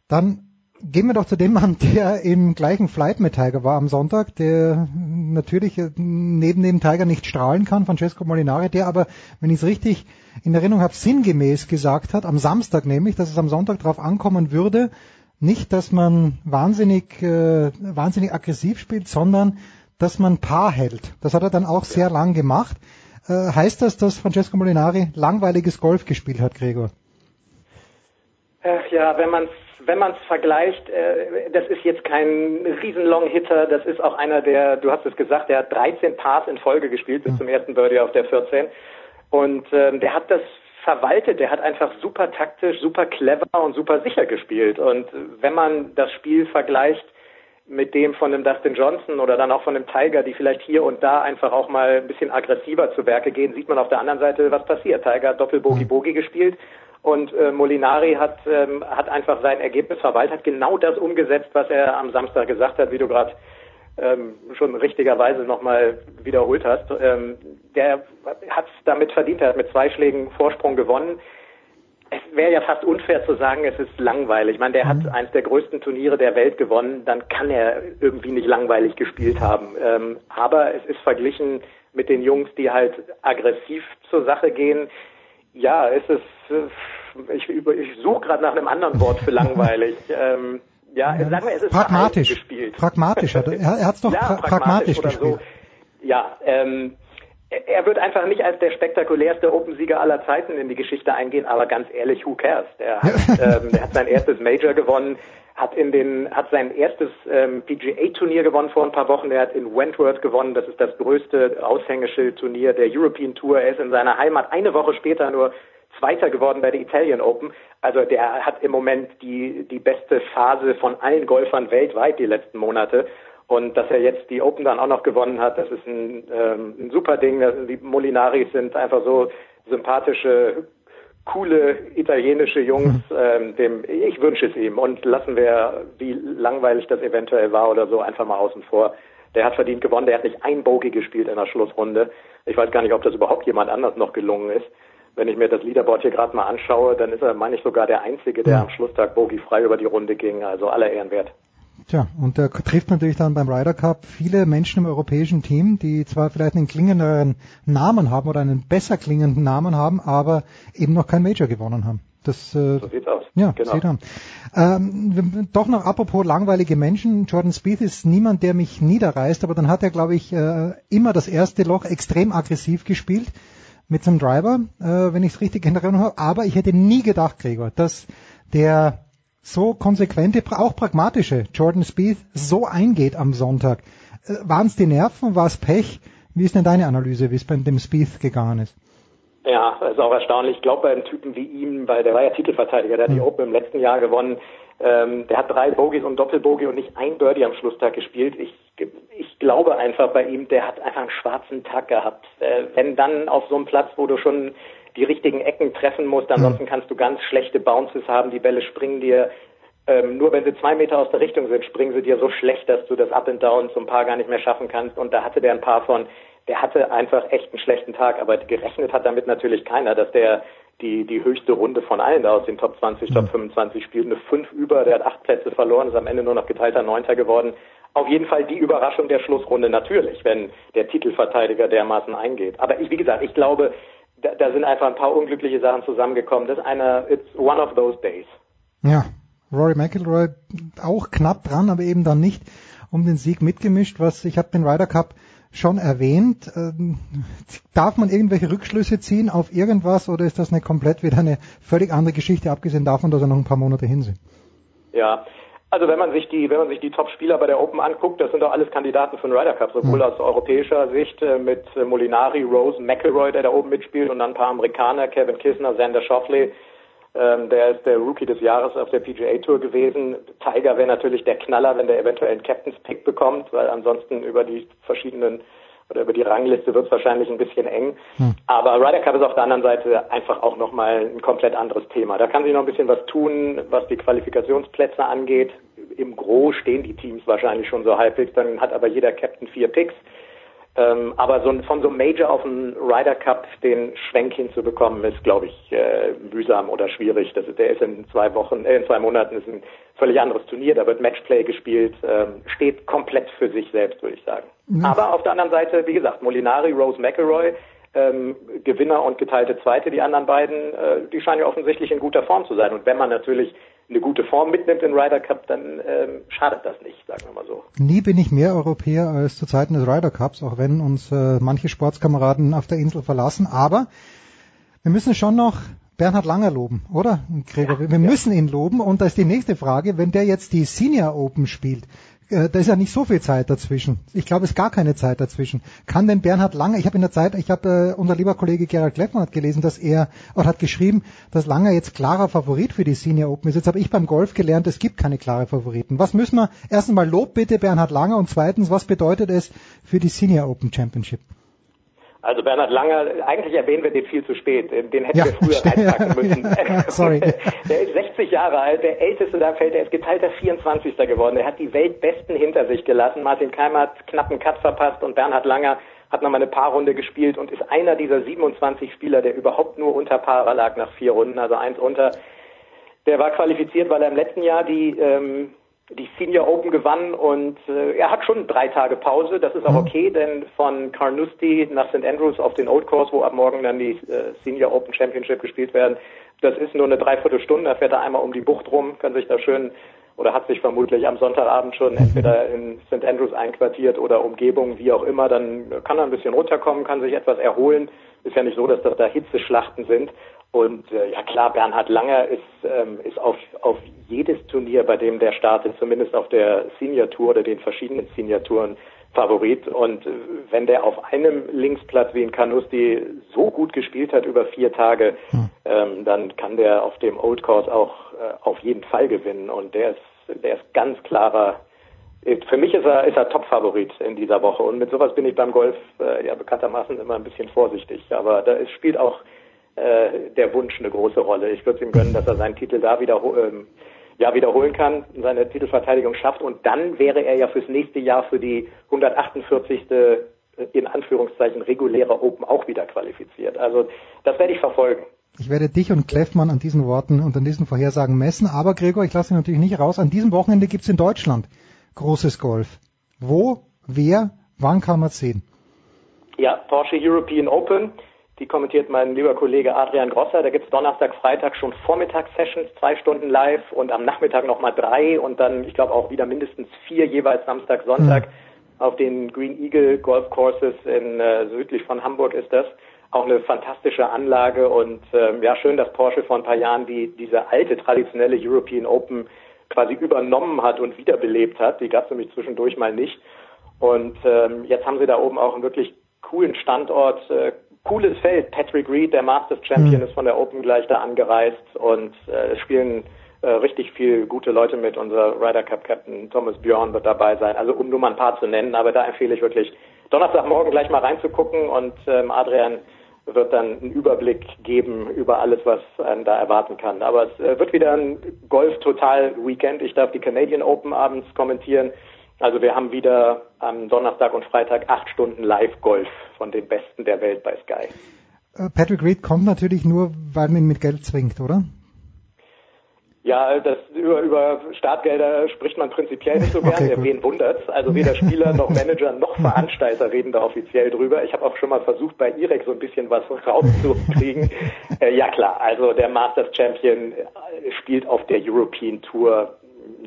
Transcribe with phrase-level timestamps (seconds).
[0.08, 0.50] Dann
[0.82, 4.36] gehen wir doch zu dem Mann, der im gleichen Flight mit Tiger war am Sonntag,
[4.36, 9.08] der natürlich neben dem Tiger nicht strahlen kann, Francesco Molinari, der aber,
[9.40, 10.06] wenn ich es richtig
[10.44, 14.52] in Erinnerung habe, sinngemäß gesagt hat, am Samstag nämlich, dass es am Sonntag darauf ankommen
[14.52, 14.90] würde,
[15.42, 19.58] nicht, dass man wahnsinnig, äh, wahnsinnig aggressiv spielt, sondern
[20.00, 21.14] dass man Paar hält.
[21.22, 22.78] Das hat er dann auch sehr lang gemacht.
[23.28, 26.90] Äh, heißt das, dass Francesco Molinari langweiliges Golf gespielt hat, Gregor?
[28.64, 29.48] Ach ja, wenn man
[29.86, 34.42] wenn man es vergleicht, äh, das ist jetzt kein riesen Long-Hitter, das ist auch einer,
[34.42, 37.40] der, du hast es gesagt, der hat 13 Pars in Folge gespielt bis hm.
[37.40, 38.68] zum ersten Birdie auf der 14.
[39.30, 40.42] Und ähm, der hat das
[40.84, 41.40] verwaltet.
[41.40, 44.80] Der hat einfach super taktisch, super clever und super sicher gespielt.
[44.80, 45.08] Und
[45.42, 47.06] wenn man das Spiel vergleicht
[47.70, 50.84] mit dem von dem Dustin Johnson oder dann auch von dem Tiger, die vielleicht hier
[50.84, 54.00] und da einfach auch mal ein bisschen aggressiver zu Werke gehen, sieht man auf der
[54.00, 55.04] anderen Seite, was passiert.
[55.04, 56.58] Tiger hat Doppel-Bogi-Bogi gespielt
[57.04, 61.70] und äh, Molinari hat, ähm, hat einfach sein Ergebnis verwaltet, hat genau das umgesetzt, was
[61.70, 63.34] er am Samstag gesagt hat, wie du gerade
[63.98, 66.90] ähm, schon richtigerweise nochmal wiederholt hast.
[67.00, 67.38] Ähm,
[67.76, 68.04] der
[68.50, 71.20] hat es damit verdient, er hat mit zwei Schlägen Vorsprung gewonnen
[72.12, 74.56] es wäre ja fast unfair zu sagen, es ist langweilig.
[74.56, 75.10] Ich meine, der hat mhm.
[75.10, 79.76] eines der größten Turniere der Welt gewonnen, dann kann er irgendwie nicht langweilig gespielt haben.
[79.82, 81.62] Ähm, aber es ist verglichen
[81.94, 84.90] mit den Jungs, die halt aggressiv zur Sache gehen.
[85.54, 89.96] Ja, es ist, äh, ich, ich suche gerade nach einem anderen Wort für langweilig.
[90.10, 90.62] Ähm,
[90.96, 92.76] ja, ja, sagen wir, es ist pragmatisch gespielt.
[92.76, 95.40] Pragmatisch, er, er hat es doch ja, pra pragmatisch, pragmatisch gespielt.
[96.02, 96.08] So.
[96.08, 96.96] Ja, ähm,
[97.50, 101.66] er wird einfach nicht als der spektakulärste Open-Sieger aller Zeiten in die Geschichte eingehen, aber
[101.66, 102.68] ganz ehrlich, who cares?
[102.78, 103.14] Der hat,
[103.64, 105.18] ähm, der hat sein erstes Major gewonnen,
[105.56, 109.32] hat in den, hat sein erstes ähm, PGA-Turnier gewonnen vor ein paar Wochen.
[109.32, 110.54] Er hat in Wentworth gewonnen.
[110.54, 113.60] Das ist das größte Aushängeschild-Turnier der European Tour.
[113.60, 115.52] Er ist in seiner Heimat eine Woche später nur
[115.98, 117.52] Zweiter geworden bei der Italian Open.
[117.82, 122.60] Also der hat im Moment die, die beste Phase von allen Golfern weltweit die letzten
[122.60, 123.08] Monate.
[123.50, 126.76] Und dass er jetzt die Open dann auch noch gewonnen hat, das ist ein, ähm,
[126.80, 127.44] ein super Ding.
[127.68, 129.32] Die Molinaris sind einfach so
[129.68, 130.68] sympathische,
[131.26, 132.94] coole italienische Jungs.
[133.10, 133.18] Mhm.
[133.18, 134.78] Ähm, dem, ich wünsche es ihm.
[134.78, 138.94] Und lassen wir, wie langweilig das eventuell war oder so, einfach mal außen vor.
[139.34, 140.06] Der hat verdient gewonnen.
[140.06, 142.12] Der hat nicht ein Bogey gespielt in der Schlussrunde.
[142.46, 144.68] Ich weiß gar nicht, ob das überhaupt jemand anders noch gelungen ist.
[145.16, 147.88] Wenn ich mir das Leaderboard hier gerade mal anschaue, dann ist er, meine ich, sogar
[147.88, 150.44] der Einzige, der am Schlusstag Bogey frei über die Runde ging.
[150.44, 151.32] Also aller Ehrenwert.
[151.90, 156.06] Tja, und da trifft natürlich dann beim Ryder Cup viele Menschen im europäischen Team, die
[156.06, 157.36] zwar vielleicht einen klingenderen
[157.66, 160.44] Namen haben oder einen besser klingenden Namen haben, aber
[160.76, 162.02] eben noch kein Major gewonnen haben.
[162.22, 163.24] Das, äh, so sieht's aus.
[163.34, 163.74] Ja, genau.
[163.74, 163.98] sieht an.
[164.56, 167.26] Ähm, doch noch apropos langweilige Menschen.
[167.26, 171.12] Jordan Spieth ist niemand, der mich niederreißt, aber dann hat er, glaube ich, äh, immer
[171.12, 173.32] das erste Loch extrem aggressiv gespielt
[173.88, 176.20] mit seinem Driver, äh, wenn ich es richtig in Erinnerung habe.
[176.20, 178.06] Aber ich hätte nie gedacht, Gregor, dass
[178.54, 179.06] der
[179.42, 183.80] so konsequente, auch pragmatische Jordan Spieth so eingeht am Sonntag.
[184.26, 186.00] Äh, Waren es die Nerven, war es Pech?
[186.36, 188.76] Wie ist denn deine Analyse, wie es bei dem Spieth gegangen ist?
[189.46, 190.58] Ja, das ist auch erstaunlich.
[190.58, 193.20] Ich glaube, bei einem Typen wie ihm, weil der war ja Titelverteidiger, der hat die
[193.20, 193.28] hm.
[193.28, 194.38] Open im letzten Jahr gewonnen.
[194.82, 198.36] Ähm, der hat drei Bogies und Doppelbogie und nicht ein Birdie am Schlusstag gespielt.
[198.38, 198.54] Ich,
[199.18, 202.26] ich glaube einfach bei ihm, der hat einfach einen schwarzen Tag gehabt.
[202.40, 204.54] Äh, wenn dann auf so einem Platz, wo du schon
[205.00, 206.30] die richtigen Ecken treffen musst.
[206.30, 206.70] Ansonsten hm.
[206.70, 208.32] kannst du ganz schlechte Bounces haben.
[208.32, 209.32] Die Bälle springen dir
[209.90, 212.70] ähm, nur wenn sie zwei Meter aus der Richtung sind, springen sie dir so schlecht,
[212.70, 215.00] dass du das Up and Down zum Paar gar nicht mehr schaffen kannst.
[215.00, 216.06] Und da hatte der ein paar von,
[216.48, 218.22] der hatte einfach echt einen schlechten Tag.
[218.22, 220.44] Aber gerechnet hat damit natürlich keiner, dass der
[220.82, 223.90] die, die höchste Runde von allen da aus den Top 20, Top 25 hm.
[223.90, 224.06] spielt.
[224.06, 227.16] Eine 5 über, der hat acht Plätze verloren, ist am Ende nur noch geteilter Neunter
[227.16, 227.54] geworden.
[227.96, 232.60] Auf jeden Fall die Überraschung der Schlussrunde natürlich, wenn der Titelverteidiger dermaßen eingeht.
[232.60, 233.74] Aber ich, wie gesagt, ich glaube,
[234.22, 236.48] da, da sind einfach ein paar unglückliche Sachen zusammengekommen.
[236.48, 238.26] Das ist einer, it's one of those days.
[238.84, 239.06] Ja,
[239.52, 240.30] Rory McIlroy
[240.82, 242.44] auch knapp dran, aber eben dann nicht
[242.92, 245.14] um den Sieg mitgemischt, was ich habe den Ryder Cup
[245.52, 246.52] schon erwähnt.
[246.56, 247.00] Ähm,
[247.74, 251.92] darf man irgendwelche Rückschlüsse ziehen auf irgendwas oder ist das eine komplett wieder eine völlig
[251.92, 254.20] andere Geschichte, abgesehen davon, dass er noch ein paar Monate hin sind?
[254.92, 255.26] Ja,
[255.72, 258.32] also wenn man sich die, wenn man sich die Top-Spieler bei der Open anguckt, das
[258.32, 260.04] sind doch alles Kandidaten für den Ryder Cup, sowohl mhm.
[260.04, 264.32] aus europäischer Sicht äh, mit äh, Molinari, Rose, McElroy, der da oben mitspielt, und dann
[264.32, 266.52] ein paar Amerikaner, Kevin Kisner, Xander Schauffele.
[267.16, 270.16] Ähm, der ist der Rookie des Jahres auf der PGA Tour gewesen.
[270.44, 274.44] Tiger wäre natürlich der Knaller, wenn der eventuell einen Captain's Pick bekommt, weil ansonsten über
[274.44, 275.42] die verschiedenen
[275.90, 277.96] oder über die Rangliste wird es wahrscheinlich ein bisschen eng.
[278.18, 278.36] Hm.
[278.48, 282.18] Aber Ryder Cup ist auf der anderen Seite einfach auch nochmal ein komplett anderes Thema.
[282.18, 285.52] Da kann sich noch ein bisschen was tun, was die Qualifikationsplätze angeht.
[285.98, 289.68] Im Gro stehen die Teams wahrscheinlich schon so halbwegs, dann hat aber jeder Captain vier
[289.68, 289.96] Picks.
[290.76, 295.22] Ähm, aber so, von so einem Major auf einen Ryder Cup den Schwenk hinzubekommen, ist,
[295.24, 297.34] glaube ich, äh, mühsam oder schwierig.
[297.34, 299.64] Das ist, der ist in zwei Wochen, äh, in zwei Monaten ist ein
[299.96, 300.76] völlig anderes Turnier.
[300.76, 304.48] Da wird Matchplay gespielt, ähm, steht komplett für sich selbst, würde ich sagen.
[304.68, 304.86] Mhm.
[304.86, 307.54] Aber auf der anderen Seite, wie gesagt, Molinari, Rose McElroy,
[307.96, 312.24] ähm, Gewinner und geteilte Zweite, die anderen beiden, äh, die scheinen ja offensichtlich in guter
[312.24, 312.72] Form zu sein.
[312.72, 313.54] Und wenn man natürlich
[313.90, 317.46] eine gute Form mitnimmt im Ryder Cup, dann ähm, schadet das nicht, sagen wir mal
[317.48, 317.64] so.
[317.78, 321.40] Nie bin ich mehr Europäer als zu Zeiten des Ryder Cups, auch wenn uns äh,
[321.40, 323.48] manche Sportskameraden auf der Insel verlassen.
[323.48, 323.88] Aber
[324.84, 325.58] wir müssen schon noch
[325.98, 327.20] Bernhard Langer loben, oder?
[327.52, 328.10] Gregor, ja, wir ja.
[328.10, 328.80] müssen ihn loben.
[328.80, 331.86] Und da ist die nächste Frage, wenn der jetzt die Senior Open spielt,
[332.30, 334.00] äh, da ist ja nicht so viel Zeit dazwischen.
[334.14, 335.62] Ich glaube, es ist gar keine Zeit dazwischen.
[335.86, 338.68] Kann denn Bernhard Langer, ich habe in der Zeit, ich habe, äh, unser lieber Kollege
[338.68, 342.84] Gerald Kleffmann hat gelesen, dass er, oder hat geschrieben, dass Langer jetzt klarer Favorit für
[342.84, 343.56] die Senior Open ist.
[343.56, 346.00] Jetzt habe ich beim Golf gelernt, es gibt keine klare Favoriten.
[346.00, 349.50] Was müssen wir, erstens mal Lob bitte Bernhard Langer und zweitens, was bedeutet es
[349.84, 351.22] für die Senior Open Championship?
[352.22, 354.72] Also Bernhard Langer, eigentlich erwähnen wir den viel zu spät.
[354.72, 356.44] Den hätten ja, wir früher reinpacken müssen.
[356.90, 357.20] Sorry.
[357.70, 360.98] Der ist 60 Jahre alt, der älteste da fällt, er ist geteilter 24.
[360.98, 361.38] geworden.
[361.38, 363.24] Er hat die Weltbesten hinter sich gelassen.
[363.24, 365.78] Martin Keimer hat knappen Cut verpasst und Bernhard Langer
[366.10, 370.18] hat nochmal eine Paarrunde gespielt und ist einer dieser 27 Spieler, der überhaupt nur unter
[370.18, 372.12] Paare lag nach vier Runden, also eins unter.
[373.06, 375.54] Der war qualifiziert, weil er im letzten Jahr die ähm,
[375.90, 379.40] die Senior Open gewann und äh, er hat schon drei Tage Pause.
[379.40, 379.78] Das ist auch mhm.
[379.78, 382.06] okay, denn von Carnoustie nach St.
[382.06, 385.74] Andrews auf den Old Course, wo ab morgen dann die äh, Senior Open Championship gespielt
[385.74, 385.98] werden,
[386.42, 387.66] das ist nur eine Dreiviertelstunde.
[387.66, 389.72] Da fährt er einmal um die Bucht rum, kann sich da schön
[390.16, 393.06] oder hat sich vermutlich am Sonntagabend schon entweder in St.
[393.06, 395.28] Andrews einquartiert oder Umgebung, wie auch immer.
[395.28, 397.90] Dann kann er ein bisschen runterkommen, kann sich etwas erholen.
[398.26, 400.12] Ist ja nicht so, dass das da Hitzeschlachten sind.
[400.52, 403.78] Und äh, ja klar, Bernhard Langer ist, ähm, ist auf, auf
[404.08, 408.42] jedes Turnier, bei dem der startet, zumindest auf der Senior Tour oder den verschiedenen Senior
[408.44, 408.76] Touren,
[409.14, 409.68] Favorit.
[409.68, 410.12] Und äh,
[410.50, 415.16] wenn der auf einem Linksplatz wie in Canusti so gut gespielt hat über vier Tage,
[415.32, 415.50] hm.
[415.66, 419.50] ähm, dann kann der auf dem Old Course auch äh, auf jeden Fall gewinnen.
[419.50, 421.60] Und der ist, der ist ganz klarer.
[422.26, 424.64] Äh, für mich ist er, ist er Top-Favorit in dieser Woche.
[424.64, 428.04] Und mit sowas bin ich beim Golf äh, ja bekanntermaßen immer ein bisschen vorsichtig.
[428.12, 429.20] Aber da ist, spielt auch
[429.80, 431.52] äh, der Wunsch eine große Rolle.
[431.52, 433.68] Ich würde es ihm gönnen, dass er seinen Titel da wieder, ähm,
[434.18, 438.40] ja, wiederholen kann, seine Titelverteidigung schafft und dann wäre er ja fürs nächste Jahr für
[438.40, 439.90] die 148.
[439.92, 440.18] Äh,
[440.74, 443.58] in Anführungszeichen reguläre Open auch wieder qualifiziert.
[443.58, 443.88] Also
[444.24, 445.06] das werde ich verfolgen.
[445.40, 448.48] Ich werde dich und Kleffmann an diesen Worten und an diesen Vorhersagen messen.
[448.48, 450.00] Aber Gregor, ich lasse dich natürlich nicht raus.
[450.00, 451.48] An diesem Wochenende gibt es in Deutschland
[451.96, 452.80] großes Golf.
[453.20, 455.44] Wo, wer, wann kann man sehen?
[456.38, 457.92] Ja, Porsche European Open.
[458.40, 460.42] Die kommentiert mein lieber Kollege Adrian Grosser.
[460.42, 465.42] Da gibt's Donnerstag, Freitag schon Vormittagssessions, zwei Stunden live und am Nachmittag nochmal drei und
[465.42, 468.82] dann, ich glaube, auch wieder mindestens vier jeweils Samstag, Sonntag mhm.
[468.82, 472.66] auf den Green Eagle Golf Courses in äh, südlich von Hamburg ist das.
[473.12, 477.14] Auch eine fantastische Anlage und ähm, ja, schön, dass Porsche vor ein paar Jahren die
[477.18, 479.28] diese alte traditionelle European Open
[479.70, 481.82] quasi übernommen hat und wiederbelebt hat.
[481.82, 483.20] Die gab's nämlich zwischendurch mal nicht.
[483.80, 487.52] Und ähm, jetzt haben sie da oben auch einen wirklich coolen Standort, äh,
[487.84, 488.52] cooles Feld.
[488.52, 490.08] Patrick Reed, der Masters Champion, mhm.
[490.08, 493.04] ist von der Open gleich da angereist und äh, es spielen
[493.42, 494.98] äh, richtig viel gute Leute mit.
[494.98, 497.56] Unser Ryder Cup Captain Thomas Bjorn wird dabei sein.
[497.56, 499.72] Also um nur mal ein paar zu nennen, aber da empfehle ich wirklich
[500.10, 502.80] Donnerstagmorgen gleich mal reinzugucken und ähm, Adrian
[503.26, 507.02] wird dann einen Überblick geben über alles, was einen da erwarten kann.
[507.02, 508.18] Aber es äh, wird wieder ein
[508.50, 509.82] Golf-Total-Weekend.
[509.82, 511.92] Ich darf die Canadian Open abends kommentieren.
[512.40, 516.08] Also wir haben wieder am Donnerstag und Freitag acht Stunden Live-Golf
[516.38, 517.90] von den Besten der Welt bei Sky.
[518.56, 521.64] Äh, Patrick Reed kommt natürlich nur, weil man ihn mit Geld zwingt, oder?
[523.24, 526.94] Ja, das über, über Startgelder spricht man prinzipiell nicht so gerne.
[526.94, 527.68] Okay, Wen wundert's?
[527.68, 531.24] Also weder Spieler noch Manager noch Veranstalter reden da offiziell drüber.
[531.26, 534.50] Ich habe auch schon mal versucht, bei IREC so ein bisschen was rauszukriegen.
[535.02, 537.14] äh, ja klar, also der Masters Champion
[537.82, 539.59] spielt auf der European Tour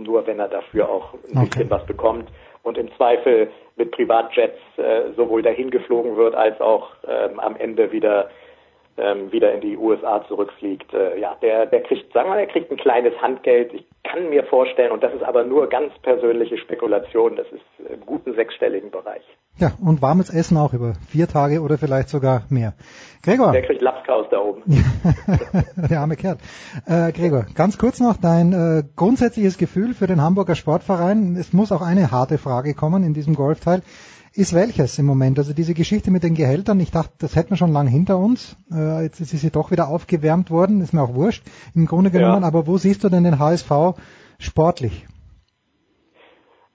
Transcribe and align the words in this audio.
nur 0.03 0.27
wenn 0.27 0.39
er 0.39 0.49
dafür 0.49 0.89
auch 0.89 1.15
ein 1.15 1.39
okay. 1.39 1.49
bisschen 1.49 1.71
was 1.71 1.85
bekommt 1.87 2.31
und 2.63 2.79
im 2.79 2.93
Zweifel 2.97 3.51
mit 3.77 3.91
Privatjets 3.91 4.59
äh, 4.77 5.13
sowohl 5.17 5.43
dahin 5.43 5.71
geflogen 5.71 6.17
wird 6.17 6.35
als 6.35 6.61
auch 6.61 6.91
ähm, 7.07 7.41
am 7.41 7.57
Ende 7.57 7.91
wieder 7.93 8.31
ähm, 8.99 9.33
wieder 9.33 9.53
in 9.53 9.61
die 9.61 9.77
USA 9.77 10.25
zurückfliegt. 10.29 10.93
Äh, 10.93 11.19
ja, 11.19 11.37
der, 11.41 11.67
der 11.67 11.83
kriegt, 11.83 12.13
sagen 12.13 12.31
wir, 12.31 12.39
er 12.39 12.47
kriegt 12.47 12.71
ein 12.71 12.77
kleines 12.77 13.19
Handgeld. 13.21 13.73
Ich 13.73 13.85
kann 14.05 14.29
mir 14.31 14.45
vorstellen, 14.45 14.91
und 14.91 15.03
das 15.03 15.15
ist 15.15 15.23
aber 15.23 15.45
nur 15.45 15.69
ganz 15.69 15.93
persönliche 16.03 16.59
Spekulation, 16.59 17.37
das 17.37 17.47
ist 17.53 17.91
im 17.91 18.05
guten 18.05 18.35
sechsstelligen 18.35 18.91
Bereich. 18.91 19.23
Ja, 19.59 19.73
und 19.81 20.03
warmes 20.03 20.29
Essen 20.33 20.57
auch 20.57 20.73
über 20.73 20.95
vier 21.09 21.29
Tage 21.29 21.61
oder 21.61 21.79
vielleicht 21.79 22.09
sogar 22.09 22.45
mehr. 22.49 22.75
Gregor. 23.23 23.53
Der 23.53 23.63
kriegt 23.63 23.81
Lapskaus 23.81 24.27
da 24.31 24.39
oben. 24.41 24.63
der 25.89 26.01
arme 26.01 26.17
Kerl. 26.17 26.39
Äh, 26.87 27.13
Gregor, 27.13 27.47
ganz 27.55 27.79
kurz 27.79 28.01
noch 28.01 28.17
dein 28.17 28.53
äh, 28.53 28.83
grundsätzliches 28.97 29.59
Gefühl 29.59 29.95
für 29.95 30.07
den 30.07 30.21
Hamburger 30.21 30.57
Sportverein. 30.57 31.37
Es 31.37 31.53
muss 31.53 31.71
auch 31.71 31.83
eine 31.83 32.11
harte 32.11 32.39
Frage 32.39 32.75
kommen 32.75 33.05
in 33.05 33.15
diesem 33.15 33.35
Golfteil 33.35 33.83
ist 34.35 34.55
welches 34.55 34.99
im 34.99 35.07
Moment? 35.07 35.39
Also 35.39 35.55
diese 35.55 35.75
Geschichte 35.75 36.11
mit 36.11 36.23
den 36.23 36.35
Gehältern, 36.35 36.81
ich 36.81 36.91
dachte, 36.91 37.13
das 37.21 37.37
hätten 37.37 37.51
wir 37.51 37.57
schon 37.57 37.73
lange 37.73 37.91
hinter 37.91 38.19
uns. 38.19 38.57
Äh, 38.73 39.05
jetzt 39.05 39.21
ist 39.21 39.31
sie 39.31 39.51
doch 39.51 39.71
wieder 39.71 39.89
aufgewärmt 39.89 40.51
worden, 40.51 40.81
ist 40.81 40.93
mir 40.93 41.03
auch 41.03 41.15
wurscht 41.15 41.45
im 41.75 41.87
Grunde 41.87 42.11
genommen. 42.11 42.43
Ja. 42.43 42.49
Aber 42.49 42.67
wo 42.67 42.77
siehst 42.77 43.05
du 43.05 43.09
denn 43.09 43.25
den 43.25 43.39
HSV 43.39 43.71
sportlich? 44.39 45.07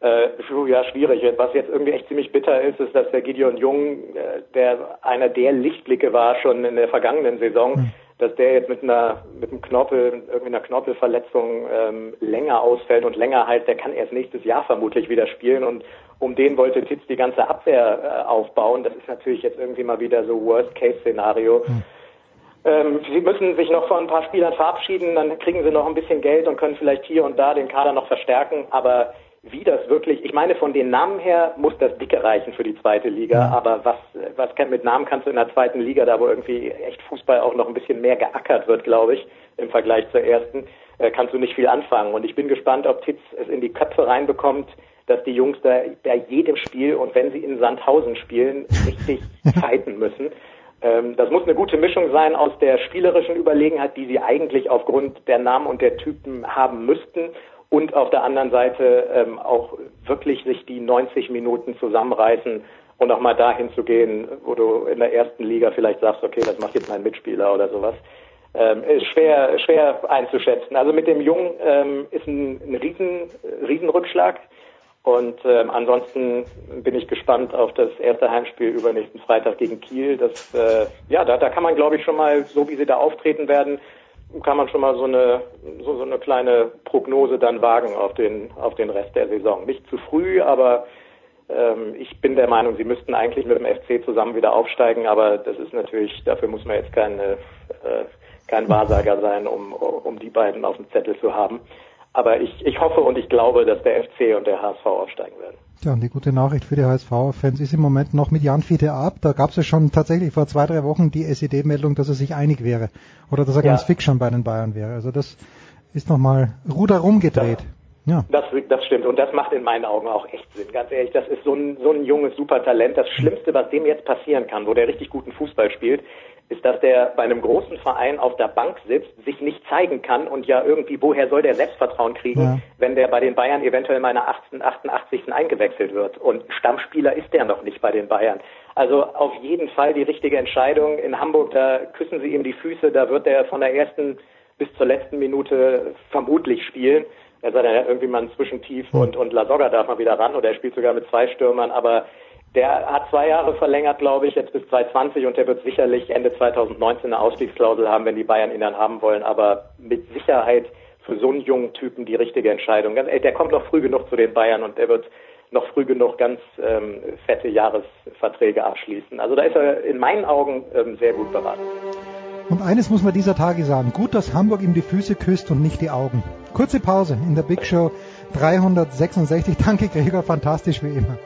Äh, 0.02 0.28
ja, 0.70 0.84
schwierig. 0.92 1.24
Was 1.38 1.54
jetzt 1.54 1.70
irgendwie 1.70 1.94
echt 1.94 2.08
ziemlich 2.08 2.32
bitter 2.32 2.62
ist, 2.62 2.80
ist, 2.80 2.94
dass 2.94 3.10
der 3.12 3.22
Gideon 3.22 3.58
Jung, 3.58 4.16
äh, 4.16 4.44
der 4.54 5.00
einer 5.02 5.30
der 5.30 5.54
Lichtblicke 5.54 6.14
war 6.14 6.36
schon 6.42 6.64
in 6.66 6.76
der 6.76 6.90
vergangenen 6.90 7.40
Saison, 7.40 7.76
hm 7.76 7.92
dass 8.20 8.34
der 8.36 8.54
jetzt 8.54 8.70
mit 8.70 8.82
einer 8.82 9.24
mit 9.40 9.52
einem 9.52 9.62
Knorpel, 9.62 10.24
irgendwie 10.28 10.48
einer 10.48 10.60
Knorpelverletzung 10.60 11.68
ähm, 11.72 12.14
länger 12.20 12.62
ausfällt 12.62 13.06
und 13.06 13.16
länger 13.16 13.48
halt, 13.48 13.68
der 13.68 13.76
kann 13.76 13.94
erst 13.94 14.12
nächstes 14.12 14.44
Jahr 14.44 14.64
vermutlich 14.64 15.08
wieder 15.10 15.28
spielen 15.28 15.64
und 15.64 15.84
um 16.20 16.36
den 16.36 16.58
wollte 16.58 16.84
Titz 16.84 17.02
die 17.08 17.16
ganze 17.16 17.48
Abwehr 17.48 18.00
äh, 18.04 18.28
aufbauen. 18.28 18.84
Das 18.84 18.96
ist 18.96 19.08
natürlich 19.08 19.44
jetzt 19.44 19.60
irgendwie 19.60 19.84
mal 19.84 20.00
wieder 20.00 20.26
so 20.26 20.44
Worst-Case-Szenario. 20.44 21.64
Hm. 21.66 21.84
Ähm, 22.66 23.00
sie 23.08 23.22
müssen 23.22 23.56
sich 23.56 23.70
noch 23.70 23.88
von 23.88 24.00
ein 24.00 24.08
paar 24.08 24.24
Spielern 24.24 24.54
verabschieden, 24.54 25.14
dann 25.14 25.38
kriegen 25.40 25.64
sie 25.64 25.70
noch 25.70 25.86
ein 25.86 25.94
bisschen 25.94 26.22
Geld 26.22 26.48
und 26.48 26.58
können 26.58 26.76
vielleicht 26.76 27.06
hier 27.06 27.24
und 27.24 27.38
da 27.38 27.54
den 27.54 27.68
Kader 27.68 27.94
noch 27.94 28.08
verstärken, 28.08 28.66
aber 28.72 29.14
wie 29.44 29.64
das 29.64 29.88
wirklich, 29.88 30.24
ich 30.24 30.34
meine, 30.34 30.56
von 30.56 30.74
den 30.74 30.90
Namen 30.90 31.20
her 31.20 31.54
muss 31.58 31.74
das 31.80 31.98
dicke 31.98 32.24
reichen 32.24 32.54
für 32.54 32.64
die 32.64 32.76
zweite 32.82 33.10
Liga, 33.10 33.50
aber 33.50 33.84
was, 33.84 33.98
was 34.36 34.54
kann, 34.56 34.70
mit 34.70 34.84
Namen 34.84 35.06
kannst 35.06 35.26
du 35.26 35.30
in 35.30 35.36
der 35.36 35.52
zweiten 35.54 35.80
Liga, 35.80 36.06
da 36.06 36.20
wo 36.20 36.28
irgendwie 36.28 36.72
echt 36.72 37.02
Fußball 37.04 37.40
auch 37.40 37.56
noch 37.56 37.68
ein 37.68 37.74
bisschen 37.74 38.02
mehr 38.02 38.16
geackert 38.16 38.68
wird, 38.68 38.84
glaube 38.84 39.16
ich, 39.16 39.28
im 39.58 39.70
Vergleich 39.70 40.10
zur 40.12 40.22
ersten, 40.22 40.68
äh, 40.98 41.12
kannst 41.12 41.34
du 41.34 41.38
nicht 41.38 41.56
viel 41.56 41.68
anfangen. 41.68 42.14
Und 42.14 42.26
ich 42.26 42.36
bin 42.36 42.48
gespannt, 42.48 42.88
ob 42.88 43.04
Titz 43.04 43.20
es 43.40 43.48
in 43.48 43.62
die 43.62 43.70
Köpfe 43.70 44.08
reinbekommt, 44.08 44.68
dass 45.06 45.24
die 45.24 45.32
Jungs 45.32 45.58
da 45.64 45.82
bei 46.04 46.24
jedem 46.28 46.58
Spiel 46.58 46.96
und 46.96 47.16
wenn 47.16 47.32
sie 47.32 47.40
in 47.40 47.60
Sandhausen 47.60 48.16
spielen, 48.18 48.66
richtig 48.86 49.22
fighten 49.60 49.98
müssen. 49.98 50.32
Ähm, 50.82 51.16
das 51.16 51.32
muss 51.32 51.44
eine 51.44 51.56
gute 51.56 51.78
Mischung 51.78 52.12
sein 52.12 52.36
aus 52.36 52.52
der 52.60 52.78
spielerischen 52.80 53.36
Überlegenheit, 53.36 53.96
die 53.96 54.06
sie 54.06 54.20
eigentlich 54.20 54.70
aufgrund 54.70 55.28
der 55.28 55.40
Namen 55.40 55.66
und 55.66 55.82
der 55.82 55.98
Typen 55.98 56.46
haben 56.46 56.86
müssten 56.86 57.30
und 57.70 57.94
auf 57.94 58.10
der 58.10 58.24
anderen 58.24 58.52
Seite 58.52 59.10
ähm, 59.14 59.40
auch 59.40 59.78
wirklich 60.06 60.44
sich 60.44 60.66
die 60.66 60.80
90 60.80 61.30
Minuten 61.30 61.78
zusammenreißen 61.80 62.64
und 62.98 63.12
auch 63.12 63.20
mal 63.20 63.36
dahin 63.36 63.72
zu 63.74 63.84
gehen, 63.84 64.28
wo 64.46 64.56
du 64.56 64.86
in 64.86 65.00
der 65.00 65.14
ersten 65.14 65.44
Liga 65.44 65.72
vielleicht 65.72 66.00
sagst, 66.00 66.24
okay, 66.24 66.42
das 66.42 66.60
macht 66.60 66.76
jetzt 66.76 66.90
mein 66.90 67.04
Mitspieler 67.04 67.54
oder 67.54 67.70
sowas. 67.70 67.96
Ähm, 68.54 68.84
ist 68.84 69.06
schwer, 69.08 69.60
schwer 69.60 70.00
einzuschätzen. 70.10 70.76
Also 70.76 70.94
mit 70.94 71.06
dem 71.06 71.22
Jungen 71.22 71.52
ähm, 71.64 72.08
ist 72.12 72.26
ein, 72.26 72.60
ein 72.66 72.76
Riesen, 72.76 73.30
Riesenrückschlag. 73.68 74.40
Und 75.04 75.40
ähm, 75.46 75.70
ansonsten 75.70 76.46
bin 76.84 76.96
ich 76.96 77.08
gespannt 77.08 77.54
auf 77.54 77.74
das 77.74 77.90
erste 78.00 78.30
Heimspiel 78.30 78.70
übernächsten 78.70 79.22
Freitag 79.22 79.58
gegen 79.58 79.80
Kiel. 79.80 80.18
Das, 80.18 80.54
äh, 80.54 80.88
ja, 81.08 81.24
da, 81.24 81.38
da 81.38 81.50
kann 81.50 81.64
man, 81.64 81.76
glaube 81.76 81.98
ich, 81.98 82.04
schon 82.04 82.18
mal, 82.18 82.44
so 82.44 82.68
wie 82.68 82.76
sie 82.76 82.86
da 82.86 82.98
auftreten 82.98 83.48
werden, 83.48 83.80
kann 84.44 84.58
man 84.58 84.70
schon 84.70 84.82
mal 84.82 84.96
so 84.96 85.06
eine, 85.06 85.42
so, 85.84 85.98
so 85.98 86.04
eine 86.04 86.20
kleine 86.20 86.72
Prognose 86.86 87.40
dann 87.40 87.62
wagen 87.62 87.96
auf 87.96 88.14
den, 88.16 88.52
auf 88.60 88.76
den 88.76 88.90
Rest 88.90 89.16
der 89.16 89.28
Saison. 89.28 89.66
Nicht 89.66 89.88
zu 89.90 89.98
früh, 89.98 90.42
aber 90.42 90.86
ähm, 91.50 91.96
ich 91.98 92.20
bin 92.22 92.36
der 92.36 92.48
Meinung, 92.48 92.76
sie 92.76 92.84
müssten 92.84 93.14
eigentlich 93.14 93.46
mit 93.46 93.58
dem 93.58 93.66
FC 93.66 94.04
zusammen 94.04 94.36
wieder 94.36 94.54
aufsteigen, 94.54 95.08
aber 95.08 95.38
das 95.38 95.58
ist 95.58 95.74
natürlich, 95.74 96.24
dafür 96.26 96.50
muss 96.50 96.66
man 96.66 96.76
jetzt 96.76 96.92
keine, 96.92 97.34
äh, 97.84 98.06
kein 98.48 98.68
Wahrsager 98.70 99.20
sein, 99.22 99.48
um, 99.48 99.74
um 99.74 100.20
die 100.20 100.30
beiden 100.30 100.66
auf 100.66 100.76
dem 100.76 100.90
Zettel 100.92 101.18
zu 101.20 101.34
haben. 101.34 101.62
Aber 102.14 102.40
ich, 102.40 102.66
ich 102.66 102.80
hoffe 102.80 103.02
und 103.02 103.18
ich 103.18 103.30
glaube, 103.30 103.66
dass 103.66 103.82
der 103.84 104.04
FC 104.04 104.36
und 104.36 104.48
der 104.48 104.62
HSV 104.62 104.86
aufsteigen 104.86 105.40
werden. 105.40 105.58
Ja, 105.84 105.94
und 105.94 106.02
die 106.02 106.10
gute 106.10 106.34
Nachricht 106.34 106.66
für 106.66 106.76
die 106.76 106.84
HSV-Fans 106.84 107.60
ist 107.60 107.74
im 107.74 107.80
Moment 107.80 108.14
noch 108.14 108.32
mit 108.32 108.42
Jan 108.42 108.64
Fiete 108.64 108.94
ab. 108.94 109.16
Da 109.22 109.34
gab 109.34 109.52
es 109.52 109.58
ja 109.58 109.64
schon 109.64 109.92
tatsächlich 109.92 110.34
vor 110.34 110.48
zwei, 110.48 110.66
drei 110.66 110.84
Wochen 110.84 111.12
die 111.12 111.24
SED-Meldung, 111.24 111.94
dass 111.94 112.10
er 112.10 112.16
sich 112.16 112.34
einig 112.34 112.64
wäre. 112.64 112.90
Oder 113.32 113.46
dass 113.46 113.56
er 113.56 113.64
ja. 113.64 113.72
ganz 113.72 113.84
fix 113.84 114.04
schon 114.04 114.18
bei 114.18 114.30
den 114.30 114.44
Bayern 114.44 114.74
wäre. 114.74 114.94
Also 114.94 115.12
das 115.12 115.38
ist 115.94 116.10
nochmal 116.10 116.56
Ruder 116.70 116.98
rumgedreht. 116.98 117.60
Ja. 118.06 118.24
Das, 118.32 118.46
das 118.70 118.86
stimmt 118.86 119.06
und 119.06 119.20
das 119.20 119.32
macht 119.34 119.52
in 119.52 119.64
meinen 119.64 119.86
Augen 119.86 120.08
auch 120.08 120.26
echt 120.32 120.48
Sinn. 120.56 120.68
Ganz 120.72 120.92
ehrlich, 120.92 121.12
das 121.12 121.28
ist 121.28 121.44
so 121.44 121.54
ein, 121.54 121.78
so 121.84 121.92
ein 121.92 122.06
junges 122.06 122.36
Supertalent. 122.38 122.98
Das 122.98 123.10
Schlimmste, 123.10 123.54
was 123.54 123.70
dem 123.70 123.86
jetzt 123.86 124.06
passieren 124.06 124.48
kann, 124.48 124.66
wo 124.66 124.74
der 124.74 124.88
richtig 124.88 125.10
guten 125.10 125.34
Fußball 125.34 125.70
spielt, 125.72 126.02
ist, 126.50 126.64
dass 126.64 126.80
der 126.80 127.14
bei 127.18 127.24
einem 127.24 127.42
großen 127.42 127.78
Verein 127.80 128.20
auf 128.20 128.38
der 128.38 128.48
Bank 128.48 128.78
sitzt, 128.88 129.10
sich 129.26 129.42
nicht 129.42 129.62
zeigen 129.68 130.02
kann 130.02 130.28
und 130.28 130.46
ja 130.46 130.64
irgendwie, 130.64 131.02
woher 131.02 131.28
soll 131.28 131.42
der 131.42 131.56
Selbstvertrauen 131.56 132.14
kriegen, 132.14 132.42
ja. 132.42 132.60
wenn 132.78 132.96
der 132.96 133.10
bei 133.10 133.20
den 133.20 133.36
Bayern 133.36 133.64
eventuell 133.64 134.00
mal 134.00 134.12
in 134.12 134.16
der 134.16 134.30
18, 134.30 134.62
88. 134.62 135.34
eingewechselt 135.34 135.94
wird. 135.94 136.18
Und 136.18 136.44
Stammspieler 136.58 137.16
ist 137.18 137.34
der 137.34 137.44
noch 137.44 137.64
nicht 137.64 137.82
bei 137.82 137.92
den 137.92 138.08
Bayern. 138.08 138.40
Also 138.76 139.04
auf 139.04 139.34
jeden 139.42 139.68
Fall 139.70 139.94
die 139.94 140.04
richtige 140.04 140.38
Entscheidung. 140.38 140.98
In 141.00 141.20
Hamburg, 141.20 141.52
da 141.52 141.80
küssen 141.98 142.22
sie 142.22 142.34
ihm 142.34 142.44
die 142.44 142.54
Füße, 142.54 142.92
da 142.92 143.10
wird 143.10 143.28
er 143.28 143.46
von 143.46 143.60
der 143.60 143.74
ersten 143.76 144.18
bis 144.58 144.70
zur 144.78 144.86
letzten 144.86 145.20
Minute 145.20 145.96
vermutlich 146.12 146.66
spielen. 146.66 147.06
Er 147.42 147.52
sei 147.52 147.62
dann 147.62 147.76
ja 147.76 147.86
irgendwie 147.86 148.08
mal 148.08 148.24
ein 148.24 148.32
Zwischentief 148.36 148.92
und, 148.94 149.16
und 149.16 149.32
Lasogga 149.32 149.70
darf 149.70 149.88
mal 149.88 150.00
wieder 150.00 150.18
ran 150.18 150.36
oder 150.36 150.50
er 150.50 150.56
spielt 150.56 150.76
sogar 150.76 150.94
mit 150.94 151.08
zwei 151.10 151.28
Stürmern, 151.28 151.72
aber 151.72 152.06
der 152.56 152.92
hat 152.92 153.10
zwei 153.10 153.28
Jahre 153.28 153.56
verlängert, 153.56 154.00
glaube 154.00 154.28
ich, 154.28 154.36
jetzt 154.36 154.54
bis 154.54 154.68
2020 154.70 155.26
und 155.26 155.38
der 155.38 155.48
wird 155.48 155.64
sicherlich 155.64 156.10
Ende 156.10 156.36
2019 156.38 157.14
eine 157.14 157.20
Ausstiegsklausel 157.22 157.88
haben, 157.88 158.06
wenn 158.06 158.16
die 158.16 158.24
Bayern 158.24 158.52
ihn 158.52 158.62
dann 158.62 158.78
haben 158.78 159.02
wollen. 159.02 159.24
Aber 159.24 159.66
mit 159.78 160.08
Sicherheit 160.14 160.66
für 161.06 161.18
so 161.20 161.30
einen 161.30 161.42
jungen 161.42 161.74
Typen 161.74 162.06
die 162.06 162.16
richtige 162.16 162.52
Entscheidung. 162.52 162.96
Der 162.96 163.34
kommt 163.34 163.52
noch 163.52 163.66
früh 163.68 163.82
genug 163.82 164.10
zu 164.10 164.16
den 164.16 164.34
Bayern 164.34 164.64
und 164.64 164.78
der 164.78 164.90
wird 164.90 165.06
noch 165.52 165.66
früh 165.68 165.86
genug 165.86 166.18
ganz 166.18 166.40
ähm, 166.62 167.00
fette 167.26 167.48
Jahresverträge 167.48 168.64
abschließen. 168.64 169.20
Also 169.20 169.36
da 169.36 169.44
ist 169.44 169.56
er 169.56 169.84
in 169.84 169.98
meinen 169.98 170.26
Augen 170.26 170.66
ähm, 170.76 170.98
sehr 170.98 171.14
gut 171.14 171.32
beraten. 171.32 171.62
Und 172.50 172.62
eines 172.62 172.90
muss 172.90 173.04
man 173.04 173.14
dieser 173.14 173.36
Tage 173.36 173.64
sagen. 173.64 173.92
Gut, 173.94 174.14
dass 174.14 174.34
Hamburg 174.34 174.62
ihm 174.62 174.74
die 174.74 174.82
Füße 174.82 175.16
küsst 175.16 175.52
und 175.52 175.62
nicht 175.62 175.82
die 175.82 175.90
Augen. 175.90 176.24
Kurze 176.54 176.80
Pause 176.80 177.18
in 177.28 177.36
der 177.36 177.44
Big 177.44 177.66
Show 177.66 177.92
366. 178.34 179.56
Danke 179.58 179.88
Gregor, 179.88 180.24
fantastisch 180.24 180.84
wie 180.84 180.98
immer. 180.98 181.18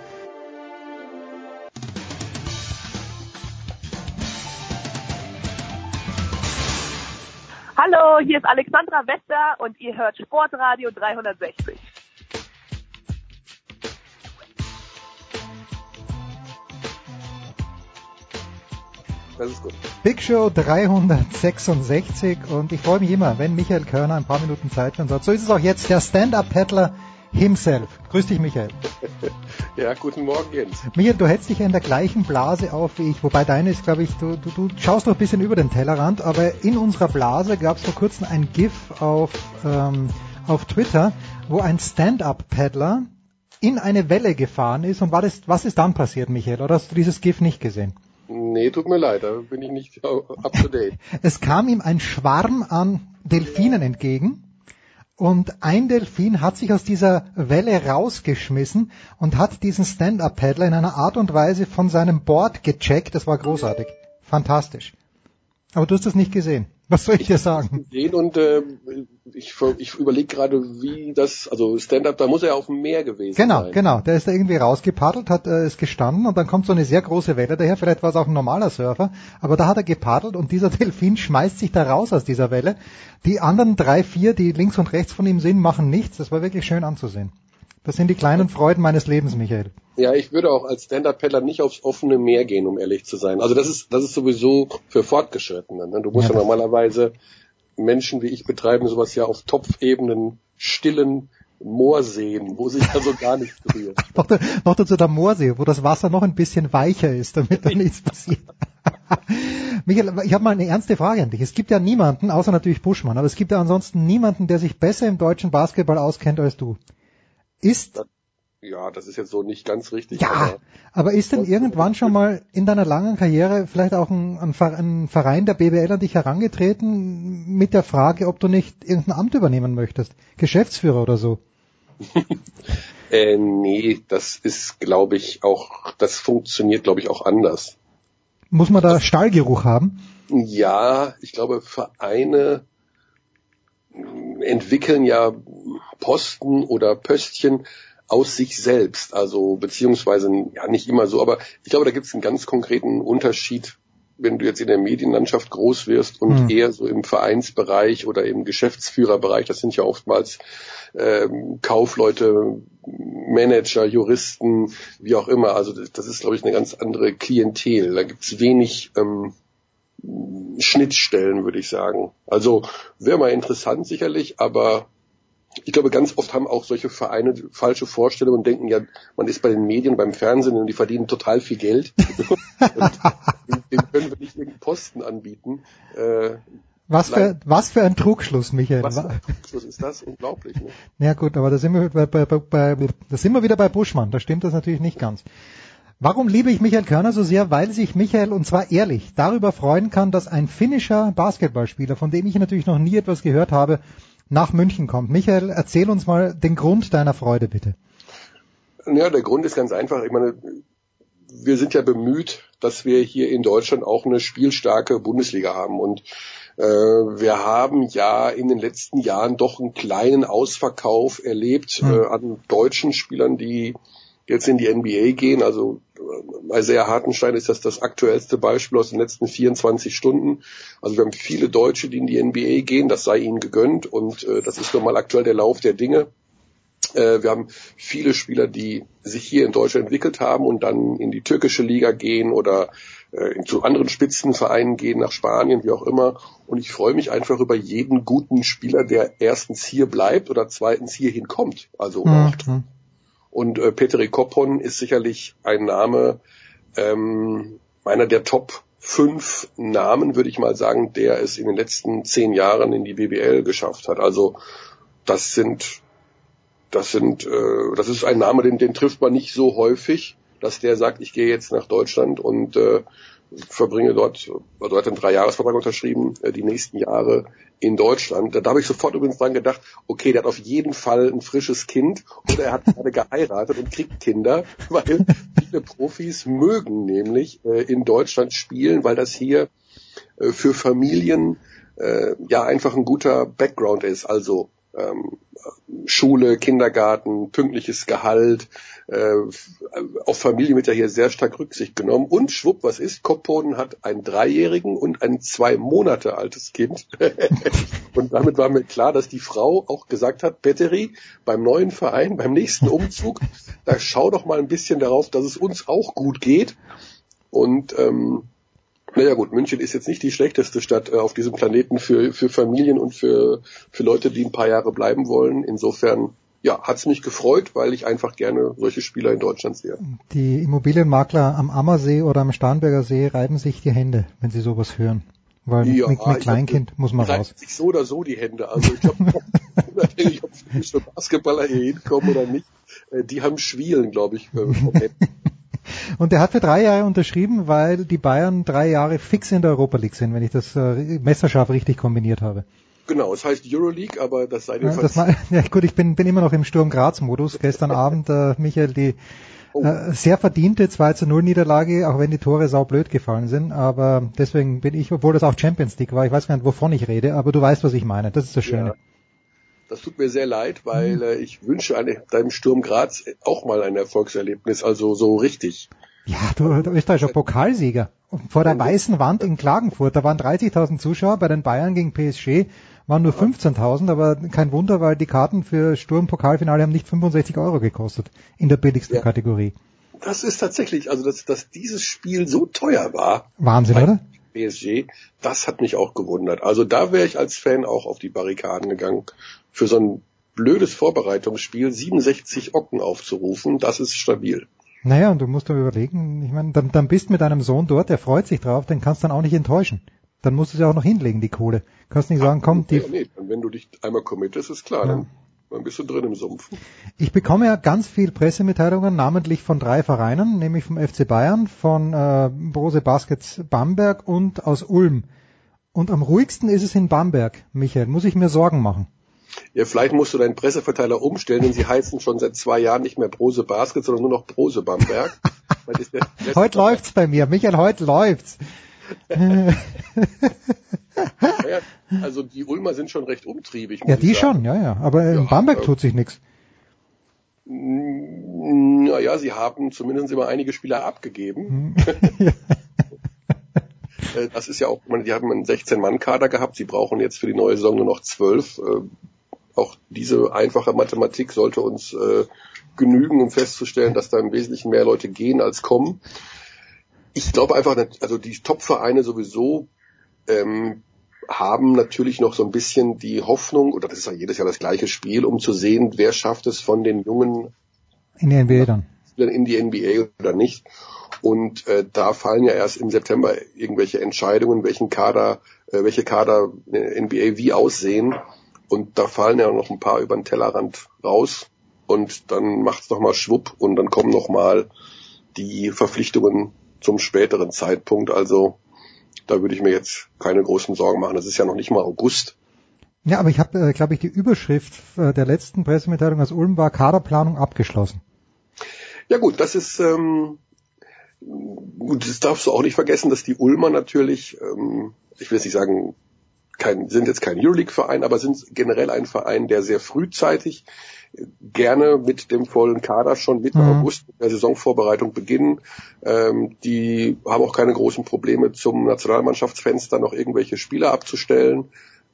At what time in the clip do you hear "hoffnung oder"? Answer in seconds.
473.21-473.87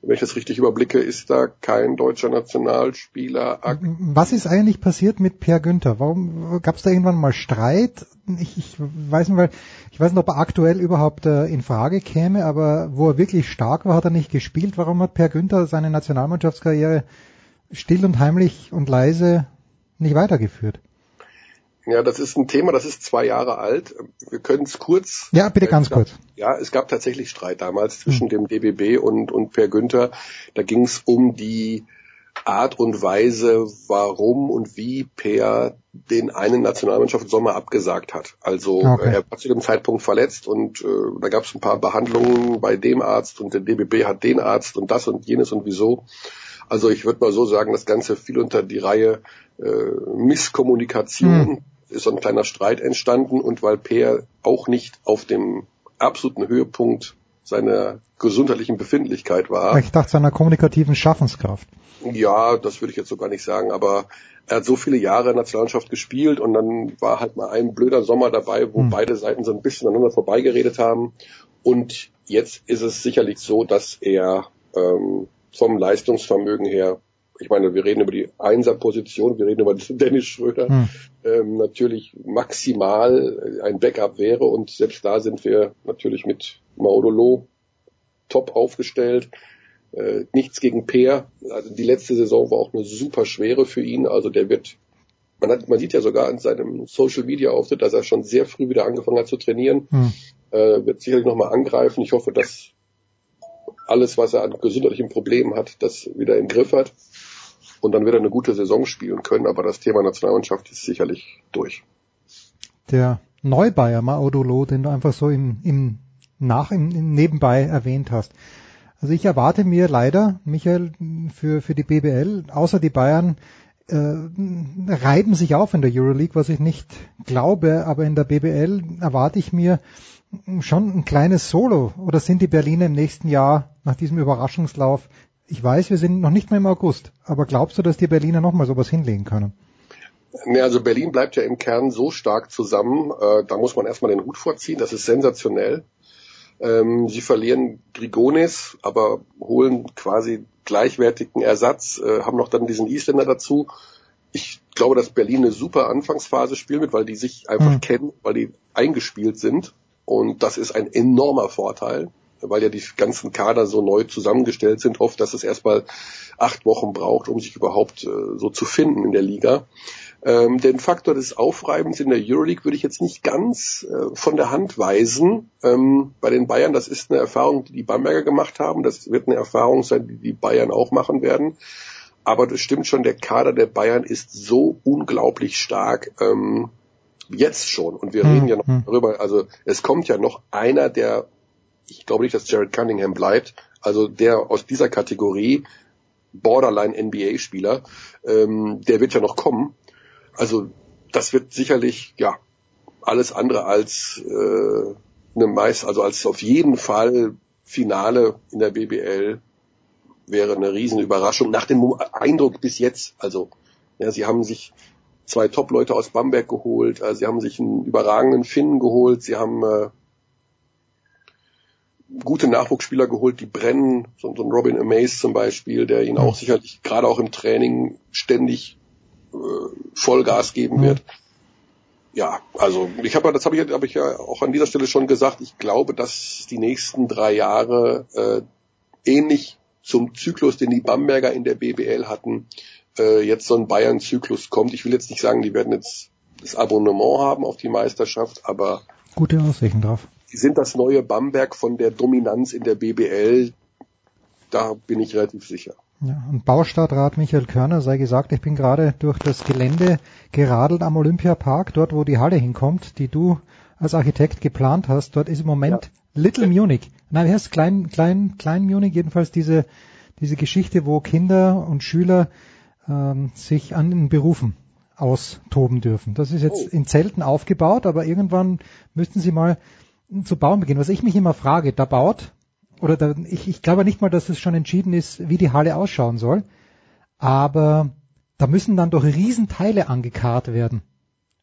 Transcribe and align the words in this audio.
Wenn 0.02 0.14
ich 0.14 0.20
das 0.20 0.36
richtig 0.36 0.58
überblicke, 0.60 1.00
ist 1.00 1.30
da 1.30 1.48
kein 1.48 1.96
deutscher 1.96 2.30
Nationalspieler. 2.30 3.60
Was 4.00 4.32
ist 4.32 4.48
eigentlich 4.48 4.80
passiert 4.80 5.20
mit 5.20 5.40
Per 5.40 5.60
Günther? 5.60 6.00
Warum 6.00 6.62
gab 6.62 6.76
es 6.76 6.84
da 6.84 6.92
irgendwann 6.92 7.16
mal 7.16 7.34
Streit? 7.34 8.06
Ich, 8.40 8.58
ich 8.58 8.76
weiß 8.78 9.30
nicht, 9.30 9.38
weil 9.38 9.50
ich 9.92 10.00
weiß 10.00 10.12
nicht, 10.12 10.20
ob 10.20 10.28
er 10.28 10.38
aktuell 10.38 10.80
überhaupt 10.80 11.26
äh, 11.26 11.46
in 11.46 11.62
Frage 11.62 12.00
käme, 12.00 12.46
aber 12.46 12.90
wo 12.94 13.10
er 13.10 13.18
wirklich 13.18 13.50
stark 13.50 13.86
war, 13.86 13.96
hat 13.96 14.06
er 14.06 14.12
nicht 14.12 14.32
gespielt. 14.32 14.78
Warum 14.78 15.02
hat 15.02 15.14
Per 15.14 15.30
Günther 15.30 15.66
seine 15.66 15.90
Nationalmannschaftskarriere 15.90 17.04
still 17.72 18.06
und 18.06 18.20
heimlich 18.20 18.72
und 18.72 18.90
leise 18.90 19.48
nicht 19.98 20.16
weitergeführt. 20.16 20.80
Ja, 21.88 22.04
das 22.04 22.20
ist 22.20 22.38
ein 22.38 22.50
Thema, 22.50 22.74
das 22.74 22.84
ist 22.86 23.02
zwei 23.02 23.26
Jahre 23.26 23.58
alt. 23.60 23.96
Wir 24.30 24.40
können 24.40 24.64
es 24.64 24.78
kurz. 24.78 25.30
Ja, 25.32 25.48
bitte 25.48 25.68
ganz 25.68 25.90
gab, 25.90 26.00
kurz. 26.00 26.12
Ja, 26.36 26.58
es 26.58 26.72
gab 26.72 26.90
tatsächlich 26.90 27.30
Streit 27.30 27.62
damals 27.62 28.02
zwischen 28.02 28.30
hm. 28.30 28.48
dem 28.48 28.48
DBB 28.48 29.02
und, 29.02 29.32
und 29.32 29.52
Per 29.54 29.70
Günther. 29.70 30.12
Da 30.54 30.64
ging 30.64 30.84
es 30.84 31.02
um 31.06 31.36
die 31.36 31.86
Art 32.44 32.78
und 32.78 33.02
Weise, 33.02 33.68
warum 33.88 34.50
und 34.50 34.76
wie 34.76 35.06
Per 35.16 35.78
den 35.94 36.30
einen 36.30 36.62
Nationalmannschaft 36.62 37.30
Sommer 37.30 37.56
abgesagt 37.56 38.14
hat. 38.14 38.36
Also 38.42 38.84
okay. 38.84 39.14
er 39.14 39.24
war 39.30 39.38
zu 39.38 39.48
dem 39.48 39.62
Zeitpunkt 39.62 40.02
verletzt 40.02 40.48
und 40.48 40.82
äh, 40.82 40.88
da 41.20 41.30
gab 41.30 41.46
es 41.46 41.56
ein 41.56 41.62
paar 41.62 41.80
Behandlungen 41.80 42.60
bei 42.62 42.76
dem 42.76 43.02
Arzt 43.02 43.40
und 43.42 43.54
der 43.54 43.62
DBB 43.62 44.06
hat 44.06 44.24
den 44.24 44.40
Arzt 44.40 44.78
und 44.78 44.92
das 44.92 45.08
und 45.08 45.26
jenes 45.26 45.52
und 45.52 45.66
wieso. 45.66 46.04
Also 46.70 46.90
ich 46.90 47.06
würde 47.06 47.20
mal 47.22 47.32
so 47.32 47.46
sagen, 47.46 47.72
das 47.72 47.86
Ganze 47.86 48.16
fiel 48.16 48.40
unter 48.40 48.62
die 48.62 48.78
Reihe 48.78 49.22
äh, 49.58 50.16
Misskommunikation. 50.16 51.48
Hm. 51.48 51.58
Ist 51.90 52.04
so 52.04 52.12
ein 52.12 52.20
kleiner 52.20 52.44
Streit 52.44 52.82
entstanden 52.82 53.40
und 53.42 53.64
weil 53.64 53.78
Peer 53.78 54.24
auch 54.44 54.68
nicht 54.68 55.00
auf 55.06 55.26
dem 55.26 55.68
absoluten 56.00 56.48
Höhepunkt 56.48 57.16
seiner 57.44 58.00
gesundheitlichen 58.20 58.78
Befindlichkeit 58.78 59.50
war. 59.50 59.78
Ich 59.78 59.92
dachte 59.92 60.12
seiner 60.12 60.32
kommunikativen 60.32 60.96
Schaffenskraft. 60.96 61.68
Ja, 62.04 62.58
das 62.58 62.82
würde 62.82 62.92
ich 62.92 62.98
jetzt 62.98 63.10
so 63.10 63.18
gar 63.18 63.30
nicht 63.30 63.44
sagen, 63.44 63.72
aber 63.72 64.06
er 64.48 64.58
hat 64.58 64.66
so 64.66 64.76
viele 64.76 64.98
Jahre 64.98 65.34
Nationalmannschaft 65.34 65.90
gespielt 65.90 66.40
und 66.40 66.54
dann 66.54 66.94
war 67.00 67.20
halt 67.20 67.36
mal 67.36 67.50
ein 67.50 67.74
blöder 67.74 68.04
Sommer 68.04 68.32
dabei, 68.32 68.74
wo 68.74 68.80
hm. 68.80 68.90
beide 68.90 69.16
Seiten 69.16 69.44
so 69.44 69.52
ein 69.52 69.62
bisschen 69.62 69.88
aneinander 69.88 70.12
vorbeigeredet 70.12 70.80
haben. 70.80 71.14
Und 71.64 72.10
jetzt 72.26 72.64
ist 72.66 72.82
es 72.82 73.04
sicherlich 73.04 73.40
so, 73.40 73.64
dass 73.64 73.98
er 74.00 74.48
ähm, 74.76 75.28
vom 75.56 75.78
Leistungsvermögen 75.78 76.66
her, 76.66 77.00
ich 77.40 77.50
meine, 77.50 77.74
wir 77.74 77.86
reden 77.86 78.02
über 78.02 78.12
die 78.12 78.30
Einser-Position, 78.38 79.38
wir 79.38 79.46
reden 79.46 79.62
über 79.62 79.76
Dennis 79.90 80.26
Schröder, 80.26 80.68
hm. 80.68 80.90
ähm, 81.24 81.58
natürlich 81.58 82.16
maximal 82.26 83.62
ein 83.64 83.80
Backup 83.80 84.18
wäre 84.18 84.46
und 84.46 84.70
selbst 84.70 85.04
da 85.06 85.20
sind 85.20 85.46
wir 85.46 85.74
natürlich 85.84 86.26
mit 86.26 86.60
Maudolo 86.76 87.48
top 88.30 88.56
aufgestellt. 88.56 89.30
Äh, 89.92 90.26
nichts 90.34 90.60
gegen 90.60 90.86
Peer. 90.86 91.32
Also 91.50 91.74
die 91.74 91.84
letzte 91.84 92.16
Saison 92.16 92.52
war 92.52 92.60
auch 92.60 92.74
eine 92.74 92.84
super 92.84 93.26
schwere 93.26 93.66
für 93.66 93.82
ihn. 93.82 94.06
Also 94.06 94.30
der 94.30 94.50
wird, 94.50 94.76
man, 95.40 95.50
hat, 95.50 95.70
man 95.70 95.80
sieht 95.80 95.94
ja 95.94 96.02
sogar 96.02 96.30
in 96.30 96.40
seinem 96.40 96.88
Social 96.88 97.24
Media 97.24 97.52
Auftritt, 97.52 97.82
dass 97.82 97.94
er 97.94 98.04
schon 98.04 98.24
sehr 98.24 98.46
früh 98.46 98.70
wieder 98.70 98.86
angefangen 98.86 99.18
hat 99.18 99.28
zu 99.28 99.38
trainieren. 99.38 99.88
Hm. 99.90 100.14
Äh, 100.52 100.86
wird 100.86 101.02
sicherlich 101.02 101.26
nochmal 101.26 101.54
angreifen. 101.54 102.02
Ich 102.02 102.12
hoffe, 102.12 102.32
dass 102.32 102.72
alles, 103.88 104.18
was 104.18 104.34
er 104.34 104.44
an 104.44 104.56
gesundheitlichen 104.62 105.10
Problemen 105.10 105.56
hat, 105.56 105.82
das 105.82 106.10
wieder 106.16 106.38
im 106.38 106.48
Griff 106.48 106.74
hat. 106.74 106.92
Und 107.88 107.94
dann 107.94 108.04
wird 108.04 108.16
er 108.16 108.20
eine 108.20 108.30
gute 108.30 108.54
Saison 108.54 108.86
spielen 108.86 109.24
können, 109.24 109.48
aber 109.48 109.64
das 109.64 109.80
Thema 109.80 110.04
Nationalmannschaft 110.04 110.70
ist 110.70 110.84
sicherlich 110.84 111.42
durch. 111.54 111.84
Der 112.92 113.22
Neubayer 113.44 114.02
Maodolo, 114.02 114.66
den 114.66 114.84
du 114.84 114.90
einfach 114.90 115.14
so 115.14 115.30
im, 115.30 115.60
im 115.64 116.00
Nach, 116.38 116.72
im, 116.72 116.92
im 116.92 117.14
Nebenbei 117.14 117.62
erwähnt 117.62 118.12
hast. 118.12 118.34
Also 119.00 119.14
ich 119.14 119.24
erwarte 119.24 119.64
mir 119.64 119.88
leider, 119.88 120.42
Michael, 120.44 120.92
für, 121.34 121.62
für 121.62 121.76
die 121.76 121.84
BBL, 121.84 122.44
außer 122.52 122.82
die 122.82 122.90
Bayern, 122.90 123.38
äh, 123.88 123.96
reiben 123.96 125.34
sich 125.34 125.56
auf 125.56 125.74
in 125.74 125.82
der 125.82 125.94
Euroleague, 125.94 126.36
was 126.36 126.50
ich 126.50 126.60
nicht 126.60 126.94
glaube, 127.24 127.86
aber 127.86 128.04
in 128.04 128.16
der 128.16 128.26
BBL 128.26 128.84
erwarte 129.00 129.40
ich 129.40 129.54
mir 129.54 129.80
schon 130.60 130.90
ein 130.94 131.06
kleines 131.06 131.50
Solo 131.50 131.94
oder 131.98 132.20
sind 132.20 132.42
die 132.42 132.48
Berliner 132.48 132.88
im 132.88 132.92
nächsten 132.92 133.30
Jahr 133.30 133.76
nach 133.86 133.96
diesem 133.96 134.18
Überraschungslauf? 134.18 135.08
Ich 135.48 135.64
weiß, 135.64 135.90
wir 135.90 135.98
sind 135.98 136.20
noch 136.20 136.30
nicht 136.30 136.52
mehr 136.52 136.58
im 136.58 136.68
August, 136.68 137.12
aber 137.24 137.46
glaubst 137.46 137.78
du, 137.78 137.82
dass 137.82 137.98
die 137.98 138.08
Berliner 138.08 138.42
nochmal 138.42 138.68
sowas 138.68 138.90
hinlegen 138.90 139.24
können? 139.24 139.54
Ne, 140.46 140.62
also 140.62 140.82
Berlin 140.82 141.12
bleibt 141.12 141.36
ja 141.38 141.44
im 141.44 141.58
Kern 141.58 141.90
so 141.90 142.12
stark 142.12 142.52
zusammen, 142.52 143.12
äh, 143.12 143.46
da 143.46 143.58
muss 143.58 143.76
man 143.76 143.86
erstmal 143.86 144.12
den 144.12 144.26
Hut 144.26 144.38
vorziehen, 144.38 144.78
das 144.78 144.94
ist 144.94 145.06
sensationell. 145.06 145.84
Ähm, 146.60 147.08
sie 147.08 147.22
verlieren 147.22 147.82
Drigones, 147.94 148.78
aber 148.82 149.22
holen 149.40 149.86
quasi 149.96 150.46
gleichwertigen 150.66 151.42
Ersatz, 151.42 152.00
äh, 152.04 152.22
haben 152.22 152.38
noch 152.38 152.50
dann 152.50 152.68
diesen 152.68 152.88
Isländer 152.88 153.26
dazu. 153.26 153.68
Ich 154.34 154.60
glaube, 154.76 154.96
dass 154.96 155.10
Berlin 155.10 155.38
eine 155.38 155.52
super 155.52 155.90
Anfangsphase 155.90 156.56
spielen 156.56 156.82
wird, 156.82 156.94
weil 156.94 157.06
die 157.06 157.16
sich 157.16 157.50
einfach 157.50 157.72
mhm. 157.72 157.82
kennen, 157.82 158.14
weil 158.22 158.34
die 158.34 158.54
eingespielt 158.74 159.40
sind. 159.40 159.74
Und 160.06 160.44
das 160.44 160.58
ist 160.58 160.72
ein 160.72 160.92
enormer 160.92 161.50
Vorteil, 161.50 162.10
weil 162.42 162.64
ja 162.64 162.70
die 162.70 162.84
ganzen 162.96 163.32
Kader 163.32 163.66
so 163.66 163.82
neu 163.82 164.04
zusammengestellt 164.04 164.80
sind, 164.80 165.02
oft, 165.02 165.20
dass 165.20 165.34
es 165.34 165.44
erstmal 165.44 165.86
acht 166.38 166.66
Wochen 166.66 166.94
braucht, 166.94 167.30
um 167.30 167.40
sich 167.40 167.56
überhaupt 167.56 168.04
äh, 168.04 168.38
so 168.38 168.50
zu 168.50 168.66
finden 168.66 169.06
in 169.06 169.12
der 169.12 169.22
Liga. 169.22 169.66
Ähm, 170.24 170.60
den 170.60 170.80
Faktor 170.80 171.14
des 171.14 171.38
Aufreibens 171.38 172.00
in 172.00 172.10
der 172.10 172.20
Euroleague 172.22 172.66
würde 172.66 172.76
ich 172.76 172.84
jetzt 172.84 173.02
nicht 173.02 173.24
ganz 173.24 173.86
äh, 173.90 174.16
von 174.16 174.36
der 174.36 174.52
Hand 174.52 174.78
weisen. 174.78 175.52
Ähm, 175.64 176.16
bei 176.22 176.30
den 176.30 176.48
Bayern, 176.48 176.74
das 176.74 176.88
ist 176.88 177.12
eine 177.12 177.20
Erfahrung, 177.20 177.66
die 177.66 177.74
die 177.74 177.84
Bamberger 177.84 178.24
gemacht 178.24 178.60
haben. 178.60 178.84
Das 178.84 179.10
wird 179.12 179.28
eine 179.28 179.36
Erfahrung 179.36 179.84
sein, 179.84 180.08
die 180.08 180.18
die 180.18 180.34
Bayern 180.34 180.72
auch 180.72 180.92
machen 180.92 181.22
werden. 181.22 181.58
Aber 182.24 182.48
das 182.48 182.60
stimmt 182.60 182.88
schon, 182.88 183.04
der 183.04 183.16
Kader 183.16 183.54
der 183.54 183.68
Bayern 183.68 184.04
ist 184.04 184.34
so 184.34 184.80
unglaublich 184.84 185.58
stark. 185.58 186.12
Ähm, 186.20 186.70
Jetzt 187.30 187.70
schon. 187.70 187.96
Und 187.96 188.14
wir 188.14 188.24
hm, 188.24 188.34
reden 188.34 188.48
ja 188.48 188.56
noch 188.56 188.68
hm. 188.68 188.84
darüber, 188.86 189.20
also 189.20 189.46
es 189.66 189.84
kommt 189.84 190.08
ja 190.08 190.18
noch 190.18 190.42
einer, 190.52 190.90
der, 190.90 191.28
ich 191.88 192.06
glaube 192.06 192.24
nicht, 192.24 192.34
dass 192.34 192.50
Jared 192.50 192.74
Cunningham 192.74 193.14
bleibt, 193.14 193.56
also 193.82 194.08
der 194.08 194.52
aus 194.52 194.66
dieser 194.66 194.90
Kategorie, 194.90 195.64
Borderline 196.34 196.96
NBA-Spieler, 197.02 197.84
ähm, 198.26 198.82
der 198.82 199.00
wird 199.00 199.14
ja 199.14 199.22
noch 199.22 199.36
kommen. 199.36 199.76
Also 200.36 200.70
das 201.12 201.34
wird 201.34 201.54
sicherlich, 201.54 202.14
ja, 202.18 202.38
alles 203.02 203.32
andere 203.32 203.66
als 203.66 204.22
äh, 204.26 204.96
eine 205.36 205.48
meist, 205.48 205.86
also 205.86 206.02
als 206.02 206.26
auf 206.26 206.42
jeden 206.42 206.76
Fall 206.78 207.36
Finale 207.64 208.40
in 208.52 208.60
der 208.60 208.72
BBL 208.72 209.40
wäre 210.28 210.56
eine 210.56 210.74
Riesenüberraschung 210.74 211.50
nach 211.50 211.66
dem 211.66 211.94
Eindruck 212.12 212.60
bis 212.60 212.80
jetzt. 212.80 213.16
Also 213.18 213.50
ja, 213.98 214.12
sie 214.12 214.26
haben 214.26 214.44
sich 214.44 214.74
zwei 215.26 215.48
Top-Leute 215.48 215.94
aus 215.94 216.10
Bamberg 216.10 216.48
geholt, 216.48 217.02
äh, 217.02 217.16
sie 217.16 217.26
haben 217.26 217.40
sich 217.40 217.60
einen 217.60 217.86
überragenden 217.86 218.44
Finn 218.44 218.80
geholt, 218.80 219.24
sie 219.24 219.36
haben 219.36 219.64
äh, 219.64 219.90
gute 222.24 222.48
Nachwuchsspieler 222.48 223.08
geholt, 223.08 223.40
die 223.40 223.46
brennen, 223.46 224.08
so, 224.18 224.34
so 224.36 224.44
ein 224.44 224.52
Robin 224.52 224.80
Amaze 224.80 225.20
zum 225.20 225.34
Beispiel, 225.34 225.86
der 225.86 226.04
ihn 226.04 226.18
auch 226.18 226.36
sicherlich 226.36 226.82
gerade 226.84 227.08
auch 227.08 227.20
im 227.20 227.32
Training 227.32 227.98
ständig 228.12 228.78
äh, 229.34 229.38
Vollgas 229.94 230.54
geben 230.54 230.82
wird. 230.82 231.04
Ja, 232.14 232.40
also 232.58 232.90
ich 233.04 233.16
habe 233.16 233.32
das 233.32 233.46
habe 233.46 233.58
ich, 233.58 233.72
hab 233.72 233.84
ich 233.84 233.94
ja 233.94 234.20
auch 234.20 234.42
an 234.42 234.52
dieser 234.52 234.66
Stelle 234.66 234.88
schon 234.88 235.06
gesagt. 235.06 235.42
Ich 235.42 235.58
glaube, 235.58 235.94
dass 235.94 236.48
die 236.50 236.58
nächsten 236.58 237.08
drei 237.08 237.34
Jahre 237.34 238.06
äh, 238.14 238.42
ähnlich 239.10 239.58
zum 239.84 240.16
Zyklus, 240.16 240.58
den 240.58 240.72
die 240.72 240.82
Bamberger 240.82 241.32
in 241.32 241.44
der 241.44 241.56
BBL 241.56 242.06
hatten, 242.08 242.48
äh, 242.98 243.22
jetzt 243.22 243.48
so 243.48 243.56
ein 243.56 243.68
Bayern-Zyklus 243.68 244.50
kommt. 244.50 244.74
Ich 244.74 244.84
will 244.84 244.94
jetzt 244.94 245.10
nicht 245.10 245.22
sagen, 245.22 245.42
die 245.42 245.54
werden 245.54 245.72
jetzt 245.72 246.10
das 246.42 246.56
Abonnement 246.56 247.20
haben 247.20 247.46
auf 247.46 247.58
die 247.58 247.70
Meisterschaft, 247.70 248.42
aber 248.46 248.82
Gute 249.16 249.40
Aussichten 249.40 249.82
drauf. 249.82 250.08
Sind 250.36 250.58
das 250.58 250.76
neue 250.76 251.04
Bamberg 251.04 251.56
von 251.56 251.78
der 251.78 251.92
Dominanz 251.92 252.54
in 252.54 252.64
der 252.64 252.76
BBL. 252.76 253.54
Da 254.50 254.74
bin 254.74 255.00
ich 255.00 255.16
relativ 255.16 255.48
sicher. 255.48 255.76
Ja, 256.02 256.24
und 256.30 256.46
Baustadtrat 256.46 257.18
Michael 257.18 257.46
Körner 257.46 257.82
sei 257.82 257.98
gesagt, 257.98 258.32
ich 258.32 258.42
bin 258.42 258.56
gerade 258.56 258.94
durch 259.00 259.18
das 259.18 259.44
Gelände 259.44 260.00
geradelt 260.32 260.84
am 260.84 260.96
Olympiapark, 260.96 261.74
dort 261.74 261.92
wo 261.92 262.04
die 262.04 262.20
Halle 262.20 262.36
hinkommt, 262.36 263.00
die 263.00 263.08
du 263.08 263.40
als 263.80 263.96
Architekt 263.96 264.42
geplant 264.42 264.90
hast. 264.90 265.16
Dort 265.16 265.30
ist 265.30 265.42
im 265.42 265.48
Moment 265.48 265.90
Little 266.14 266.48
Munich. 266.48 266.92
Nein, 267.10 267.28
wie 267.28 267.34
heißt 267.34 267.52
Klein, 267.52 267.88
Klein, 267.90 268.36
Klein 268.38 268.66
Munich? 268.66 268.94
Jedenfalls 268.94 269.32
diese, 269.32 269.66
diese 270.20 270.36
Geschichte, 270.36 270.86
wo 270.86 271.00
Kinder 271.00 271.66
und 271.68 271.84
Schüler 271.84 272.28
ähm, 272.88 273.32
sich 273.34 273.76
an 273.76 273.90
den 273.90 274.10
Berufen 274.10 274.56
austoben 274.96 275.82
dürfen. 275.82 276.14
Das 276.14 276.32
ist 276.32 276.42
jetzt 276.42 276.68
in 276.68 276.86
Zelten 276.86 277.22
aufgebaut, 277.22 277.86
aber 277.86 278.06
irgendwann 278.06 278.60
müssten 278.94 279.20
sie 279.20 279.32
mal 279.32 279.58
zu 280.24 280.36
bauen 280.36 280.60
beginnen. 280.60 280.80
Was 280.80 280.90
ich 280.90 281.04
mich 281.04 281.16
immer 281.16 281.34
frage, 281.34 281.74
da 281.74 281.86
baut, 281.86 282.34
oder 282.80 282.98
da, 282.98 283.16
ich, 283.26 283.48
ich 283.48 283.62
glaube 283.62 283.84
nicht 283.84 284.02
mal, 284.02 284.10
dass 284.10 284.30
es 284.30 284.40
schon 284.40 284.54
entschieden 284.54 284.94
ist, 284.94 285.28
wie 285.30 285.38
die 285.38 285.52
Halle 285.52 285.76
ausschauen 285.76 286.18
soll, 286.18 286.44
aber 287.18 287.90
da 288.38 288.48
müssen 288.48 288.78
dann 288.78 288.92
doch 288.92 289.04
Riesenteile 289.04 289.90
angekarrt 289.90 290.54
werden. 290.54 290.82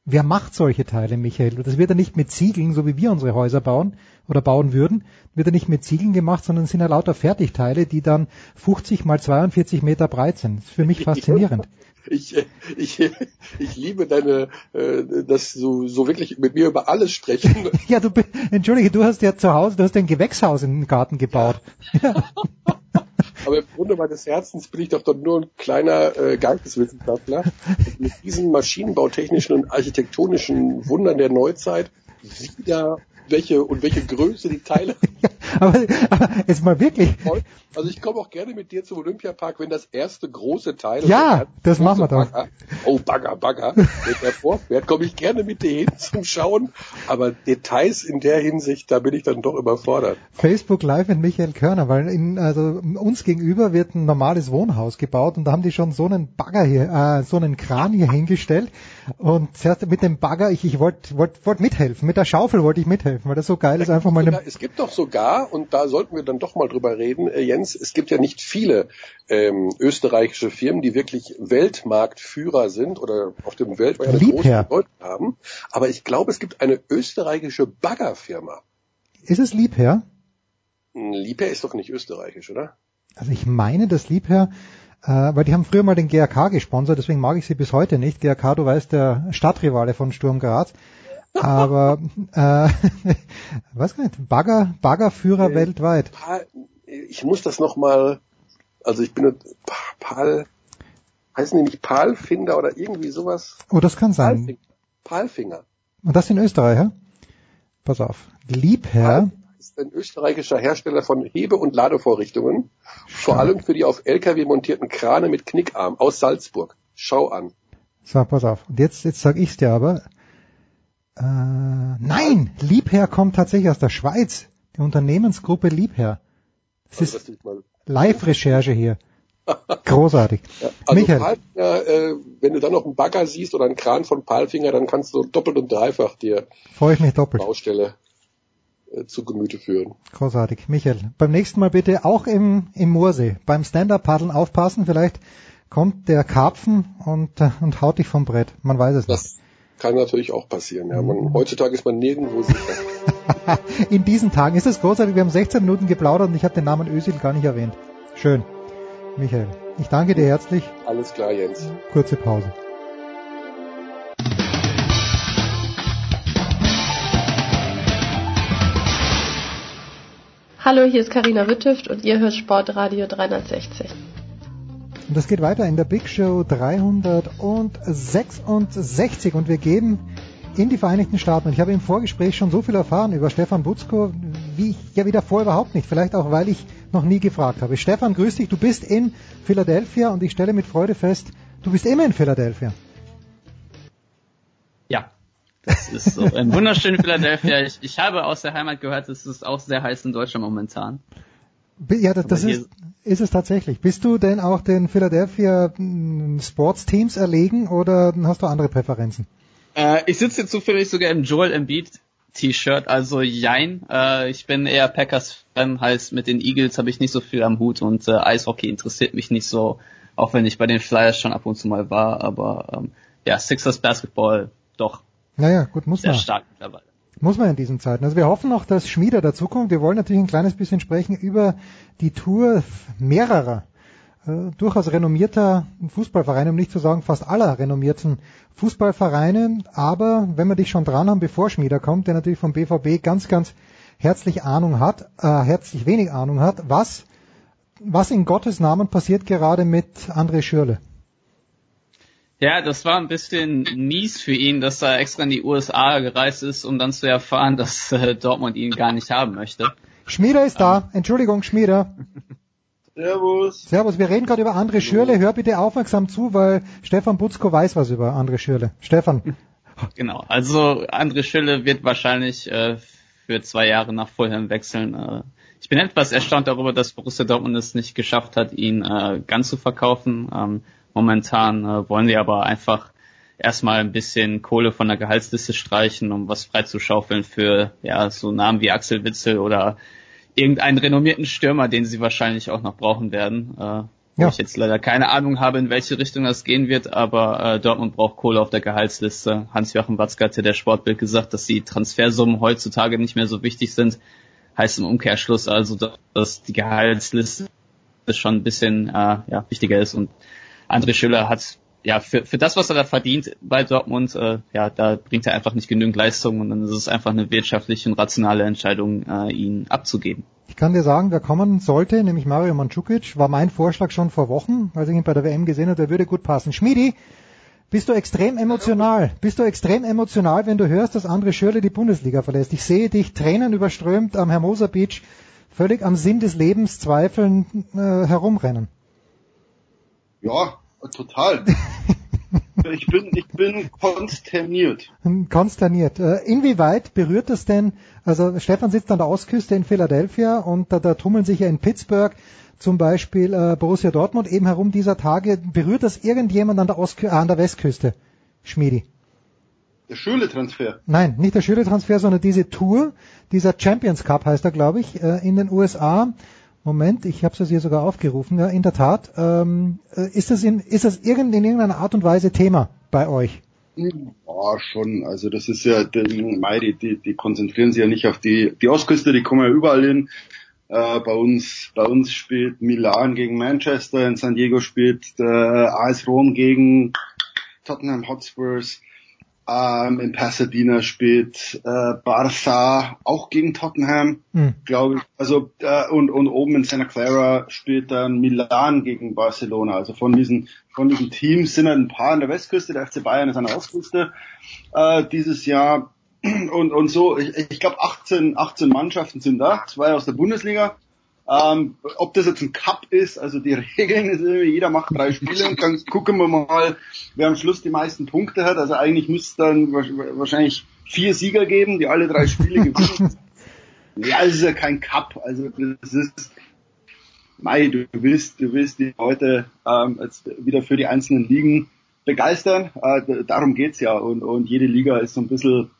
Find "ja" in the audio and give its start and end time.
1.88-1.96, 5.46-5.50, 6.80-6.86, 17.89-18.01, 19.20-19.36, 41.06-41.46, 68.10-68.18, 106.78-106.93, 150.89-151.02, 184.94-185.05, 194.89-195.10, 201.90-202.14, 223.26-223.39, 252.44-252.60, 287.82-288.10, 294.22-294.28, 309.26-309.46, 311.84-312.01, 314.52-314.70, 340.20-340.55, 351.40-351.48, 368.38-368.48, 373.76-374.58, 375.64-375.84, 377.80-377.86, 379.42-379.50, 423.96-424.22, 424.42-424.52, 433.80-433.94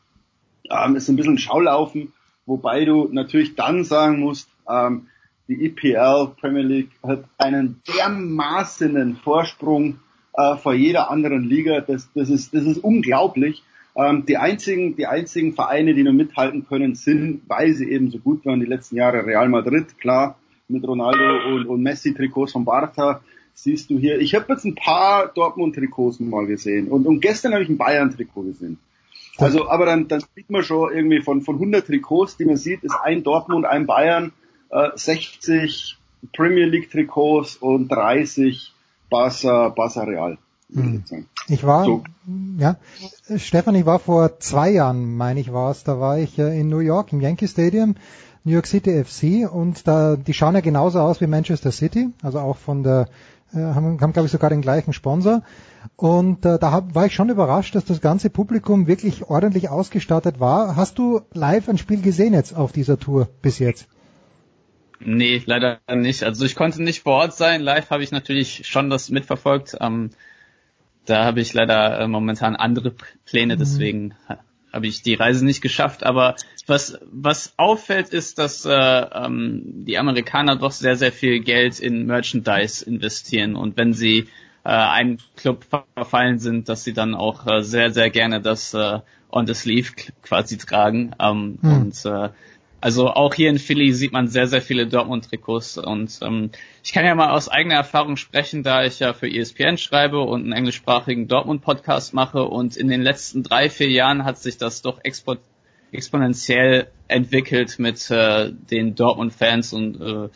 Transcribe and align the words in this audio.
ähm, 0.71 0.95
ist 0.95 1.05
so 1.05 1.13
ein 1.13 1.17
bisschen 1.17 1.37
Schaulaufen, 1.37 2.13
wobei 2.47 2.83
du 2.83 3.09
natürlich 3.11 3.55
dann 3.55 3.83
sagen 3.83 4.19
musst, 4.19 4.49
ähm, 4.67 5.07
die 5.47 5.65
EPL 5.65 6.31
Premier 6.39 6.63
League 6.63 6.91
hat 7.03 7.23
einen 7.37 7.81
dermaßenen 7.87 9.17
Vorsprung 9.17 9.99
äh, 10.33 10.55
vor 10.57 10.73
jeder 10.73 11.09
anderen 11.09 11.43
Liga. 11.43 11.81
Das, 11.81 12.09
das, 12.13 12.29
ist, 12.29 12.53
das 12.53 12.63
ist 12.63 12.77
unglaublich. 12.77 13.63
Ähm, 13.95 14.25
die 14.25 14.37
einzigen, 14.37 14.95
die 14.95 15.05
einzigen 15.05 15.53
Vereine, 15.53 15.93
die 15.93 16.03
nur 16.03 16.13
mithalten 16.13 16.67
können, 16.67 16.95
sind, 16.95 17.41
weil 17.47 17.73
sie 17.73 17.89
eben 17.89 18.11
so 18.11 18.19
gut 18.19 18.45
waren 18.45 18.59
die 18.59 18.65
letzten 18.65 18.97
Jahre, 18.97 19.25
Real 19.25 19.47
Madrid, 19.47 19.97
klar, 19.99 20.37
mit 20.67 20.85
Ronaldo 20.85 21.55
und, 21.55 21.65
und 21.67 21.81
Messi 21.81 22.13
Trikots 22.13 22.51
von 22.51 22.65
Barca 22.65 23.21
siehst 23.53 23.89
du 23.89 23.97
hier. 23.97 24.19
Ich 24.19 24.35
habe 24.35 24.45
jetzt 24.49 24.65
ein 24.65 24.75
paar 24.75 25.31
Dortmund 25.33 25.75
Trikots 25.75 26.19
mal 26.19 26.45
gesehen 26.45 26.89
und, 26.89 27.05
und 27.05 27.21
gestern 27.21 27.53
habe 27.53 27.63
ich 27.63 27.69
ein 27.69 27.77
Bayern 27.77 28.11
Trikot 28.11 28.43
gesehen. 28.43 28.77
Also, 29.37 29.69
aber 29.69 29.85
dann, 29.85 30.07
dann 30.07 30.23
sieht 30.35 30.49
man 30.49 30.63
schon 30.63 30.93
irgendwie 30.93 31.21
von, 31.21 31.41
von 31.41 31.55
100 31.55 31.85
Trikots, 31.87 32.37
die 32.37 32.45
man 32.45 32.57
sieht, 32.57 32.83
ist 32.83 32.95
ein 33.03 33.23
Dortmund, 33.23 33.65
ein 33.65 33.85
Bayern 33.85 34.31
60 34.95 35.97
äh, 36.23 36.27
Premier 36.35 36.65
League 36.65 36.91
Trikots 36.91 37.55
und 37.57 37.89
30 37.89 38.73
Barca, 39.09 39.69
Barca 39.69 40.03
Real. 40.03 40.37
Hm. 40.73 41.03
Ich 41.47 41.63
war, 41.63 41.85
so. 41.85 42.03
ja, 42.57 42.77
Stefan, 43.37 43.75
ich 43.75 43.85
war 43.85 43.99
vor 43.99 44.39
zwei 44.39 44.71
Jahren, 44.71 45.15
meine 45.15 45.39
ich 45.39 45.53
war 45.53 45.69
es, 45.71 45.83
da 45.83 45.99
war 45.99 46.17
ich 46.17 46.39
äh, 46.39 46.59
in 46.59 46.69
New 46.69 46.79
York 46.79 47.13
im 47.13 47.21
Yankee 47.21 47.47
Stadium, 47.47 47.95
New 48.43 48.53
York 48.53 48.65
City 48.65 49.03
FC 49.03 49.51
und 49.51 49.87
da, 49.87 50.15
die 50.15 50.33
schauen 50.33 50.55
ja 50.55 50.61
genauso 50.61 50.99
aus 50.99 51.21
wie 51.21 51.27
Manchester 51.27 51.71
City, 51.71 52.09
also 52.23 52.39
auch 52.39 52.57
von 52.57 52.81
der, 52.81 53.07
äh, 53.53 53.57
haben, 53.57 54.01
haben 54.01 54.13
glaube 54.13 54.25
ich 54.25 54.31
sogar 54.31 54.49
den 54.49 54.61
gleichen 54.61 54.91
Sponsor 54.91 55.43
und 55.97 56.45
äh, 56.45 56.57
da 56.57 56.71
hab, 56.71 56.95
war 56.95 57.05
ich 57.05 57.13
schon 57.13 57.29
überrascht, 57.29 57.75
dass 57.75 57.85
das 57.85 58.01
ganze 58.01 58.31
Publikum 58.31 58.87
wirklich 58.87 59.29
ordentlich 59.29 59.69
ausgestattet 59.69 60.39
war. 60.39 60.75
Hast 60.75 60.97
du 60.97 61.21
live 61.33 61.69
ein 61.69 61.77
Spiel 61.77 62.01
gesehen 62.01 62.33
jetzt 62.33 62.55
auf 62.55 62.71
dieser 62.71 62.99
Tour 62.99 63.29
bis 63.43 63.59
jetzt? 63.59 63.87
Nee, 64.99 65.41
leider 65.45 65.79
nicht. 65.93 66.23
Also 66.23 66.45
ich 66.45 66.55
konnte 66.55 66.81
nicht 66.81 67.03
vor 67.03 67.13
Ort 67.13 67.33
sein. 67.35 67.61
Live 67.61 67.89
habe 67.89 68.03
ich 68.03 68.11
natürlich 68.11 68.65
schon 68.67 68.89
das 68.89 69.09
mitverfolgt. 69.09 69.77
Ähm, 69.79 70.11
da 71.05 71.25
habe 71.25 71.41
ich 71.41 71.53
leider 71.53 71.99
äh, 71.99 72.07
momentan 72.07 72.55
andere 72.55 72.93
Pläne, 73.25 73.55
mhm. 73.55 73.59
deswegen 73.59 74.13
habe 74.73 74.87
ich 74.87 75.01
die 75.01 75.13
Reise 75.13 75.45
nicht 75.45 75.61
geschafft. 75.61 76.03
Aber 76.05 76.35
was, 76.67 76.99
was 77.11 77.53
auffällt, 77.57 78.09
ist, 78.09 78.39
dass 78.39 78.65
äh, 78.65 78.71
ähm, 78.71 79.85
die 79.85 79.97
Amerikaner 79.97 80.57
doch 80.57 80.71
sehr, 80.71 80.95
sehr 80.95 81.11
viel 81.11 81.41
Geld 81.41 81.79
in 81.79 82.05
Merchandise 82.05 82.85
investieren. 82.85 83.55
Und 83.55 83.77
wenn 83.77 83.93
sie 83.93 84.27
äh, 84.63 84.69
einem 84.69 85.19
Club 85.37 85.65
verfallen 85.93 86.39
sind, 86.39 86.67
dass 86.67 86.83
sie 86.83 86.93
dann 86.93 87.15
auch 87.15 87.45
äh, 87.47 87.61
sehr, 87.61 87.91
sehr 87.91 88.09
gerne 88.09 88.41
das 88.41 88.73
äh, 88.73 88.99
on 89.29 89.47
the 89.47 89.53
sleeve 89.53 89.91
quasi 90.23 90.57
tragen. 90.57 91.15
Ähm, 91.19 91.59
hm. 91.61 91.81
Und 91.81 92.05
äh, 92.05 92.29
also 92.81 93.09
auch 93.09 93.33
hier 93.33 93.49
in 93.49 93.57
Philly 93.57 93.93
sieht 93.93 94.11
man 94.11 94.27
sehr, 94.27 94.47
sehr 94.47 94.61
viele 94.61 94.87
Dortmund-Trikots 94.87 95.77
und 95.77 96.19
ähm, 96.21 96.51
ich 96.83 96.93
kann 96.93 97.05
ja 97.05 97.15
mal 97.15 97.31
aus 97.31 97.49
eigener 97.49 97.75
Erfahrung 97.75 98.17
sprechen, 98.17 98.63
da 98.63 98.83
ich 98.83 98.99
ja 98.99 99.13
für 99.13 99.27
ESPN 99.27 99.77
schreibe 99.77 100.19
und 100.19 100.43
einen 100.43 100.53
englischsprachigen 100.53 101.27
Dortmund-Podcast 101.27 102.13
mache 102.13 102.43
und 102.43 102.77
in 102.77 102.87
den 102.87 103.01
letzten 103.01 103.43
drei, 103.43 103.69
vier 103.69 103.89
Jahren 103.89 104.23
hat 104.23 104.37
sich 104.37 104.57
das 104.57 104.81
doch 104.81 104.99
expo 105.03 105.35
exponentiell 105.91 106.87
entwickelt 107.07 107.79
mit 107.79 108.11
äh, 108.11 108.51
den 108.51 108.95
Dortmund-Fans 108.95 109.71
und 109.71 110.01
äh, 110.01 110.29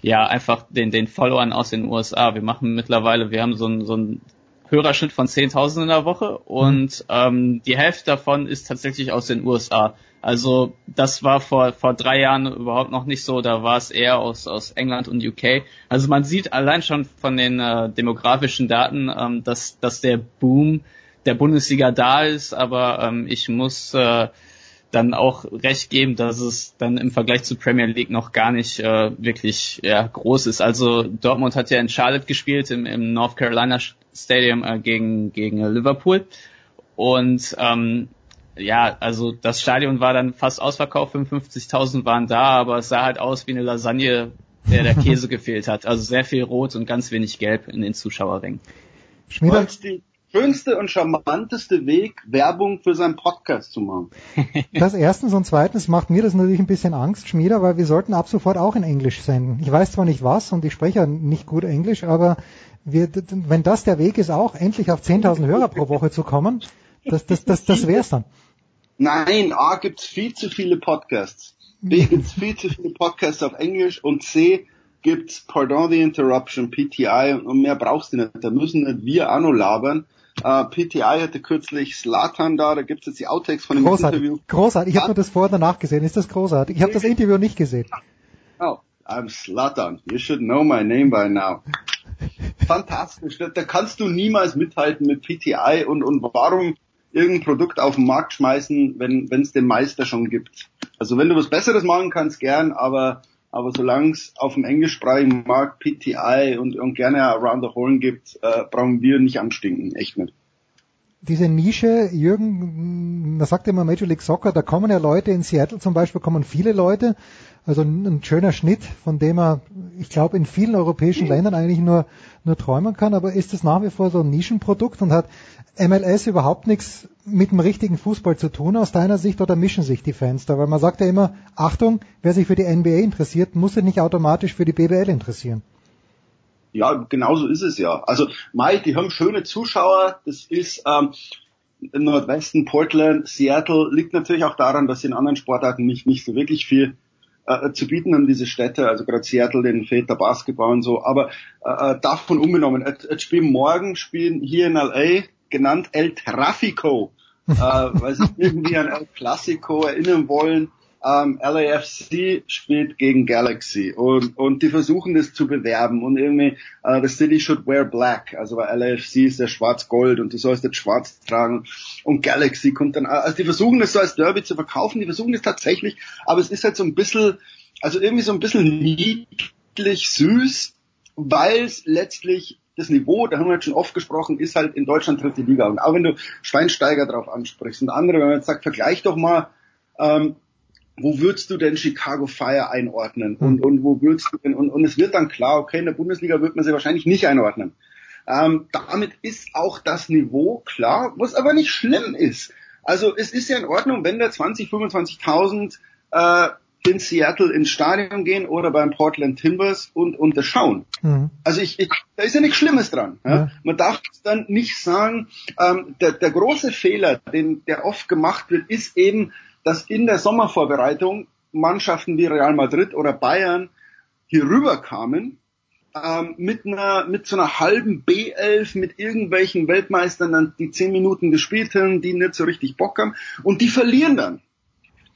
ja, 0.00 0.26
einfach 0.26 0.66
den, 0.70 0.90
den 0.90 1.06
Followern 1.06 1.52
aus 1.52 1.70
den 1.70 1.84
USA. 1.84 2.34
Wir 2.34 2.42
machen 2.42 2.74
mittlerweile, 2.74 3.30
wir 3.30 3.42
haben 3.42 3.54
so 3.54 3.66
ein, 3.66 3.84
so 3.84 3.96
ein 3.96 4.20
Hörerschnitt 4.68 5.12
von 5.12 5.26
10.000 5.26 5.82
in 5.82 5.88
der 5.88 6.04
Woche 6.04 6.38
und 6.38 7.04
ähm, 7.08 7.62
die 7.64 7.76
Hälfte 7.76 8.04
davon 8.06 8.46
ist 8.46 8.68
tatsächlich 8.68 9.12
aus 9.12 9.26
den 9.26 9.44
USA. 9.46 9.94
Also 10.20 10.74
das 10.86 11.22
war 11.22 11.40
vor, 11.40 11.72
vor 11.72 11.94
drei 11.94 12.20
Jahren 12.20 12.46
überhaupt 12.46 12.90
noch 12.90 13.04
nicht 13.06 13.24
so, 13.24 13.40
da 13.40 13.62
war 13.62 13.76
es 13.76 13.90
eher 13.90 14.18
aus, 14.18 14.48
aus 14.48 14.72
England 14.72 15.06
und 15.08 15.24
UK. 15.24 15.62
Also 15.88 16.08
man 16.08 16.24
sieht 16.24 16.52
allein 16.52 16.82
schon 16.82 17.04
von 17.04 17.36
den 17.36 17.60
äh, 17.60 17.88
demografischen 17.88 18.68
Daten, 18.68 19.10
ähm, 19.16 19.44
dass, 19.44 19.78
dass 19.78 20.00
der 20.00 20.16
Boom 20.16 20.80
der 21.24 21.34
Bundesliga 21.34 21.92
da 21.92 22.24
ist, 22.24 22.52
aber 22.52 23.00
ähm, 23.02 23.26
ich 23.28 23.48
muss 23.48 23.94
äh, 23.94 24.28
dann 24.90 25.14
auch 25.14 25.44
recht 25.52 25.90
geben, 25.90 26.16
dass 26.16 26.40
es 26.40 26.74
dann 26.78 26.96
im 26.96 27.10
Vergleich 27.10 27.42
zu 27.44 27.56
Premier 27.56 27.86
League 27.86 28.10
noch 28.10 28.32
gar 28.32 28.50
nicht 28.50 28.80
äh, 28.80 29.10
wirklich 29.18 29.80
ja, 29.84 30.06
groß 30.06 30.46
ist. 30.46 30.60
Also 30.60 31.02
Dortmund 31.02 31.56
hat 31.56 31.70
ja 31.70 31.78
in 31.78 31.88
Charlotte 31.88 32.26
gespielt 32.26 32.70
im, 32.70 32.86
im 32.86 33.12
North 33.12 33.36
Carolina 33.36 33.78
Stadium 34.14 34.64
äh, 34.64 34.78
gegen, 34.78 35.32
gegen 35.32 35.62
Liverpool. 35.72 36.26
Und 36.96 37.54
ähm, 37.58 38.08
ja, 38.58 38.96
also 39.00 39.32
das 39.32 39.60
Stadion 39.60 40.00
war 40.00 40.12
dann 40.12 40.32
fast 40.32 40.60
ausverkauft, 40.60 41.14
55.000 41.14 42.04
waren 42.04 42.26
da, 42.26 42.50
aber 42.58 42.78
es 42.78 42.88
sah 42.88 43.04
halt 43.04 43.18
aus 43.18 43.46
wie 43.46 43.52
eine 43.52 43.62
Lasagne, 43.62 44.32
der 44.70 44.82
der 44.82 44.94
Käse 44.94 45.28
gefehlt 45.28 45.68
hat. 45.68 45.86
Also 45.86 46.02
sehr 46.02 46.24
viel 46.24 46.42
Rot 46.42 46.76
und 46.76 46.86
ganz 46.86 47.10
wenig 47.10 47.38
Gelb 47.38 47.68
in 47.68 47.80
den 47.80 47.94
Zuschauerringen. 47.94 48.60
Schmieder, 49.28 49.66
schönste 50.30 50.76
und 50.76 50.90
charmanteste 50.90 51.86
Weg, 51.86 52.20
Werbung 52.26 52.80
für 52.82 52.94
seinen 52.94 53.16
Podcast 53.16 53.72
zu 53.72 53.80
machen. 53.80 54.10
Das 54.72 54.94
erstens 54.94 55.32
und 55.32 55.44
zweitens 55.44 55.88
macht 55.88 56.10
mir 56.10 56.22
das 56.22 56.34
natürlich 56.34 56.60
ein 56.60 56.66
bisschen 56.66 56.94
Angst, 56.94 57.28
Schmieder, 57.28 57.62
weil 57.62 57.76
wir 57.76 57.86
sollten 57.86 58.14
ab 58.14 58.28
sofort 58.28 58.58
auch 58.58 58.76
in 58.76 58.82
Englisch 58.82 59.22
senden. 59.22 59.58
Ich 59.60 59.70
weiß 59.70 59.92
zwar 59.92 60.04
nicht 60.04 60.22
was 60.22 60.52
und 60.52 60.64
ich 60.64 60.72
spreche 60.72 61.00
ja 61.00 61.06
nicht 61.06 61.46
gut 61.46 61.64
Englisch, 61.64 62.04
aber 62.04 62.36
wir, 62.84 63.08
wenn 63.30 63.62
das 63.62 63.84
der 63.84 63.98
Weg 63.98 64.18
ist, 64.18 64.30
auch 64.30 64.54
endlich 64.54 64.90
auf 64.90 65.02
10.000 65.02 65.46
Hörer 65.46 65.68
pro 65.68 65.88
Woche 65.88 66.10
zu 66.10 66.22
kommen, 66.22 66.62
das, 67.04 67.26
das, 67.26 67.44
das, 67.44 67.64
das 67.64 67.86
wär's 67.86 68.10
dann. 68.10 68.24
Nein, 68.98 69.52
A 69.52 69.76
gibt's 69.76 70.04
viel 70.04 70.34
zu 70.34 70.50
viele 70.50 70.76
Podcasts. 70.76 71.56
B 71.80 72.04
gibt's 72.04 72.32
viel 72.32 72.56
zu 72.56 72.68
viele 72.68 72.90
Podcasts 72.90 73.44
auf 73.44 73.52
Englisch 73.54 74.02
und 74.02 74.24
C 74.24 74.66
gibt's 75.02 75.44
Pardon 75.46 75.88
the 75.88 76.02
Interruption, 76.02 76.72
PTI 76.72 77.40
und 77.44 77.62
mehr 77.62 77.76
brauchst 77.76 78.12
du 78.12 78.16
nicht. 78.16 78.32
Da 78.40 78.50
müssen 78.50 78.82
nicht 78.82 79.04
wir 79.04 79.32
auch 79.32 79.38
noch 79.38 79.52
labern. 79.52 80.04
Uh, 80.44 80.64
PTI 80.64 81.20
hatte 81.20 81.40
kürzlich 81.40 81.96
Slatan 81.96 82.56
da, 82.56 82.74
da 82.74 82.82
gibt's 82.82 83.06
jetzt 83.06 83.18
die 83.18 83.26
Outtakes 83.26 83.64
von 83.64 83.76
dem 83.76 83.84
großartig, 83.84 84.20
Interview. 84.20 84.40
Großartig, 84.46 84.94
ich 84.94 85.00
habe 85.00 85.10
mir 85.10 85.14
das 85.14 85.30
vorher 85.30 85.50
danach 85.50 85.78
gesehen. 85.78 86.04
Ist 86.04 86.16
das 86.16 86.28
großartig? 86.28 86.76
Ich 86.76 86.82
habe 86.82 86.92
das 86.92 87.04
Interview 87.04 87.38
nicht 87.38 87.56
gesehen. 87.56 87.86
Oh, 88.60 88.78
I'm 89.04 89.28
Slatan. 89.28 90.00
You 90.10 90.18
should 90.18 90.40
know 90.40 90.64
my 90.64 90.82
name 90.82 91.10
by 91.10 91.28
now. 91.28 91.62
Fantastisch. 92.66 93.38
Da, 93.38 93.48
da 93.48 93.64
kannst 93.64 94.00
du 94.00 94.08
niemals 94.08 94.56
mithalten 94.56 95.06
mit 95.06 95.22
PTI 95.22 95.84
und, 95.86 96.02
und 96.02 96.22
warum 96.22 96.76
irgendein 97.12 97.44
Produkt 97.44 97.80
auf 97.80 97.96
den 97.96 98.06
Markt 98.06 98.34
schmeißen, 98.34 98.96
wenn 98.98 99.28
es 99.30 99.52
den 99.52 99.66
Meister 99.66 100.04
schon 100.04 100.28
gibt. 100.28 100.68
Also 100.98 101.16
wenn 101.16 101.28
du 101.28 101.36
was 101.36 101.48
Besseres 101.48 101.84
machen 101.84 102.10
kannst, 102.10 102.40
gern, 102.40 102.72
aber 102.72 103.22
aber 103.50 103.72
solange 103.74 104.10
es 104.10 104.32
auf 104.36 104.54
dem 104.54 104.64
englischsprachigen 104.64 105.44
Markt 105.46 105.80
PTI 105.80 106.58
und, 106.58 106.78
und 106.78 106.94
gerne 106.94 107.22
Around 107.22 107.64
the 107.64 107.74
Horn 107.74 108.00
gibt, 108.00 108.38
äh, 108.42 108.64
brauchen 108.70 109.00
wir 109.00 109.18
nicht 109.18 109.40
anstinken, 109.40 109.94
echt 109.94 110.18
nicht. 110.18 110.34
Diese 111.20 111.48
Nische, 111.48 112.10
Jürgen, 112.12 113.38
man 113.38 113.46
sagt 113.46 113.66
immer 113.66 113.84
Major 113.84 114.06
League 114.06 114.22
Soccer, 114.22 114.52
da 114.52 114.62
kommen 114.62 114.90
ja 114.90 114.98
Leute, 114.98 115.32
in 115.32 115.42
Seattle 115.42 115.78
zum 115.78 115.92
Beispiel 115.92 116.20
kommen 116.20 116.44
viele 116.44 116.72
Leute, 116.72 117.16
also 117.66 117.82
ein, 117.82 118.06
ein 118.06 118.22
schöner 118.22 118.52
Schnitt, 118.52 118.84
von 118.84 119.18
dem 119.18 119.38
er, 119.38 119.60
ich 119.98 120.10
glaube, 120.10 120.36
in 120.36 120.46
vielen 120.46 120.76
europäischen 120.76 121.26
Ländern 121.26 121.54
eigentlich 121.54 121.80
nur, 121.80 122.06
nur 122.44 122.56
träumen 122.56 122.96
kann, 122.96 123.14
aber 123.14 123.32
ist 123.32 123.52
es 123.52 123.64
nach 123.64 123.82
wie 123.82 123.90
vor 123.90 124.10
so 124.10 124.20
ein 124.20 124.30
Nischenprodukt 124.30 125.02
und 125.02 125.12
hat 125.12 125.26
MLS 125.80 126.26
überhaupt 126.26 126.66
nichts 126.66 127.08
mit 127.24 127.50
dem 127.50 127.60
richtigen 127.60 127.98
Fußball 127.98 128.36
zu 128.36 128.48
tun 128.48 128.76
aus 128.76 128.92
deiner 128.92 129.18
Sicht 129.18 129.40
oder 129.40 129.56
mischen 129.56 129.82
sich 129.82 130.02
die 130.02 130.12
Fans 130.12 130.46
da? 130.46 130.58
Weil 130.58 130.66
man 130.66 130.80
sagt 130.80 131.00
ja 131.00 131.06
immer, 131.06 131.34
Achtung, 131.56 132.00
wer 132.22 132.32
sich 132.32 132.46
für 132.46 132.54
die 132.54 132.64
NBA 132.64 132.98
interessiert, 132.98 133.54
muss 133.54 133.74
sich 133.74 133.84
nicht 133.84 134.00
automatisch 134.00 134.54
für 134.54 134.64
die 134.64 134.72
BBL 134.72 135.08
interessieren. 135.08 135.62
Ja, 136.72 137.06
genau 137.08 137.34
so 137.36 137.48
ist 137.48 137.62
es 137.62 137.78
ja. 137.78 138.02
Also 138.04 138.28
Mai, 138.52 138.76
die 138.78 138.94
haben 138.94 139.10
schöne 139.10 139.42
Zuschauer. 139.42 140.20
Das 140.24 140.44
ist 140.44 140.82
ähm, 140.86 141.12
Nordwesten, 141.92 142.64
Portland, 142.64 143.28
Seattle. 143.28 143.88
Liegt 143.92 144.12
natürlich 144.12 144.44
auch 144.44 144.56
daran, 144.56 144.86
dass 144.86 145.00
sie 145.00 145.08
in 145.08 145.14
anderen 145.14 145.36
Sportarten 145.36 145.86
nicht, 145.86 146.06
nicht 146.06 146.24
so 146.24 146.34
wirklich 146.34 146.66
viel 146.66 146.96
äh, 147.46 147.72
zu 147.72 147.86
bieten 147.86 148.14
haben, 148.14 148.26
diese 148.26 148.46
Städte. 148.46 148.88
Also 148.88 149.04
gerade 149.04 149.24
Seattle, 149.24 149.62
den 149.62 149.86
der 149.90 150.14
Basketball 150.14 150.70
und 150.70 150.82
so. 150.82 151.02
Aber 151.02 151.30
äh, 151.64 151.92
äh 151.92 152.00
davon 152.00 152.38
ungenommen. 152.38 152.84
Jetzt 152.86 153.22
spielen 153.22 153.50
morgen, 153.50 153.96
spielen 153.96 154.42
hier 154.42 154.66
in 154.66 154.76
L.A., 154.76 155.24
genannt 155.50 155.90
El 155.92 156.14
Trafico, 156.14 157.12
äh, 157.48 157.54
weil 157.54 158.14
sie 158.14 158.28
irgendwie 158.36 158.76
an 158.76 158.88
El 158.88 159.06
Clasico 159.14 159.86
erinnern 159.86 160.28
wollen. 160.28 160.70
Ähm, 161.04 161.38
LAFC 161.40 162.42
spielt 162.48 162.98
gegen 162.98 163.24
Galaxy 163.24 163.92
und, 163.96 164.36
und 164.36 164.64
die 164.64 164.68
versuchen 164.68 165.14
das 165.14 165.32
zu 165.32 165.46
bewerben 165.46 166.02
und 166.02 166.16
irgendwie 166.16 166.56
äh, 166.82 167.00
the 167.00 167.06
city 167.06 167.38
should 167.38 167.68
wear 167.68 167.84
black, 167.84 168.34
also 168.36 168.56
weil 168.56 168.76
LAFC 168.76 169.18
ist 169.18 169.38
ja 169.38 169.46
schwarz-gold 169.46 170.18
und 170.18 170.32
du 170.32 170.38
sollst 170.38 170.64
jetzt 170.64 170.76
schwarz 170.76 171.20
tragen 171.20 171.66
und 172.02 172.22
Galaxy 172.22 172.72
kommt 172.72 172.96
dann, 172.96 173.06
also 173.06 173.36
die 173.36 173.44
versuchen 173.44 173.78
das 173.78 173.92
so 173.92 174.00
als 174.00 174.16
Derby 174.16 174.42
zu 174.42 174.56
verkaufen, 174.56 174.98
die 174.98 175.06
versuchen 175.06 175.32
das 175.32 175.42
tatsächlich, 175.42 175.98
aber 176.26 176.40
es 176.40 176.50
ist 176.50 176.64
halt 176.64 176.74
so 176.74 176.82
ein 176.82 176.96
bisschen, 176.96 177.38
also 177.80 178.00
irgendwie 178.00 178.24
so 178.24 178.32
ein 178.32 178.40
bisschen 178.40 178.80
niedlich 178.80 180.10
süß, 180.10 180.74
weil 181.14 181.62
es 181.62 181.84
letztlich 181.86 182.58
das 182.78 182.88
Niveau, 182.88 183.26
da 183.26 183.38
haben 183.38 183.46
wir 183.46 183.54
jetzt 183.54 183.64
schon 183.64 183.74
oft 183.74 183.92
gesprochen, 183.92 184.38
ist 184.38 184.56
halt 184.56 184.74
in 184.76 184.86
Deutschland 184.86 185.22
dritte 185.22 185.42
Liga. 185.42 185.66
Und 185.66 185.78
auch 185.78 185.94
wenn 185.94 186.04
du 186.04 186.14
Schweinsteiger 186.42 187.06
drauf 187.06 187.28
ansprichst 187.28 187.82
und 187.82 187.90
andere, 187.90 188.18
wenn 188.18 188.28
man 188.28 188.36
jetzt 188.36 188.46
sagt, 188.46 188.62
vergleich 188.62 189.02
doch 189.02 189.16
mal, 189.16 189.50
ähm, 189.98 190.36
wo 191.00 191.18
würdest 191.18 191.50
du 191.50 191.56
denn 191.56 191.76
Chicago 191.76 192.26
Fire 192.26 192.70
einordnen? 192.70 193.36
Und, 193.36 193.64
und 193.64 193.82
wo 193.82 194.00
würdest 194.00 194.28
du 194.32 194.38
denn, 194.38 194.54
und, 194.54 194.70
und 194.70 194.84
es 194.84 194.96
wird 194.96 195.14
dann 195.14 195.28
klar, 195.28 195.58
okay, 195.58 195.78
in 195.78 195.86
der 195.86 195.92
Bundesliga 195.92 196.40
wird 196.40 196.56
man 196.56 196.64
sie 196.64 196.72
wahrscheinlich 196.72 197.06
nicht 197.06 197.26
einordnen. 197.26 197.72
Ähm, 198.26 198.66
damit 198.72 199.12
ist 199.22 199.50
auch 199.54 199.78
das 199.78 200.08
Niveau 200.08 200.62
klar, 200.64 201.14
was 201.16 201.34
aber 201.34 201.54
nicht 201.54 201.70
schlimm 201.70 202.14
ist. 202.14 202.52
Also 202.82 203.16
es 203.16 203.32
ist 203.32 203.48
ja 203.48 203.58
in 203.58 203.64
Ordnung, 203.64 204.04
wenn 204.04 204.18
da 204.18 204.30
20, 204.30 204.70
25.000 204.70 205.78
äh, 206.10 206.48
in 206.86 206.98
Seattle 206.98 207.52
ins 207.52 207.70
Stadion 207.70 208.24
gehen 208.24 208.46
oder 208.46 208.70
beim 208.70 208.90
Portland 208.90 209.38
Timbers 209.38 209.90
und, 209.94 210.18
und 210.18 210.36
das 210.36 210.46
schauen. 210.46 210.86
Mhm. 211.02 211.30
Also 211.44 211.60
ich, 211.60 211.78
ich, 211.78 211.90
da 212.16 212.22
ist 212.22 212.34
ja 212.34 212.40
nichts 212.40 212.56
Schlimmes 212.56 212.90
dran. 212.90 213.18
Ja? 213.24 213.34
Ja. 213.34 213.50
Man 213.62 213.76
darf 213.76 214.00
dann 214.22 214.46
nicht 214.48 214.78
sagen, 214.82 215.28
ähm, 215.58 215.96
der, 216.00 216.12
der 216.12 216.30
große 216.30 216.72
Fehler, 216.72 217.16
den, 217.32 217.64
der 217.66 217.84
oft 217.84 218.08
gemacht 218.08 218.50
wird, 218.50 218.70
ist 218.70 218.96
eben, 218.96 219.32
dass 219.64 219.82
in 219.82 220.06
der 220.06 220.18
Sommervorbereitung 220.18 221.26
Mannschaften 221.52 222.16
wie 222.16 222.26
Real 222.26 222.54
Madrid 222.54 222.94
oder 222.94 223.12
Bayern 223.12 223.70
hier 224.26 224.44
rüberkamen 224.44 225.38
ähm, 225.94 226.34
mit 226.36 226.66
einer 226.66 227.06
mit 227.06 227.26
so 227.26 227.36
einer 227.36 227.60
halben 227.60 228.04
B11 228.06 228.78
mit 228.78 228.98
irgendwelchen 228.98 229.68
Weltmeistern 229.68 230.32
dann 230.32 230.54
die 230.58 230.70
zehn 230.70 230.92
Minuten 230.92 231.30
gespielt 231.30 231.74
haben, 231.74 232.02
die 232.02 232.12
nicht 232.12 232.34
so 232.34 232.44
richtig 232.44 232.76
Bock 232.76 232.98
haben 232.98 233.14
und 233.42 233.60
die 233.60 233.68
verlieren 233.68 234.16
dann 234.16 234.42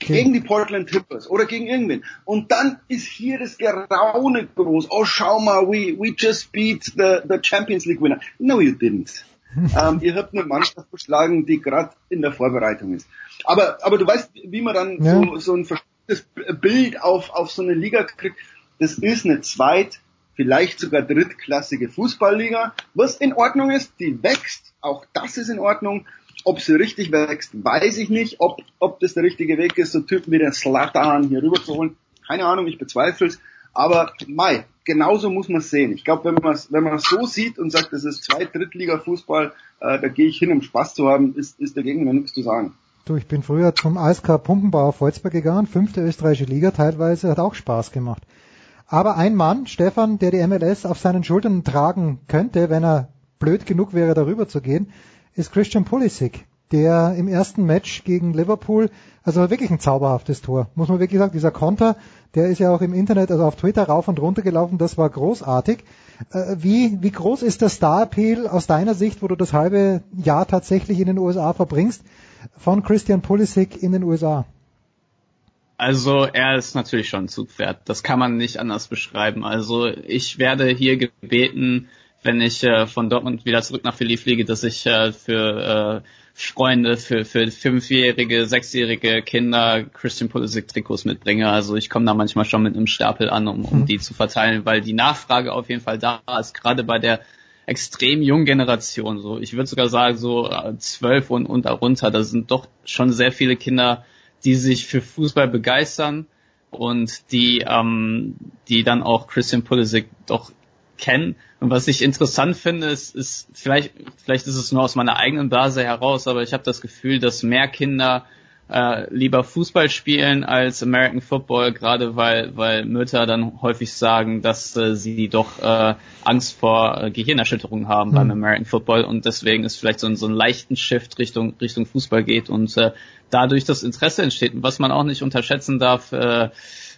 gegen 0.07 0.33
die 0.33 0.41
Portland 0.41 0.91
Timbers 0.91 1.29
oder 1.29 1.47
gegen 1.47 1.67
irgendwen. 1.67 2.05
Und 2.25 2.51
dann 2.53 2.79
ist 2.89 3.07
hier 3.07 3.39
das 3.39 3.59
Geraune 3.59 4.47
groß. 4.55 4.89
Oh, 4.91 5.05
schau 5.05 5.41
mal, 5.41 5.67
we, 5.67 5.97
we 5.99 6.15
just 6.17 6.53
beat 6.53 6.85
the, 6.85 7.19
the 7.29 7.39
Champions 7.43 7.87
League 7.87 8.01
winner. 8.01 8.21
No, 8.39 8.61
you 8.61 8.73
didn't. 8.73 9.25
ähm, 9.57 10.01
ihr 10.01 10.15
habt 10.15 10.35
eine 10.35 10.45
Mannschaft 10.45 10.91
geschlagen, 10.91 11.47
die 11.47 11.61
gerade 11.61 11.91
in 12.09 12.23
der 12.23 12.33
Vorbereitung 12.33 12.95
ist. 12.95 13.07
Aber, 13.45 13.79
aber 13.83 13.99
du 13.99 14.07
weißt, 14.07 14.31
wie 14.45 14.63
man 14.63 14.75
dann 14.75 15.03
ja. 15.03 15.15
so, 15.15 15.37
so 15.39 15.55
ein 15.55 15.65
verstecktes 15.65 16.27
Bild 16.61 17.01
auf, 17.03 17.31
auf 17.31 17.51
so 17.51 17.63
eine 17.63 17.75
Liga 17.75 18.05
kriegt. 18.05 18.37
Das 18.79 18.95
ist 18.95 19.25
eine 19.25 19.41
zweit, 19.43 20.01
vielleicht 20.35 20.81
sogar 20.81 21.03
drittklassige 21.03 21.89
Fußballliga, 21.89 22.75
was 22.95 23.17
in 23.17 23.33
Ordnung 23.33 23.71
ist, 23.71 23.93
die 24.01 24.23
wächst, 24.23 24.73
auch 24.81 25.05
das 25.13 25.37
ist 25.37 25.49
in 25.49 25.59
Ordnung. 25.59 26.07
Ob 26.44 26.61
sie 26.61 26.75
richtig 26.75 27.12
wächst, 27.12 27.51
weiß 27.52 27.99
ich 27.99 28.11
nicht. 28.11 28.41
Ob, 28.41 28.61
ob 28.78 29.01
das 29.01 29.15
der 29.15 29.23
richtige 29.23 29.59
Weg 29.59 29.78
ist, 29.78 29.93
so 29.93 30.01
Typen 30.01 30.33
wie 30.33 30.39
den 30.39 30.52
Slatan 30.52 31.28
hier 31.28 31.43
rüber 31.43 31.62
zu 31.62 31.75
holen, 31.75 31.97
keine 32.27 32.47
Ahnung, 32.47 32.67
ich 32.67 32.78
bezweifle 32.78 33.28
es. 33.28 33.41
Aber 33.75 34.12
Mai, 34.27 34.65
genauso 34.85 35.31
muss 35.31 35.49
man 35.49 35.61
es 35.61 35.70
sehen. 35.70 35.93
Ich 35.93 36.05
glaube, 36.05 36.25
wenn 36.25 36.43
man 36.43 36.55
es 36.55 36.73
wenn 36.73 36.85
man 36.85 36.99
so 36.99 37.25
sieht 37.27 37.59
und 37.59 37.70
sagt, 37.70 37.93
das 37.93 38.05
ist 38.05 38.25
zwei 38.25 38.44
Drittliga-Fußball, 38.44 39.52
äh, 39.81 40.01
da 40.01 40.09
gehe 40.09 40.27
ich 40.27 40.39
hin, 40.39 40.52
um 40.52 40.62
Spaß 40.62 40.94
zu 40.94 41.09
haben, 41.09 41.35
ist, 41.36 41.59
ist 41.61 41.77
dagegen 41.77 42.05
mir 42.05 42.12
nichts 42.12 42.33
zu 42.33 42.43
sagen. 42.43 42.75
Du, 43.05 43.17
ich 43.17 43.27
bin 43.27 43.43
früher 43.43 43.75
zum 43.75 43.97
ASK 43.97 44.43
Pumpenbauer 44.43 44.93
Volzberg 44.93 45.33
gegangen, 45.33 45.67
fünfte 45.67 46.01
österreichische 46.01 46.49
Liga 46.49 46.70
teilweise, 46.70 47.31
hat 47.31 47.41
auch 47.41 47.55
Spaß 47.55 47.91
gemacht. 47.91 48.23
Aber 48.86 49.17
ein 49.17 49.35
Mann, 49.35 49.67
Stefan, 49.67 50.19
der 50.19 50.31
die 50.31 50.47
MLS 50.47 50.86
auf 50.86 50.99
seinen 50.99 51.25
Schultern 51.25 51.65
tragen 51.65 52.20
könnte, 52.28 52.70
wenn 52.70 52.85
er 52.85 53.09
blöd 53.39 53.67
genug 53.67 53.93
wäre, 53.94 54.15
darüber 54.15 54.47
zu 54.47 54.61
gehen, 54.61 54.93
ist 55.35 55.52
Christian 55.52 55.85
Pulisic, 55.85 56.47
der 56.73 57.15
im 57.17 57.28
ersten 57.28 57.65
Match 57.65 58.05
gegen 58.05 58.33
Liverpool, 58.33 58.91
also 59.23 59.51
wirklich 59.51 59.70
ein 59.70 59.78
zauberhaftes 59.78 60.43
Tor, 60.43 60.69
muss 60.75 60.89
man 60.89 60.99
wirklich 60.99 61.19
sagen, 61.19 61.33
dieser 61.33 61.51
Konter, 61.51 61.97
der 62.35 62.47
ist 62.47 62.59
ja 62.59 62.75
auch 62.75 62.81
im 62.81 62.94
Internet, 62.94 63.31
also 63.31 63.44
auf 63.44 63.57
Twitter 63.57 63.85
rauf 63.85 64.09
und 64.09 64.20
runter 64.20 64.43
gelaufen, 64.43 64.78
das 64.78 64.99
war 64.99 65.09
großartig. 65.09 65.85
Äh, 66.33 66.57
wie, 66.59 67.02
wie 67.02 67.11
groß 67.11 67.43
ist 67.43 67.61
der 67.61 67.69
Star-Appeal 67.69 68.47
aus 68.47 68.67
deiner 68.67 68.94
Sicht, 68.94 69.23
wo 69.23 69.28
du 69.28 69.36
das 69.36 69.52
halbe 69.52 70.02
Jahr 70.12 70.47
tatsächlich 70.47 70.99
in 70.99 71.07
den 71.07 71.19
USA 71.19 71.52
verbringst, 71.52 72.02
von 72.57 72.83
Christian 72.83 73.23
Pulisic 73.23 73.83
in 73.83 73.93
den 73.93 74.02
USA? 74.02 74.47
Also 75.77 76.27
er 76.27 76.57
ist 76.57 76.75
natürlich 76.75 77.09
schon 77.09 77.25
ein 77.25 77.28
Zugpferd. 77.28 77.81
Das 77.86 78.02
kann 78.02 78.19
man 78.19 78.36
nicht 78.36 78.59
anders 78.61 78.86
beschreiben. 78.86 79.44
Also 79.44 79.86
ich 79.89 80.39
werde 80.39 80.69
hier 80.69 80.97
gebeten, 80.97 81.89
wenn 82.23 82.41
ich 82.41 82.62
äh, 82.62 82.86
von 82.86 83.10
Dortmund 83.10 83.44
wieder 83.44 83.62
zurück 83.62 83.84
nach 83.84 83.94
Philly 83.94 84.17
fliege, 84.17 84.44
dass 84.44 84.65
ich 84.65 84.86
äh, 84.86 85.12
für 85.12 86.02
äh, 86.05 86.09
Freunde, 86.34 86.97
für, 86.97 87.25
für 87.25 87.51
fünfjährige, 87.51 88.47
sechsjährige 88.47 89.23
Kinder 89.23 89.84
Christian 89.84 90.31
Pulisic 90.31 90.68
Trikots 90.68 91.05
mitbringe. 91.05 91.49
Also 91.51 91.76
ich 91.76 91.91
komme 91.91 92.07
da 92.07 92.15
manchmal 92.15 92.47
schon 92.47 92.62
mit 92.62 92.75
einem 92.75 92.86
Stapel 92.86 93.28
an, 93.28 93.49
um, 93.49 93.65
um 93.65 93.81
mhm. 93.81 93.86
die 93.86 93.99
zu 93.99 94.15
verteilen, 94.15 94.65
weil 94.65 94.81
die 94.81 94.94
Nachfrage 94.94 95.52
auf 95.52 95.68
jeden 95.68 95.83
Fall 95.83 95.99
da 95.99 96.23
ist, 96.41 96.55
gerade 96.55 96.84
bei 96.84 96.99
der 96.99 97.20
extrem 97.67 98.23
jungen 98.23 98.47
Generation. 98.47 99.18
So, 99.18 99.39
ich 99.39 99.52
würde 99.52 99.67
sogar 99.67 99.89
sagen, 99.89 100.17
so 100.17 100.49
äh, 100.49 100.76
zwölf 100.78 101.31
und, 101.31 101.47
und 101.47 101.67
darunter, 101.67 102.10
da 102.10 102.23
sind 102.23 102.51
doch 102.51 102.67
schon 102.84 103.12
sehr 103.12 103.33
viele 103.33 103.57
Kinder, 103.57 104.05
die 104.44 104.55
sich 104.55 104.86
für 104.86 105.01
Fußball 105.01 105.49
begeistern 105.49 106.26
und 106.70 107.31
die, 107.31 107.65
ähm, 107.67 108.36
die 108.68 108.83
dann 108.83 109.02
auch 109.02 109.26
Christian 109.26 109.62
Pulisic 109.62 110.09
doch 110.26 110.51
kennen. 111.03 111.37
Und 111.61 111.71
was 111.71 111.89
ich 111.89 112.01
interessant 112.01 112.57
finde, 112.57 112.87
ist, 112.87 113.15
ist 113.15 113.49
vielleicht, 113.53 113.93
vielleicht 114.25 114.47
ist 114.47 114.57
es 114.57 114.73
nur 114.73 114.83
aus 114.83 114.95
meiner 114.95 115.17
eigenen 115.17 115.49
Blase 115.49 115.83
heraus, 115.83 116.27
aber 116.29 116.43
ich 116.43 116.53
habe 116.53 116.63
das 116.63 116.81
Gefühl, 116.81 117.19
dass 117.19 117.43
mehr 117.43 117.69
Kinder 117.69 118.25
äh, 118.71 119.13
lieber 119.13 119.43
Fußball 119.43 119.91
spielen 119.91 120.45
als 120.45 120.83
American 120.83 121.21
Football, 121.21 121.73
gerade 121.73 122.15
weil, 122.15 122.57
weil 122.57 122.85
Mütter 122.85 123.27
dann 123.27 123.61
häufig 123.61 123.93
sagen, 123.93 124.43
dass 124.43 124.77
äh, 124.77 124.95
sie 124.95 125.29
doch 125.29 125.59
äh, 125.61 125.95
Angst 126.25 126.59
vor 126.59 127.03
äh, 127.03 127.11
Gehirnerschütterungen 127.11 127.89
haben 127.89 128.11
mhm. 128.13 128.15
beim 128.15 128.31
American 128.31 128.65
Football 128.65 129.05
und 129.05 129.27
deswegen 129.27 129.65
ist 129.65 129.77
vielleicht 129.77 130.01
so 130.01 130.07
ein, 130.07 130.17
so 130.17 130.27
ein 130.27 130.33
leichten 130.33 130.77
Shift 130.77 131.19
Richtung, 131.19 131.55
Richtung 131.61 131.85
Fußball 131.85 132.23
geht 132.23 132.49
und 132.49 132.75
äh, 132.77 132.93
dadurch 133.31 133.65
das 133.65 133.83
Interesse 133.83 134.23
entsteht. 134.23 134.55
Und 134.55 134.63
was 134.63 134.79
man 134.79 134.93
auch 134.93 135.05
nicht 135.05 135.23
unterschätzen 135.23 135.81
darf, 135.81 136.13
äh, 136.13 136.51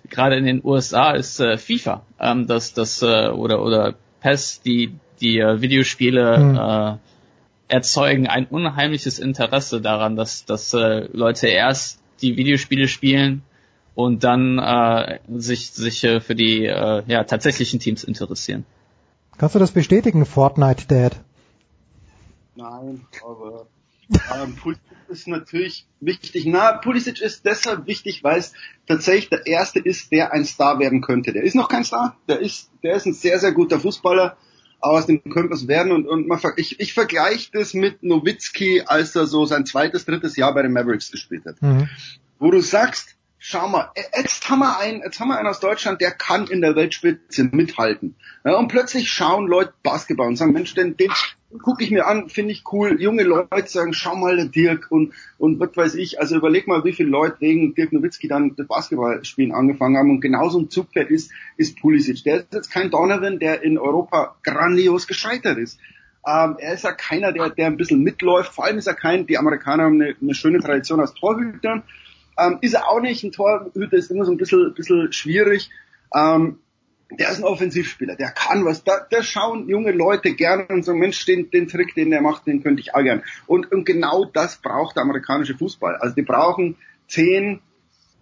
gerade 0.09 0.37
in 0.37 0.45
den 0.45 0.65
USA 0.65 1.13
ist 1.13 1.41
äh, 1.41 1.59
FIFA, 1.59 2.03
ähm, 2.21 2.47
das, 2.47 2.75
das 2.75 3.03
äh, 3.03 3.29
oder 3.29 3.63
oder 3.63 3.95
PES, 4.21 4.63
die 4.63 4.95
die 5.21 5.39
äh, 5.39 5.61
Videospiele 5.61 6.39
mhm. 6.39 6.57
äh, 6.57 6.99
erzeugen 7.69 8.27
ein 8.27 8.47
unheimliches 8.47 9.19
Interesse 9.19 9.81
daran, 9.81 10.17
dass, 10.17 10.45
dass 10.45 10.75
äh, 10.75 11.09
Leute 11.13 11.49
erst 11.49 12.01
die 12.21 12.37
Videospiele 12.37 12.89
spielen 12.89 13.43
und 13.95 14.25
dann 14.25 14.59
äh, 14.59 15.19
sich, 15.29 15.73
sich 15.73 16.05
äh, 16.05 16.21
für 16.21 16.35
die 16.35 16.67
äh, 16.67 17.03
ja, 17.07 17.25
tatsächlichen 17.25 17.81
Teams 17.81 18.05
interessieren. 18.05 18.65
Kannst 19.39 19.55
du 19.55 19.59
das 19.59 19.73
bestätigen, 19.73 20.27
Fortnite 20.27 20.87
Dad? 20.87 21.21
Nein, 22.55 23.01
aber 23.25 23.67
ähm, 24.43 24.57
ist 25.09 25.29
natürlich 25.29 25.87
wichtig. 26.01 26.47
Na, 26.47 26.73
Pulisic 26.73 27.21
ist 27.21 27.45
deshalb 27.45 27.87
wichtig, 27.87 28.25
weil 28.25 28.39
es 28.39 28.53
tatsächlich 28.87 29.31
der 29.31 29.47
erste 29.47 29.79
ist, 29.79 30.13
der 30.13 30.33
ein 30.33 30.45
Star 30.45 30.79
werden 30.79 31.01
könnte. 31.01 31.33
Der 31.33 31.43
ist 31.43 31.55
noch 31.55 31.69
kein 31.69 31.85
Star, 31.85 32.17
der 32.29 32.41
ist, 32.41 32.71
der 32.83 32.95
ist 32.95 33.07
ein 33.07 33.15
sehr, 33.15 33.39
sehr 33.39 33.53
guter 33.53 33.81
Fußballer 33.81 34.37
aus 34.85 35.07
dem 35.07 35.23
könnte 35.25 35.55
es 35.55 35.67
werden. 35.67 35.93
Und, 35.93 36.07
und 36.07 36.29
man, 36.29 36.39
ich, 36.57 36.79
ich 36.79 36.93
vergleiche 36.93 37.51
das 37.53 37.75
mit 37.75 38.03
Nowitzki, 38.03 38.83
als 38.87 39.17
er 39.17 39.27
so 39.27 39.47
sein 39.47 39.65
zweites, 39.65 40.05
drittes 40.05 40.37
Jahr 40.37 40.53
bei 40.55 40.63
den 40.63 40.73
Mavericks 40.73 41.11
gespielt 41.11 41.47
hat. 41.47 41.61
Mhm. 41.63 41.89
Wo 42.39 42.51
du 42.51 42.61
sagst, 42.61 43.17
schau 43.39 43.69
mal, 43.69 43.91
jetzt 44.17 44.49
haben 44.51 44.59
wir 44.59 44.79
einen, 44.79 45.01
jetzt 45.03 45.21
haben 45.21 45.29
wir 45.29 45.39
einen 45.39 45.49
aus 45.49 45.61
Deutschland, 45.61 46.01
der 46.01 46.11
kann 46.11 46.47
in 46.47 46.61
der 46.61 46.77
Weltspitze 46.77 47.45
mithalten. 47.45 48.17
Ja, 48.45 48.57
und 48.57 48.69
plötzlich 48.69 49.09
schauen 49.09 49.47
Leute 49.47 49.73
Basketball 49.83 50.29
und 50.29 50.37
sagen, 50.37 50.53
Mensch, 50.53 50.75
den, 50.75 50.97
den, 50.97 51.11
gucke 51.63 51.85
ich 51.85 51.91
mir 51.91 52.07
an, 52.07 52.29
finde 52.29 52.53
ich 52.53 52.65
cool. 52.73 53.01
Junge 53.01 53.23
Leute 53.23 53.69
sagen, 53.69 53.93
schau 53.93 54.17
mal 54.17 54.37
der 54.37 54.47
Dirk 54.47 54.87
und, 54.91 55.13
und 55.39 55.61
was 55.61 55.77
weiß 55.77 55.95
ich. 55.97 56.21
Also 56.21 56.37
überleg 56.37 56.67
mal, 56.67 56.85
wie 56.85 56.93
viele 56.93 57.11
Leute 57.11 57.41
wegen 57.41 57.75
Dirk 57.75 57.93
Nowitzki 57.93 58.29
dann 58.29 58.57
das 58.57 58.67
Basketballspielen 58.67 59.53
angefangen 59.53 59.97
haben. 59.97 60.11
Und 60.11 60.21
genauso 60.21 60.59
ein 60.59 60.71
Zugpferd 60.71 61.11
ist, 61.11 61.31
ist 61.57 61.79
Pulisic. 61.79 62.25
Der 62.25 62.37
ist 62.37 62.53
jetzt 62.53 62.71
kein 62.71 62.91
Donovan, 62.91 63.39
der 63.39 63.63
in 63.63 63.79
Europa 63.79 64.37
grandios 64.43 65.07
gescheitert 65.07 65.59
ist. 65.59 65.79
Ähm, 66.27 66.57
er 66.59 66.75
ist 66.75 66.85
ja 66.85 66.93
keiner, 66.93 67.33
der, 67.33 67.51
der 67.51 67.67
ein 67.67 67.77
bisschen 67.77 68.03
mitläuft. 68.03 68.53
Vor 68.53 68.65
allem 68.65 68.79
ist 68.79 68.87
er 68.87 68.95
kein, 68.95 69.27
die 69.27 69.39
Amerikaner 69.39 69.85
haben 69.85 70.01
eine, 70.01 70.17
eine 70.21 70.35
schöne 70.35 70.61
Tradition 70.61 71.01
als 71.01 71.15
Torhütern. 71.15 71.83
Ähm, 72.39 72.59
ist 72.63 72.75
er 72.75 72.89
auch 72.89 73.01
nicht. 73.01 73.23
Ein 73.23 73.33
Torhüter 73.33 73.97
ist 73.97 74.11
immer 74.11 74.25
so 74.25 74.33
ein 74.33 74.39
bisschen, 74.39 74.75
bisschen 74.75 75.13
schwierig. 75.13 75.71
Ähm, 76.15 76.59
der 77.17 77.31
ist 77.31 77.39
ein 77.39 77.45
Offensivspieler, 77.45 78.17
der 78.17 78.31
kann 78.31 78.65
was. 78.65 78.85
Da, 78.85 79.07
da 79.11 79.23
schauen 79.23 79.69
junge 79.69 79.93
Leute 79.93 80.35
gerne 80.35 80.67
und 80.69 80.85
sagen, 80.85 80.99
Mensch, 80.99 81.25
den, 81.25 81.51
den 81.51 81.69
Trick, 81.69 81.95
den 81.95 82.11
der 82.11 82.21
macht, 82.21 82.47
den 82.47 82.63
könnte 82.63 82.81
ich 82.81 82.95
auch 82.95 83.03
gern. 83.03 83.23
Und, 83.47 83.71
und 83.73 83.85
genau 83.85 84.25
das 84.25 84.57
braucht 84.57 84.97
der 84.97 85.03
amerikanische 85.03 85.57
Fußball. 85.57 85.97
Also 85.97 86.15
die 86.15 86.23
brauchen 86.23 86.77
zehn, 87.09 87.61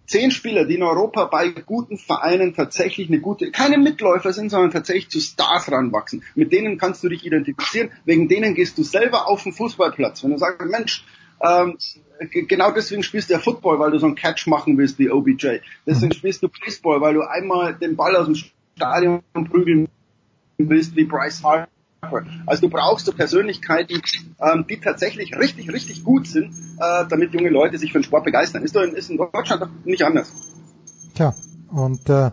zehn 0.05 0.31
Spieler, 0.31 0.65
die 0.65 0.75
in 0.75 0.83
Europa 0.83 1.25
bei 1.25 1.49
guten 1.49 1.97
Vereinen 1.97 2.53
tatsächlich 2.53 3.07
eine 3.07 3.19
gute, 3.19 3.51
keine 3.51 3.77
Mitläufer 3.77 4.33
sind, 4.33 4.49
sondern 4.49 4.71
tatsächlich 4.71 5.09
zu 5.09 5.19
Stars 5.19 5.71
ranwachsen. 5.71 6.23
Mit 6.35 6.51
denen 6.51 6.77
kannst 6.77 7.03
du 7.03 7.09
dich 7.09 7.25
identifizieren, 7.25 7.91
wegen 8.05 8.27
denen 8.27 8.55
gehst 8.55 8.77
du 8.77 8.83
selber 8.83 9.27
auf 9.27 9.43
den 9.43 9.53
Fußballplatz. 9.53 10.23
Wenn 10.23 10.31
du 10.31 10.37
sagst, 10.37 10.61
Mensch, 10.69 11.05
ähm, 11.43 11.77
genau 12.31 12.71
deswegen 12.71 13.03
spielst 13.03 13.29
du 13.29 13.33
ja 13.33 13.39
Football, 13.39 13.79
weil 13.79 13.91
du 13.91 13.99
so 13.99 14.05
einen 14.05 14.15
Catch 14.15 14.47
machen 14.47 14.77
willst 14.77 14.97
wie 14.99 15.09
OBJ. 15.09 15.59
Deswegen 15.85 16.09
mhm. 16.09 16.13
spielst 16.13 16.43
du 16.43 16.47
Baseball, 16.47 17.01
weil 17.01 17.13
du 17.13 17.21
einmal 17.21 17.75
den 17.75 17.95
Ball 17.95 18.15
aus 18.15 18.25
dem 18.25 18.35
Stadion 18.75 19.21
prügeln 19.33 19.87
willst 20.57 20.95
wie 20.95 21.05
Bryce 21.05 21.43
Harper. 21.43 21.67
Also 22.45 22.61
du 22.63 22.69
brauchst 22.69 23.05
so 23.05 23.13
Persönlichkeiten, 23.13 24.01
ähm, 24.39 24.65
die 24.69 24.79
tatsächlich 24.79 25.35
richtig, 25.37 25.71
richtig 25.71 26.03
gut 26.03 26.27
sind, 26.27 26.53
äh, 26.79 27.05
damit 27.09 27.33
junge 27.33 27.49
Leute 27.49 27.77
sich 27.77 27.91
für 27.91 27.99
den 27.99 28.03
Sport 28.03 28.25
begeistern. 28.25 28.63
Ist, 28.63 28.75
doch 28.75 28.83
in, 28.83 28.93
ist 28.93 29.09
in 29.09 29.17
Deutschland 29.17 29.61
doch 29.61 29.69
nicht 29.85 30.03
anders. 30.03 30.31
Tja, 31.15 31.33
und 31.71 32.09
äh, 32.09 32.31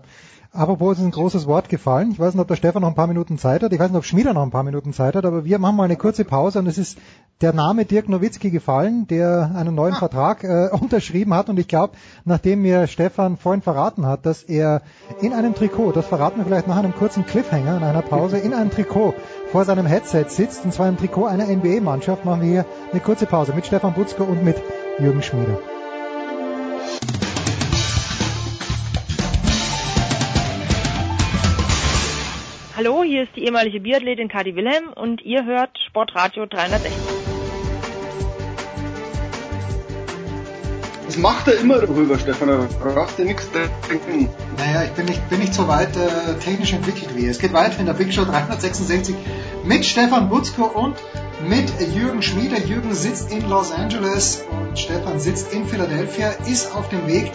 Apropos, 0.52 0.94
es 0.94 0.98
ist 0.98 1.04
ein 1.04 1.12
großes 1.12 1.46
Wort 1.46 1.68
gefallen. 1.68 2.10
Ich 2.10 2.18
weiß 2.18 2.34
nicht, 2.34 2.42
ob 2.42 2.48
der 2.48 2.56
Stefan 2.56 2.82
noch 2.82 2.88
ein 2.88 2.96
paar 2.96 3.06
Minuten 3.06 3.38
Zeit 3.38 3.62
hat. 3.62 3.72
Ich 3.72 3.78
weiß 3.78 3.90
nicht, 3.90 3.98
ob 3.98 4.04
Schmieder 4.04 4.34
noch 4.34 4.42
ein 4.42 4.50
paar 4.50 4.64
Minuten 4.64 4.92
Zeit 4.92 5.14
hat, 5.14 5.24
aber 5.24 5.44
wir 5.44 5.60
machen 5.60 5.76
mal 5.76 5.84
eine 5.84 5.94
kurze 5.94 6.24
Pause 6.24 6.58
und 6.58 6.66
es 6.66 6.76
ist 6.76 6.98
der 7.40 7.52
Name 7.52 7.84
Dirk 7.84 8.08
Nowitzki 8.08 8.50
gefallen, 8.50 9.06
der 9.06 9.52
einen 9.54 9.76
neuen 9.76 9.94
ah. 9.94 9.98
Vertrag 9.98 10.42
äh, 10.42 10.68
unterschrieben 10.72 11.34
hat 11.34 11.48
und 11.50 11.58
ich 11.60 11.68
glaube, 11.68 11.94
nachdem 12.24 12.62
mir 12.62 12.88
Stefan 12.88 13.36
vorhin 13.36 13.62
verraten 13.62 14.06
hat, 14.06 14.26
dass 14.26 14.42
er 14.42 14.82
in 15.20 15.34
einem 15.34 15.54
Trikot, 15.54 15.92
das 15.92 16.06
verraten 16.06 16.38
wir 16.38 16.46
vielleicht 16.46 16.66
nach 16.66 16.78
einem 16.78 16.96
kurzen 16.96 17.24
Cliffhanger 17.24 17.76
in 17.76 17.84
einer 17.84 18.02
Pause, 18.02 18.38
in 18.38 18.52
einem 18.52 18.70
Trikot 18.70 19.14
vor 19.52 19.64
seinem 19.64 19.86
Headset 19.86 20.24
sitzt, 20.28 20.64
und 20.64 20.74
zwar 20.74 20.88
im 20.88 20.96
Trikot 20.96 21.26
einer 21.26 21.46
NBA-Mannschaft, 21.46 22.24
machen 22.24 22.40
wir 22.40 22.48
hier 22.48 22.66
eine 22.90 23.00
kurze 23.00 23.26
Pause 23.26 23.52
mit 23.54 23.66
Stefan 23.66 23.94
Butzko 23.94 24.24
und 24.24 24.44
mit 24.44 24.60
Jürgen 24.98 25.22
Schmieder. 25.22 25.58
Hallo, 32.82 33.02
hier 33.04 33.24
ist 33.24 33.36
die 33.36 33.44
ehemalige 33.44 33.78
Biathletin 33.78 34.28
Kadi 34.28 34.56
Wilhelm 34.56 34.88
und 34.94 35.20
ihr 35.20 35.44
hört 35.44 35.68
Sportradio 35.86 36.46
360. 36.46 36.90
Das 41.04 41.18
macht 41.18 41.46
er 41.48 41.60
immer 41.60 41.78
darüber, 41.80 42.18
Stefan. 42.18 42.48
Da 42.48 42.66
brauchst 42.82 43.18
du 43.18 43.24
nichts 43.24 43.50
denken. 43.50 44.30
Naja, 44.56 44.84
ich 44.84 44.92
bin 44.92 45.04
nicht, 45.04 45.28
bin 45.28 45.40
nicht 45.40 45.52
so 45.52 45.68
weit 45.68 45.94
äh, 45.94 46.38
technisch 46.42 46.72
entwickelt 46.72 47.14
wie 47.14 47.26
er. 47.26 47.32
Es 47.32 47.38
geht 47.38 47.52
weiter 47.52 47.80
in 47.80 47.84
der 47.84 47.92
Big 47.92 48.14
Show 48.14 48.24
366 48.24 49.14
mit 49.62 49.84
Stefan 49.84 50.30
Butzko 50.30 50.64
und 50.64 50.96
mit 51.46 51.70
Jürgen 51.94 52.22
Schmieder. 52.22 52.58
Jürgen 52.60 52.94
sitzt 52.94 53.30
in 53.30 53.46
Los 53.50 53.72
Angeles 53.72 54.42
und 54.50 54.78
Stefan 54.78 55.20
sitzt 55.20 55.52
in 55.52 55.66
Philadelphia, 55.66 56.30
ist 56.50 56.74
auf 56.74 56.88
dem 56.88 57.06
Weg 57.06 57.30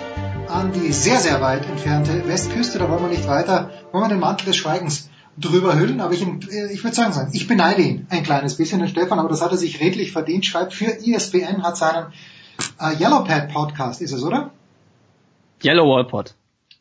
an 0.48 0.72
die 0.72 0.92
sehr, 0.92 1.20
sehr 1.20 1.40
weit 1.40 1.70
entfernte 1.70 2.28
Westküste. 2.28 2.80
Da 2.80 2.90
wollen 2.90 3.04
wir 3.04 3.10
nicht 3.10 3.28
weiter, 3.28 3.70
wollen 3.92 4.06
wir 4.06 4.10
den 4.10 4.20
Mantel 4.20 4.48
des 4.48 4.56
Schweigens 4.56 5.08
drüber 5.38 5.78
hüllen, 5.78 6.00
aber 6.02 6.14
ich, 6.14 6.22
ich 6.22 6.84
würde 6.84 6.96
sagen, 6.96 7.30
ich 7.34 7.48
beneide 7.48 7.82
ihn 7.82 8.08
ein 8.10 8.24
kleines 8.24 8.56
bisschen, 8.56 8.80
den 8.80 8.88
Stefan, 8.88 9.20
aber 9.20 9.30
das 9.30 9.42
hat 9.42 9.52
er 9.52 9.58
sich 9.58 9.82
redlich 9.82 10.12
verdient, 10.12 10.46
schreibt 10.46 10.74
für 10.74 10.86
ESPN, 10.86 11.64
hat 11.64 11.78
seinen 11.78 12.14
äh, 12.80 12.96
Yellow 13.00 13.24
Pad 13.24 13.50
Podcast, 13.52 14.02
ist 14.02 14.14
es, 14.14 14.24
oder? 14.24 14.52
Yellow 15.64 15.86
Wall 15.88 16.06
Pod. 16.06 16.34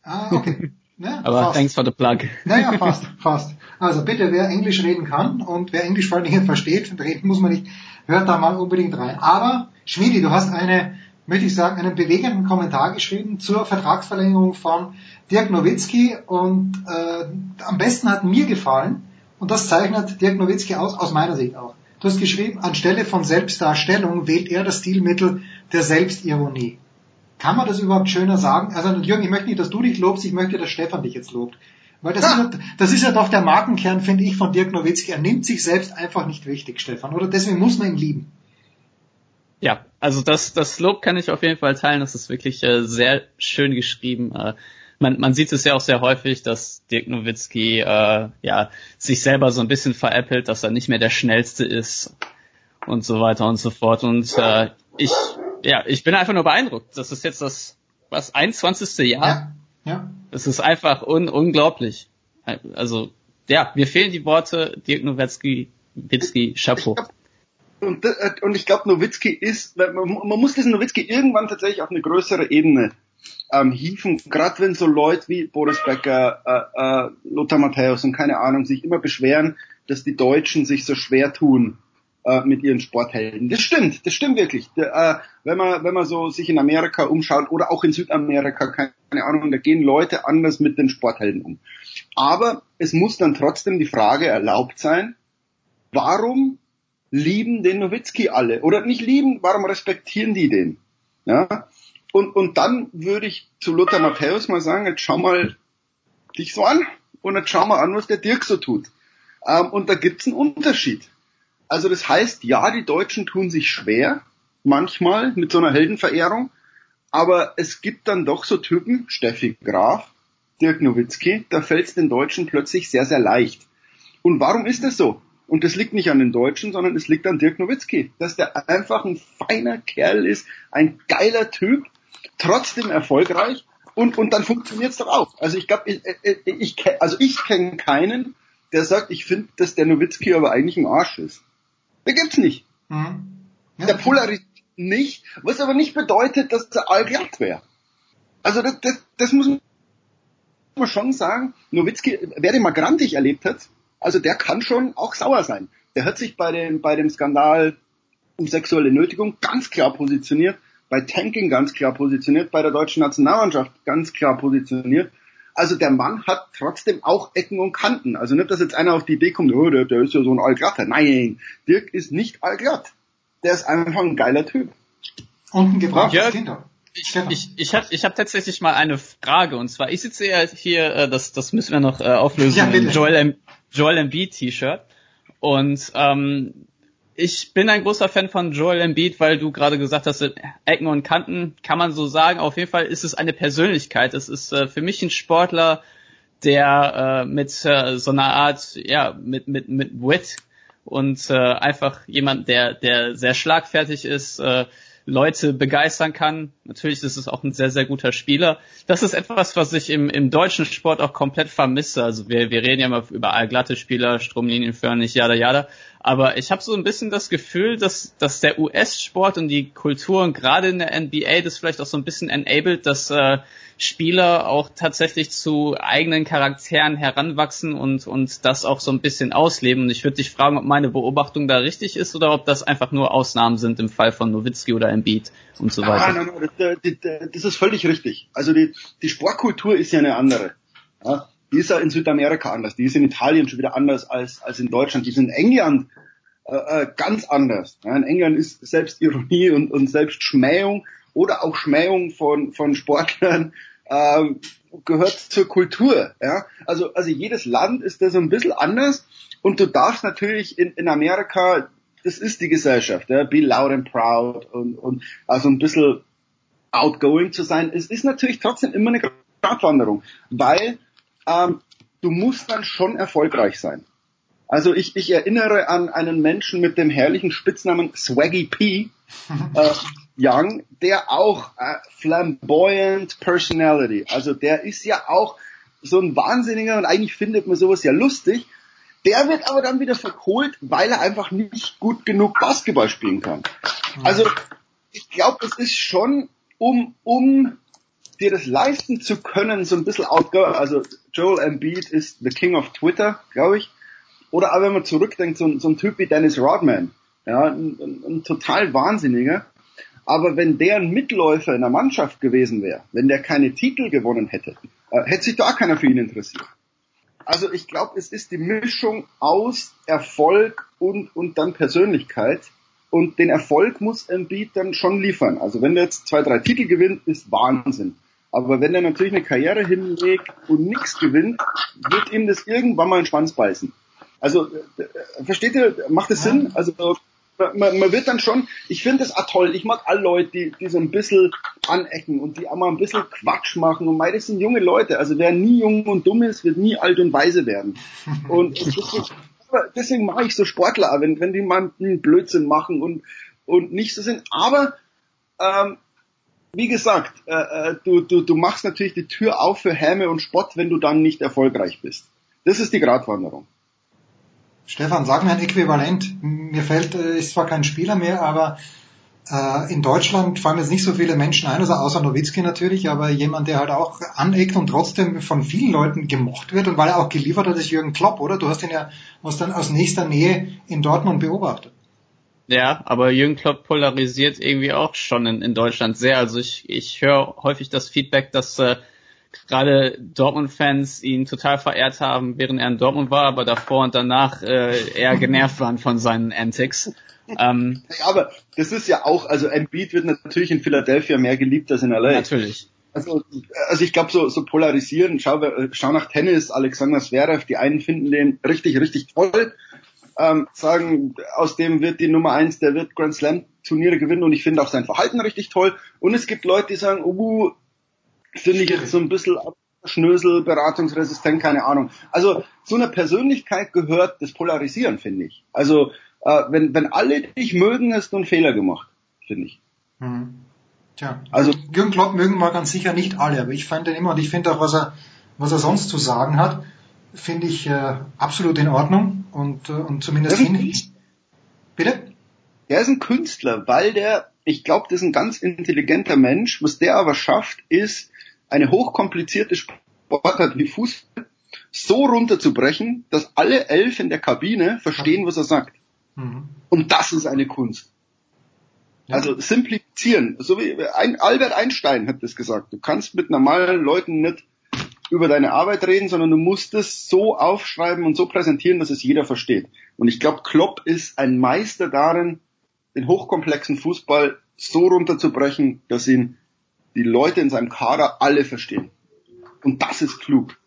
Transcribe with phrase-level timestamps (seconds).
[0.02, 0.70] Ah, okay.
[0.96, 1.56] Ja, Aber fast.
[1.56, 2.18] thanks for the plug.
[2.44, 3.56] Naja, fast, fast.
[3.80, 7.40] Also bitte, wer Englisch reden kann und wer Englisch vor allen Dingen versteht, reden muss
[7.40, 7.66] man nicht,
[8.06, 9.18] hört da mal unbedingt rein.
[9.18, 14.94] Aber, Schmiedi, du hast eine, möchte ich sagen, einen bewegenden Kommentar geschrieben zur Vertragsverlängerung von
[15.30, 17.24] Dirk Nowitzki und äh,
[17.64, 19.02] am besten hat mir gefallen,
[19.38, 21.74] und das zeichnet Dirk Nowitzki aus, aus meiner Sicht auch.
[22.00, 26.78] Du hast geschrieben, anstelle von Selbstdarstellung wählt er das Stilmittel der Selbstironie.
[27.38, 28.74] Kann man das überhaupt schöner sagen?
[28.74, 31.32] Also Jürgen, ich möchte nicht, dass du dich lobst, ich möchte, dass Stefan dich jetzt
[31.32, 31.58] lobt.
[32.02, 32.42] Weil das, ja.
[32.42, 35.12] ist, ja, das ist ja doch der Markenkern, finde ich, von Dirk Nowitzki.
[35.12, 37.14] Er nimmt sich selbst einfach nicht wichtig, Stefan.
[37.14, 38.32] Oder deswegen muss man ihn lieben.
[39.60, 42.00] Ja, also das, das Lob kann ich auf jeden Fall teilen.
[42.00, 44.34] Das ist wirklich äh, sehr schön geschrieben.
[44.34, 44.52] Äh,
[45.04, 49.52] man, man sieht es ja auch sehr häufig, dass Dirk Nowitzki äh, ja sich selber
[49.52, 52.16] so ein bisschen veräppelt, dass er nicht mehr der schnellste ist
[52.86, 54.02] und so weiter und so fort.
[54.02, 55.12] Und äh, ich
[55.62, 56.96] ja, ich bin einfach nur beeindruckt.
[56.96, 57.76] Das ist jetzt das
[58.08, 59.10] was 21.
[59.10, 59.52] Jahr.
[59.84, 59.92] Ja.
[59.92, 60.10] ja.
[60.30, 62.08] Das ist einfach un unglaublich.
[62.74, 63.10] Also
[63.46, 66.96] ja, mir fehlen die Worte Dirk Nowitzki, Witzki, Chapeau.
[67.80, 71.90] Und, äh, und ich glaube, Nowitzki ist, man, man muss diesen Nowitzki irgendwann tatsächlich auf
[71.90, 72.92] eine größere Ebene
[73.52, 78.38] ähm, hieven, gerade wenn so Leute wie Boris Becker, äh, äh, Lothar Matthäus und keine
[78.38, 81.78] Ahnung sich immer beschweren, dass die Deutschen sich so schwer tun
[82.24, 83.48] äh, mit ihren Sporthelden.
[83.48, 84.70] Das stimmt, das stimmt wirklich.
[84.76, 89.24] äh, wenn man wenn man so sich in Amerika umschaut oder auch in Südamerika, keine
[89.24, 91.58] Ahnung, da gehen Leute anders mit den Sporthelden um.
[92.16, 95.16] Aber es muss dann trotzdem die Frage erlaubt sein,
[95.92, 96.58] warum
[97.10, 98.62] lieben den Nowitzki alle?
[98.62, 100.78] Oder nicht lieben, warum respektieren die den?
[101.26, 101.68] Ja?
[102.14, 105.56] Und, und dann würde ich zu Lothar Matthäus mal sagen, jetzt schau mal
[106.38, 106.86] dich so an
[107.22, 108.86] und jetzt schau mal an, was der Dirk so tut.
[109.44, 111.08] Ähm, und da gibt's einen Unterschied.
[111.66, 114.22] Also das heißt, ja, die Deutschen tun sich schwer,
[114.62, 116.50] manchmal mit so einer Heldenverehrung,
[117.10, 120.08] aber es gibt dann doch so Typen, Steffi Graf,
[120.62, 123.62] Dirk Nowitzki, da fällt es den Deutschen plötzlich sehr, sehr leicht.
[124.22, 125.20] Und warum ist das so?
[125.48, 128.68] Und das liegt nicht an den Deutschen, sondern es liegt an Dirk Nowitzki, dass der
[128.68, 131.88] einfach ein feiner Kerl ist, ein geiler Typ,
[132.38, 135.38] trotzdem erfolgreich und, und dann funktioniert's doch auch.
[135.40, 136.02] Also ich glaube, ich,
[136.44, 138.34] ich, also ich kenne keinen,
[138.72, 141.42] der sagt, ich finde, dass der Nowitzki aber eigentlich ein Arsch ist.
[142.06, 142.66] Der gibt's nicht.
[142.88, 143.24] Mhm.
[143.78, 143.86] Ja.
[143.86, 147.62] Der polarisiert nicht, was aber nicht bedeutet, dass er allglatt wäre.
[148.42, 149.48] Also das, das, das muss
[150.76, 151.54] man schon sagen.
[151.70, 153.68] Nowitzki, wer den mal grantig erlebt hat,
[154.00, 155.68] also der kann schon auch sauer sein.
[155.94, 157.76] Der hat sich bei dem, bei dem Skandal
[158.36, 160.58] um sexuelle Nötigung ganz klar positioniert,
[160.94, 165.10] bei Tanking ganz klar positioniert, bei der deutschen Nationalmannschaft ganz klar positioniert.
[165.52, 168.14] Also der Mann hat trotzdem auch Ecken und Kanten.
[168.14, 170.32] Also nicht, dass jetzt einer auf die Idee kommt, oh, der, der ist ja so
[170.32, 170.84] ein Allglatter.
[170.84, 172.92] Nein, Dirk ist nicht allglatt.
[173.42, 174.70] Der ist einfach ein geiler Typ.
[175.50, 176.70] Und ein gebrauchtes ja, Kinder.
[176.94, 180.42] Ich, ich, ich habe ich hab tatsächlich mal eine Frage und zwar, ich sitze ja
[180.42, 183.34] hier, äh, das, das müssen wir noch äh, auflösen, ja, im Joel, M
[183.72, 184.82] Joel Embiid T-Shirt
[185.40, 186.68] und ähm,
[187.16, 190.22] ich bin ein großer Fan von Joel Embiid, weil du gerade gesagt hast,
[190.64, 192.40] Ecken und Kanten kann man so sagen.
[192.40, 194.14] Auf jeden Fall ist es eine Persönlichkeit.
[194.14, 195.82] Es ist äh, für mich ein Sportler,
[196.42, 200.36] der äh, mit äh, so einer Art, ja, mit mit mit Wit
[200.84, 204.66] und äh, einfach jemand, der der sehr schlagfertig ist, äh,
[205.06, 206.52] Leute begeistern kann.
[206.64, 208.58] Natürlich ist es auch ein sehr, sehr guter Spieler.
[208.86, 212.02] Das ist etwas, was ich im, im deutschen Sport auch komplett vermisse.
[212.02, 215.68] Also wir, wir reden ja immer über allglatte Spieler, stromlinienförmig, jada, jada.
[216.00, 220.22] Aber ich habe so ein bisschen das Gefühl, dass, dass der US-Sport und die Kultur
[220.22, 223.38] und gerade in der NBA das vielleicht auch so ein bisschen enabled, dass äh,
[223.76, 229.84] Spieler auch tatsächlich zu eigenen Charakteren heranwachsen und, und das auch so ein bisschen ausleben.
[229.84, 232.92] Und ich würde dich fragen, ob meine Beobachtung da richtig ist oder ob das einfach
[232.92, 236.12] nur Ausnahmen sind im Fall von Nowitzki oder Embiid und so weiter.
[236.12, 238.28] Nein, nein, nein, das ist völlig richtig.
[238.32, 240.52] Also die, die Sportkultur ist ja eine andere.
[241.04, 241.28] Ja?
[241.54, 244.58] die ist ja in Südamerika anders, die ist in Italien schon wieder anders als, als
[244.58, 245.88] in Deutschland, die ist in England
[246.46, 247.78] äh, äh ganz anders.
[247.84, 253.54] Ja, in England ist Selbstironie und, und Selbstschmähung oder auch Schmähung von, von Sportlern
[253.86, 254.24] äh,
[254.84, 256.14] gehört zur Kultur.
[256.20, 256.46] Ja?
[256.66, 259.06] Also, also jedes Land ist da so ein bisschen anders
[259.42, 261.68] und du darfst natürlich in, in Amerika,
[262.02, 263.24] das ist die Gesellschaft, ja?
[263.24, 266.02] be loud and proud und, und also ein bisschen
[266.72, 269.00] outgoing zu sein, es ist natürlich trotzdem immer eine
[269.40, 270.78] Gratwanderung, weil
[271.26, 271.60] ähm,
[272.00, 273.84] du musst dann schon erfolgreich sein.
[274.48, 278.90] Also ich, ich erinnere an einen Menschen mit dem herrlichen Spitznamen Swaggy P.
[279.54, 279.70] Äh,
[280.16, 285.36] Young, der auch äh, flamboyant Personality, also der ist ja auch
[285.82, 288.46] so ein Wahnsinniger und eigentlich findet man sowas ja lustig.
[289.04, 293.42] Der wird aber dann wieder verkohlt, weil er einfach nicht gut genug Basketball spielen kann.
[294.02, 294.26] Also
[294.92, 297.58] ich glaube, es ist schon um um
[298.20, 302.54] dir das leisten zu können, so ein bisschen outgo, also Joel Embiid ist the king
[302.54, 303.70] of Twitter, glaube ich.
[304.30, 306.92] Oder auch wenn man zurückdenkt, so, so ein Typ wie Dennis Rodman,
[307.26, 309.46] ja, ein, ein, ein total Wahnsinniger.
[310.06, 314.28] Aber wenn der ein Mitläufer in der Mannschaft gewesen wäre, wenn der keine Titel gewonnen
[314.28, 314.56] hätte,
[314.90, 316.44] äh, hätte sich da keiner für ihn interessiert.
[317.24, 322.42] Also ich glaube, es ist die Mischung aus Erfolg und, und dann Persönlichkeit.
[322.90, 325.38] Und den Erfolg muss Embiid dann schon liefern.
[325.38, 327.96] Also wenn er jetzt zwei, drei Titel gewinnt, ist Wahnsinn.
[328.30, 331.40] Aber wenn er natürlich eine Karriere hinlegt und nichts gewinnt,
[331.88, 333.72] wird ihm das irgendwann mal in den Schwanz beißen.
[334.20, 336.50] Also, äh, versteht ihr, macht es Sinn?
[336.54, 336.72] Also,
[337.38, 340.52] man, man wird dann schon, ich finde das auch toll, ich mag alle Leute, die,
[340.58, 341.32] die so ein bisschen
[341.66, 345.18] anecken und die auch mal ein bisschen Quatsch machen und das sind junge Leute, also
[345.18, 347.78] wer nie jung und dumm ist, wird nie alt und weise werden.
[348.28, 348.58] Und
[349.76, 353.02] deswegen mache ich so Sportler, wenn, wenn die mal einen Blödsinn machen und,
[353.46, 354.74] und nicht so sind, aber
[355.40, 355.78] ähm,
[356.52, 360.20] wie gesagt, äh, äh, du, du, du machst natürlich die Tür auf für Häme und
[360.20, 362.06] Spott, wenn du dann nicht erfolgreich bist.
[362.44, 363.46] Das ist die Gratwanderung.
[364.66, 366.22] Stefan, sag mir ein Äquivalent.
[366.22, 368.58] Mir fällt, äh, ist zwar kein Spieler mehr, aber
[369.30, 373.10] äh, in Deutschland fallen jetzt nicht so viele Menschen ein, also außer Nowitzki natürlich, aber
[373.10, 376.98] jemand, der halt auch aneckt und trotzdem von vielen Leuten gemocht wird und weil er
[376.98, 378.38] auch geliefert hat, ist Jürgen Klopp, oder?
[378.38, 378.90] Du hast ihn ja
[379.22, 381.72] was dann aus nächster Nähe in Dortmund beobachtet.
[382.46, 386.18] Ja, aber Jürgen Klopp polarisiert irgendwie auch schon in, in Deutschland sehr.
[386.18, 388.76] Also ich, ich höre häufig das Feedback, dass äh,
[389.48, 394.42] gerade Dortmund-Fans ihn total verehrt haben, während er in Dortmund war, aber davor und danach
[394.42, 396.92] äh, eher genervt waren von seinen Antics.
[397.38, 401.82] Ähm, aber das ist ja auch, also Embiid wird natürlich in Philadelphia mehr geliebt als
[401.82, 402.12] in LA.
[402.12, 402.68] Natürlich.
[402.92, 403.24] Also,
[403.68, 405.40] also ich glaube, so, so polarisieren, schau,
[405.72, 409.52] schau nach Tennis, Alexander Zverev, die einen finden den richtig, richtig toll,
[410.16, 414.32] ähm, sagen, aus dem wird die Nummer eins, der wird Grand Slam Turniere gewinnen und
[414.32, 415.74] ich finde auch sein Verhalten richtig toll.
[415.98, 417.52] Und es gibt Leute, die sagen, uh,
[418.34, 419.36] finde ich jetzt so ein bisschen
[419.84, 421.90] Schnösel, beratungsresistent, keine Ahnung.
[422.10, 425.44] Also zu einer Persönlichkeit gehört das Polarisieren, finde ich.
[425.52, 425.92] Also
[426.24, 428.88] äh, wenn, wenn alle dich mögen, hast du einen Fehler gemacht,
[429.26, 429.60] finde ich.
[429.98, 430.34] Mhm.
[430.96, 434.12] Tja, also Jürgen Klopp mögen wir ganz sicher nicht alle, aber ich fand den immer
[434.12, 434.94] und ich finde auch, was er,
[435.38, 436.64] was er sonst zu sagen hat,
[437.12, 440.72] finde ich äh, absolut in Ordnung und, äh, und zumindest hin.
[441.76, 442.12] Bitte?
[442.68, 446.62] Der ist ein Künstler, weil der, ich glaube, das ist ein ganz intelligenter Mensch.
[446.62, 448.10] Was der aber schafft, ist
[448.54, 451.26] eine hochkomplizierte Sportart wie Fußball
[451.72, 455.76] so runterzubrechen, dass alle elf in der Kabine verstehen, was er sagt.
[456.14, 456.48] Mhm.
[456.68, 457.92] Und das ist eine Kunst.
[459.06, 459.16] Ja.
[459.16, 460.36] Also simplifizieren.
[460.38, 462.72] So wie ein, Albert Einstein hat das gesagt.
[462.72, 464.44] Du kannst mit normalen Leuten nicht
[465.10, 469.02] über deine Arbeit reden, sondern du musst es so aufschreiben und so präsentieren, dass es
[469.02, 469.68] jeder versteht.
[469.96, 472.40] Und ich glaube, Klopp ist ein Meister darin,
[472.94, 476.38] den hochkomplexen Fußball so runterzubrechen, dass ihn
[476.94, 478.90] die Leute in seinem Kader alle verstehen.
[479.62, 480.58] Und das ist klug.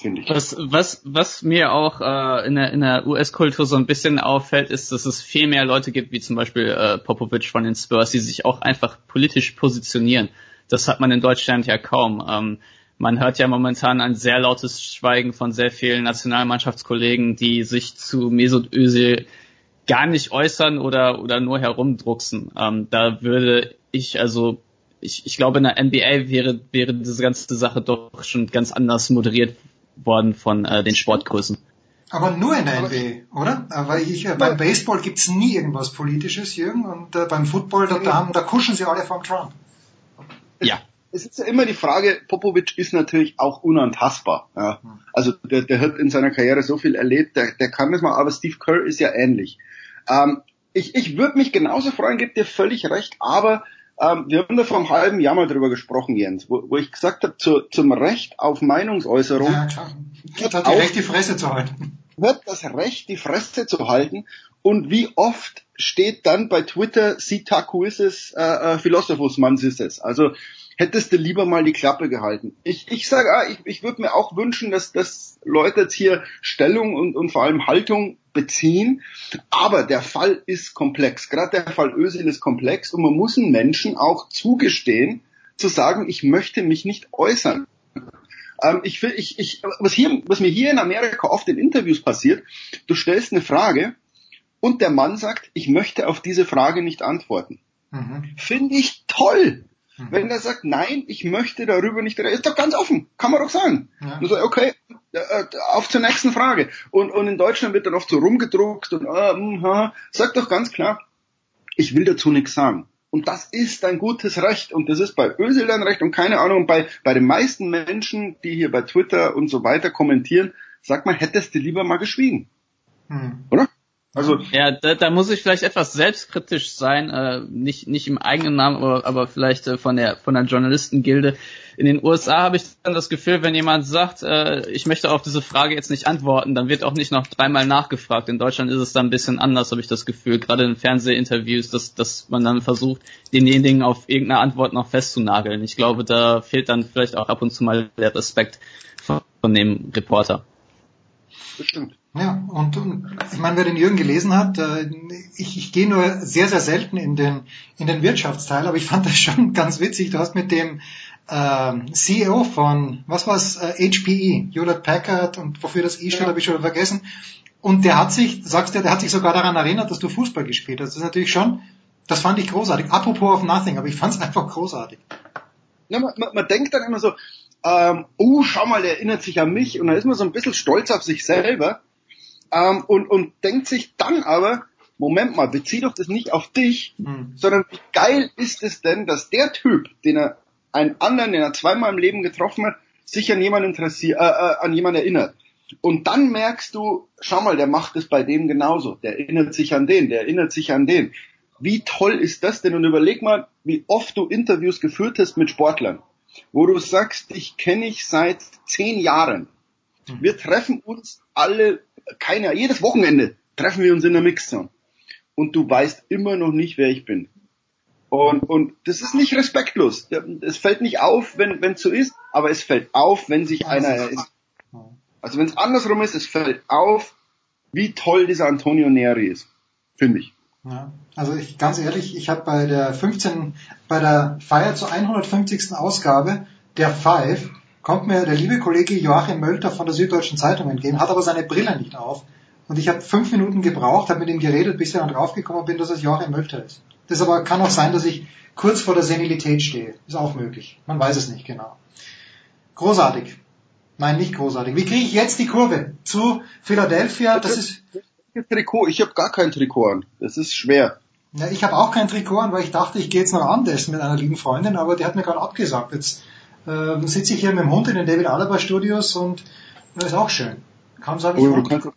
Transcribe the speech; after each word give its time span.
finde 0.00 0.20
Ich. 0.20 0.28
Was, 0.28 0.56
was, 0.58 1.00
was 1.04 1.42
mir 1.42 1.72
auch 1.72 2.00
äh, 2.00 2.46
in 2.46 2.54
der, 2.54 2.72
in 2.72 2.80
der 2.80 3.06
US-Kultur 3.06 3.66
so 3.66 3.76
ein 3.76 3.86
bisschen 3.86 4.18
auffällt, 4.18 4.70
ist, 4.70 4.92
dass 4.92 5.06
es 5.06 5.22
viel 5.22 5.46
mehr 5.46 5.64
Leute 5.64 5.92
gibt, 5.92 6.12
wie 6.12 6.20
zum 6.20 6.36
Beispiel 6.36 6.68
äh, 6.68 6.98
Popovic 6.98 7.46
von 7.46 7.64
den 7.64 7.74
Spurs, 7.74 8.10
die 8.10 8.18
sich 8.18 8.44
auch 8.44 8.60
einfach 8.60 8.98
politisch 9.06 9.52
positionieren. 9.52 10.28
Das 10.68 10.88
hat 10.88 11.00
man 11.00 11.10
in 11.10 11.20
Deutschland 11.20 11.66
ja 11.66 11.78
kaum. 11.78 12.24
Ähm, 12.28 12.58
man 12.98 13.18
hört 13.18 13.38
ja 13.38 13.48
momentan 13.48 14.00
ein 14.00 14.14
sehr 14.14 14.38
lautes 14.38 14.82
Schweigen 14.82 15.32
von 15.32 15.52
sehr 15.52 15.70
vielen 15.70 16.04
Nationalmannschaftskollegen, 16.04 17.36
die 17.36 17.64
sich 17.64 17.96
zu 17.96 18.30
Mesut 18.30 18.72
Özil 18.72 19.26
gar 19.86 20.06
nicht 20.06 20.30
äußern 20.30 20.78
oder, 20.78 21.20
oder 21.20 21.40
nur 21.40 21.58
herumdrucksen. 21.58 22.52
Ähm, 22.56 22.86
da 22.90 23.20
würde 23.22 23.74
ich 23.90 24.20
also 24.20 24.62
ich, 25.02 25.26
ich 25.26 25.36
glaube, 25.36 25.58
in 25.58 25.64
der 25.64 25.82
NBA 25.82 26.30
wäre, 26.30 26.60
wäre 26.70 26.94
diese 26.94 27.22
ganze 27.22 27.54
Sache 27.56 27.82
doch 27.82 28.22
schon 28.24 28.46
ganz 28.46 28.72
anders 28.72 29.10
moderiert 29.10 29.56
worden 29.96 30.34
von 30.34 30.64
äh, 30.64 30.82
den 30.82 30.94
Sportgrößen. 30.94 31.58
Aber 32.10 32.30
nur 32.30 32.56
in 32.56 32.66
der 32.66 32.82
NBA, 32.82 33.38
oder? 33.38 33.66
Weil 33.70 34.02
ich, 34.02 34.26
äh, 34.26 34.34
beim 34.38 34.56
Baseball 34.56 35.00
gibt's 35.00 35.28
nie 35.28 35.56
irgendwas 35.56 35.92
Politisches, 35.92 36.56
Jürgen, 36.56 36.84
und 36.84 37.16
äh, 37.16 37.26
beim 37.28 37.46
Football, 37.46 37.88
da, 37.88 37.98
da, 37.98 38.30
da 38.32 38.40
kuschen 38.42 38.74
sie 38.74 38.84
alle 38.84 39.02
vom 39.02 39.22
Trump. 39.22 39.52
Ja. 40.60 40.80
Es 41.10 41.26
ist 41.26 41.38
ja 41.38 41.44
immer 41.44 41.66
die 41.66 41.74
Frage, 41.74 42.20
Popovic 42.28 42.78
ist 42.78 42.94
natürlich 42.94 43.34
auch 43.38 43.62
unantastbar. 43.62 44.48
Ja. 44.56 44.80
Also 45.12 45.32
der, 45.32 45.62
der 45.62 45.80
hat 45.80 45.98
in 45.98 46.08
seiner 46.10 46.30
Karriere 46.30 46.62
so 46.62 46.78
viel 46.78 46.94
erlebt, 46.94 47.36
der, 47.36 47.52
der 47.52 47.70
kann 47.70 47.92
das 47.92 48.00
mal, 48.00 48.14
aber 48.14 48.30
Steve 48.30 48.56
Kerr 48.58 48.84
ist 48.86 49.00
ja 49.00 49.12
ähnlich. 49.12 49.58
Ähm, 50.08 50.42
ich 50.72 50.94
ich 50.94 51.18
würde 51.18 51.36
mich 51.36 51.52
genauso 51.52 51.90
freuen, 51.90 52.16
gibt 52.16 52.38
dir 52.38 52.46
völlig 52.46 52.88
recht, 52.88 53.16
aber 53.20 53.64
ähm, 54.02 54.24
wir 54.28 54.40
haben 54.40 54.56
da 54.56 54.64
vor 54.64 54.78
einem 54.78 54.90
halben 54.90 55.20
Jahr 55.20 55.34
mal 55.34 55.46
drüber 55.46 55.70
gesprochen, 55.70 56.16
Jens, 56.16 56.50
wo, 56.50 56.64
wo 56.68 56.76
ich 56.76 56.90
gesagt 56.90 57.22
habe, 57.22 57.36
zu, 57.36 57.60
zum 57.60 57.92
Recht 57.92 58.38
auf 58.38 58.60
Meinungsäußerung. 58.60 59.52
Ja, 59.52 59.66
klar. 59.66 59.96
Hat 60.42 60.54
das 60.54 60.68
Recht, 60.68 60.96
die 60.96 61.02
Fresse 61.02 61.36
zu 61.36 61.52
halten. 61.52 61.98
Wird 62.16 62.40
das 62.46 62.64
Recht, 62.64 63.08
die 63.08 63.16
Fresse 63.16 63.66
zu 63.66 63.88
halten. 63.88 64.26
Und 64.62 64.90
wie 64.90 65.10
oft 65.16 65.64
steht 65.76 66.26
dann 66.26 66.48
bei 66.48 66.62
Twitter, 66.62 67.18
Sitakuises 67.18 68.32
äh, 68.36 68.42
äh, 68.42 68.78
Philosophus 68.78 69.38
Mansises. 69.38 70.00
Also 70.00 70.32
hättest 70.82 71.12
du 71.12 71.16
lieber 71.16 71.46
mal 71.46 71.62
die 71.62 71.72
Klappe 71.72 72.08
gehalten. 72.08 72.56
Ich, 72.64 72.90
ich 72.90 73.08
sage, 73.08 73.28
ah, 73.32 73.48
ich, 73.48 73.58
ich 73.64 73.82
würde 73.84 74.02
mir 74.02 74.14
auch 74.14 74.36
wünschen, 74.36 74.72
dass, 74.72 74.90
dass 74.90 75.38
Leute 75.44 75.82
jetzt 75.82 75.94
hier 75.94 76.24
Stellung 76.40 76.94
und, 76.94 77.14
und 77.14 77.30
vor 77.30 77.44
allem 77.44 77.68
Haltung 77.68 78.18
beziehen. 78.32 79.02
Aber 79.50 79.84
der 79.84 80.02
Fall 80.02 80.42
ist 80.46 80.74
komplex. 80.74 81.28
Gerade 81.28 81.62
der 81.62 81.72
Fall 81.72 81.92
Ösil 81.92 82.26
ist 82.26 82.40
komplex 82.40 82.92
und 82.92 83.02
man 83.02 83.14
muss 83.14 83.38
einen 83.38 83.52
Menschen 83.52 83.96
auch 83.96 84.28
zugestehen, 84.28 85.22
zu 85.56 85.68
sagen, 85.68 86.08
ich 86.08 86.24
möchte 86.24 86.62
mich 86.64 86.84
nicht 86.84 87.08
äußern. 87.12 87.66
Ähm, 88.62 88.80
ich, 88.82 89.02
ich, 89.04 89.38
ich, 89.38 89.62
was, 89.78 89.92
hier, 89.92 90.20
was 90.26 90.40
mir 90.40 90.48
hier 90.48 90.72
in 90.72 90.78
Amerika 90.78 91.28
oft 91.28 91.48
in 91.48 91.58
Interviews 91.58 92.02
passiert, 92.02 92.42
du 92.88 92.96
stellst 92.96 93.32
eine 93.32 93.42
Frage 93.42 93.94
und 94.58 94.80
der 94.80 94.90
Mann 94.90 95.16
sagt, 95.16 95.50
ich 95.54 95.68
möchte 95.68 96.08
auf 96.08 96.20
diese 96.20 96.44
Frage 96.44 96.82
nicht 96.82 97.02
antworten. 97.02 97.60
Mhm. 97.92 98.34
Finde 98.36 98.74
ich 98.74 99.04
toll. 99.06 99.64
Mhm. 99.96 100.08
Wenn 100.10 100.30
er 100.30 100.38
sagt, 100.38 100.64
nein, 100.64 101.04
ich 101.06 101.24
möchte 101.24 101.66
darüber 101.66 102.02
nicht 102.02 102.18
reden, 102.18 102.32
ist 102.32 102.46
doch 102.46 102.56
ganz 102.56 102.74
offen, 102.74 103.08
kann 103.18 103.30
man 103.30 103.42
doch 103.42 103.50
sagen. 103.50 103.88
Ja. 104.00 104.18
Und 104.18 104.28
so, 104.28 104.38
okay, 104.38 104.72
äh, 105.12 105.18
äh, 105.18 105.44
auf 105.72 105.88
zur 105.88 106.00
nächsten 106.00 106.32
Frage. 106.32 106.70
Und, 106.90 107.10
und 107.10 107.28
in 107.28 107.38
Deutschland 107.38 107.74
wird 107.74 107.86
dann 107.86 107.94
oft 107.94 108.08
so 108.08 108.18
rumgedruckt 108.18 108.92
und 108.92 109.04
äh, 109.04 109.32
mh, 109.34 109.62
hm, 109.62 109.92
sag 110.10 110.34
doch 110.34 110.48
ganz 110.48 110.72
klar, 110.72 111.00
ich 111.76 111.94
will 111.94 112.04
dazu 112.04 112.30
nichts 112.30 112.54
sagen. 112.54 112.86
Und 113.10 113.28
das 113.28 113.44
ist 113.52 113.84
ein 113.84 113.98
gutes 113.98 114.42
Recht. 114.42 114.72
Und 114.72 114.88
das 114.88 114.98
ist 114.98 115.14
bei 115.14 115.38
Özil 115.38 115.70
ein 115.70 115.82
Recht 115.82 116.00
und 116.00 116.12
keine 116.12 116.40
Ahnung, 116.40 116.66
bei, 116.66 116.88
bei 117.04 117.12
den 117.12 117.26
meisten 117.26 117.68
Menschen, 117.68 118.36
die 118.42 118.54
hier 118.54 118.70
bei 118.70 118.82
Twitter 118.82 119.36
und 119.36 119.48
so 119.48 119.62
weiter 119.62 119.90
kommentieren, 119.90 120.54
sagt 120.80 121.04
man, 121.04 121.14
hättest 121.14 121.54
du 121.54 121.58
lieber 121.58 121.84
mal 121.84 121.98
geschwiegen. 121.98 122.48
Hm. 123.08 123.44
Oder? 123.50 123.68
Also 124.14 124.38
ja, 124.50 124.72
da, 124.72 124.94
da 124.94 125.08
muss 125.08 125.30
ich 125.30 125.40
vielleicht 125.40 125.62
etwas 125.62 125.94
selbstkritisch 125.94 126.72
sein, 126.74 127.08
äh, 127.08 127.40
nicht 127.48 127.88
nicht 127.88 128.08
im 128.08 128.18
eigenen 128.18 128.56
Namen, 128.56 128.76
aber, 128.76 129.06
aber 129.06 129.26
vielleicht 129.26 129.66
äh, 129.66 129.78
von 129.78 129.96
der 129.96 130.16
von 130.16 130.34
der 130.34 130.44
Journalistengilde. 130.44 131.38
In 131.78 131.86
den 131.86 132.04
USA 132.04 132.42
habe 132.42 132.58
ich 132.58 132.64
dann 132.82 132.92
das 132.92 133.08
Gefühl, 133.08 133.42
wenn 133.42 133.54
jemand 133.54 133.86
sagt, 133.86 134.22
äh, 134.22 134.68
ich 134.70 134.84
möchte 134.84 135.10
auf 135.10 135.22
diese 135.22 135.40
Frage 135.40 135.74
jetzt 135.74 135.88
nicht 135.88 136.06
antworten, 136.06 136.54
dann 136.54 136.68
wird 136.68 136.84
auch 136.84 136.92
nicht 136.92 137.10
noch 137.10 137.26
dreimal 137.26 137.64
nachgefragt. 137.64 138.28
In 138.28 138.38
Deutschland 138.38 138.70
ist 138.70 138.80
es 138.80 138.92
dann 138.92 139.06
ein 139.06 139.10
bisschen 139.10 139.38
anders, 139.38 139.70
habe 139.70 139.80
ich 139.80 139.86
das 139.86 140.04
Gefühl, 140.04 140.38
gerade 140.38 140.64
in 140.64 140.76
Fernsehinterviews, 140.76 141.70
dass 141.70 141.94
dass 141.94 142.28
man 142.28 142.44
dann 142.44 142.60
versucht, 142.60 143.00
denjenigen 143.32 143.82
auf 143.82 144.10
irgendeine 144.10 144.40
Antwort 144.40 144.74
noch 144.74 144.88
festzunageln. 144.88 145.64
Ich 145.64 145.76
glaube, 145.76 146.04
da 146.04 146.42
fehlt 146.42 146.68
dann 146.68 146.84
vielleicht 146.84 147.16
auch 147.16 147.30
ab 147.30 147.40
und 147.40 147.50
zu 147.50 147.64
mal 147.64 147.88
der 147.96 148.14
Respekt 148.14 148.60
von, 149.02 149.22
von 149.40 149.54
dem 149.54 149.90
Reporter. 149.96 150.44
Bestimmt. 151.56 151.94
Ja, 152.14 152.44
und, 152.48 152.76
und 152.76 153.16
ich 153.32 153.38
meine, 153.38 153.56
wer 153.56 153.64
den 153.64 153.76
Jürgen 153.76 153.96
gelesen 153.96 154.36
hat, 154.36 154.58
äh, 154.58 154.90
ich, 155.36 155.56
ich 155.56 155.72
gehe 155.72 155.88
nur 155.88 156.20
sehr, 156.20 156.46
sehr 156.46 156.60
selten 156.60 156.98
in 156.98 157.16
den, 157.16 157.40
in 157.78 157.86
den 157.86 158.02
Wirtschaftsteil, 158.02 158.66
aber 158.66 158.76
ich 158.76 158.84
fand 158.84 159.06
das 159.06 159.16
schon 159.16 159.52
ganz 159.54 159.80
witzig. 159.80 160.10
Du 160.10 160.18
hast 160.18 160.34
mit 160.34 160.52
dem 160.52 160.82
äh, 161.28 161.72
CEO 161.92 162.44
von, 162.44 163.04
was 163.06 163.26
war's, 163.26 163.56
äh, 163.56 163.88
HPE, 163.88 164.50
Hewlett 164.52 164.82
Packard 164.82 165.38
und 165.38 165.62
wofür 165.62 165.82
das 165.82 166.02
E 166.02 166.10
steht, 166.10 166.20
ja. 166.20 166.26
habe 166.26 166.38
ich 166.38 166.44
schon 166.44 166.60
vergessen. 166.60 167.00
Und 167.62 167.84
der 167.84 167.96
hat 167.96 168.12
sich, 168.12 168.42
sagst 168.44 168.74
du, 168.74 168.82
der 168.82 168.90
hat 168.90 169.00
sich 169.00 169.10
sogar 169.10 169.32
daran 169.32 169.56
erinnert, 169.56 169.90
dass 169.90 169.98
du 169.98 170.10
Fußball 170.10 170.44
gespielt 170.44 170.80
hast. 170.80 170.90
Das 170.90 170.96
ist 170.96 171.04
natürlich 171.04 171.32
schon, 171.32 171.62
das 172.08 172.20
fand 172.20 172.38
ich 172.38 172.48
großartig. 172.48 172.90
Apropos 172.90 173.36
of 173.38 173.42
nothing, 173.44 173.78
aber 173.78 173.86
ich 173.86 173.96
fand 173.96 174.14
es 174.14 174.20
einfach 174.22 174.48
großartig. 174.48 174.98
Ja, 175.88 175.98
man, 175.98 176.12
man, 176.18 176.28
man 176.34 176.46
denkt 176.46 176.74
dann 176.74 176.82
immer 176.82 176.98
so, 176.98 177.12
ähm, 177.64 178.04
oh, 178.18 178.42
schau 178.42 178.66
mal, 178.66 178.82
der 178.82 178.96
erinnert 178.96 179.22
sich 179.22 179.40
an 179.40 179.50
mich 179.50 179.80
und 179.80 179.86
dann 179.86 179.96
ist 179.96 180.04
man 180.04 180.14
so 180.14 180.24
ein 180.24 180.32
bisschen 180.32 180.52
stolz 180.52 180.90
auf 180.90 181.02
sich 181.02 181.24
selber 181.24 181.80
ähm, 182.52 182.84
und, 182.86 183.10
und 183.10 183.32
denkt 183.42 183.66
sich 183.66 183.94
dann 183.96 184.22
aber, 184.22 184.64
Moment 184.98 185.36
mal, 185.36 185.48
bezieh 185.48 185.80
doch 185.80 185.94
das 185.94 186.08
nicht 186.08 186.32
auf 186.32 186.48
dich, 186.52 186.94
mhm. 186.98 187.32
sondern 187.34 187.64
wie 187.70 187.78
geil 187.92 188.30
ist 188.36 188.62
es 188.62 188.82
denn, 188.82 189.06
dass 189.06 189.30
der 189.30 189.52
Typ, 189.52 189.88
den 190.04 190.16
er 190.16 190.38
einen 190.70 190.96
anderen, 191.00 191.32
den 191.32 191.42
er 191.42 191.52
zweimal 191.52 191.92
im 191.92 191.98
Leben 191.98 192.22
getroffen 192.22 192.66
hat, 192.66 192.76
sich 193.04 193.32
an 193.32 193.42
jemanden 193.42 193.70
interessiert, 193.70 194.20
äh, 194.20 194.24
äh, 194.24 194.56
an 194.60 194.72
jemanden 194.72 195.00
erinnert. 195.00 195.34
Und 195.80 196.06
dann 196.06 196.30
merkst 196.30 196.74
du, 196.74 197.08
schau 197.20 197.40
mal, 197.40 197.56
der 197.56 197.66
macht 197.66 197.96
es 197.96 198.06
bei 198.06 198.22
dem 198.22 198.46
genauso. 198.46 198.94
Der 198.96 199.18
erinnert 199.18 199.54
sich 199.54 199.74
an 199.74 199.86
den, 199.86 200.08
der 200.08 200.20
erinnert 200.20 200.52
sich 200.52 200.72
an 200.72 200.86
den. 200.86 201.12
Wie 201.58 201.80
toll 201.80 202.14
ist 202.14 202.44
das 202.44 202.60
denn? 202.62 202.74
Und 202.74 202.84
überleg 202.84 203.22
mal, 203.22 203.48
wie 203.64 203.84
oft 203.86 204.16
du 204.16 204.26
Interviews 204.26 204.80
geführt 204.80 205.18
hast 205.18 205.36
mit 205.36 205.48
Sportlern, 205.48 206.00
wo 206.52 206.66
du 206.66 206.78
sagst, 206.78 207.30
ich 207.30 207.56
kenne 207.56 207.86
ich 207.86 208.06
seit 208.06 208.42
zehn 208.66 208.98
Jahren. 208.98 209.48
Wir 210.20 210.36
treffen 210.36 210.80
uns 210.80 211.22
alle 211.34 211.82
keiner, 212.18 212.54
jedes 212.54 212.82
Wochenende 212.82 213.36
treffen 213.56 213.82
wir 213.82 213.92
uns 213.92 214.04
in 214.04 214.12
der 214.12 214.22
Mixzone. 214.22 214.68
Und 215.34 215.56
du 215.56 215.68
weißt 215.68 216.04
immer 216.08 216.36
noch 216.36 216.52
nicht, 216.52 216.78
wer 216.78 216.88
ich 216.88 217.04
bin. 217.04 217.28
Und, 218.10 218.40
und 218.42 218.74
das 218.84 219.00
ist 219.00 219.14
nicht 219.14 219.34
respektlos. 219.34 220.08
Es 220.42 220.58
fällt 220.58 220.82
nicht 220.82 221.00
auf, 221.00 221.38
wenn 221.38 221.62
es 221.62 221.80
so 221.80 221.90
ist, 221.90 222.12
aber 222.30 222.50
es 222.50 222.62
fällt 222.62 222.94
auf, 222.94 223.30
wenn 223.30 223.46
sich 223.46 223.66
einer 223.66 223.88
erinnert. 223.88 224.28
Also 225.22 225.38
wenn 225.38 225.46
es 225.46 225.56
andersrum 225.56 226.02
ist, 226.02 226.14
es 226.14 226.26
fällt 226.26 226.62
auf, 226.68 227.16
wie 227.72 227.92
toll 227.92 228.26
dieser 228.26 228.48
Antonio 228.48 228.90
Neri 228.90 229.28
ist. 229.28 229.48
Finde 229.96 230.18
ich. 230.18 230.34
Ja, 230.64 230.92
also 231.16 231.34
ich 231.34 231.58
ganz 231.58 231.78
ehrlich, 231.78 232.16
ich 232.16 232.28
habe 232.28 232.42
bei 232.42 232.66
der 232.66 232.92
15, 232.92 233.54
bei 233.88 233.98
der 233.98 234.38
Feier 234.40 234.74
zur 234.74 234.92
150. 234.92 235.72
Ausgabe 235.72 236.46
der 236.76 236.90
Five 236.90 237.50
kommt 237.82 238.06
mir 238.06 238.24
der 238.24 238.34
liebe 238.34 238.58
Kollege 238.58 238.94
Joachim 238.94 239.40
Mölter 239.40 239.70
von 239.70 239.86
der 239.86 239.94
Süddeutschen 239.94 240.38
Zeitung 240.38 240.70
entgegen, 240.70 241.00
hat 241.00 241.10
aber 241.10 241.22
seine 241.22 241.42
Brille 241.42 241.76
nicht 241.76 241.96
auf. 241.96 242.24
Und 242.68 242.78
ich 242.78 242.88
habe 242.88 243.00
fünf 243.00 243.32
Minuten 243.32 243.60
gebraucht, 243.60 244.08
habe 244.08 244.20
mit 244.20 244.28
ihm 244.28 244.38
geredet, 244.38 244.78
bis 244.78 244.88
ich 244.88 244.94
dann 244.94 245.08
draufgekommen 245.08 245.64
bin, 245.64 245.78
dass 245.78 245.90
es 245.90 246.02
Joachim 246.02 246.30
Mölter 246.30 246.64
ist. 246.64 246.80
Das 247.08 247.20
aber 247.20 247.44
kann 247.44 247.60
auch 247.60 247.70
sein, 247.70 247.92
dass 247.92 248.04
ich 248.04 248.26
kurz 248.54 248.80
vor 248.80 248.94
der 248.94 249.02
Senilität 249.02 249.62
stehe. 249.62 249.94
Ist 250.06 250.14
auch 250.14 250.34
möglich. 250.34 250.80
Man 250.86 250.98
weiß 250.98 251.16
es 251.16 251.28
nicht 251.28 251.44
genau. 251.44 251.76
Großartig. 252.76 253.36
Nein, 253.98 254.16
nicht 254.16 254.34
großartig. 254.34 254.74
Wie 254.76 254.84
kriege 254.84 255.04
ich 255.04 255.12
jetzt 255.12 255.38
die 255.38 255.46
Kurve 255.46 255.92
zu 256.04 256.42
Philadelphia? 256.62 257.40
Das 257.40 257.58
ist 257.58 257.82
Trikot. 258.50 258.88
Ich 258.88 259.00
habe 259.00 259.12
gar 259.14 259.30
kein 259.30 259.50
Trikot 259.50 259.88
an. 259.88 260.04
Das 260.20 260.36
ist 260.36 260.54
schwer. 260.54 260.98
Ja, 261.34 261.48
ich 261.48 261.64
habe 261.64 261.76
auch 261.76 261.90
kein 261.90 262.08
Trikot 262.08 262.38
an, 262.38 262.52
weil 262.52 262.62
ich 262.62 262.70
dachte, 262.70 262.98
ich 262.98 263.10
gehe 263.10 263.20
jetzt 263.20 263.32
noch 263.32 263.42
anders 263.42 263.88
mit 263.88 264.00
einer 264.00 264.16
lieben 264.16 264.36
Freundin, 264.36 264.76
aber 264.76 264.96
die 264.96 265.04
hat 265.04 265.16
mir 265.16 265.22
gerade 265.22 265.40
abgesagt. 265.40 265.92
Jetzt 265.92 266.22
äh, 266.66 267.06
sitze 267.06 267.34
ich 267.34 267.40
hier 267.40 267.50
mit 267.50 267.64
dem 267.64 267.72
Hund 267.72 267.88
in 267.88 267.94
den 267.94 268.06
David 268.06 268.26
Alaba 268.26 268.58
Studios 268.58 269.16
und 269.16 269.42
das 269.94 270.06
ist 270.06 270.14
auch 270.14 270.30
schön. 270.30 270.56
Kaum 271.00 271.18
sage 271.18 271.40
ich. 271.40 271.46
Oh, 271.46 271.56
du 271.56 271.62
kannst 271.62 271.88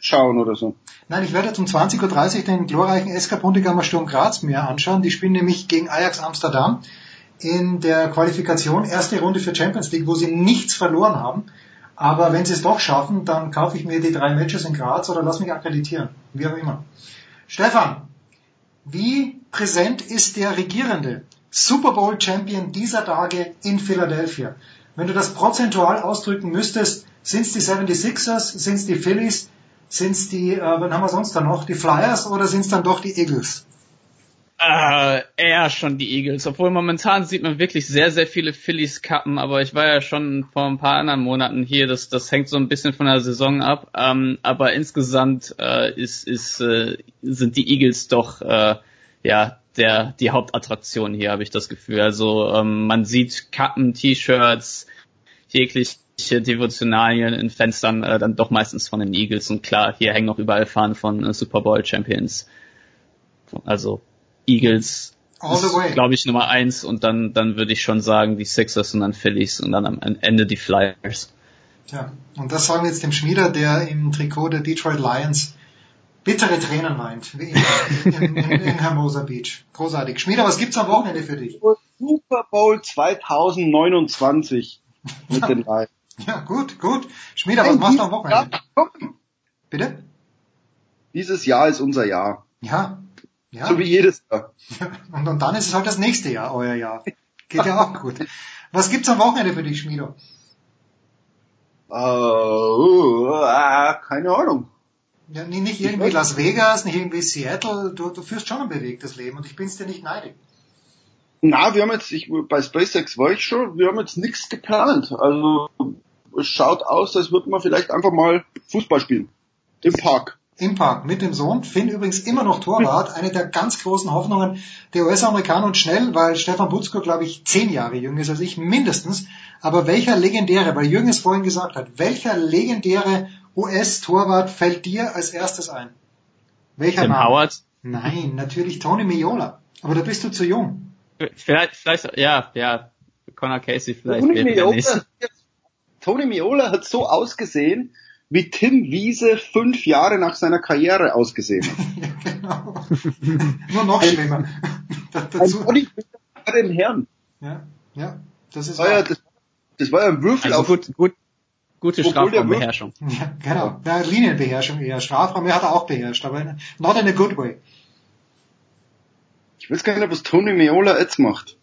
schauen 0.00 0.38
oder 0.38 0.54
so. 0.54 0.74
Nein, 1.08 1.24
ich 1.24 1.32
werde 1.32 1.48
jetzt 1.48 1.58
um 1.58 1.64
20.30 1.64 2.38
Uhr 2.38 2.42
den 2.44 2.66
glorreichen 2.66 3.18
SK 3.18 3.40
Bundegammer 3.40 3.82
Sturm 3.82 4.06
Graz 4.06 4.42
mir 4.42 4.68
anschauen. 4.68 5.02
Die 5.02 5.10
spielen 5.10 5.32
nämlich 5.32 5.68
gegen 5.68 5.88
Ajax 5.88 6.20
Amsterdam 6.20 6.80
in 7.38 7.80
der 7.80 8.10
Qualifikation, 8.10 8.84
erste 8.84 9.20
Runde 9.20 9.40
für 9.40 9.54
Champions 9.54 9.92
League, 9.92 10.06
wo 10.06 10.14
sie 10.14 10.34
nichts 10.34 10.74
verloren 10.74 11.16
haben. 11.16 11.44
Aber 11.94 12.32
wenn 12.32 12.44
sie 12.44 12.52
es 12.52 12.62
doch 12.62 12.80
schaffen, 12.80 13.24
dann 13.24 13.50
kaufe 13.50 13.76
ich 13.76 13.84
mir 13.84 14.00
die 14.00 14.12
drei 14.12 14.34
Matches 14.34 14.64
in 14.64 14.74
Graz 14.74 15.08
oder 15.08 15.22
lass 15.22 15.40
mich 15.40 15.52
akkreditieren. 15.52 16.10
Wie 16.34 16.46
auch 16.46 16.56
immer. 16.56 16.84
Stefan, 17.46 18.02
wie 18.84 19.40
präsent 19.50 20.02
ist 20.02 20.36
der 20.36 20.56
Regierende 20.56 21.22
Super 21.50 21.92
Bowl 21.92 22.20
Champion 22.20 22.72
dieser 22.72 23.04
Tage 23.04 23.54
in 23.62 23.78
Philadelphia? 23.78 24.56
Wenn 24.96 25.06
du 25.06 25.12
das 25.12 25.34
prozentual 25.34 26.02
ausdrücken 26.02 26.50
müsstest, 26.50 27.06
sind 27.22 27.42
es 27.42 27.52
die 27.52 27.60
76ers, 27.60 28.58
sind 28.58 28.74
es 28.74 28.86
die 28.86 28.94
Phillies, 28.94 29.50
sind 29.88 30.12
es 30.12 30.28
die, 30.28 30.54
äh, 30.54 30.60
wann 30.60 30.92
haben 30.92 31.02
wir 31.02 31.08
sonst 31.08 31.34
da 31.34 31.40
noch, 31.40 31.64
die 31.64 31.74
Flyers 31.74 32.26
oder 32.26 32.46
sind 32.46 32.60
es 32.60 32.68
dann 32.68 32.82
doch 32.82 33.00
die 33.00 33.16
Eagles? 33.18 33.66
Äh, 34.58 35.20
eher 35.36 35.68
schon 35.68 35.98
die 35.98 36.16
Eagles, 36.16 36.46
obwohl 36.46 36.70
momentan 36.70 37.26
sieht 37.26 37.42
man 37.42 37.58
wirklich 37.58 37.86
sehr, 37.86 38.10
sehr 38.10 38.26
viele 38.26 38.54
Phillies-Kappen, 38.54 39.38
aber 39.38 39.60
ich 39.60 39.74
war 39.74 39.86
ja 39.86 40.00
schon 40.00 40.46
vor 40.50 40.64
ein 40.64 40.78
paar 40.78 40.96
anderen 40.96 41.20
Monaten 41.20 41.62
hier, 41.62 41.86
das, 41.86 42.08
das 42.08 42.32
hängt 42.32 42.48
so 42.48 42.56
ein 42.56 42.68
bisschen 42.68 42.94
von 42.94 43.04
der 43.04 43.20
Saison 43.20 43.60
ab, 43.60 43.90
ähm, 43.94 44.38
aber 44.42 44.72
insgesamt 44.72 45.54
äh, 45.58 45.92
ist, 45.92 46.26
ist, 46.26 46.60
äh, 46.60 46.96
sind 47.20 47.56
die 47.56 47.70
Eagles 47.70 48.08
doch 48.08 48.40
äh, 48.40 48.76
ja 49.22 49.58
der 49.76 50.14
die 50.20 50.30
Hauptattraktion 50.30 51.14
hier, 51.14 51.30
habe 51.30 51.42
ich 51.42 51.50
das 51.50 51.68
Gefühl. 51.68 52.00
Also 52.00 52.52
ähm, 52.52 52.86
man 52.86 53.04
sieht 53.04 53.52
Kappen, 53.52 53.94
T-Shirts, 53.94 54.86
jegliche 55.48 55.96
Devotionalien 56.42 57.34
in 57.34 57.50
Fenstern 57.50 58.02
äh, 58.02 58.18
dann 58.18 58.36
doch 58.36 58.50
meistens 58.50 58.88
von 58.88 59.00
den 59.00 59.14
Eagles 59.14 59.50
und 59.50 59.62
klar, 59.62 59.94
hier 59.96 60.12
hängen 60.12 60.28
auch 60.28 60.38
überall 60.38 60.66
Fahnen 60.66 60.94
von 60.94 61.24
äh, 61.24 61.32
Super 61.34 61.60
Bowl 61.60 61.84
Champions. 61.84 62.48
Also 63.64 64.00
Eagles 64.46 65.16
glaube 65.92 66.14
ich 66.14 66.24
Nummer 66.24 66.48
eins 66.48 66.82
und 66.82 67.04
dann 67.04 67.32
dann 67.32 67.56
würde 67.56 67.72
ich 67.72 67.82
schon 67.82 68.00
sagen 68.00 68.38
die 68.38 68.44
Sixers 68.44 68.94
und 68.94 69.00
dann 69.00 69.12
Phillies 69.12 69.60
und 69.60 69.72
dann 69.72 69.86
am 69.86 70.00
Ende 70.20 70.46
die 70.46 70.56
Flyers. 70.56 71.32
Tja, 71.86 72.12
und 72.36 72.50
das 72.50 72.66
sagen 72.66 72.82
wir 72.82 72.90
jetzt 72.90 73.02
dem 73.02 73.12
Schmieder, 73.12 73.50
der 73.50 73.86
im 73.86 74.10
Trikot 74.10 74.48
der 74.48 74.60
Detroit 74.60 74.98
Lions 74.98 75.54
bittere 76.26 76.58
Tränen 76.58 76.98
weint, 76.98 77.38
wie 77.38 77.52
immer, 77.52 77.64
in, 78.04 78.36
in, 78.36 78.60
in 78.60 78.78
Hermosa 78.78 79.22
Beach. 79.22 79.64
Großartig. 79.72 80.18
Schmieder, 80.18 80.44
was 80.44 80.58
gibt's 80.58 80.76
am 80.76 80.88
Wochenende 80.88 81.22
für 81.22 81.36
dich? 81.36 81.58
Super 81.98 82.44
Bowl 82.50 82.82
2029 82.82 84.82
mit 85.30 85.48
den 85.48 85.62
Lions. 85.62 85.88
Ja, 86.26 86.40
gut, 86.40 86.78
gut. 86.78 87.06
Schmieder, 87.34 87.66
was 87.66 87.76
machst 87.76 87.98
du 87.98 88.04
am 88.04 88.10
Wochenende? 88.10 88.58
Bitte? 89.68 90.02
Dieses 91.12 91.44
Jahr 91.44 91.68
ist 91.68 91.78
unser 91.78 92.06
Jahr. 92.06 92.46
Ja. 92.62 93.02
ja. 93.50 93.66
So 93.66 93.78
wie 93.78 93.84
jedes 93.84 94.22
Jahr. 94.32 94.54
Und, 95.12 95.28
und 95.28 95.42
dann 95.42 95.54
ist 95.56 95.66
es 95.66 95.74
halt 95.74 95.86
das 95.86 95.98
nächste 95.98 96.30
Jahr, 96.30 96.54
euer 96.54 96.72
Jahr. 96.72 97.04
Geht 97.50 97.66
ja 97.66 97.82
auch 97.82 98.00
gut. 98.00 98.14
Was 98.72 98.88
gibt's 98.88 99.10
am 99.10 99.18
Wochenende 99.18 99.52
für 99.52 99.62
dich, 99.62 99.78
Schmiedo? 99.78 100.14
Uh, 101.90 103.28
uh, 103.28 103.92
keine 104.08 104.34
Ahnung. 104.34 104.70
Ja, 105.28 105.44
nicht 105.44 105.80
irgendwie 105.80 106.10
Las 106.10 106.36
Vegas, 106.36 106.84
nicht 106.84 106.96
irgendwie 106.96 107.22
Seattle. 107.22 107.92
Du, 107.94 108.10
du 108.10 108.22
führst 108.22 108.46
schon 108.46 108.62
ein 108.62 108.68
bewegtes 108.68 109.16
Leben 109.16 109.36
und 109.36 109.46
ich 109.46 109.56
bin's 109.56 109.76
dir 109.76 109.86
nicht 109.86 110.04
neidig. 110.04 110.34
Na, 111.40 111.74
wir 111.74 111.82
haben 111.82 111.92
jetzt, 111.92 112.12
ich, 112.12 112.30
bei 112.48 112.62
SpaceX 112.62 113.18
war 113.18 113.32
ich 113.32 113.42
schon, 113.42 113.76
wir 113.76 113.88
haben 113.88 113.98
jetzt 113.98 114.16
nichts 114.16 114.48
geplant. 114.48 115.12
Also 115.12 115.68
es 116.38 116.46
schaut 116.46 116.82
aus, 116.82 117.16
als 117.16 117.32
würde 117.32 117.50
man 117.50 117.60
vielleicht 117.60 117.90
einfach 117.90 118.12
mal 118.12 118.44
Fußball 118.68 119.00
spielen. 119.00 119.28
Im 119.82 119.94
Park. 119.94 120.38
Im 120.58 120.74
Park 120.74 121.04
mit 121.04 121.20
dem 121.20 121.34
Sohn. 121.34 121.64
Finn 121.64 121.88
übrigens 121.88 122.20
immer 122.20 122.42
noch 122.42 122.60
Torwart. 122.60 123.14
Eine 123.14 123.30
der 123.30 123.46
ganz 123.46 123.82
großen 123.82 124.10
Hoffnungen 124.10 124.62
der 124.94 125.04
US-Amerikaner 125.04 125.66
und 125.66 125.76
schnell, 125.76 126.14
weil 126.14 126.36
Stefan 126.36 126.70
Butzko, 126.70 127.00
glaube 127.00 127.24
ich, 127.24 127.44
zehn 127.44 127.70
Jahre 127.70 127.96
jünger 127.96 128.22
ist 128.22 128.30
als 128.30 128.40
ich, 128.40 128.56
mindestens. 128.56 129.26
Aber 129.60 129.86
welcher 129.86 130.16
legendäre, 130.16 130.74
weil 130.74 130.86
Jürgen 130.86 131.08
es 131.08 131.18
vorhin 131.18 131.42
gesagt 131.42 131.76
hat, 131.76 131.98
welcher 131.98 132.36
legendäre 132.38 133.28
US-Torwart 133.56 134.50
fällt 134.50 134.84
dir 134.84 135.16
als 135.16 135.30
erstes 135.30 135.68
ein? 135.68 135.88
Welcher 136.76 137.02
Tim 137.02 137.10
Name? 137.10 137.24
Howard? 137.24 137.62
Nein, 137.82 138.34
natürlich 138.34 138.78
Tony 138.78 139.04
Miola. 139.04 139.60
Aber 139.82 139.94
da 139.94 140.02
bist 140.02 140.24
du 140.24 140.30
zu 140.30 140.44
jung. 140.44 140.92
Vielleicht, 141.34 141.76
vielleicht, 141.76 142.16
ja, 142.18 142.50
ja, 142.54 142.90
Connor 143.34 143.60
Casey 143.60 143.94
vielleicht. 143.94 144.26
Tony 144.26 144.44
Miola. 144.44 145.04
Tony 146.00 146.26
Miola 146.26 146.70
hat 146.70 146.84
so 146.84 147.08
ausgesehen, 147.08 147.94
wie 148.28 148.50
Tim 148.50 148.84
Wiese 148.84 149.36
fünf 149.36 149.86
Jahre 149.86 150.18
nach 150.18 150.34
seiner 150.34 150.58
Karriere 150.58 151.14
ausgesehen 151.14 151.64
hat. 151.64 152.42
Nur 153.72 153.84
noch 153.84 154.02
schlimmer. 154.02 154.44
Ein 155.14 155.30
Bodybuilder 155.30 156.18
bei 156.44 156.52
den 156.52 156.70
Herren. 156.72 157.06
Ja, 157.40 157.62
ja, 157.94 158.20
das 158.52 158.68
ist 158.68 158.78
Das 158.78 158.86
war 158.86 158.92
ja, 158.92 159.02
das, 159.02 159.22
das 159.78 159.92
war 159.92 160.02
ja 160.02 160.08
ein 160.08 160.22
Würfel 160.22 160.52
Also 160.52 160.60
auf 160.60 160.66
gut, 160.66 160.92
gut, 160.96 161.14
gute 161.80 162.04
Strafraumbeherrschung. 162.04 162.92
Ja, 163.00 163.32
genau. 163.42 163.80
Ja, 163.84 163.98
Linienbeherrschung 164.00 164.80
eher. 164.80 165.00
Strafraum, 165.00 165.46
er 165.46 165.54
hat 165.56 165.62
er 165.62 165.74
auch 165.74 165.86
beherrscht, 165.86 166.24
aber 166.24 166.56
not 166.78 166.96
in 166.96 167.08
a 167.08 167.12
good 167.12 167.36
way. 167.36 167.56
Ich 169.58 169.70
weiß 169.70 169.82
gar 169.84 169.98
nicht, 169.98 170.10
was 170.10 170.22
Tony 170.22 170.52
Miola 170.52 170.98
jetzt 170.98 171.18
macht. 171.18 171.56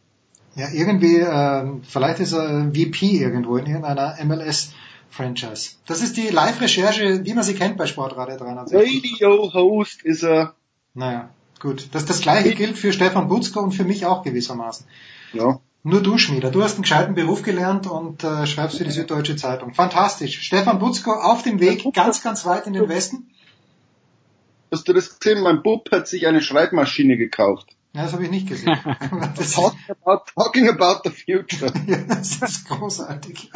Ja, 0.56 0.68
irgendwie, 0.72 1.18
ähm, 1.18 1.82
vielleicht 1.84 2.20
ist 2.20 2.34
er 2.34 2.72
VP 2.74 3.18
irgendwo 3.18 3.58
in 3.58 3.66
irgendeiner 3.66 4.18
MLS-Franchise. 4.24 5.76
Das 5.88 6.02
ist 6.02 6.18
die 6.18 6.28
Live-Recherche, 6.28 7.26
wie 7.26 7.34
man 7.34 7.44
sie 7.44 7.56
kennt 7.56 7.78
bei 7.78 7.88
Sportradio 7.88 8.38
360. 8.38 9.22
Radio-Host 9.22 10.04
ist 10.04 10.24
er. 10.24 10.54
Naja, 10.94 11.30
gut. 11.60 11.88
Das, 11.94 12.06
das 12.06 12.22
gleiche 12.22 12.54
gilt 12.54 12.78
für 12.78 12.94
Stefan 12.94 13.30
Butzko 13.30 13.62
und 13.62 13.72
für 13.72 13.84
mich 13.84 14.06
auch 14.06 14.24
gewissermaßen. 14.24 14.86
Ja. 15.34 15.60
Nur 15.86 16.02
du, 16.02 16.18
Schmieder. 16.18 16.50
Du 16.50 16.64
hast 16.64 16.76
einen 16.76 16.84
gescheiten 16.84 17.14
Beruf 17.14 17.44
gelernt 17.44 17.88
und 17.88 18.24
äh, 18.24 18.48
schreibst 18.48 18.78
für 18.78 18.86
die 18.86 18.92
Süddeutsche 18.92 19.36
Zeitung. 19.36 19.74
Fantastisch. 19.74 20.40
Stefan 20.42 20.80
Butzko 20.80 21.12
auf 21.12 21.44
dem 21.44 21.60
Weg 21.60 21.84
ganz, 21.94 22.24
ganz 22.24 22.46
weit 22.46 22.68
in 22.68 22.74
den 22.74 22.88
Westen. 22.88 23.30
Hast 24.72 24.88
du 24.88 24.94
das 24.94 25.20
gesehen? 25.20 25.44
Mein 25.44 25.62
Bub 25.62 25.92
hat 25.92 26.08
sich 26.08 26.26
eine 26.26 26.42
Schreibmaschine 26.42 27.18
gekauft. 27.18 27.76
Ja, 27.94 28.04
das 28.04 28.14
habe 28.14 28.24
ich 28.24 28.32
nicht 28.32 28.48
gesehen. 28.48 28.76
Das, 29.36 29.52
Talking 29.52 29.80
about, 29.90 30.24
talking 30.34 30.70
about 30.70 31.02
the 31.04 31.10
future. 31.10 31.72
ja, 31.88 31.98
das 32.08 32.38
ist 32.38 32.68
großartig. 32.68 33.52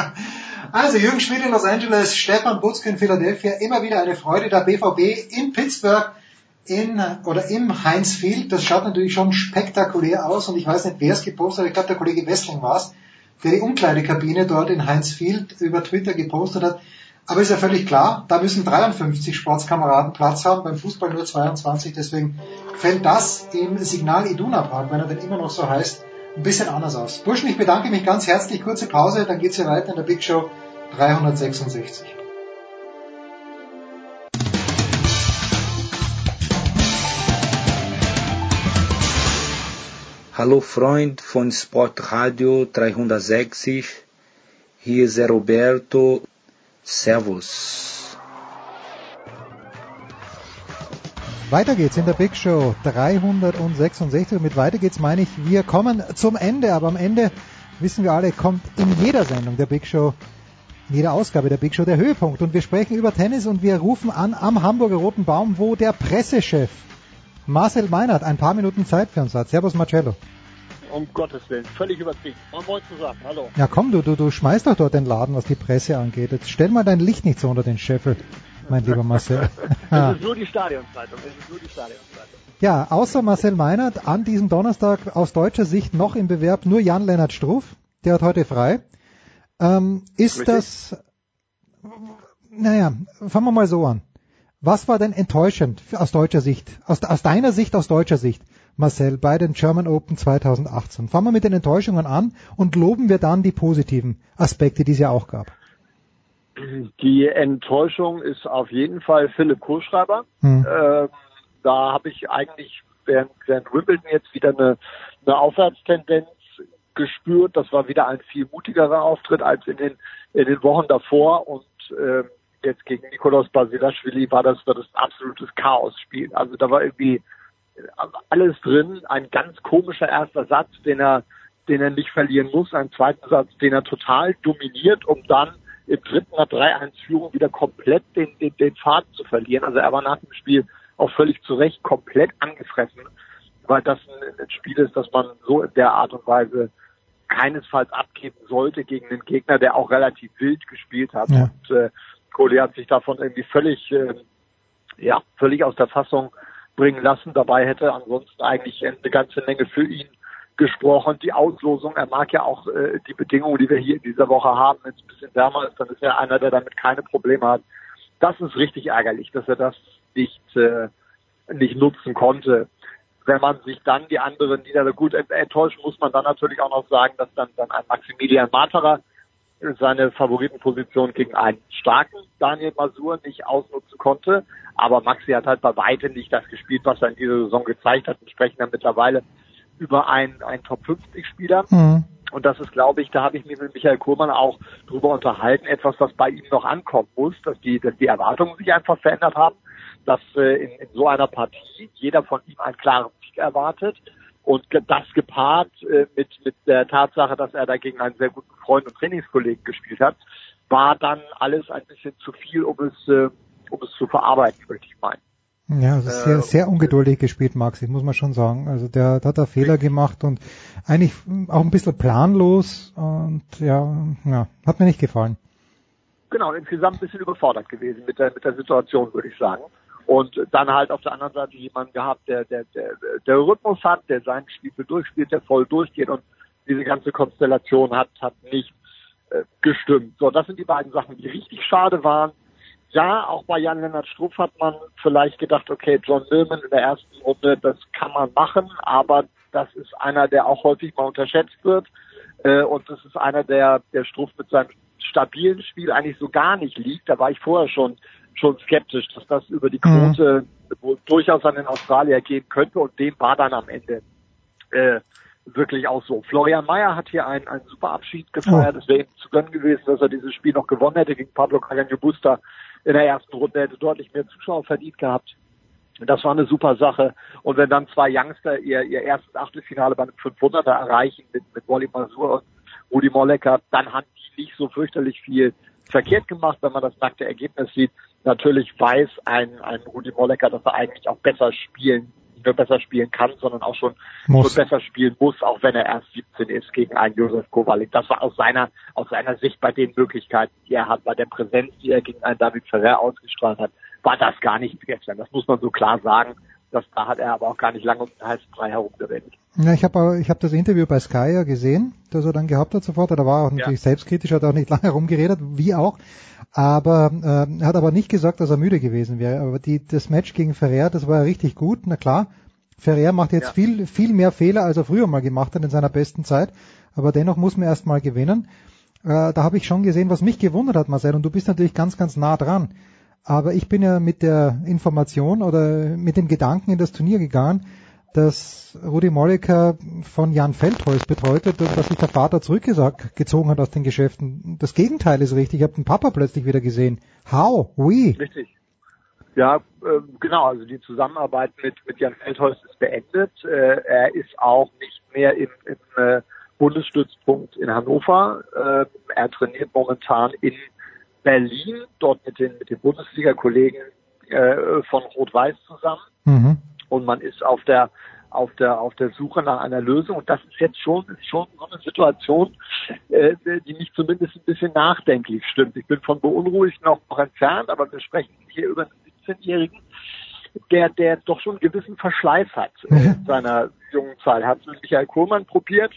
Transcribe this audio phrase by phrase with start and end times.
[0.74, 4.50] Also Jürgen Schmidt in Los Angeles, Stefan Butzke in Philadelphia, immer wieder eine Freude.
[4.50, 6.12] Der BVB in Pittsburgh
[6.70, 8.52] in oder im Heinz Field.
[8.52, 11.68] Das schaut natürlich schon spektakulär aus und ich weiß nicht, wer es gepostet hat.
[11.68, 12.94] Ich glaube, der Kollege Wessling war es,
[13.44, 16.80] der die Umkleidekabine dort in Heinz Field über Twitter gepostet hat.
[17.30, 21.94] Aber ist ja völlig klar, da müssen 53 Sportskameraden Platz haben, beim Fußball nur 22,
[21.94, 22.40] deswegen
[22.78, 26.06] fällt das im Signal Iduna Park, wenn er denn immer noch so heißt,
[26.38, 27.18] ein bisschen anders aus.
[27.20, 30.24] Burschen, ich bedanke mich ganz herzlich, kurze Pause, dann geht's hier weiter in der Big
[30.24, 30.50] Show
[30.96, 32.17] 366.
[40.38, 43.88] Hallo Freund von Sportradio 360,
[44.78, 46.22] hier ist Roberto,
[46.84, 48.16] Servus.
[51.50, 54.40] Weiter geht's in der Big Show 366.
[54.40, 57.32] Mit weiter geht's meine ich, wir kommen zum Ende, aber am Ende
[57.80, 60.14] wissen wir alle, kommt in jeder Sendung der Big Show,
[60.90, 62.44] in jeder Ausgabe der Big Show der Höhepunkt.
[62.44, 65.94] Und wir sprechen über Tennis und wir rufen an am Hamburger Roten Baum, wo der
[65.94, 66.70] Pressechef
[67.48, 69.50] Marcel Meinert ein paar Minuten Zeit für uns hat.
[69.50, 70.16] Servus Marcello.
[70.92, 72.36] Um Gottes Willen, völlig übertrieben.
[72.52, 73.50] Man wollte zusammen, hallo.
[73.56, 76.32] Ja komm, du, du, du schmeißt doch dort den Laden, was die Presse angeht.
[76.32, 78.16] Jetzt stell mal dein Licht nicht so unter den Scheffel,
[78.70, 79.50] mein lieber Marcel.
[79.90, 82.40] Es ist nur die Stadionzeitung, es ist nur die Stadionzeitung.
[82.60, 87.32] Ja, außer Marcel Meinert an diesem Donnerstag aus deutscher Sicht noch im Bewerb nur Jan-Lennart
[87.32, 87.64] Struff.
[88.04, 88.80] Der hat heute frei.
[89.60, 90.56] Ähm, ist Richtig.
[90.56, 90.98] das,
[92.50, 92.94] naja,
[93.28, 94.02] fangen wir mal so an.
[94.68, 98.42] Was war denn enttäuschend aus deutscher Sicht, aus, aus deiner Sicht, aus deutscher Sicht,
[98.76, 101.08] Marcel, bei den German Open 2018?
[101.08, 105.00] Fangen wir mit den Enttäuschungen an und loben wir dann die positiven Aspekte, die es
[105.00, 105.48] ja auch gab.
[107.02, 110.26] Die Enttäuschung ist auf jeden Fall Philipp Kohlschreiber.
[110.42, 110.66] Hm.
[110.66, 111.08] Äh,
[111.64, 114.78] da habe ich eigentlich während, während Wimbledon jetzt wieder eine,
[115.26, 116.28] eine Aufwärtstendenz
[116.94, 117.56] gespürt.
[117.56, 119.98] Das war wieder ein viel mutigerer Auftritt als in den,
[120.34, 122.26] in den Wochen davor und äh,
[122.68, 126.34] jetzt gegen Nikolaus Basilashvili war das, war das absolutes Chaosspiel.
[126.34, 127.22] Also da war irgendwie
[128.30, 131.24] alles drin, ein ganz komischer erster Satz, den er,
[131.68, 135.56] den er nicht verlieren muss, ein zweiter Satz, den er total dominiert, um dann
[135.88, 139.64] im dritten nach 3-1-Führung wieder komplett den, den, den Faden zu verlieren.
[139.64, 140.66] Also er war nach dem Spiel
[140.98, 143.02] auch völlig zu Recht komplett angefressen,
[143.68, 146.72] weil das ein, ein Spiel ist, das man so in der Art und Weise
[147.28, 151.30] keinesfalls abgeben sollte gegen einen Gegner, der auch relativ wild gespielt hat.
[151.30, 151.44] Ja.
[151.44, 151.90] Und äh,
[152.34, 154.14] Kohli hat sich davon irgendwie völlig, äh,
[154.98, 156.32] ja, völlig aus der Fassung
[156.76, 157.34] bringen lassen.
[157.34, 160.08] Dabei hätte ansonsten eigentlich eine ganze Menge für ihn
[160.58, 161.20] gesprochen.
[161.22, 164.50] Die Auslosung, er mag ja auch äh, die Bedingungen, die wir hier in dieser Woche
[164.50, 167.48] haben, wenn es ein bisschen wärmer ist, dann ist er einer, der damit keine Probleme
[167.48, 167.62] hat.
[168.20, 169.76] Das ist richtig ärgerlich, dass er das
[170.16, 170.90] nicht, äh,
[171.54, 172.68] nicht nutzen konnte.
[173.26, 176.88] Wenn man sich dann die anderen Niederlage gut enttäuscht, muss man dann natürlich auch noch
[176.88, 179.02] sagen, dass dann, dann ein Maximilian Materer
[179.80, 184.46] seine Favoritenposition gegen einen starken Daniel Masur nicht ausnutzen konnte.
[184.76, 188.08] Aber Maxi hat halt bei weitem nicht das gespielt, was er in dieser Saison gezeigt
[188.08, 188.22] hat.
[188.22, 189.24] Wir sprechen dann mittlerweile
[189.80, 191.66] über einen, einen Top 50 Spieler.
[191.70, 192.06] Mhm.
[192.32, 195.66] Und das ist, glaube ich, da habe ich mich mit Michael Kohlmann auch drüber unterhalten,
[195.66, 199.36] etwas, was bei ihm noch ankommen muss, dass die, dass die Erwartungen sich einfach verändert
[199.36, 199.56] haben,
[200.06, 203.96] dass äh, in, in so einer Partie jeder von ihm einen klaren Sieg erwartet.
[204.48, 208.56] Und das gepaart äh, mit, mit der Tatsache, dass er da gegen einen sehr guten
[208.64, 210.16] Freund und Trainingskollegen gespielt hat,
[210.70, 213.28] war dann alles ein bisschen zu viel, um es, äh,
[213.70, 215.82] um es zu verarbeiten, möchte ich meinen.
[215.84, 218.70] Ja, also sehr, sehr ungeduldig gespielt, Maxi, muss man schon sagen.
[218.70, 220.40] Also der, der hat da Fehler gemacht und
[220.86, 221.14] eigentlich
[221.50, 223.86] auch ein bisschen planlos und ja,
[224.24, 225.36] ja, hat mir nicht gefallen.
[226.30, 229.64] Genau, insgesamt ein bisschen überfordert gewesen mit der, mit der Situation, würde ich sagen.
[230.08, 232.92] Und dann halt auf der anderen Seite jemanden gehabt, der, der, der,
[233.28, 236.22] der Rhythmus hat, der sein Spiel durchspielt, der voll durchgeht und
[236.68, 238.74] diese ganze Konstellation hat, hat nicht
[239.32, 240.16] äh, gestimmt.
[240.18, 242.32] So, das sind die beiden Sachen, die richtig schade waren.
[242.92, 247.22] Ja, auch bei Jan-Lennart Struff hat man vielleicht gedacht, okay, John Millman in der ersten
[247.22, 251.86] Runde, das kann man machen, aber das ist einer, der auch häufig mal unterschätzt wird.
[252.46, 254.70] Äh, und das ist einer, der, der Struff mit seinem
[255.00, 257.10] stabilen Spiel eigentlich so gar nicht liegt.
[257.10, 257.98] Da war ich vorher schon,
[258.40, 260.46] schon skeptisch, dass das über die Quote
[260.82, 260.98] mhm.
[261.06, 264.02] durchaus an den Australier gehen könnte und dem war dann am Ende
[264.72, 265.00] äh,
[265.46, 266.22] wirklich auch so.
[266.24, 268.76] Florian Mayer hat hier einen, einen super Abschied gefeiert.
[268.76, 268.80] Oh.
[268.80, 271.60] Es wäre ihm zu gönnen gewesen, dass er dieses Spiel noch gewonnen hätte gegen Pablo
[271.60, 272.40] Carreño Busta
[272.84, 273.62] in der ersten Runde.
[273.62, 275.36] hätte deutlich mehr Zuschauer verdient gehabt.
[276.00, 277.16] Das war eine super Sache.
[277.42, 281.68] Und wenn dann zwei Youngster ihr, ihr erstes Achtelfinale bei einem 500er erreichen mit, mit
[281.68, 282.44] Wally Masur und
[282.92, 285.54] Rudi Mollecker, dann haben die nicht so fürchterlich viel
[285.90, 287.92] verkehrt gemacht, wenn man das nackte Ergebnis sieht.
[288.28, 292.12] Natürlich weiß ein, ein Rudi Mollecker, dass er eigentlich auch besser spielen
[292.46, 296.12] nur besser spielen kann, sondern auch schon, schon besser spielen muss, auch wenn er erst
[296.14, 297.92] 17 ist gegen einen Josef Kowalik.
[297.92, 301.26] Das war aus seiner, aus seiner Sicht bei den Möglichkeiten, die er hat, bei der
[301.26, 303.72] Präsenz, die er gegen einen David Ferrer ausgestrahlt hat,
[304.04, 305.18] war das gar nicht gestern.
[305.18, 306.36] Das muss man so klar sagen.
[306.78, 309.34] Das, da hat er aber auch gar nicht lange um den heißen Brei herumgeredet.
[309.56, 312.76] Ja, ich habe ich hab das Interview bei Sky ja gesehen, das er dann gehabt
[312.76, 313.10] hat sofort.
[313.10, 313.90] Da war er auch natürlich ja.
[313.90, 315.98] selbstkritisch, hat auch nicht lange herumgeredet, wie auch.
[316.52, 319.42] Aber äh, er hat aber nicht gesagt, dass er müde gewesen wäre.
[319.42, 321.88] Aber die, das Match gegen Ferrer, das war ja richtig gut.
[321.88, 322.28] Na klar,
[322.78, 323.54] Ferrer macht jetzt ja.
[323.54, 326.50] viel, viel mehr Fehler, als er früher mal gemacht hat in seiner besten Zeit.
[326.94, 328.50] Aber dennoch muss man erst mal gewinnen.
[329.04, 331.16] Äh, da habe ich schon gesehen, was mich gewundert hat, Marcel.
[331.16, 332.70] Und du bist natürlich ganz, ganz nah dran.
[333.24, 337.66] Aber ich bin ja mit der Information oder mit dem Gedanken in das Turnier gegangen,
[338.14, 343.60] dass Rudi Molliker von Jan Feldholz betreut wird und dass sich der Vater zurückgezogen hat
[343.60, 344.58] aus den Geschäften.
[344.60, 345.60] Das Gegenteil ist richtig.
[345.60, 347.00] Ich habe den Papa plötzlich wieder gesehen.
[347.32, 347.70] How?
[347.76, 348.12] Wie?
[348.18, 348.48] Richtig.
[349.36, 350.46] Ja, äh, genau.
[350.46, 353.32] Also die Zusammenarbeit mit, mit Jan Feldholz ist beendet.
[353.44, 356.22] Äh, er ist auch nicht mehr im, im äh,
[356.58, 358.44] Bundesstützpunkt in Hannover.
[358.56, 360.54] Äh, er trainiert momentan in
[361.24, 363.78] Berlin, dort mit den, mit den Bundesliga-Kollegen
[364.30, 366.02] äh, von Rot-Weiß zusammen.
[366.26, 366.58] Mhm.
[366.90, 367.90] Und man ist auf der
[368.30, 371.48] auf der auf der Suche nach einer Lösung und das ist jetzt schon ist schon
[371.58, 372.56] so eine Situation,
[373.10, 375.78] äh, die mich zumindest ein bisschen nachdenklich stimmt.
[375.78, 379.80] Ich bin von beunruhigt noch, noch entfernt, aber wir sprechen hier über einen 17-Jährigen,
[380.72, 384.44] der der doch schon einen gewissen Verschleiß hat äh, in seiner jungen Zeit.
[384.44, 385.94] Hat mit Michael Kohlmann probiert,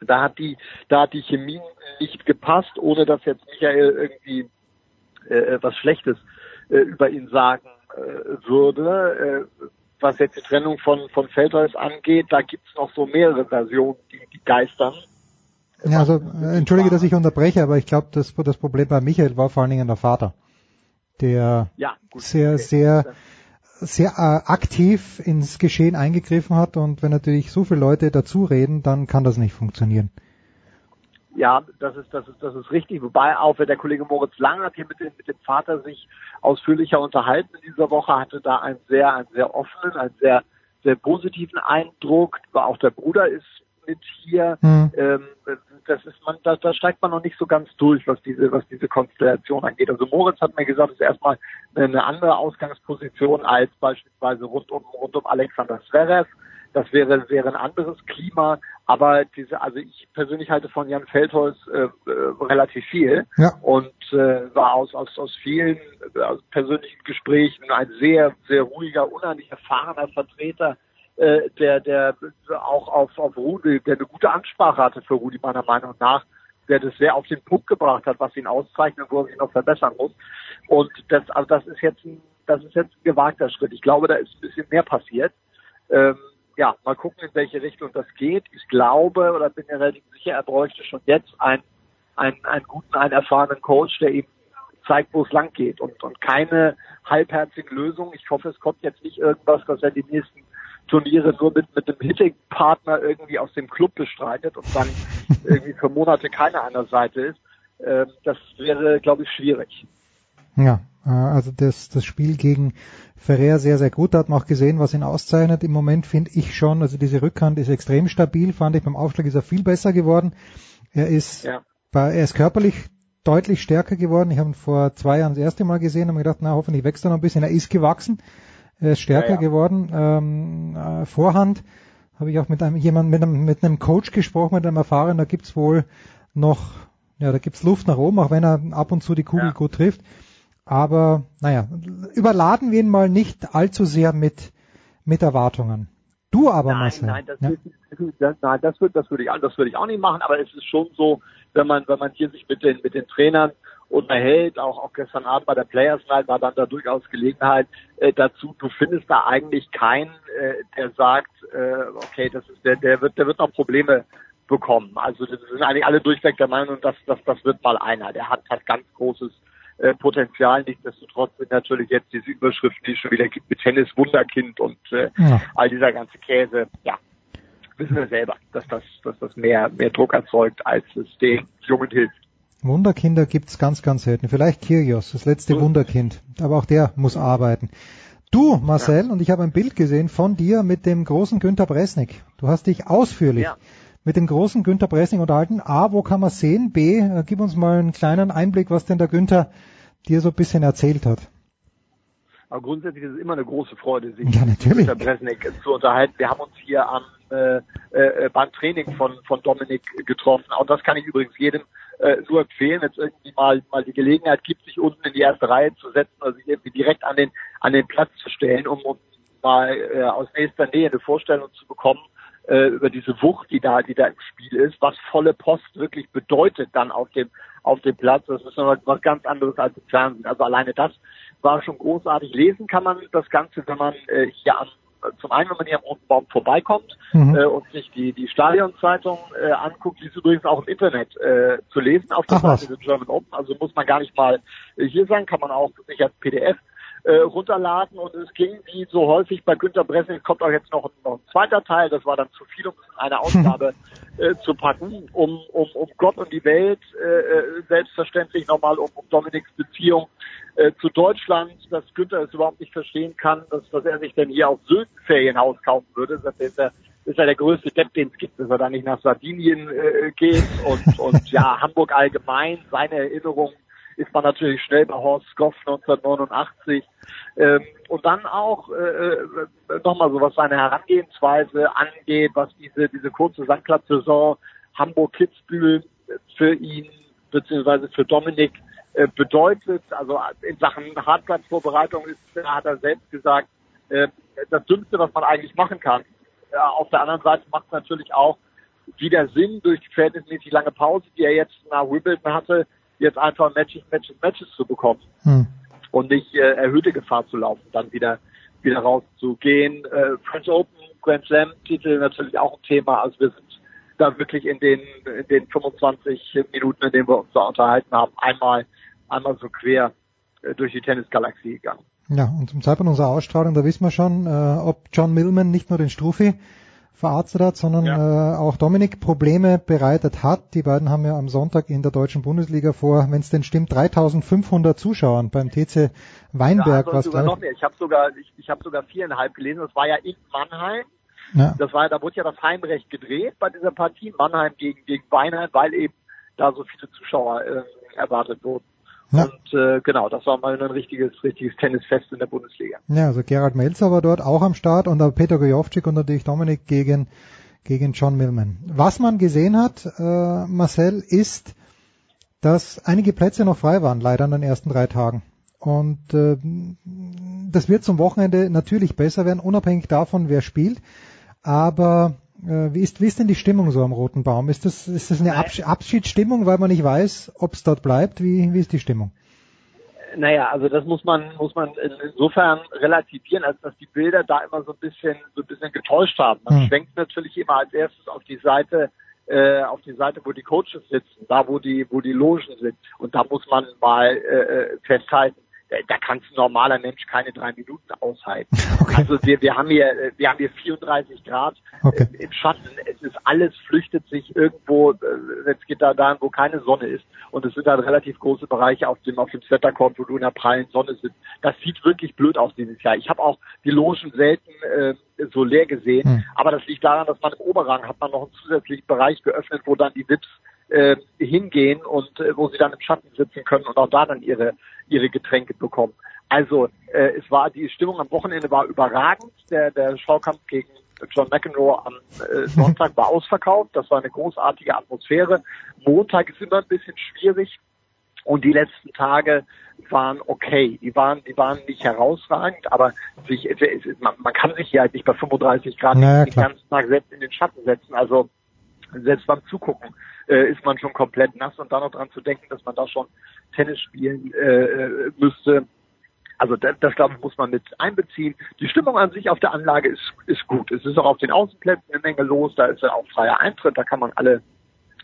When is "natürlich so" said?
27.10-27.64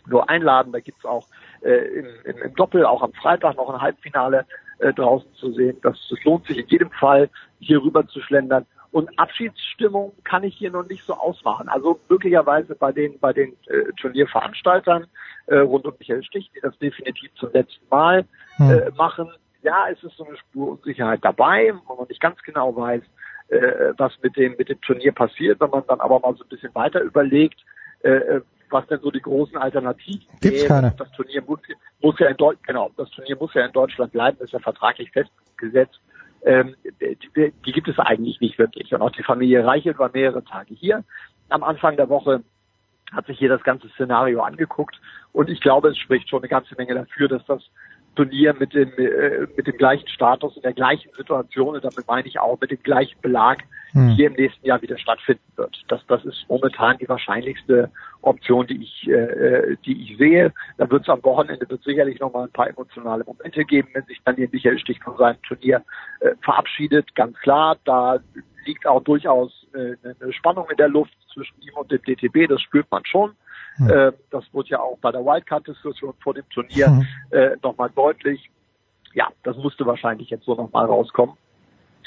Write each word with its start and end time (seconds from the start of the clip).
nur 0.07 0.27
einladen. 0.29 0.71
Da 0.71 0.79
gibt's 0.79 1.05
auch 1.05 1.27
äh, 1.61 1.99
im, 1.99 2.07
im, 2.23 2.37
im 2.41 2.55
Doppel 2.55 2.85
auch 2.85 3.03
am 3.03 3.13
Freitag 3.13 3.55
noch 3.55 3.69
ein 3.69 3.81
Halbfinale 3.81 4.45
äh, 4.79 4.93
draußen 4.93 5.31
zu 5.35 5.51
sehen. 5.53 5.77
Das, 5.83 5.97
das 6.09 6.23
lohnt 6.23 6.47
sich 6.47 6.57
in 6.57 6.67
jedem 6.67 6.91
Fall, 6.91 7.29
hier 7.59 7.83
rüber 7.83 8.07
zu 8.07 8.21
schlendern. 8.21 8.65
Und 8.91 9.09
Abschiedsstimmung 9.19 10.13
kann 10.23 10.43
ich 10.43 10.55
hier 10.55 10.71
noch 10.71 10.87
nicht 10.87 11.03
so 11.03 11.13
ausmachen. 11.13 11.67
Also 11.69 11.99
möglicherweise 12.09 12.75
bei 12.75 12.91
den 12.91 13.19
bei 13.19 13.33
den 13.33 13.53
äh, 13.67 13.91
Turnierveranstaltern 13.99 15.07
äh, 15.47 15.57
rund 15.57 15.85
um 15.85 15.93
Michael 15.99 16.23
Stich, 16.23 16.51
die 16.55 16.61
das 16.61 16.77
definitiv 16.79 17.33
zum 17.35 17.51
letzten 17.51 17.87
Mal 17.89 18.25
äh, 18.59 18.89
machen. 18.95 19.29
Ja, 19.61 19.87
es 19.91 20.01
ist 20.03 20.15
so 20.15 20.25
eine 20.25 20.37
Spur 20.37 20.71
Unsicherheit 20.71 21.19
dabei, 21.23 21.73
wo 21.85 21.95
man 21.95 22.07
nicht 22.07 22.21
ganz 22.21 22.41
genau 22.43 22.75
weiß, 22.75 23.03
äh, 23.49 23.93
was 23.97 24.13
mit 24.21 24.37
dem 24.37 24.55
mit 24.57 24.69
dem 24.69 24.79
Turnier 24.81 25.11
passiert. 25.11 25.59
Wenn 25.59 25.69
man 25.69 25.83
dann 25.87 25.99
aber 25.99 26.19
mal 26.19 26.35
so 26.35 26.43
ein 26.43 26.49
bisschen 26.49 26.73
weiter 26.73 27.01
überlegt, 27.01 27.59
äh, 28.01 28.41
was 28.69 28.87
denn 28.87 28.99
so 29.01 29.11
die 29.11 29.21
großen 29.21 29.57
Alternativen 29.57 30.27
Gibt's 30.41 30.61
wären. 30.61 30.67
keine. 30.67 30.93
Das 30.97 31.11
Turnier 31.11 31.41
muss, 31.45 31.59
muss 32.01 32.19
ja 32.19 32.27
in 32.27 32.37
Deutschland, 32.37 32.67
genau, 32.67 32.91
das 32.97 33.09
Turnier 33.11 33.37
muss 33.37 33.53
ja 33.53 33.65
in 33.65 33.71
Deutschland 33.71 34.11
bleiben, 34.11 34.37
ist 34.39 34.53
ja 34.53 34.59
vertraglich 34.59 35.11
festgesetzt. 35.11 35.99
Ähm, 36.47 36.75
die, 37.01 37.53
die 37.65 37.71
gibt 37.73 37.89
es 37.89 37.99
eigentlich 37.99 38.39
nicht 38.39 38.57
wirklich. 38.57 38.93
Und 38.93 39.01
auch 39.01 39.11
die 39.11 39.23
Familie 39.23 39.65
Reichelt 39.65 39.99
war 39.99 40.09
mehrere 40.13 40.43
Tage 40.45 40.73
hier. 40.73 41.03
Am 41.49 41.61
Anfang 41.61 41.97
der 41.97 42.07
Woche 42.07 42.41
hat 43.11 43.27
sich 43.27 43.37
hier 43.37 43.49
das 43.49 43.63
ganze 43.63 43.89
Szenario 43.89 44.41
angeguckt 44.41 44.99
und 45.33 45.49
ich 45.49 45.61
glaube, 45.61 45.89
es 45.89 45.97
spricht 45.97 46.29
schon 46.29 46.39
eine 46.39 46.49
ganze 46.49 46.75
Menge 46.77 46.93
dafür, 46.93 47.27
dass 47.27 47.45
das 47.45 47.63
Turnier 48.17 48.53
mit 48.53 48.73
dem 48.73 48.91
äh, 48.97 49.47
mit 49.55 49.67
dem 49.67 49.77
gleichen 49.77 50.07
Status 50.07 50.55
in 50.55 50.63
der 50.63 50.73
gleichen 50.73 51.11
Situation 51.15 51.75
und 51.75 51.83
damit 51.83 52.07
meine 52.07 52.27
ich 52.27 52.39
auch 52.39 52.59
mit 52.59 52.71
dem 52.71 52.81
gleichen 52.83 53.21
Belag 53.21 53.63
Hm. 53.91 54.09
hier 54.09 54.27
im 54.27 54.33
nächsten 54.33 54.65
Jahr 54.65 54.81
wieder 54.81 54.97
stattfinden 54.97 55.43
wird. 55.55 55.75
Das 55.87 56.05
das 56.07 56.23
ist 56.25 56.45
momentan 56.49 56.97
die 56.97 57.07
wahrscheinlichste 57.07 57.89
Option, 58.21 58.67
die 58.67 58.83
ich 58.83 59.07
äh, 59.09 59.77
die 59.85 60.03
ich 60.03 60.17
sehe. 60.17 60.53
Da 60.77 60.89
wird 60.89 61.03
es 61.03 61.09
am 61.09 61.23
Wochenende 61.23 61.69
wird 61.69 61.83
sicherlich 61.83 62.19
noch 62.19 62.33
mal 62.33 62.43
ein 62.43 62.51
paar 62.51 62.69
emotionale 62.69 63.23
Momente 63.23 63.63
geben, 63.63 63.89
wenn 63.93 64.03
sich 64.03 64.19
dann 64.25 64.35
hier 64.35 64.49
Michael 64.51 64.77
Stich 64.77 64.99
von 65.01 65.15
seinem 65.17 65.41
Turnier 65.43 65.83
äh, 66.19 66.31
verabschiedet. 66.41 67.15
Ganz 67.15 67.37
klar, 67.39 67.77
da 67.85 68.19
liegt 68.65 68.85
auch 68.85 69.03
durchaus 69.03 69.65
äh, 69.73 69.95
eine 70.03 70.33
Spannung 70.33 70.69
in 70.69 70.77
der 70.77 70.89
Luft 70.89 71.15
zwischen 71.33 71.61
ihm 71.61 71.73
und 71.75 71.89
dem 71.89 72.01
DTB. 72.03 72.49
Das 72.49 72.61
spürt 72.61 72.91
man 72.91 73.05
schon. 73.05 73.31
Hm. 73.77 73.89
Äh, 73.89 74.11
das 74.29 74.43
wurde 74.53 74.69
ja 74.69 74.79
auch 74.79 74.97
bei 74.99 75.11
der 75.11 75.21
Wildcard-Diskussion 75.23 76.13
vor 76.21 76.33
dem 76.33 76.47
Turnier 76.49 76.87
Hm. 76.87 77.07
äh, 77.31 77.57
nochmal 77.63 77.89
deutlich. 77.95 78.49
Ja, 79.13 79.29
das 79.43 79.57
musste 79.57 79.85
wahrscheinlich 79.85 80.29
jetzt 80.29 80.45
so 80.45 80.55
nochmal 80.55 80.85
rauskommen. 80.85 81.35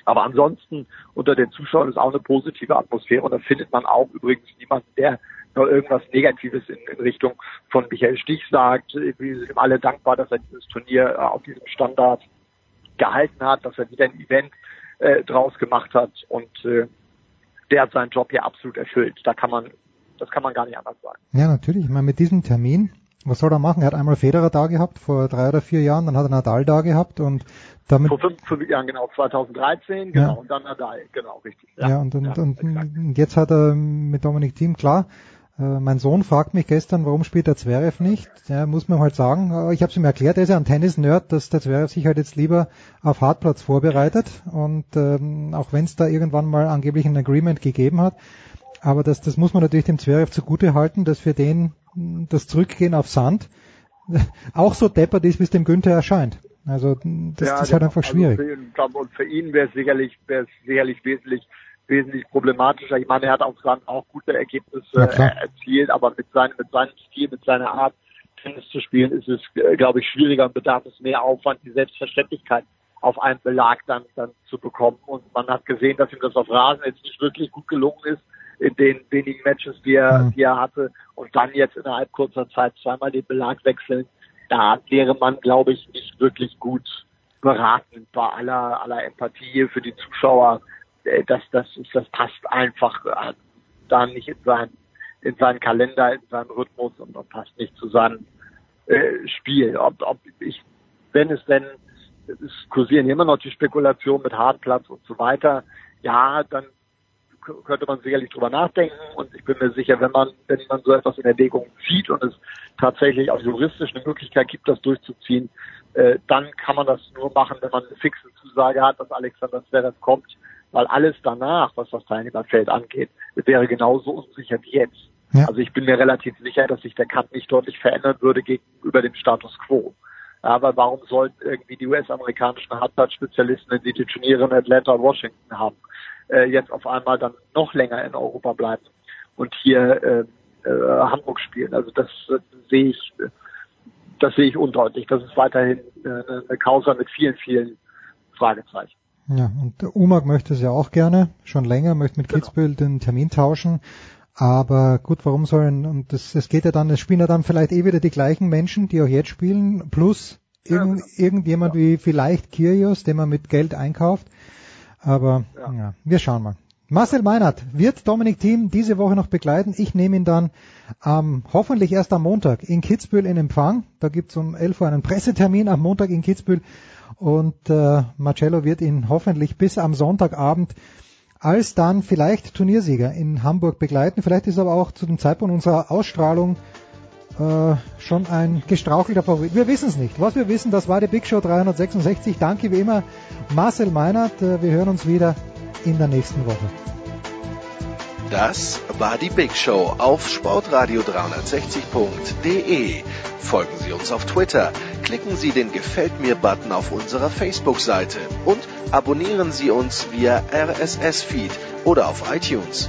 Aber 0.04 0.24
ansonsten 0.24 0.86
unter 1.14 1.34
den 1.34 1.50
Zuschauern 1.50 1.88
ist 1.88 1.96
auch 1.96 2.10
eine 2.10 2.20
positive 2.20 2.76
Atmosphäre 2.76 3.22
und 3.22 3.32
da 3.32 3.38
findet 3.38 3.70
man 3.72 3.84
auch 3.86 4.08
übrigens 4.12 4.46
niemanden, 4.58 4.88
der 4.96 5.20
noch 5.54 5.66
irgendwas 5.66 6.02
Negatives 6.12 6.68
in, 6.68 6.78
in 6.92 7.00
Richtung 7.00 7.34
von 7.70 7.86
Michael 7.90 8.16
Stich 8.16 8.42
sagt. 8.50 8.94
Wir 8.94 9.38
sind 9.38 9.50
ihm 9.50 9.58
alle 9.58 9.78
dankbar, 9.78 10.16
dass 10.16 10.30
er 10.30 10.38
dieses 10.38 10.66
Turnier 10.68 11.10
äh, 11.10 11.16
auf 11.16 11.42
diesem 11.42 11.66
Standard 11.66 12.22
gehalten 12.98 13.44
hat, 13.44 13.64
dass 13.64 13.78
er 13.78 13.90
wieder 13.90 14.04
ein 14.04 14.20
Event 14.20 14.52
äh, 14.98 15.24
draus 15.24 15.56
gemacht 15.58 15.92
hat 15.94 16.12
und 16.28 16.64
äh, 16.64 16.86
der 17.70 17.82
hat 17.82 17.92
seinen 17.92 18.10
Job 18.10 18.30
hier 18.30 18.44
absolut 18.44 18.76
erfüllt. 18.76 19.20
Da 19.24 19.34
kann 19.34 19.50
man, 19.50 19.70
das 20.20 20.30
kann 20.30 20.42
man 20.42 20.54
gar 20.54 20.66
nicht 20.66 20.76
anders 20.78 20.96
sagen. 21.02 21.18
Ja, 21.32 21.48
natürlich. 21.48 21.84
Ich 21.84 21.90
meine, 21.90 22.04
mit 22.04 22.18
diesem 22.18 22.42
Termin, 22.42 22.90
was 23.24 23.38
soll 23.38 23.52
er 23.52 23.58
machen? 23.58 23.82
Er 23.82 23.88
hat 23.88 23.94
einmal 23.94 24.16
Federer 24.16 24.50
da 24.50 24.66
gehabt, 24.66 24.98
vor 24.98 25.28
drei 25.28 25.48
oder 25.48 25.60
vier 25.60 25.82
Jahren, 25.82 26.06
dann 26.06 26.16
hat 26.16 26.26
er 26.26 26.30
Nadal 26.30 26.64
da 26.64 26.80
gehabt 26.80 27.20
und 27.20 27.44
damit, 27.88 28.08
Vor 28.08 28.18
fünf, 28.18 28.36
fünf 28.44 28.68
Jahren 28.68 28.86
genau, 28.86 29.08
2013, 29.14 30.12
genau, 30.12 30.26
Ja. 30.26 30.32
und 30.32 30.50
dann 30.50 30.62
Nadal, 30.62 31.00
genau, 31.12 31.40
richtig. 31.44 31.68
ja, 31.76 31.98
und, 32.00 32.14
und, 32.14 32.38
und, 32.38 32.62
und 32.62 33.18
jetzt 33.18 33.36
hat 33.36 33.50
er 33.50 33.74
mit 33.74 34.24
Dominik 34.24 34.54
Thiem, 34.54 34.76
klar, 34.76 35.06
äh, 35.58 35.80
mein 35.80 35.98
Sohn 35.98 36.22
fragt 36.22 36.54
mich 36.54 36.66
gestern, 36.66 37.04
warum 37.04 37.24
spielt 37.24 37.46
der 37.46 37.56
Zverev 37.56 38.02
nicht? 38.02 38.30
Ja, 38.48 38.64
muss 38.66 38.88
man 38.88 39.00
halt 39.00 39.14
sagen, 39.14 39.50
äh, 39.50 39.74
ich 39.74 39.82
habe 39.82 39.90
es 39.90 39.96
ihm 39.96 40.04
erklärt, 40.04 40.36
er 40.38 40.44
ist 40.44 40.48
ja 40.48 40.56
ein 40.56 40.64
Tennis-Nerd, 40.64 41.32
dass 41.32 41.50
der 41.50 41.60
Zverev 41.60 41.88
sich 41.92 42.06
halt 42.06 42.16
jetzt 42.16 42.36
lieber 42.36 42.68
auf 43.02 43.20
Hartplatz 43.20 43.60
vorbereitet 43.60 44.26
und 44.50 44.84
ähm, 44.96 45.52
auch 45.54 45.72
wenn 45.72 45.84
es 45.84 45.96
da 45.96 46.06
irgendwann 46.06 46.46
mal 46.46 46.66
angeblich 46.66 47.04
ein 47.06 47.16
Agreement 47.16 47.60
gegeben 47.60 48.00
hat, 48.00 48.14
aber 48.82 49.02
das, 49.02 49.20
das 49.20 49.36
muss 49.36 49.54
man 49.54 49.62
natürlich 49.62 49.86
dem 49.86 49.98
Zverev 49.98 50.30
zugute 50.30 50.74
halten, 50.74 51.04
dass 51.04 51.20
für 51.20 51.34
den 51.34 51.72
das 51.94 52.46
Zurückgehen 52.46 52.94
auf 52.94 53.08
Sand 53.08 53.48
auch 54.54 54.74
so 54.74 54.88
deppert 54.88 55.24
ist, 55.24 55.38
wie 55.38 55.44
es 55.44 55.50
dem 55.50 55.64
Günther 55.64 55.92
erscheint. 55.92 56.38
Also 56.66 56.94
das, 56.94 57.48
das 57.48 57.62
ist 57.62 57.72
halt 57.72 57.82
einfach 57.82 58.04
schwierig. 58.04 58.38
Also 58.38 58.50
für 58.50 58.66
glaub, 58.74 58.94
und 58.94 59.10
für 59.12 59.24
ihn 59.24 59.52
wäre 59.52 59.68
es 59.68 59.74
sicherlich, 59.74 60.18
wäre 60.26 60.44
es 60.44 60.48
sicherlich 60.66 61.04
wesentlich, 61.04 61.46
wesentlich 61.86 62.28
problematischer. 62.28 62.98
Ich 62.98 63.08
meine, 63.08 63.26
er 63.26 63.32
hat 63.32 63.42
auch 63.42 63.54
dann 63.62 63.80
auch 63.86 64.06
gute 64.08 64.34
Ergebnisse 64.34 64.86
Ja, 64.92 65.04
erzielt, 65.04 65.90
aber 65.90 66.12
mit 66.16 66.30
seinem, 66.32 66.52
mit 66.58 66.70
seinem 66.70 66.92
Stil, 67.08 67.28
mit 67.30 67.44
seiner 67.44 67.72
Art, 67.72 67.94
Tennis 68.42 68.66
zu 68.70 68.80
spielen, 68.80 69.12
ist 69.12 69.28
es, 69.28 69.40
äh, 69.54 69.76
glaube 69.76 70.00
ich, 70.00 70.08
schwieriger 70.08 70.46
und 70.46 70.54
bedarf 70.54 70.86
es 70.86 70.98
mehr 71.00 71.22
Aufwand, 71.22 71.60
die 71.62 71.72
Selbstverständlichkeit 71.72 72.64
auf 73.02 73.20
einen 73.20 73.40
Belag 73.42 73.80
dann, 73.86 74.04
dann 74.14 74.30
zu 74.48 74.58
bekommen. 74.58 74.98
Und 75.06 75.22
man 75.34 75.46
hat 75.48 75.66
gesehen, 75.66 75.96
dass 75.96 76.12
ihm 76.12 76.20
das 76.22 76.36
auf 76.36 76.48
Rasen 76.48 76.82
jetzt 76.86 77.02
nicht 77.02 77.20
wirklich 77.20 77.50
gut 77.50 77.68
gelungen 77.68 78.00
ist 78.04 78.22
in 78.60 78.74
den 78.76 79.00
wenigen 79.10 79.42
Matches, 79.42 79.80
die 79.82 79.94
er, 79.94 80.20
Mhm. 80.24 80.32
die 80.32 80.42
er 80.42 80.56
hatte. 80.56 80.92
Und 81.14 81.34
dann 81.34 81.50
jetzt 81.54 81.76
innerhalb 81.76 82.12
kurzer 82.12 82.48
Zeit 82.50 82.74
zweimal 82.82 83.10
den 83.10 83.24
Belag 83.24 83.64
wechseln. 83.64 84.06
Da 84.50 84.78
wäre 84.90 85.14
man, 85.14 85.40
glaube 85.40 85.72
ich, 85.72 85.88
nicht 85.92 86.20
wirklich 86.20 86.58
gut 86.58 86.86
beraten 87.40 88.06
bei 88.12 88.26
aller, 88.28 88.82
aller 88.82 89.04
Empathie 89.04 89.66
für 89.68 89.80
die 89.80 89.94
Zuschauer. 89.96 90.60
Äh, 91.04 91.24
Das, 91.24 91.40
das, 91.52 91.66
ist, 91.76 91.94
das 91.94 92.06
passt 92.10 92.40
einfach 92.50 93.04
äh, 93.06 93.32
da 93.88 94.06
nicht 94.06 94.28
in 94.28 94.36
seinen, 94.44 94.76
in 95.22 95.34
seinen 95.36 95.58
Kalender, 95.60 96.12
in 96.12 96.20
seinen 96.30 96.50
Rhythmus 96.50 96.92
und, 96.98 97.16
und 97.16 97.28
passt 97.30 97.56
nicht 97.58 97.74
zu 97.76 97.88
seinem 97.88 98.26
äh, 98.86 99.26
Spiel. 99.26 99.76
Ob, 99.76 99.94
ob 100.02 100.18
ich, 100.40 100.62
wenn 101.12 101.30
es 101.30 101.42
denn, 101.46 101.64
es 102.28 102.68
kursieren 102.68 103.08
immer 103.08 103.24
noch 103.24 103.38
die 103.38 103.50
Spekulationen 103.50 104.22
mit 104.22 104.34
Hartplatz 104.34 104.88
und 104.90 105.02
so 105.06 105.18
weiter, 105.18 105.64
ja, 106.02 106.42
dann 106.44 106.66
könnte 107.40 107.86
man 107.86 108.00
sicherlich 108.00 108.30
drüber 108.30 108.50
nachdenken 108.50 108.94
und 109.16 109.34
ich 109.34 109.44
bin 109.44 109.56
mir 109.60 109.70
sicher, 109.72 110.00
wenn 110.00 110.10
man, 110.10 110.30
wenn 110.46 110.60
man 110.68 110.82
so 110.82 110.92
etwas 110.92 111.18
in 111.18 111.24
Erwägung 111.24 111.66
zieht 111.86 112.10
und 112.10 112.22
es 112.22 112.34
tatsächlich 112.78 113.30
auch 113.30 113.40
juristisch 113.40 113.94
eine 113.94 114.04
Möglichkeit 114.04 114.48
gibt, 114.48 114.68
das 114.68 114.80
durchzuziehen, 114.82 115.48
äh, 115.94 116.18
dann 116.28 116.50
kann 116.52 116.76
man 116.76 116.86
das 116.86 117.00
nur 117.14 117.32
machen, 117.32 117.56
wenn 117.60 117.70
man 117.70 117.84
eine 117.84 117.96
fixe 117.96 118.28
Zusage 118.40 118.82
hat, 118.82 119.00
dass 119.00 119.10
Alexander 119.10 119.64
Zverev 119.66 119.98
kommt, 120.00 120.36
weil 120.72 120.86
alles 120.86 121.16
danach, 121.22 121.72
was 121.76 121.90
das 121.90 122.04
Teilnehmerfeld 122.04 122.68
angeht, 122.68 123.10
wäre 123.34 123.66
genauso 123.66 124.10
unsicher 124.10 124.58
wie 124.62 124.72
jetzt. 124.72 125.10
Ja. 125.32 125.46
Also 125.46 125.58
ich 125.60 125.72
bin 125.72 125.84
mir 125.84 125.98
relativ 125.98 126.36
sicher, 126.38 126.66
dass 126.66 126.80
sich 126.82 126.94
der 126.94 127.06
Cut 127.06 127.32
nicht 127.32 127.50
deutlich 127.50 127.78
verändern 127.78 128.16
würde 128.20 128.42
gegenüber 128.42 129.02
dem 129.02 129.14
Status 129.14 129.56
quo. 129.66 129.94
Aber 130.42 130.76
warum 130.76 131.00
sollten 131.06 131.36
irgendwie 131.42 131.76
die 131.76 131.86
US-amerikanischen 131.86 132.72
Hardplatz-Spezialisten, 132.72 133.70
wenn 133.70 133.82
sie 133.82 133.92
die 133.92 134.06
Turniere 134.06 134.44
in 134.44 134.52
Atlanta 134.52 134.92
und 134.92 135.02
Washington 135.02 135.58
haben, 135.58 135.76
äh, 136.32 136.44
jetzt 136.44 136.70
auf 136.70 136.86
einmal 136.86 137.18
dann 137.18 137.34
noch 137.54 137.74
länger 137.74 138.04
in 138.04 138.14
Europa 138.14 138.52
bleiben 138.52 138.82
und 139.36 139.54
hier 139.62 140.02
äh, 140.02 140.68
äh, 140.68 141.00
Hamburg 141.00 141.40
spielen? 141.40 141.74
Also 141.74 141.90
das 141.90 142.08
äh, 142.28 142.38
sehe 142.68 142.90
ich, 142.90 143.12
das 144.20 144.34
sehe 144.34 144.46
ich 144.46 144.56
undeutlich. 144.56 145.06
Das 145.06 145.22
ist 145.22 145.36
weiterhin 145.36 145.80
äh, 146.04 146.08
eine 146.08 146.58
Causa 146.58 146.94
mit 146.94 147.08
vielen, 147.10 147.36
vielen 147.36 147.78
Fragezeichen. 148.36 148.96
Ja, 149.28 149.50
und 149.62 149.80
der 149.80 149.94
Umag 149.94 150.24
möchte 150.24 150.54
es 150.54 150.60
ja 150.60 150.70
auch 150.70 150.90
gerne, 150.90 151.28
schon 151.44 151.64
länger, 151.64 151.94
möchte 151.94 152.18
mit 152.18 152.28
Kitzbühel 152.28 152.74
den 152.74 152.98
Termin 152.98 153.30
tauschen. 153.30 153.80
Aber 154.34 154.98
gut, 154.98 155.24
warum 155.24 155.46
sollen, 155.46 155.86
und 155.86 156.12
das, 156.12 156.34
es 156.34 156.48
geht 156.48 156.64
ja 156.64 156.72
dann, 156.72 156.90
es 156.90 156.98
spielen 156.98 157.20
ja 157.20 157.26
dann 157.26 157.42
vielleicht 157.42 157.72
eh 157.72 157.84
wieder 157.84 158.00
die 158.00 158.10
gleichen 158.10 158.48
Menschen, 158.48 158.88
die 158.88 159.02
auch 159.02 159.06
jetzt 159.06 159.28
spielen, 159.28 159.90
plus 159.90 160.40
irgend, 160.64 161.02
irgendjemand 161.16 161.74
wie 161.74 161.96
vielleicht 161.96 162.50
Kyrgios, 162.52 163.04
den 163.04 163.16
man 163.16 163.28
mit 163.28 163.48
Geld 163.48 163.74
einkauft. 163.74 164.26
Aber 165.02 165.44
ja. 165.56 165.94
wir 166.04 166.18
schauen 166.18 166.42
mal. 166.42 166.56
Marcel 166.92 167.22
Meinert 167.22 167.62
wird 167.72 168.08
Dominik 168.08 168.40
Thiem 168.40 168.68
diese 168.68 168.98
Woche 168.98 169.14
noch 169.14 169.28
begleiten. 169.28 169.74
Ich 169.76 169.94
nehme 169.94 170.16
ihn 170.16 170.24
dann 170.24 170.50
ähm, 171.04 171.44
hoffentlich 171.52 171.92
erst 171.92 172.12
am 172.12 172.22
Montag 172.22 172.64
in 172.64 172.80
Kitzbühel 172.80 173.26
in 173.26 173.36
Empfang. 173.36 173.84
Da 174.00 174.08
gibt's 174.08 174.36
um 174.36 174.56
11 174.56 174.80
Uhr 174.80 174.88
einen 174.88 175.02
Pressetermin 175.02 175.68
am 175.68 175.80
Montag 175.80 176.10
in 176.10 176.22
Kitzbühel 176.22 176.62
und 177.16 177.70
äh, 177.70 178.02
Marcello 178.16 178.64
wird 178.64 178.80
ihn 178.80 179.08
hoffentlich 179.08 179.56
bis 179.56 179.78
am 179.78 179.94
Sonntagabend 179.94 180.74
als 181.38 181.74
dann 181.74 182.02
vielleicht 182.02 182.54
Turniersieger 182.54 183.12
in 183.12 183.42
Hamburg 183.42 183.78
begleiten. 183.78 184.22
Vielleicht 184.22 184.46
ist 184.46 184.58
aber 184.58 184.74
auch 184.74 184.92
zu 184.92 185.06
dem 185.06 185.18
Zeitpunkt 185.18 185.54
unserer 185.54 185.90
Ausstrahlung 185.90 186.56
äh, 187.40 187.76
schon 188.00 188.26
ein 188.26 188.62
gestrauchelter 188.66 189.22
Favorit. 189.22 189.54
Wir 189.54 189.66
wissen 189.66 189.88
es 189.88 189.96
nicht. 189.96 190.20
Was 190.20 190.34
wir 190.34 190.48
wissen, 190.48 190.70
das 190.70 190.88
war 190.88 191.00
die 191.00 191.06
Big 191.06 191.26
Show 191.26 191.40
366. 191.40 192.36
Danke 192.38 192.70
wie 192.70 192.80
immer 192.80 193.02
Marcel 193.54 193.90
Meinert. 193.90 194.42
Äh, 194.42 194.60
wir 194.62 194.72
hören 194.72 194.88
uns 194.88 195.06
wieder 195.06 195.34
in 195.84 195.98
der 195.98 196.08
nächsten 196.08 196.44
Woche. 196.46 196.70
Das 198.30 198.80
war 198.98 199.18
die 199.18 199.30
Big 199.30 199.54
Show 199.56 199.94
auf 199.98 200.28
sportradio360.de. 200.28 203.02
Folgen 203.40 203.76
Sie 203.78 203.92
uns 203.92 204.12
auf 204.12 204.24
Twitter, 204.24 204.70
klicken 205.02 205.36
Sie 205.36 205.50
den 205.50 205.72
Gefällt 205.72 206.20
mir-Button 206.20 206.70
auf 206.70 206.92
unserer 206.92 207.28
Facebook-Seite 207.28 208.20
und 208.44 208.60
abonnieren 208.92 209.50
Sie 209.50 209.72
uns 209.72 210.06
via 210.12 210.44
RSS-Feed 210.52 211.50
oder 211.84 212.08
auf 212.08 212.32
iTunes. 212.32 212.88